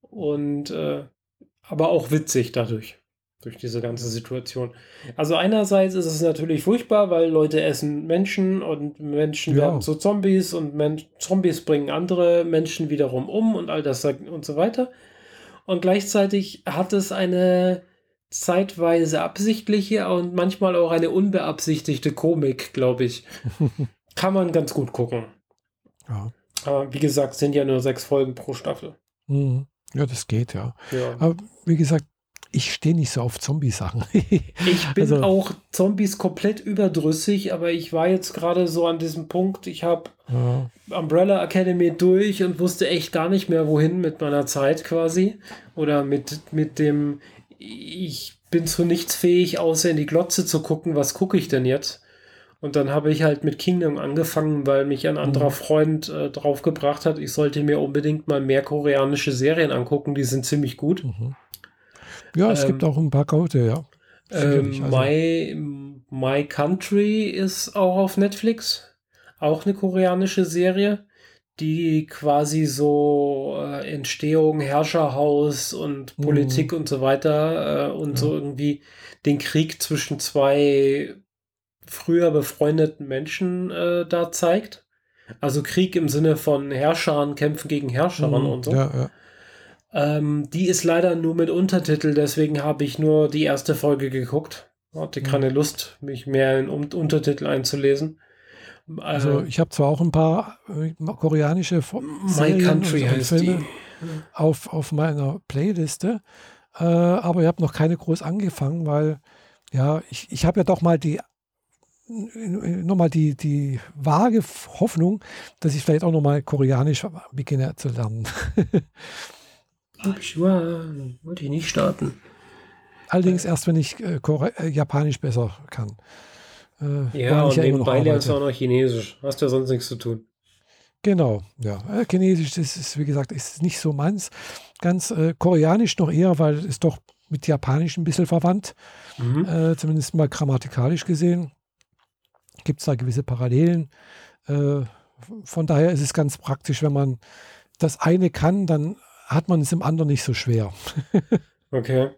und 0.00 0.70
äh, 0.70 1.04
aber 1.62 1.88
auch 1.90 2.10
witzig 2.10 2.50
dadurch 2.50 2.98
durch 3.46 3.56
diese 3.58 3.80
ganze 3.80 4.08
Situation. 4.08 4.74
Also 5.14 5.36
einerseits 5.36 5.94
ist 5.94 6.06
es 6.06 6.20
natürlich 6.20 6.64
furchtbar, 6.64 7.10
weil 7.10 7.30
Leute 7.30 7.62
essen 7.62 8.04
Menschen 8.04 8.60
und 8.60 8.98
Menschen 8.98 9.54
ja. 9.54 9.62
werden 9.62 9.82
zu 9.82 9.94
Zombies 9.94 10.52
und 10.52 10.74
Men 10.74 11.02
Zombies 11.20 11.64
bringen 11.64 11.88
andere 11.88 12.44
Menschen 12.44 12.90
wiederum 12.90 13.28
um 13.28 13.54
und 13.54 13.70
all 13.70 13.84
das 13.84 14.04
und 14.04 14.44
so 14.44 14.56
weiter. 14.56 14.90
Und 15.64 15.80
gleichzeitig 15.80 16.64
hat 16.66 16.92
es 16.92 17.12
eine 17.12 17.82
zeitweise 18.30 19.22
absichtliche 19.22 20.08
und 20.08 20.34
manchmal 20.34 20.74
auch 20.74 20.90
eine 20.90 21.10
unbeabsichtigte 21.10 22.10
Komik, 22.10 22.72
glaube 22.72 23.04
ich. 23.04 23.24
Kann 24.16 24.34
man 24.34 24.50
ganz 24.50 24.74
gut 24.74 24.92
gucken. 24.92 25.26
Ja. 26.08 26.32
Aber 26.64 26.92
wie 26.92 26.98
gesagt, 26.98 27.34
sind 27.34 27.54
ja 27.54 27.64
nur 27.64 27.78
sechs 27.78 28.02
Folgen 28.02 28.34
pro 28.34 28.54
Staffel. 28.54 28.96
Mhm. 29.28 29.68
Ja, 29.94 30.04
das 30.04 30.26
geht, 30.26 30.52
ja. 30.52 30.74
ja. 30.90 31.14
Aber 31.20 31.36
wie 31.64 31.76
gesagt, 31.76 32.06
ich 32.56 32.72
stehe 32.72 32.94
nicht 32.94 33.10
so 33.10 33.20
auf 33.20 33.38
Zombie-Sachen. 33.38 34.04
ich 34.12 34.86
bin 34.94 35.02
also, 35.02 35.22
auch 35.22 35.52
Zombies 35.72 36.16
komplett 36.16 36.58
überdrüssig, 36.60 37.52
aber 37.52 37.70
ich 37.70 37.92
war 37.92 38.08
jetzt 38.08 38.32
gerade 38.32 38.66
so 38.66 38.86
an 38.86 38.98
diesem 38.98 39.28
Punkt, 39.28 39.66
ich 39.66 39.84
habe 39.84 40.10
ja. 40.28 40.70
Umbrella 40.98 41.44
Academy 41.44 41.90
durch 41.90 42.42
und 42.42 42.58
wusste 42.58 42.88
echt 42.88 43.12
gar 43.12 43.28
nicht 43.28 43.50
mehr, 43.50 43.66
wohin 43.68 44.00
mit 44.00 44.22
meiner 44.22 44.46
Zeit 44.46 44.84
quasi. 44.84 45.38
Oder 45.74 46.02
mit, 46.02 46.40
mit 46.50 46.78
dem, 46.78 47.20
ich 47.58 48.38
bin 48.50 48.66
zu 48.66 48.86
nichts 48.86 49.14
fähig, 49.14 49.58
außer 49.58 49.90
in 49.90 49.98
die 49.98 50.06
Glotze 50.06 50.46
zu 50.46 50.62
gucken, 50.62 50.96
was 50.96 51.12
gucke 51.12 51.36
ich 51.36 51.48
denn 51.48 51.66
jetzt? 51.66 52.00
Und 52.62 52.74
dann 52.74 52.88
habe 52.88 53.12
ich 53.12 53.22
halt 53.22 53.44
mit 53.44 53.58
Kingdom 53.58 53.98
angefangen, 53.98 54.66
weil 54.66 54.86
mich 54.86 55.06
ein 55.06 55.18
anderer 55.18 55.50
mhm. 55.50 55.54
Freund 55.54 56.08
äh, 56.08 56.30
draufgebracht 56.30 57.04
hat, 57.04 57.18
ich 57.18 57.32
sollte 57.32 57.62
mir 57.62 57.80
unbedingt 57.80 58.28
mal 58.28 58.40
mehr 58.40 58.62
koreanische 58.62 59.30
Serien 59.30 59.72
angucken, 59.72 60.14
die 60.14 60.24
sind 60.24 60.46
ziemlich 60.46 60.78
gut. 60.78 61.04
Mhm. 61.04 61.36
Ja, 62.36 62.52
es 62.52 62.62
ähm, 62.62 62.68
gibt 62.68 62.84
auch 62.84 62.96
ein 62.96 63.10
paar 63.10 63.26
gute, 63.26 63.58
ja. 63.60 63.84
Ähm, 64.30 64.82
also. 64.82 64.96
My, 64.96 65.56
My 66.10 66.44
Country 66.44 67.24
ist 67.24 67.76
auch 67.76 67.96
auf 67.96 68.16
Netflix. 68.16 68.96
Auch 69.38 69.66
eine 69.66 69.74
koreanische 69.74 70.44
Serie, 70.44 71.06
die 71.60 72.06
quasi 72.06 72.66
so 72.66 73.56
äh, 73.58 73.92
Entstehung, 73.92 74.60
Herrscherhaus 74.60 75.72
und 75.72 76.18
mhm. 76.18 76.22
Politik 76.22 76.72
mhm. 76.72 76.78
und 76.78 76.88
so 76.88 77.00
weiter 77.00 77.88
äh, 77.88 77.92
und 77.92 78.10
ja. 78.10 78.16
so 78.16 78.34
irgendwie 78.34 78.82
den 79.24 79.38
Krieg 79.38 79.82
zwischen 79.82 80.18
zwei 80.18 81.14
früher 81.86 82.30
befreundeten 82.30 83.06
Menschen 83.06 83.70
äh, 83.70 84.06
da 84.06 84.32
zeigt. 84.32 84.84
Also 85.40 85.62
Krieg 85.62 85.96
im 85.96 86.08
Sinne 86.08 86.36
von 86.36 86.70
Herrschern 86.70 87.34
kämpfen 87.34 87.68
gegen 87.68 87.88
Herrschern 87.88 88.30
mhm. 88.30 88.46
und 88.46 88.64
so. 88.64 88.72
Ja, 88.72 88.90
ja. 88.94 89.10
Ähm, 89.96 90.50
die 90.50 90.68
ist 90.68 90.84
leider 90.84 91.16
nur 91.16 91.34
mit 91.34 91.48
Untertitel, 91.48 92.12
deswegen 92.12 92.62
habe 92.62 92.84
ich 92.84 92.98
nur 92.98 93.30
die 93.30 93.44
erste 93.44 93.74
Folge 93.74 94.10
geguckt. 94.10 94.70
Hatte 94.94 95.20
mhm. 95.20 95.24
keine 95.24 95.48
Lust, 95.48 95.96
mich 96.02 96.26
mehr 96.26 96.58
in 96.58 96.68
um 96.68 96.84
Untertitel 96.92 97.46
einzulesen. 97.46 98.20
Also 98.98 99.40
äh, 99.40 99.46
ich 99.46 99.58
habe 99.58 99.70
zwar 99.70 99.88
auch 99.88 100.02
ein 100.02 100.12
paar 100.12 100.58
äh, 100.68 100.92
koreanische 101.00 101.80
My 102.38 102.58
Country 102.62 103.04
und, 103.04 103.10
heißt 103.10 103.28
Filme 103.30 103.64
die. 104.00 104.08
Auf, 104.34 104.70
auf 104.70 104.92
meiner 104.92 105.40
Playliste, 105.48 106.20
äh, 106.78 106.84
aber 106.84 107.40
ich 107.40 107.46
habe 107.46 107.62
noch 107.62 107.72
keine 107.72 107.96
groß 107.96 108.20
angefangen, 108.20 108.84
weil 108.84 109.18
ja, 109.72 110.02
ich, 110.10 110.30
ich 110.30 110.44
habe 110.44 110.60
ja 110.60 110.64
doch 110.64 110.82
mal 110.82 110.98
die 110.98 111.20
nochmal 112.08 113.10
die, 113.10 113.34
die 113.34 113.80
vage 113.94 114.40
Hoffnung, 114.78 115.24
dass 115.58 115.74
ich 115.74 115.82
vielleicht 115.82 116.04
auch 116.04 116.12
nochmal 116.12 116.42
Koreanisch 116.42 117.04
beginne 117.32 117.74
zu 117.76 117.88
lernen. 117.88 118.28
Ja, 120.04 120.14
wollte 121.22 121.44
ich 121.44 121.50
nicht 121.50 121.68
starten. 121.68 122.20
Allerdings 123.08 123.44
erst, 123.44 123.66
wenn 123.66 123.76
ich 123.76 124.00
äh, 124.00 124.18
äh, 124.18 124.68
Japanisch 124.68 125.20
besser 125.20 125.56
kann. 125.70 125.96
Äh, 126.80 127.22
ja, 127.22 127.44
und 127.44 127.56
ja 127.56 127.62
nebenbei 127.62 128.00
lernst 128.00 128.28
du 128.28 128.34
auch 128.34 128.40
noch 128.40 128.50
Chinesisch. 128.50 129.18
Hast 129.22 129.40
ja 129.40 129.48
sonst 129.48 129.70
nichts 129.70 129.88
zu 129.88 129.96
tun. 129.96 130.26
Genau, 131.02 131.42
ja. 131.58 131.82
Chinesisch 132.10 132.50
das 132.50 132.76
ist, 132.76 132.98
wie 132.98 133.04
gesagt, 133.04 133.30
ist 133.32 133.62
nicht 133.62 133.78
so 133.78 133.92
meins. 133.92 134.30
Ganz 134.80 135.14
Koreanisch 135.38 135.96
noch 135.98 136.10
eher, 136.10 136.38
weil 136.38 136.56
es 136.56 136.80
doch 136.80 136.98
mit 137.28 137.46
Japanisch 137.46 137.96
ein 137.96 138.04
bisschen 138.04 138.26
verwandt. 138.26 138.74
Mhm. 139.18 139.76
Zumindest 139.76 140.14
mal 140.14 140.28
grammatikalisch 140.28 141.04
gesehen. 141.04 141.52
Gibt 142.64 142.80
es 142.80 142.86
da 142.86 142.96
gewisse 142.96 143.22
Parallelen. 143.22 143.90
Von 144.46 145.66
daher 145.66 145.92
ist 145.92 146.00
es 146.00 146.12
ganz 146.12 146.38
praktisch, 146.38 146.82
wenn 146.82 146.92
man 146.92 147.18
das 147.78 148.00
eine 148.00 148.30
kann, 148.30 148.66
dann 148.66 148.96
hat 149.26 149.48
man 149.48 149.60
es 149.60 149.72
im 149.72 149.82
anderen 149.82 150.08
nicht 150.08 150.22
so 150.22 150.34
schwer. 150.34 150.72
okay. 151.70 152.10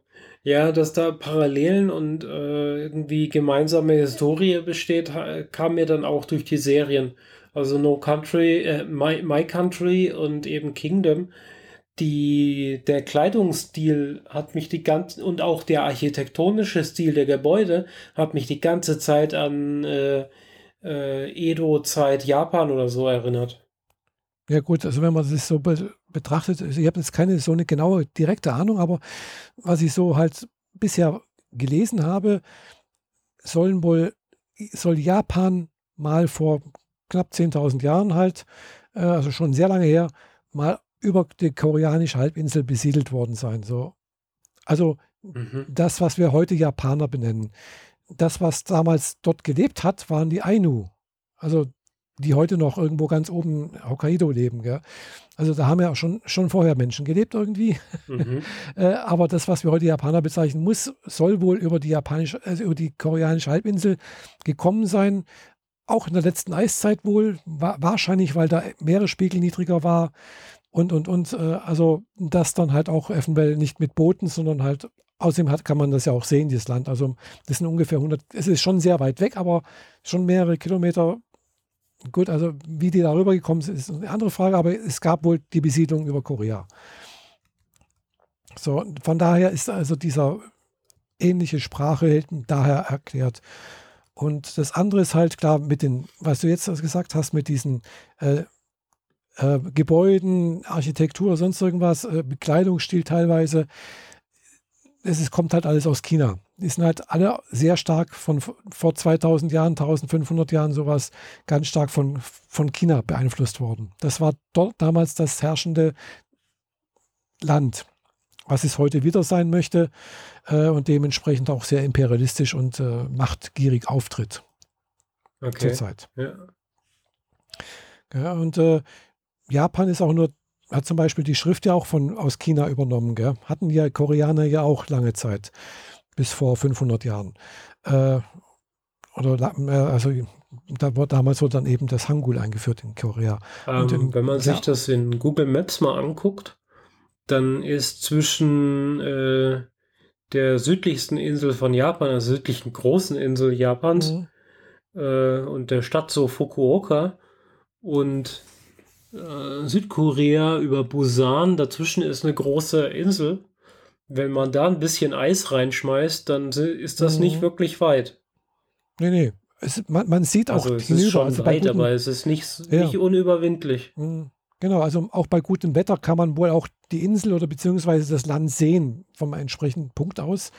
Ja, 0.42 0.72
dass 0.72 0.92
da 0.92 1.10
Parallelen 1.10 1.90
und 1.90 2.24
äh, 2.24 2.82
irgendwie 2.82 3.28
gemeinsame 3.28 3.94
Historie 3.94 4.60
besteht, 4.60 5.12
kam 5.52 5.74
mir 5.74 5.86
dann 5.86 6.04
auch 6.04 6.24
durch 6.24 6.44
die 6.44 6.56
Serien. 6.56 7.14
Also 7.54 7.78
No 7.78 7.98
Country, 7.98 8.62
äh, 8.62 8.84
My, 8.84 9.22
My 9.22 9.44
Country 9.44 10.12
und 10.12 10.46
eben 10.46 10.74
Kingdom. 10.74 11.32
Die, 11.98 12.82
der 12.86 13.02
Kleidungsstil 13.02 14.22
hat 14.28 14.54
mich 14.54 14.68
die 14.68 14.84
ganze 14.84 15.24
und 15.24 15.40
auch 15.40 15.64
der 15.64 15.82
architektonische 15.82 16.84
Stil 16.84 17.12
der 17.12 17.26
Gebäude 17.26 17.86
hat 18.14 18.34
mich 18.34 18.46
die 18.46 18.60
ganze 18.60 19.00
Zeit 19.00 19.34
an 19.34 19.82
äh, 19.82 20.26
äh, 20.84 21.32
Edo-Zeit 21.32 22.24
Japan 22.24 22.70
oder 22.70 22.88
so 22.88 23.08
erinnert. 23.08 23.66
Ja 24.48 24.60
gut, 24.60 24.86
also 24.86 25.02
wenn 25.02 25.12
man 25.12 25.28
das 25.28 25.48
so 25.48 25.58
be 25.58 25.92
betrachtet, 26.18 26.60
ich 26.60 26.86
habe 26.86 26.98
jetzt 27.00 27.12
keine 27.12 27.38
so 27.38 27.52
eine 27.52 27.64
genaue, 27.64 28.06
direkte 28.06 28.52
Ahnung, 28.52 28.78
aber 28.78 28.98
was 29.56 29.82
ich 29.82 29.92
so 29.92 30.16
halt 30.16 30.48
bisher 30.74 31.20
gelesen 31.52 32.04
habe, 32.04 32.42
sollen 33.42 33.82
wohl, 33.82 34.14
soll 34.72 34.98
Japan 34.98 35.68
mal 35.96 36.26
vor 36.28 36.60
knapp 37.08 37.32
10.000 37.32 37.82
Jahren 37.82 38.14
halt, 38.14 38.46
äh, 38.94 39.00
also 39.00 39.30
schon 39.30 39.52
sehr 39.52 39.68
lange 39.68 39.86
her, 39.86 40.08
mal 40.52 40.80
über 41.00 41.26
die 41.40 41.52
koreanische 41.52 42.18
Halbinsel 42.18 42.64
besiedelt 42.64 43.12
worden 43.12 43.36
sein. 43.36 43.62
So. 43.62 43.94
Also 44.64 44.96
mhm. 45.22 45.66
das, 45.68 46.00
was 46.00 46.18
wir 46.18 46.32
heute 46.32 46.54
Japaner 46.54 47.08
benennen. 47.08 47.52
Das, 48.08 48.40
was 48.40 48.64
damals 48.64 49.20
dort 49.22 49.44
gelebt 49.44 49.84
hat, 49.84 50.10
waren 50.10 50.30
die 50.30 50.42
Ainu. 50.42 50.88
Also 51.36 51.66
die 52.18 52.34
heute 52.34 52.58
noch 52.58 52.78
irgendwo 52.78 53.06
ganz 53.06 53.30
oben 53.30 53.70
Hokkaido 53.88 54.30
leben. 54.30 54.62
Gell? 54.62 54.80
Also 55.36 55.54
da 55.54 55.66
haben 55.66 55.80
ja 55.80 55.94
schon, 55.94 56.20
schon 56.24 56.50
vorher 56.50 56.76
Menschen 56.76 57.04
gelebt 57.04 57.34
irgendwie. 57.34 57.76
Mhm. 58.06 58.42
äh, 58.76 58.86
aber 58.86 59.28
das, 59.28 59.48
was 59.48 59.64
wir 59.64 59.70
heute 59.70 59.86
Japaner 59.86 60.20
bezeichnen 60.20 60.64
muss, 60.64 60.92
soll 61.04 61.40
wohl 61.40 61.58
über 61.58 61.78
die 61.78 61.90
japanische, 61.90 62.44
also 62.44 62.64
über 62.64 62.74
die 62.74 62.90
koreanische 62.90 63.50
Halbinsel 63.50 63.96
gekommen 64.44 64.86
sein. 64.86 65.24
Auch 65.86 66.06
in 66.06 66.12
der 66.12 66.22
letzten 66.22 66.52
Eiszeit 66.52 67.04
wohl, 67.04 67.38
wa 67.46 67.76
wahrscheinlich, 67.80 68.34
weil 68.34 68.48
der 68.48 68.64
Meeresspiegel 68.80 69.40
niedriger 69.40 69.82
war 69.82 70.10
und, 70.70 70.92
und, 70.92 71.08
und. 71.08 71.32
Äh, 71.32 71.36
also 71.36 72.02
das 72.16 72.54
dann 72.54 72.72
halt 72.72 72.88
auch 72.88 73.10
eventuell 73.10 73.56
nicht 73.56 73.80
mit 73.80 73.94
Booten, 73.94 74.26
sondern 74.26 74.62
halt 74.62 74.88
Außerdem 75.20 75.50
hat, 75.50 75.64
kann 75.64 75.78
man 75.78 75.90
das 75.90 76.04
ja 76.04 76.12
auch 76.12 76.22
sehen, 76.22 76.48
dieses 76.48 76.68
Land. 76.68 76.88
Also 76.88 77.16
das 77.46 77.58
sind 77.58 77.66
ungefähr 77.66 77.98
100, 77.98 78.20
es 78.34 78.46
ist 78.46 78.62
schon 78.62 78.78
sehr 78.78 79.00
weit 79.00 79.20
weg, 79.20 79.36
aber 79.36 79.62
schon 80.04 80.24
mehrere 80.24 80.56
Kilometer 80.56 81.16
Gut, 82.12 82.30
also 82.30 82.54
wie 82.66 82.90
die 82.90 83.00
darüber 83.00 83.34
gekommen 83.34 83.60
sind, 83.60 83.76
ist 83.76 83.90
eine 83.90 84.08
andere 84.08 84.30
Frage, 84.30 84.56
aber 84.56 84.72
es 84.72 85.00
gab 85.00 85.24
wohl 85.24 85.40
die 85.52 85.60
Besiedlung 85.60 86.06
über 86.06 86.22
Korea. 86.22 86.66
So, 88.56 88.84
von 89.02 89.18
daher 89.18 89.50
ist 89.50 89.68
also 89.68 89.96
dieser 89.96 90.38
ähnliche 91.18 91.60
Sprache 91.60 92.24
daher 92.46 92.86
erklärt. 92.88 93.40
Und 94.14 94.58
das 94.58 94.72
andere 94.72 95.00
ist 95.00 95.14
halt 95.14 95.38
klar 95.38 95.58
mit 95.58 95.82
den, 95.82 96.06
was 96.20 96.40
du 96.40 96.48
jetzt 96.48 96.66
gesagt 96.66 97.14
hast, 97.14 97.32
mit 97.32 97.48
diesen 97.48 97.82
äh, 98.18 98.44
äh, 99.36 99.58
Gebäuden, 99.74 100.64
Architektur, 100.66 101.36
sonst 101.36 101.60
irgendwas, 101.60 102.04
äh, 102.04 102.22
Bekleidungsstil 102.24 103.04
teilweise 103.04 103.66
es 105.02 105.20
ist, 105.20 105.30
kommt 105.30 105.54
halt 105.54 105.66
alles 105.66 105.86
aus 105.86 106.02
China. 106.02 106.38
Die 106.58 106.68
sind 106.68 106.84
halt 106.84 107.10
alle 107.10 107.38
sehr 107.50 107.76
stark 107.76 108.14
von 108.14 108.40
vor 108.40 108.94
2000 108.94 109.52
Jahren, 109.52 109.72
1500 109.72 110.50
Jahren 110.52 110.72
sowas, 110.72 111.10
ganz 111.46 111.68
stark 111.68 111.90
von, 111.90 112.18
von 112.20 112.72
China 112.72 113.02
beeinflusst 113.02 113.60
worden. 113.60 113.92
Das 114.00 114.20
war 114.20 114.34
dort 114.52 114.74
damals 114.78 115.14
das 115.14 115.40
herrschende 115.40 115.94
Land, 117.40 117.86
was 118.46 118.64
es 118.64 118.76
heute 118.76 119.04
wieder 119.04 119.22
sein 119.22 119.50
möchte 119.50 119.90
äh, 120.46 120.68
und 120.68 120.88
dementsprechend 120.88 121.48
auch 121.48 121.62
sehr 121.62 121.84
imperialistisch 121.84 122.54
und 122.54 122.80
äh, 122.80 123.04
machtgierig 123.04 123.88
auftritt. 123.88 124.42
Okay. 125.40 125.68
Zurzeit. 125.68 126.08
Ja. 126.16 126.34
ja 128.12 128.32
und 128.32 128.58
äh, 128.58 128.82
Japan 129.48 129.88
ist 129.88 130.02
auch 130.02 130.12
nur 130.12 130.32
hat 130.70 130.84
zum 130.84 130.96
Beispiel 130.96 131.24
die 131.24 131.34
Schrift 131.34 131.66
ja 131.66 131.74
auch 131.74 131.86
von, 131.86 132.18
aus 132.18 132.38
China 132.38 132.68
übernommen. 132.68 133.14
Gell? 133.14 133.34
Hatten 133.44 133.70
ja 133.70 133.88
Koreaner 133.88 134.44
ja 134.44 134.62
auch 134.62 134.86
lange 134.88 135.12
Zeit, 135.14 135.50
bis 136.18 136.32
vor 136.32 136.56
500 136.56 137.04
Jahren. 137.04 137.34
Äh, 137.84 138.18
oder 139.14 139.52
äh, 139.56 139.70
also 139.70 140.10
da 140.68 140.96
wurde 140.96 141.14
damals 141.14 141.38
so 141.38 141.46
dann 141.46 141.64
eben 141.64 141.86
das 141.86 142.08
Hangul 142.08 142.38
eingeführt 142.38 142.82
in 142.82 142.96
Korea. 142.96 143.38
Ähm, 143.68 143.88
in, 143.88 144.14
wenn 144.14 144.24
man 144.24 144.38
ja, 144.38 144.42
sich 144.42 144.60
das 144.60 144.88
in 144.88 145.20
Google 145.20 145.46
Maps 145.46 145.80
mal 145.80 145.96
anguckt, 145.96 146.58
dann 147.28 147.62
ist 147.62 148.02
zwischen 148.02 148.98
äh, 149.00 149.62
der 150.32 150.58
südlichsten 150.58 151.18
Insel 151.18 151.52
von 151.52 151.72
Japan, 151.72 152.08
der 152.08 152.20
südlichen 152.20 152.72
großen 152.72 153.16
Insel 153.16 153.52
Japans 153.52 154.10
mhm. 154.10 154.28
äh, 154.94 155.40
und 155.40 155.70
der 155.70 155.82
Stadt 155.82 156.10
so 156.10 156.26
Fukuoka 156.26 157.16
und 157.80 158.42
äh, 159.12 159.68
Südkorea 159.68 160.58
über 160.58 160.82
Busan. 160.82 161.56
Dazwischen 161.56 162.02
ist 162.02 162.24
eine 162.24 162.34
große 162.34 162.88
Insel. 162.88 163.44
Wenn 164.08 164.30
man 164.30 164.52
da 164.52 164.66
ein 164.66 164.80
bisschen 164.80 165.12
Eis 165.12 165.52
reinschmeißt, 165.52 166.28
dann 166.28 166.50
ist 166.50 167.00
das 167.00 167.16
mhm. 167.16 167.24
nicht 167.24 167.40
wirklich 167.42 167.80
weit. 167.80 168.18
Nee, 169.00 169.10
nee. 169.10 169.32
Es, 169.60 169.82
man, 169.88 170.08
man, 170.08 170.24
sieht 170.24 170.50
auch 170.50 170.64
also 170.64 170.74
es 170.76 170.86
hinüber. 170.86 171.06
Ist 171.06 171.12
schon 171.12 171.26
also 171.26 171.44
weit, 171.44 171.62
guten, 171.62 171.70
aber 171.70 171.90
es 171.90 172.06
ist 172.06 172.26
nicht, 172.26 172.46
ja. 172.70 172.84
nicht 172.84 172.96
unüberwindlich. 172.96 173.92
Mhm. 173.96 174.30
Genau, 174.60 174.80
also 174.80 175.08
auch 175.12 175.26
bei 175.26 175.40
gutem 175.40 175.74
Wetter 175.74 175.96
kann 175.96 176.16
man 176.16 176.36
wohl 176.36 176.50
auch 176.50 176.66
die 176.90 177.04
Insel 177.04 177.32
oder 177.32 177.46
beziehungsweise 177.46 178.12
das 178.12 178.26
Land 178.26 178.50
sehen 178.50 179.04
vom 179.14 179.32
entsprechenden 179.34 179.90
Punkt 179.90 180.18
aus. 180.18 180.50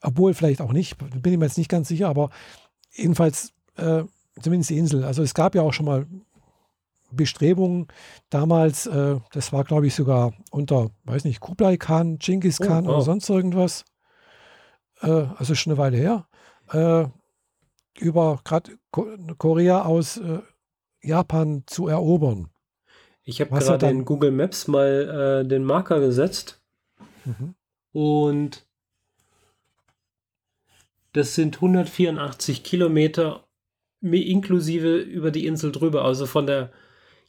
Obwohl 0.00 0.34
vielleicht 0.34 0.60
auch 0.60 0.72
nicht, 0.72 0.96
bin 0.98 1.32
ich 1.32 1.38
mir 1.38 1.46
jetzt 1.46 1.58
nicht 1.58 1.70
ganz 1.70 1.88
sicher, 1.88 2.08
aber 2.08 2.30
jedenfalls 2.92 3.52
äh, 3.76 4.04
zumindest 4.40 4.70
die 4.70 4.78
Insel. 4.78 5.04
Also 5.04 5.22
es 5.22 5.34
gab 5.34 5.56
ja 5.56 5.62
auch 5.62 5.72
schon 5.72 5.86
mal 5.86 6.06
Bestrebungen 7.10 7.88
damals, 8.30 8.86
äh, 8.86 9.16
das 9.32 9.52
war 9.52 9.64
glaube 9.64 9.86
ich 9.86 9.94
sogar 9.94 10.32
unter, 10.50 10.90
weiß 11.04 11.24
nicht, 11.24 11.40
Kublai 11.40 11.76
Khan, 11.76 12.18
Genghis 12.18 12.60
oh, 12.60 12.64
Khan 12.64 12.86
oh, 12.86 12.90
oh. 12.90 12.92
oder 12.94 13.02
sonst 13.02 13.28
irgendwas, 13.28 13.84
äh, 15.00 15.26
also 15.36 15.54
schon 15.54 15.72
eine 15.72 15.78
Weile 15.78 15.96
her, 15.96 16.26
äh, 16.72 17.08
über 18.00 18.40
gerade 18.44 18.78
Korea 18.90 19.84
aus 19.84 20.18
äh, 20.18 20.40
Japan 21.02 21.64
zu 21.66 21.88
erobern. 21.88 22.50
Ich 23.24 23.40
habe 23.40 23.58
gerade 23.58 23.88
in 23.88 24.04
Google 24.04 24.30
Maps 24.30 24.68
mal 24.68 25.42
äh, 25.44 25.48
den 25.48 25.64
Marker 25.64 26.00
gesetzt 26.00 26.62
mhm. 27.24 27.54
und 27.92 28.66
das 31.12 31.34
sind 31.34 31.56
184 31.56 32.62
Kilometer 32.62 33.44
inklusive 34.00 34.98
über 34.98 35.30
die 35.30 35.46
Insel 35.46 35.72
drüber, 35.72 36.04
also 36.04 36.26
von 36.26 36.46
der 36.46 36.70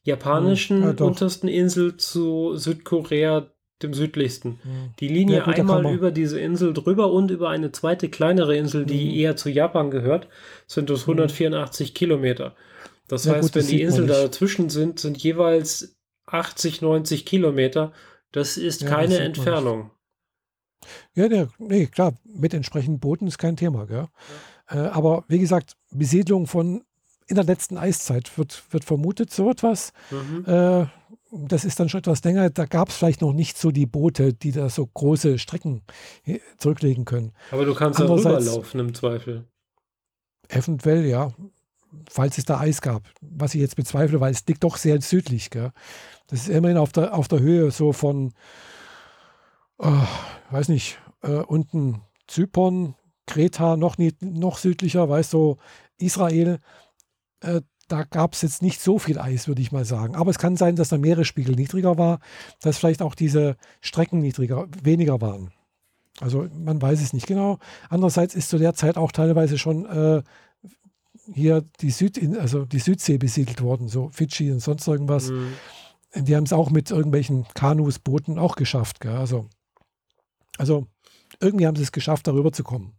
japanischen 0.03 0.83
hm, 0.83 0.95
ja, 0.97 1.05
untersten 1.05 1.47
Insel 1.47 1.97
zu 1.97 2.55
Südkorea, 2.55 3.51
dem 3.81 3.93
südlichsten. 3.93 4.59
Hm. 4.63 4.91
Die 4.99 5.07
Linie 5.07 5.37
ja, 5.37 5.45
gut, 5.45 5.59
einmal 5.59 5.93
über 5.93 6.11
diese 6.11 6.39
Insel 6.39 6.73
drüber 6.73 7.11
und 7.11 7.31
über 7.31 7.49
eine 7.49 7.71
zweite 7.71 8.09
kleinere 8.09 8.55
Insel, 8.55 8.85
die 8.85 9.09
hm. 9.09 9.15
eher 9.15 9.35
zu 9.35 9.49
Japan 9.49 9.91
gehört, 9.91 10.27
sind 10.67 10.89
das 10.89 11.01
184 11.01 11.89
hm. 11.89 11.93
Kilometer. 11.93 12.55
Das 13.07 13.25
ja, 13.25 13.33
heißt, 13.33 13.41
gut, 13.41 13.55
wenn 13.55 13.61
das 13.61 13.69
die 13.69 13.81
Inseln 13.81 14.07
dazwischen 14.07 14.69
sind, 14.69 14.99
sind 14.99 15.17
jeweils 15.17 15.97
80, 16.27 16.81
90 16.81 17.25
Kilometer. 17.25 17.91
Das 18.31 18.57
ist 18.57 18.85
keine 18.85 19.15
das 19.15 19.19
Entfernung. 19.19 19.91
Ja, 21.15 21.27
der, 21.27 21.49
nee, 21.57 21.87
klar, 21.87 22.17
mit 22.23 22.53
entsprechenden 22.53 22.99
Booten 22.99 23.27
ist 23.27 23.37
kein 23.37 23.57
Thema. 23.57 23.85
Gell? 23.85 24.07
Ja. 24.69 24.85
Äh, 24.85 24.89
aber 24.89 25.25
wie 25.27 25.39
gesagt, 25.39 25.73
Besiedlung 25.91 26.47
von 26.47 26.83
in 27.29 27.35
der 27.35 27.45
letzten 27.45 27.77
Eiszeit 27.77 28.37
wird, 28.37 28.63
wird 28.71 28.83
vermutet, 28.83 29.31
so 29.31 29.51
etwas. 29.51 29.93
Mhm. 30.09 30.45
Äh, 30.45 30.85
das 31.31 31.63
ist 31.63 31.79
dann 31.79 31.89
schon 31.89 31.99
etwas 31.99 32.23
länger. 32.23 32.49
Da 32.49 32.65
gab 32.65 32.89
es 32.89 32.95
vielleicht 32.95 33.21
noch 33.21 33.33
nicht 33.33 33.57
so 33.57 33.69
die 33.69 33.85
Boote, 33.85 34.33
die 34.33 34.51
da 34.51 34.67
so 34.69 34.85
große 34.85 35.37
Strecken 35.37 35.83
zurücklegen 36.57 37.05
können. 37.05 37.33
Aber 37.51 37.65
du 37.65 37.75
kannst 37.75 37.99
da 37.99 38.05
rüberlaufen 38.05 38.79
im 38.79 38.93
Zweifel. 38.95 39.45
Eventuell, 40.47 41.05
ja. 41.05 41.31
Falls 42.09 42.37
es 42.39 42.45
da 42.45 42.59
Eis 42.59 42.81
gab. 42.81 43.03
Was 43.21 43.53
ich 43.53 43.61
jetzt 43.61 43.75
bezweifle, 43.75 44.19
weil 44.19 44.31
es 44.31 44.45
liegt 44.47 44.63
doch 44.63 44.77
sehr 44.77 44.99
südlich. 45.01 45.51
Gell? 45.51 45.71
Das 46.27 46.41
ist 46.41 46.49
immerhin 46.49 46.77
auf 46.77 46.91
der, 46.91 47.13
auf 47.13 47.27
der 47.27 47.39
Höhe 47.39 47.69
so 47.69 47.93
von, 47.93 48.33
äh, 49.79 49.91
weiß 50.49 50.69
nicht, 50.69 50.99
äh, 51.21 51.29
unten 51.29 52.01
Zypern, 52.27 52.95
Kreta, 53.27 53.77
noch, 53.77 53.99
nicht, 53.99 54.23
noch 54.23 54.57
südlicher, 54.57 55.07
weißt 55.09 55.33
du, 55.33 55.57
Israel. 55.97 56.59
Äh, 57.41 57.61
da 57.87 58.03
gab 58.03 58.33
es 58.33 58.43
jetzt 58.43 58.61
nicht 58.61 58.81
so 58.81 58.99
viel 58.99 59.17
Eis, 59.17 59.47
würde 59.47 59.61
ich 59.61 59.71
mal 59.71 59.83
sagen. 59.83 60.15
Aber 60.15 60.29
es 60.29 60.37
kann 60.37 60.55
sein, 60.55 60.75
dass 60.75 60.89
der 60.89 60.99
Meeresspiegel 60.99 61.55
niedriger 61.55 61.97
war, 61.97 62.19
dass 62.61 62.77
vielleicht 62.77 63.01
auch 63.01 63.15
diese 63.15 63.57
Strecken 63.81 64.19
niedriger, 64.19 64.67
weniger 64.83 65.19
waren. 65.21 65.51
Also 66.21 66.47
man 66.53 66.81
weiß 66.81 67.01
es 67.01 67.13
nicht 67.13 67.27
genau. 67.27 67.57
Andererseits 67.89 68.35
ist 68.35 68.49
zu 68.49 68.57
der 68.57 68.73
Zeit 68.75 68.97
auch 68.97 69.11
teilweise 69.11 69.57
schon 69.57 69.85
äh, 69.85 70.21
hier 71.33 71.65
die, 71.81 71.91
Süd, 71.91 72.19
also 72.37 72.65
die 72.65 72.79
Südsee 72.79 73.17
besiedelt 73.17 73.61
worden, 73.61 73.87
so 73.87 74.09
Fidschi 74.09 74.51
und 74.51 74.59
sonst 74.59 74.87
irgendwas. 74.87 75.29
Mhm. 75.29 75.53
Die 76.15 76.35
haben 76.35 76.43
es 76.43 76.53
auch 76.53 76.69
mit 76.69 76.91
irgendwelchen 76.91 77.47
Kanus, 77.53 77.99
Booten 77.99 78.39
auch 78.39 78.55
geschafft. 78.55 78.99
Gell? 78.99 79.15
Also, 79.15 79.47
also 80.57 80.87
irgendwie 81.39 81.67
haben 81.67 81.75
sie 81.75 81.83
es 81.83 81.91
geschafft, 81.91 82.27
darüber 82.27 82.51
zu 82.51 82.63
kommen. 82.63 82.93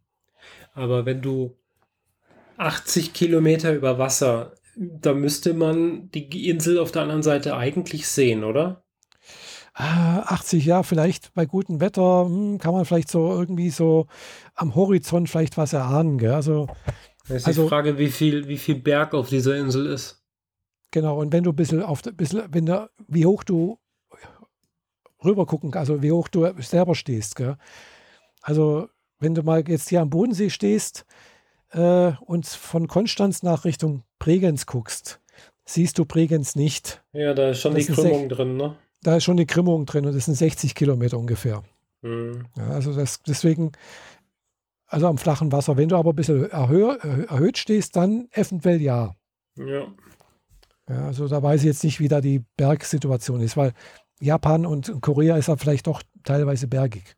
Aber 0.74 1.04
wenn 1.06 1.20
du 1.20 1.56
80 2.60 3.12
Kilometer 3.12 3.74
über 3.74 3.98
Wasser 3.98 4.52
da 4.76 5.14
müsste 5.14 5.54
man 5.54 6.10
die 6.12 6.48
Insel 6.48 6.78
auf 6.78 6.92
der 6.92 7.02
anderen 7.02 7.22
Seite 7.22 7.56
eigentlich 7.56 8.08
sehen, 8.08 8.44
oder? 8.44 8.82
80 9.74 10.64
ah, 10.64 10.66
ja, 10.66 10.82
vielleicht 10.82 11.32
bei 11.34 11.46
gutem 11.46 11.80
Wetter 11.80 12.24
hm, 12.26 12.58
kann 12.58 12.74
man 12.74 12.84
vielleicht 12.84 13.10
so 13.10 13.30
irgendwie 13.30 13.70
so 13.70 14.06
am 14.54 14.74
Horizont 14.74 15.28
vielleicht 15.28 15.56
was 15.56 15.72
erahnen. 15.72 16.18
Gell? 16.18 16.32
Also, 16.32 16.66
das 17.28 17.38
ist 17.42 17.46
also, 17.46 17.62
die 17.64 17.68
Frage, 17.68 17.98
wie 17.98 18.08
viel, 18.08 18.48
wie 18.48 18.58
viel 18.58 18.74
Berg 18.74 19.14
auf 19.14 19.28
dieser 19.28 19.56
Insel 19.56 19.86
ist. 19.86 20.22
Genau, 20.90 21.20
und 21.20 21.32
wenn 21.32 21.44
du 21.44 21.50
ein 21.50 21.56
bisschen 21.56 21.82
auf 21.82 22.02
bisschen, 22.02 22.42
wenn 22.50 22.66
du, 22.66 22.90
wie 23.06 23.26
hoch 23.26 23.44
du 23.44 23.78
rüber 25.24 25.46
gucken, 25.46 25.72
also 25.74 26.02
wie 26.02 26.12
hoch 26.12 26.28
du 26.28 26.52
selber 26.58 26.94
stehst. 26.94 27.36
Gell? 27.36 27.56
Also, 28.42 28.88
wenn 29.18 29.34
du 29.34 29.42
mal 29.42 29.66
jetzt 29.68 29.88
hier 29.88 30.00
am 30.00 30.10
Bodensee 30.10 30.50
stehst, 30.50 31.06
äh, 31.70 32.12
und 32.20 32.46
von 32.46 32.88
Konstanz 32.88 33.42
nach 33.42 33.64
Richtung 33.64 34.02
Bregenz 34.18 34.66
guckst, 34.66 35.20
siehst 35.64 35.98
du 35.98 36.04
Bregenz 36.04 36.56
nicht. 36.56 37.02
Ja, 37.12 37.34
da 37.34 37.50
ist 37.50 37.60
schon 37.60 37.74
das 37.74 37.86
die 37.86 37.92
Krümmung 37.92 38.28
drin, 38.28 38.56
ne? 38.56 38.76
Da 39.02 39.16
ist 39.16 39.24
schon 39.24 39.36
die 39.36 39.46
Krümmung 39.46 39.86
drin 39.86 40.06
und 40.06 40.14
das 40.14 40.26
sind 40.26 40.34
60 40.34 40.74
Kilometer 40.74 41.18
ungefähr. 41.18 41.62
Mhm. 42.02 42.46
Ja, 42.56 42.68
also 42.70 42.94
das, 42.94 43.22
deswegen, 43.22 43.72
also 44.86 45.06
am 45.06 45.18
flachen 45.18 45.52
Wasser. 45.52 45.76
Wenn 45.76 45.88
du 45.88 45.96
aber 45.96 46.10
ein 46.10 46.16
bisschen 46.16 46.50
erhö 46.50 46.96
erhöht 47.28 47.58
stehst, 47.58 47.96
dann 47.96 48.28
eventuell 48.32 48.80
ja. 48.80 49.14
Ja. 49.56 49.86
ja. 50.88 51.06
Also 51.06 51.28
da 51.28 51.42
weiß 51.42 51.60
ich 51.60 51.66
jetzt 51.66 51.84
nicht, 51.84 52.00
wie 52.00 52.08
da 52.08 52.20
die 52.20 52.44
Bergsituation 52.56 53.40
ist, 53.40 53.56
weil 53.56 53.72
Japan 54.20 54.66
und 54.66 55.00
Korea 55.00 55.36
ist 55.36 55.48
ja 55.48 55.56
vielleicht 55.56 55.86
doch 55.86 56.02
teilweise 56.24 56.66
bergig. 56.66 57.16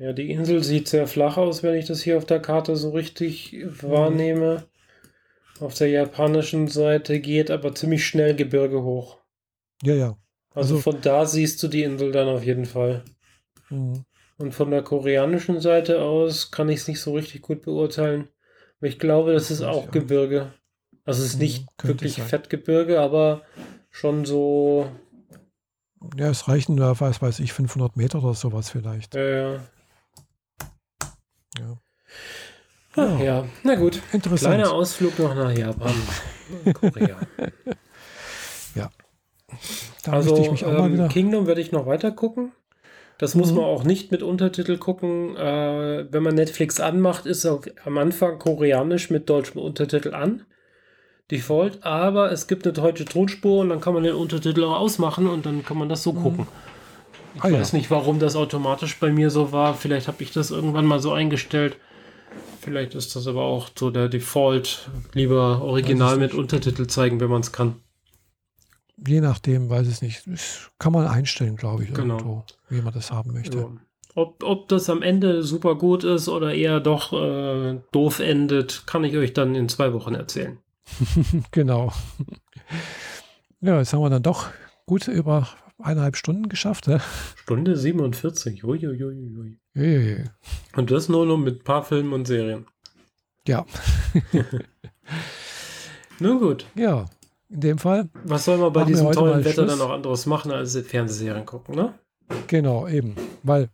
Ja, 0.00 0.14
die 0.14 0.30
Insel 0.30 0.64
sieht 0.64 0.88
sehr 0.88 1.06
flach 1.06 1.36
aus, 1.36 1.62
wenn 1.62 1.74
ich 1.74 1.84
das 1.84 2.00
hier 2.00 2.16
auf 2.16 2.24
der 2.24 2.40
Karte 2.40 2.74
so 2.74 2.88
richtig 2.88 3.54
wahrnehme. 3.82 4.64
Auf 5.60 5.74
der 5.74 5.88
japanischen 5.88 6.68
Seite 6.68 7.20
geht 7.20 7.50
aber 7.50 7.74
ziemlich 7.74 8.06
schnell 8.06 8.34
Gebirge 8.34 8.82
hoch. 8.82 9.18
Ja, 9.82 9.92
ja. 9.92 10.16
Also, 10.54 10.76
also 10.76 10.78
von 10.78 11.02
da 11.02 11.26
siehst 11.26 11.62
du 11.62 11.68
die 11.68 11.82
Insel 11.82 12.12
dann 12.12 12.28
auf 12.28 12.42
jeden 12.42 12.64
Fall. 12.64 13.04
Mhm. 13.68 14.06
Und 14.38 14.54
von 14.54 14.70
der 14.70 14.80
koreanischen 14.80 15.60
Seite 15.60 16.00
aus 16.00 16.50
kann 16.50 16.70
ich 16.70 16.80
es 16.80 16.88
nicht 16.88 17.00
so 17.00 17.12
richtig 17.12 17.42
gut 17.42 17.60
beurteilen. 17.60 18.30
Aber 18.78 18.88
ich 18.88 18.98
glaube, 18.98 19.34
das 19.34 19.50
ist 19.50 19.60
auch 19.60 19.90
Gebirge. 19.90 20.50
Also 21.04 21.22
es 21.22 21.32
ist 21.32 21.34
mhm, 21.34 21.42
nicht 21.42 21.66
wirklich 21.82 22.22
Fettgebirge, 22.22 23.00
aber 23.00 23.42
schon 23.90 24.24
so. 24.24 24.90
Ja, 26.16 26.30
es 26.30 26.48
reichen, 26.48 26.80
was 26.80 27.20
weiß 27.20 27.40
ich, 27.40 27.52
500 27.52 27.98
Meter 27.98 28.24
oder 28.24 28.32
sowas 28.32 28.70
vielleicht. 28.70 29.14
Ja, 29.14 29.28
ja. 29.28 29.60
Ja. 31.60 31.76
Ach, 32.96 33.20
ja. 33.20 33.44
na 33.62 33.74
gut. 33.76 34.00
Interessant. 34.12 34.54
Kleiner 34.54 34.72
Ausflug 34.72 35.18
noch 35.18 35.34
nach 35.34 35.52
Japan. 35.52 35.94
Korea. 36.74 37.18
ja. 38.74 38.90
Da 40.04 40.12
also, 40.12 40.36
ich 40.40 40.50
mich 40.50 40.64
auch 40.64 40.72
ähm, 40.72 40.78
mal 40.78 40.92
wieder. 40.92 41.08
Kingdom 41.08 41.46
werde 41.46 41.60
ich 41.60 41.72
noch 41.72 41.86
weiter 41.86 42.10
gucken. 42.10 42.52
Das 43.18 43.34
mhm. 43.34 43.40
muss 43.40 43.52
man 43.52 43.64
auch 43.64 43.84
nicht 43.84 44.10
mit 44.10 44.22
Untertitel 44.22 44.78
gucken. 44.78 45.36
Äh, 45.36 46.06
wenn 46.10 46.22
man 46.22 46.34
Netflix 46.34 46.80
anmacht, 46.80 47.26
ist 47.26 47.46
auch 47.46 47.64
am 47.84 47.98
Anfang 47.98 48.38
koreanisch 48.38 49.10
mit 49.10 49.28
deutschem 49.28 49.60
Untertitel 49.60 50.14
an. 50.14 50.44
Default, 51.30 51.84
aber 51.84 52.32
es 52.32 52.48
gibt 52.48 52.66
eine 52.66 52.72
deutsche 52.72 53.04
Tonspur 53.04 53.60
und 53.60 53.68
dann 53.68 53.80
kann 53.80 53.94
man 53.94 54.02
den 54.02 54.16
Untertitel 54.16 54.64
auch 54.64 54.80
ausmachen 54.80 55.28
und 55.28 55.46
dann 55.46 55.64
kann 55.64 55.78
man 55.78 55.88
das 55.88 56.02
so 56.02 56.12
mhm. 56.12 56.22
gucken. 56.22 56.46
Ich 57.34 57.44
ah, 57.44 57.52
weiß 57.52 57.72
ja. 57.72 57.78
nicht, 57.78 57.90
warum 57.90 58.18
das 58.18 58.36
automatisch 58.36 58.98
bei 58.98 59.10
mir 59.10 59.30
so 59.30 59.52
war. 59.52 59.74
Vielleicht 59.74 60.08
habe 60.08 60.22
ich 60.22 60.32
das 60.32 60.50
irgendwann 60.50 60.86
mal 60.86 61.00
so 61.00 61.12
eingestellt. 61.12 61.76
Vielleicht 62.60 62.94
ist 62.94 63.16
das 63.16 63.26
aber 63.26 63.42
auch 63.42 63.70
so 63.76 63.90
der 63.90 64.08
Default. 64.08 64.90
Lieber 65.14 65.62
original 65.62 66.18
mit 66.18 66.34
Untertitel 66.34 66.86
zeigen, 66.86 67.20
wenn 67.20 67.30
man 67.30 67.40
es 67.40 67.52
kann. 67.52 67.76
Je 69.06 69.20
nachdem, 69.20 69.70
weiß 69.70 69.88
ich 69.88 70.02
nicht. 70.02 70.26
Das 70.26 70.70
kann 70.78 70.92
man 70.92 71.06
einstellen, 71.06 71.56
glaube 71.56 71.84
ich, 71.84 71.94
genau. 71.94 72.18
irgendwo, 72.18 72.44
wie 72.68 72.82
man 72.82 72.92
das 72.92 73.10
haben 73.10 73.32
möchte. 73.32 73.58
Ja. 73.58 73.68
Ob, 74.14 74.42
ob 74.42 74.68
das 74.68 74.90
am 74.90 75.02
Ende 75.02 75.42
super 75.42 75.76
gut 75.76 76.04
ist 76.04 76.28
oder 76.28 76.52
eher 76.52 76.80
doch 76.80 77.12
äh, 77.12 77.78
doof 77.92 78.18
endet, 78.18 78.86
kann 78.86 79.04
ich 79.04 79.16
euch 79.16 79.32
dann 79.32 79.54
in 79.54 79.68
zwei 79.68 79.92
Wochen 79.92 80.14
erzählen. 80.14 80.58
genau. 81.52 81.92
Ja, 83.60 83.78
jetzt 83.78 83.92
haben 83.92 84.02
wir 84.02 84.10
dann 84.10 84.22
doch 84.22 84.48
gut 84.86 85.06
über 85.08 85.48
eineinhalb 85.82 86.16
Stunden 86.16 86.48
geschafft. 86.48 86.88
Ne? 86.88 87.00
Stunde 87.36 87.76
47. 87.76 88.64
Uiuiui. 88.64 89.58
Ui. 89.76 90.24
Und 90.76 90.90
das 90.90 91.08
nur 91.08 91.26
noch 91.26 91.38
mit 91.38 91.60
ein 91.60 91.64
paar 91.64 91.84
Filmen 91.84 92.12
und 92.12 92.26
Serien. 92.26 92.66
Ja. 93.46 93.64
Nun 96.20 96.38
gut. 96.38 96.66
Ja, 96.74 97.06
in 97.48 97.60
dem 97.60 97.78
Fall. 97.78 98.08
Was 98.24 98.44
soll 98.44 98.58
man 98.58 98.72
bei 98.72 98.84
diesem 98.84 99.10
tollen 99.10 99.40
Wetter 99.40 99.64
Schluss. 99.64 99.66
dann 99.68 99.78
noch 99.78 99.90
anderes 99.90 100.26
machen, 100.26 100.52
als 100.52 100.76
Fernsehserien 100.76 101.46
gucken, 101.46 101.74
ne? 101.74 101.94
Genau, 102.46 102.86
eben. 102.86 103.16
Weil 103.42 103.70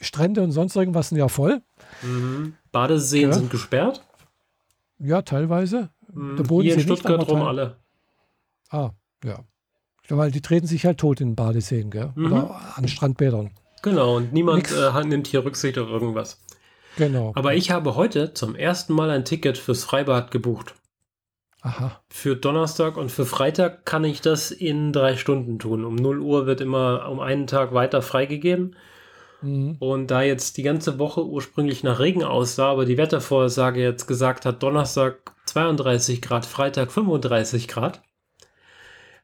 Strände 0.00 0.42
und 0.42 0.52
sonst 0.52 0.76
irgendwas 0.76 1.10
sind 1.10 1.18
ja 1.18 1.28
voll. 1.28 1.60
Mhm. 2.02 2.54
Badeseen 2.72 3.30
ja. 3.30 3.36
sind 3.36 3.50
gesperrt. 3.50 4.02
Ja, 4.98 5.22
teilweise. 5.22 5.90
Mhm. 6.12 6.36
Der 6.36 6.44
Boden 6.44 6.66
Hier 6.66 6.74
in 6.74 6.80
Stuttgart 6.80 7.28
rum 7.28 7.42
alle. 7.42 7.76
Ah, 8.70 8.90
ja. 9.24 9.44
Weil 10.10 10.30
die 10.30 10.40
treten 10.40 10.66
sich 10.66 10.84
halt 10.84 10.98
tot 10.98 11.20
in 11.20 11.34
Badeseen, 11.34 11.90
gell? 11.90 12.12
Mhm. 12.14 12.26
Oder 12.26 12.60
an 12.74 12.88
Strandbädern. 12.88 13.50
Genau, 13.82 14.16
und 14.16 14.32
niemand 14.32 14.70
äh, 14.72 15.04
nimmt 15.04 15.26
hier 15.26 15.44
Rücksicht 15.44 15.78
auf 15.78 15.88
irgendwas. 15.88 16.40
Genau. 16.96 17.32
Aber 17.34 17.54
ich 17.54 17.70
habe 17.70 17.94
heute 17.94 18.34
zum 18.34 18.54
ersten 18.54 18.92
Mal 18.92 19.10
ein 19.10 19.24
Ticket 19.24 19.56
fürs 19.56 19.84
Freibad 19.84 20.30
gebucht. 20.30 20.74
Aha. 21.62 22.00
Für 22.08 22.36
Donnerstag 22.36 22.96
und 22.96 23.10
für 23.12 23.26
Freitag 23.26 23.84
kann 23.84 24.04
ich 24.04 24.20
das 24.20 24.50
in 24.50 24.92
drei 24.92 25.16
Stunden 25.16 25.58
tun. 25.58 25.84
Um 25.84 25.94
0 25.94 26.20
Uhr 26.20 26.46
wird 26.46 26.60
immer 26.60 27.08
um 27.10 27.20
einen 27.20 27.46
Tag 27.46 27.74
weiter 27.74 28.02
freigegeben. 28.02 28.76
Mhm. 29.42 29.76
Und 29.78 30.10
da 30.10 30.22
jetzt 30.22 30.56
die 30.56 30.62
ganze 30.62 30.98
Woche 30.98 31.24
ursprünglich 31.24 31.82
nach 31.82 31.98
Regen 31.98 32.24
aussah, 32.24 32.70
aber 32.70 32.84
die 32.84 32.96
Wettervorhersage 32.96 33.80
jetzt 33.80 34.06
gesagt 34.06 34.44
hat, 34.44 34.62
Donnerstag 34.62 35.34
32 35.46 36.22
Grad, 36.22 36.46
Freitag 36.46 36.92
35 36.92 37.68
Grad, 37.68 38.02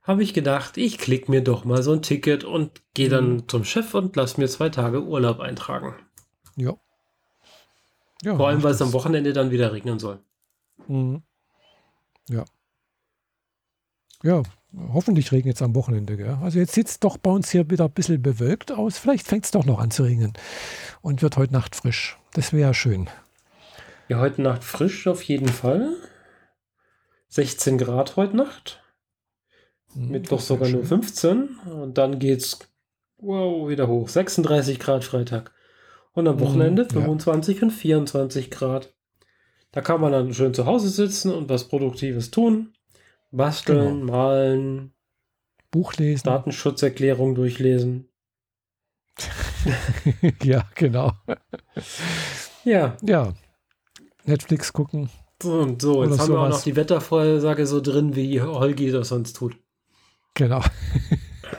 habe 0.06 0.22
ich 0.22 0.34
gedacht, 0.34 0.76
ich 0.76 0.98
klicke 0.98 1.30
mir 1.30 1.42
doch 1.42 1.64
mal 1.64 1.82
so 1.82 1.92
ein 1.92 2.02
Ticket 2.02 2.44
und 2.44 2.82
gehe 2.94 3.08
dann 3.08 3.32
mhm. 3.32 3.48
zum 3.48 3.64
Chef 3.64 3.92
und 3.94 4.14
lass 4.14 4.38
mir 4.38 4.48
zwei 4.48 4.68
Tage 4.68 5.02
Urlaub 5.02 5.40
eintragen. 5.40 5.96
Ja. 6.54 6.74
ja 8.22 8.36
Vor 8.36 8.48
allem, 8.48 8.62
weil 8.62 8.72
es 8.72 8.82
am 8.82 8.92
Wochenende 8.92 9.32
dann 9.32 9.50
wieder 9.50 9.72
regnen 9.72 9.98
soll. 9.98 10.20
Mhm. 10.86 11.22
Ja. 12.28 12.44
Ja, 14.22 14.42
hoffentlich 14.92 15.32
regnet 15.32 15.56
es 15.56 15.62
am 15.62 15.74
Wochenende. 15.74 16.16
Gell? 16.16 16.38
Also 16.40 16.58
jetzt 16.58 16.72
sieht 16.72 16.86
es 16.86 17.00
doch 17.00 17.18
bei 17.18 17.30
uns 17.30 17.50
hier 17.50 17.68
wieder 17.70 17.84
ein 17.84 17.92
bisschen 17.92 18.22
bewölkt 18.22 18.72
aus. 18.72 18.98
Vielleicht 18.98 19.26
fängt 19.26 19.44
es 19.44 19.50
doch 19.50 19.64
noch 19.64 19.80
an 19.80 19.90
zu 19.90 20.04
regnen 20.04 20.32
und 21.02 21.22
wird 21.22 21.36
heute 21.36 21.52
Nacht 21.52 21.76
frisch. 21.76 22.16
Das 22.32 22.52
wäre 22.52 22.68
ja 22.68 22.74
schön. 22.74 23.10
Ja, 24.08 24.20
heute 24.20 24.40
Nacht 24.40 24.62
frisch 24.62 25.06
auf 25.08 25.22
jeden 25.22 25.48
Fall. 25.48 25.96
16 27.28 27.76
Grad 27.76 28.16
heute 28.16 28.36
Nacht. 28.36 28.82
Hm, 29.96 30.10
Mittwoch 30.10 30.40
sogar 30.40 30.68
nur 30.68 30.84
15 30.84 31.58
und 31.66 31.98
dann 31.98 32.18
geht's 32.18 32.58
wow, 33.18 33.68
wieder 33.68 33.88
hoch. 33.88 34.08
36 34.08 34.78
Grad 34.78 35.04
Freitag. 35.04 35.52
Und 36.12 36.28
am 36.28 36.38
hm, 36.38 36.46
Wochenende 36.46 36.84
mhm, 36.84 36.90
25 36.90 37.56
ja. 37.56 37.62
und 37.64 37.70
24 37.70 38.50
Grad. 38.50 38.94
Da 39.72 39.80
kann 39.80 40.00
man 40.00 40.12
dann 40.12 40.32
schön 40.32 40.54
zu 40.54 40.66
Hause 40.66 40.88
sitzen 40.88 41.32
und 41.32 41.48
was 41.48 41.68
Produktives 41.68 42.30
tun. 42.30 42.72
Basteln, 43.30 44.00
genau. 44.00 44.12
malen, 44.12 44.94
Buch 45.70 45.94
lesen, 45.94 46.24
Datenschutzerklärung 46.24 47.34
durchlesen. 47.34 48.08
ja, 50.42 50.64
genau. 50.74 51.12
Ja. 52.64 52.96
Ja. 53.02 53.34
Netflix 54.24 54.72
gucken. 54.72 55.10
So 55.42 55.60
und 55.60 55.82
so. 55.82 56.04
Jetzt 56.04 56.18
haben 56.18 56.32
wir 56.32 56.40
auch 56.40 56.48
noch 56.48 56.62
die 56.62 56.76
Wettervorhersage 56.76 57.66
so 57.66 57.80
drin, 57.80 58.16
wie 58.16 58.40
Holgi 58.40 58.90
das 58.90 59.08
sonst 59.08 59.34
tut. 59.34 59.58
Genau. 60.36 60.62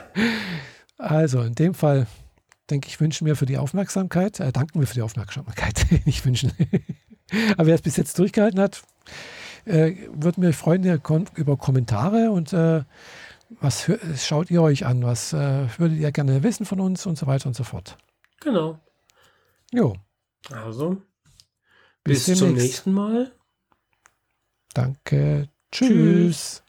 also 0.98 1.42
in 1.42 1.56
dem 1.56 1.74
Fall 1.74 2.08
denke 2.70 2.88
ich, 2.88 3.02
wünschen 3.02 3.26
wir 3.26 3.36
für 3.36 3.48
die 3.48 3.58
Aufmerksamkeit, 3.58 4.40
äh, 4.40 4.52
danken 4.54 4.80
wir 4.80 4.88
für 4.88 4.94
die 4.94 5.02
Aufmerksamkeit, 5.02 5.88
nicht 6.06 6.26
wünschen. 6.26 6.54
Aber 7.58 7.66
wer 7.66 7.76
es 7.76 7.82
bis 7.82 7.98
jetzt 7.98 8.18
durchgehalten 8.20 8.60
hat, 8.60 8.84
äh, 9.66 9.96
würde 10.14 10.40
mich 10.40 10.56
freuen 10.56 10.84
über 11.36 11.58
Kommentare 11.58 12.32
und 12.32 12.54
äh, 12.54 12.84
was 13.62 13.90
schaut 14.18 14.52
ihr 14.52 14.62
euch 14.62 14.86
an? 14.86 15.04
Was 15.04 15.34
äh, 15.34 15.68
würdet 15.78 15.98
ihr 15.98 16.12
gerne 16.12 16.44
wissen 16.44 16.66
von 16.66 16.80
uns 16.80 17.06
und 17.06 17.18
so 17.18 17.28
weiter 17.28 17.48
und 17.48 17.56
so 17.56 17.64
fort? 17.64 17.98
Genau. 18.42 18.80
Jo. 19.72 19.96
Also, 20.52 21.02
bis, 22.04 22.26
bis 22.26 22.38
zum 22.38 22.54
nächsten 22.54 22.94
Mal. 22.94 23.32
Danke. 24.74 25.50
Tschüss. 25.72 25.88
Tschüss. 25.90 26.64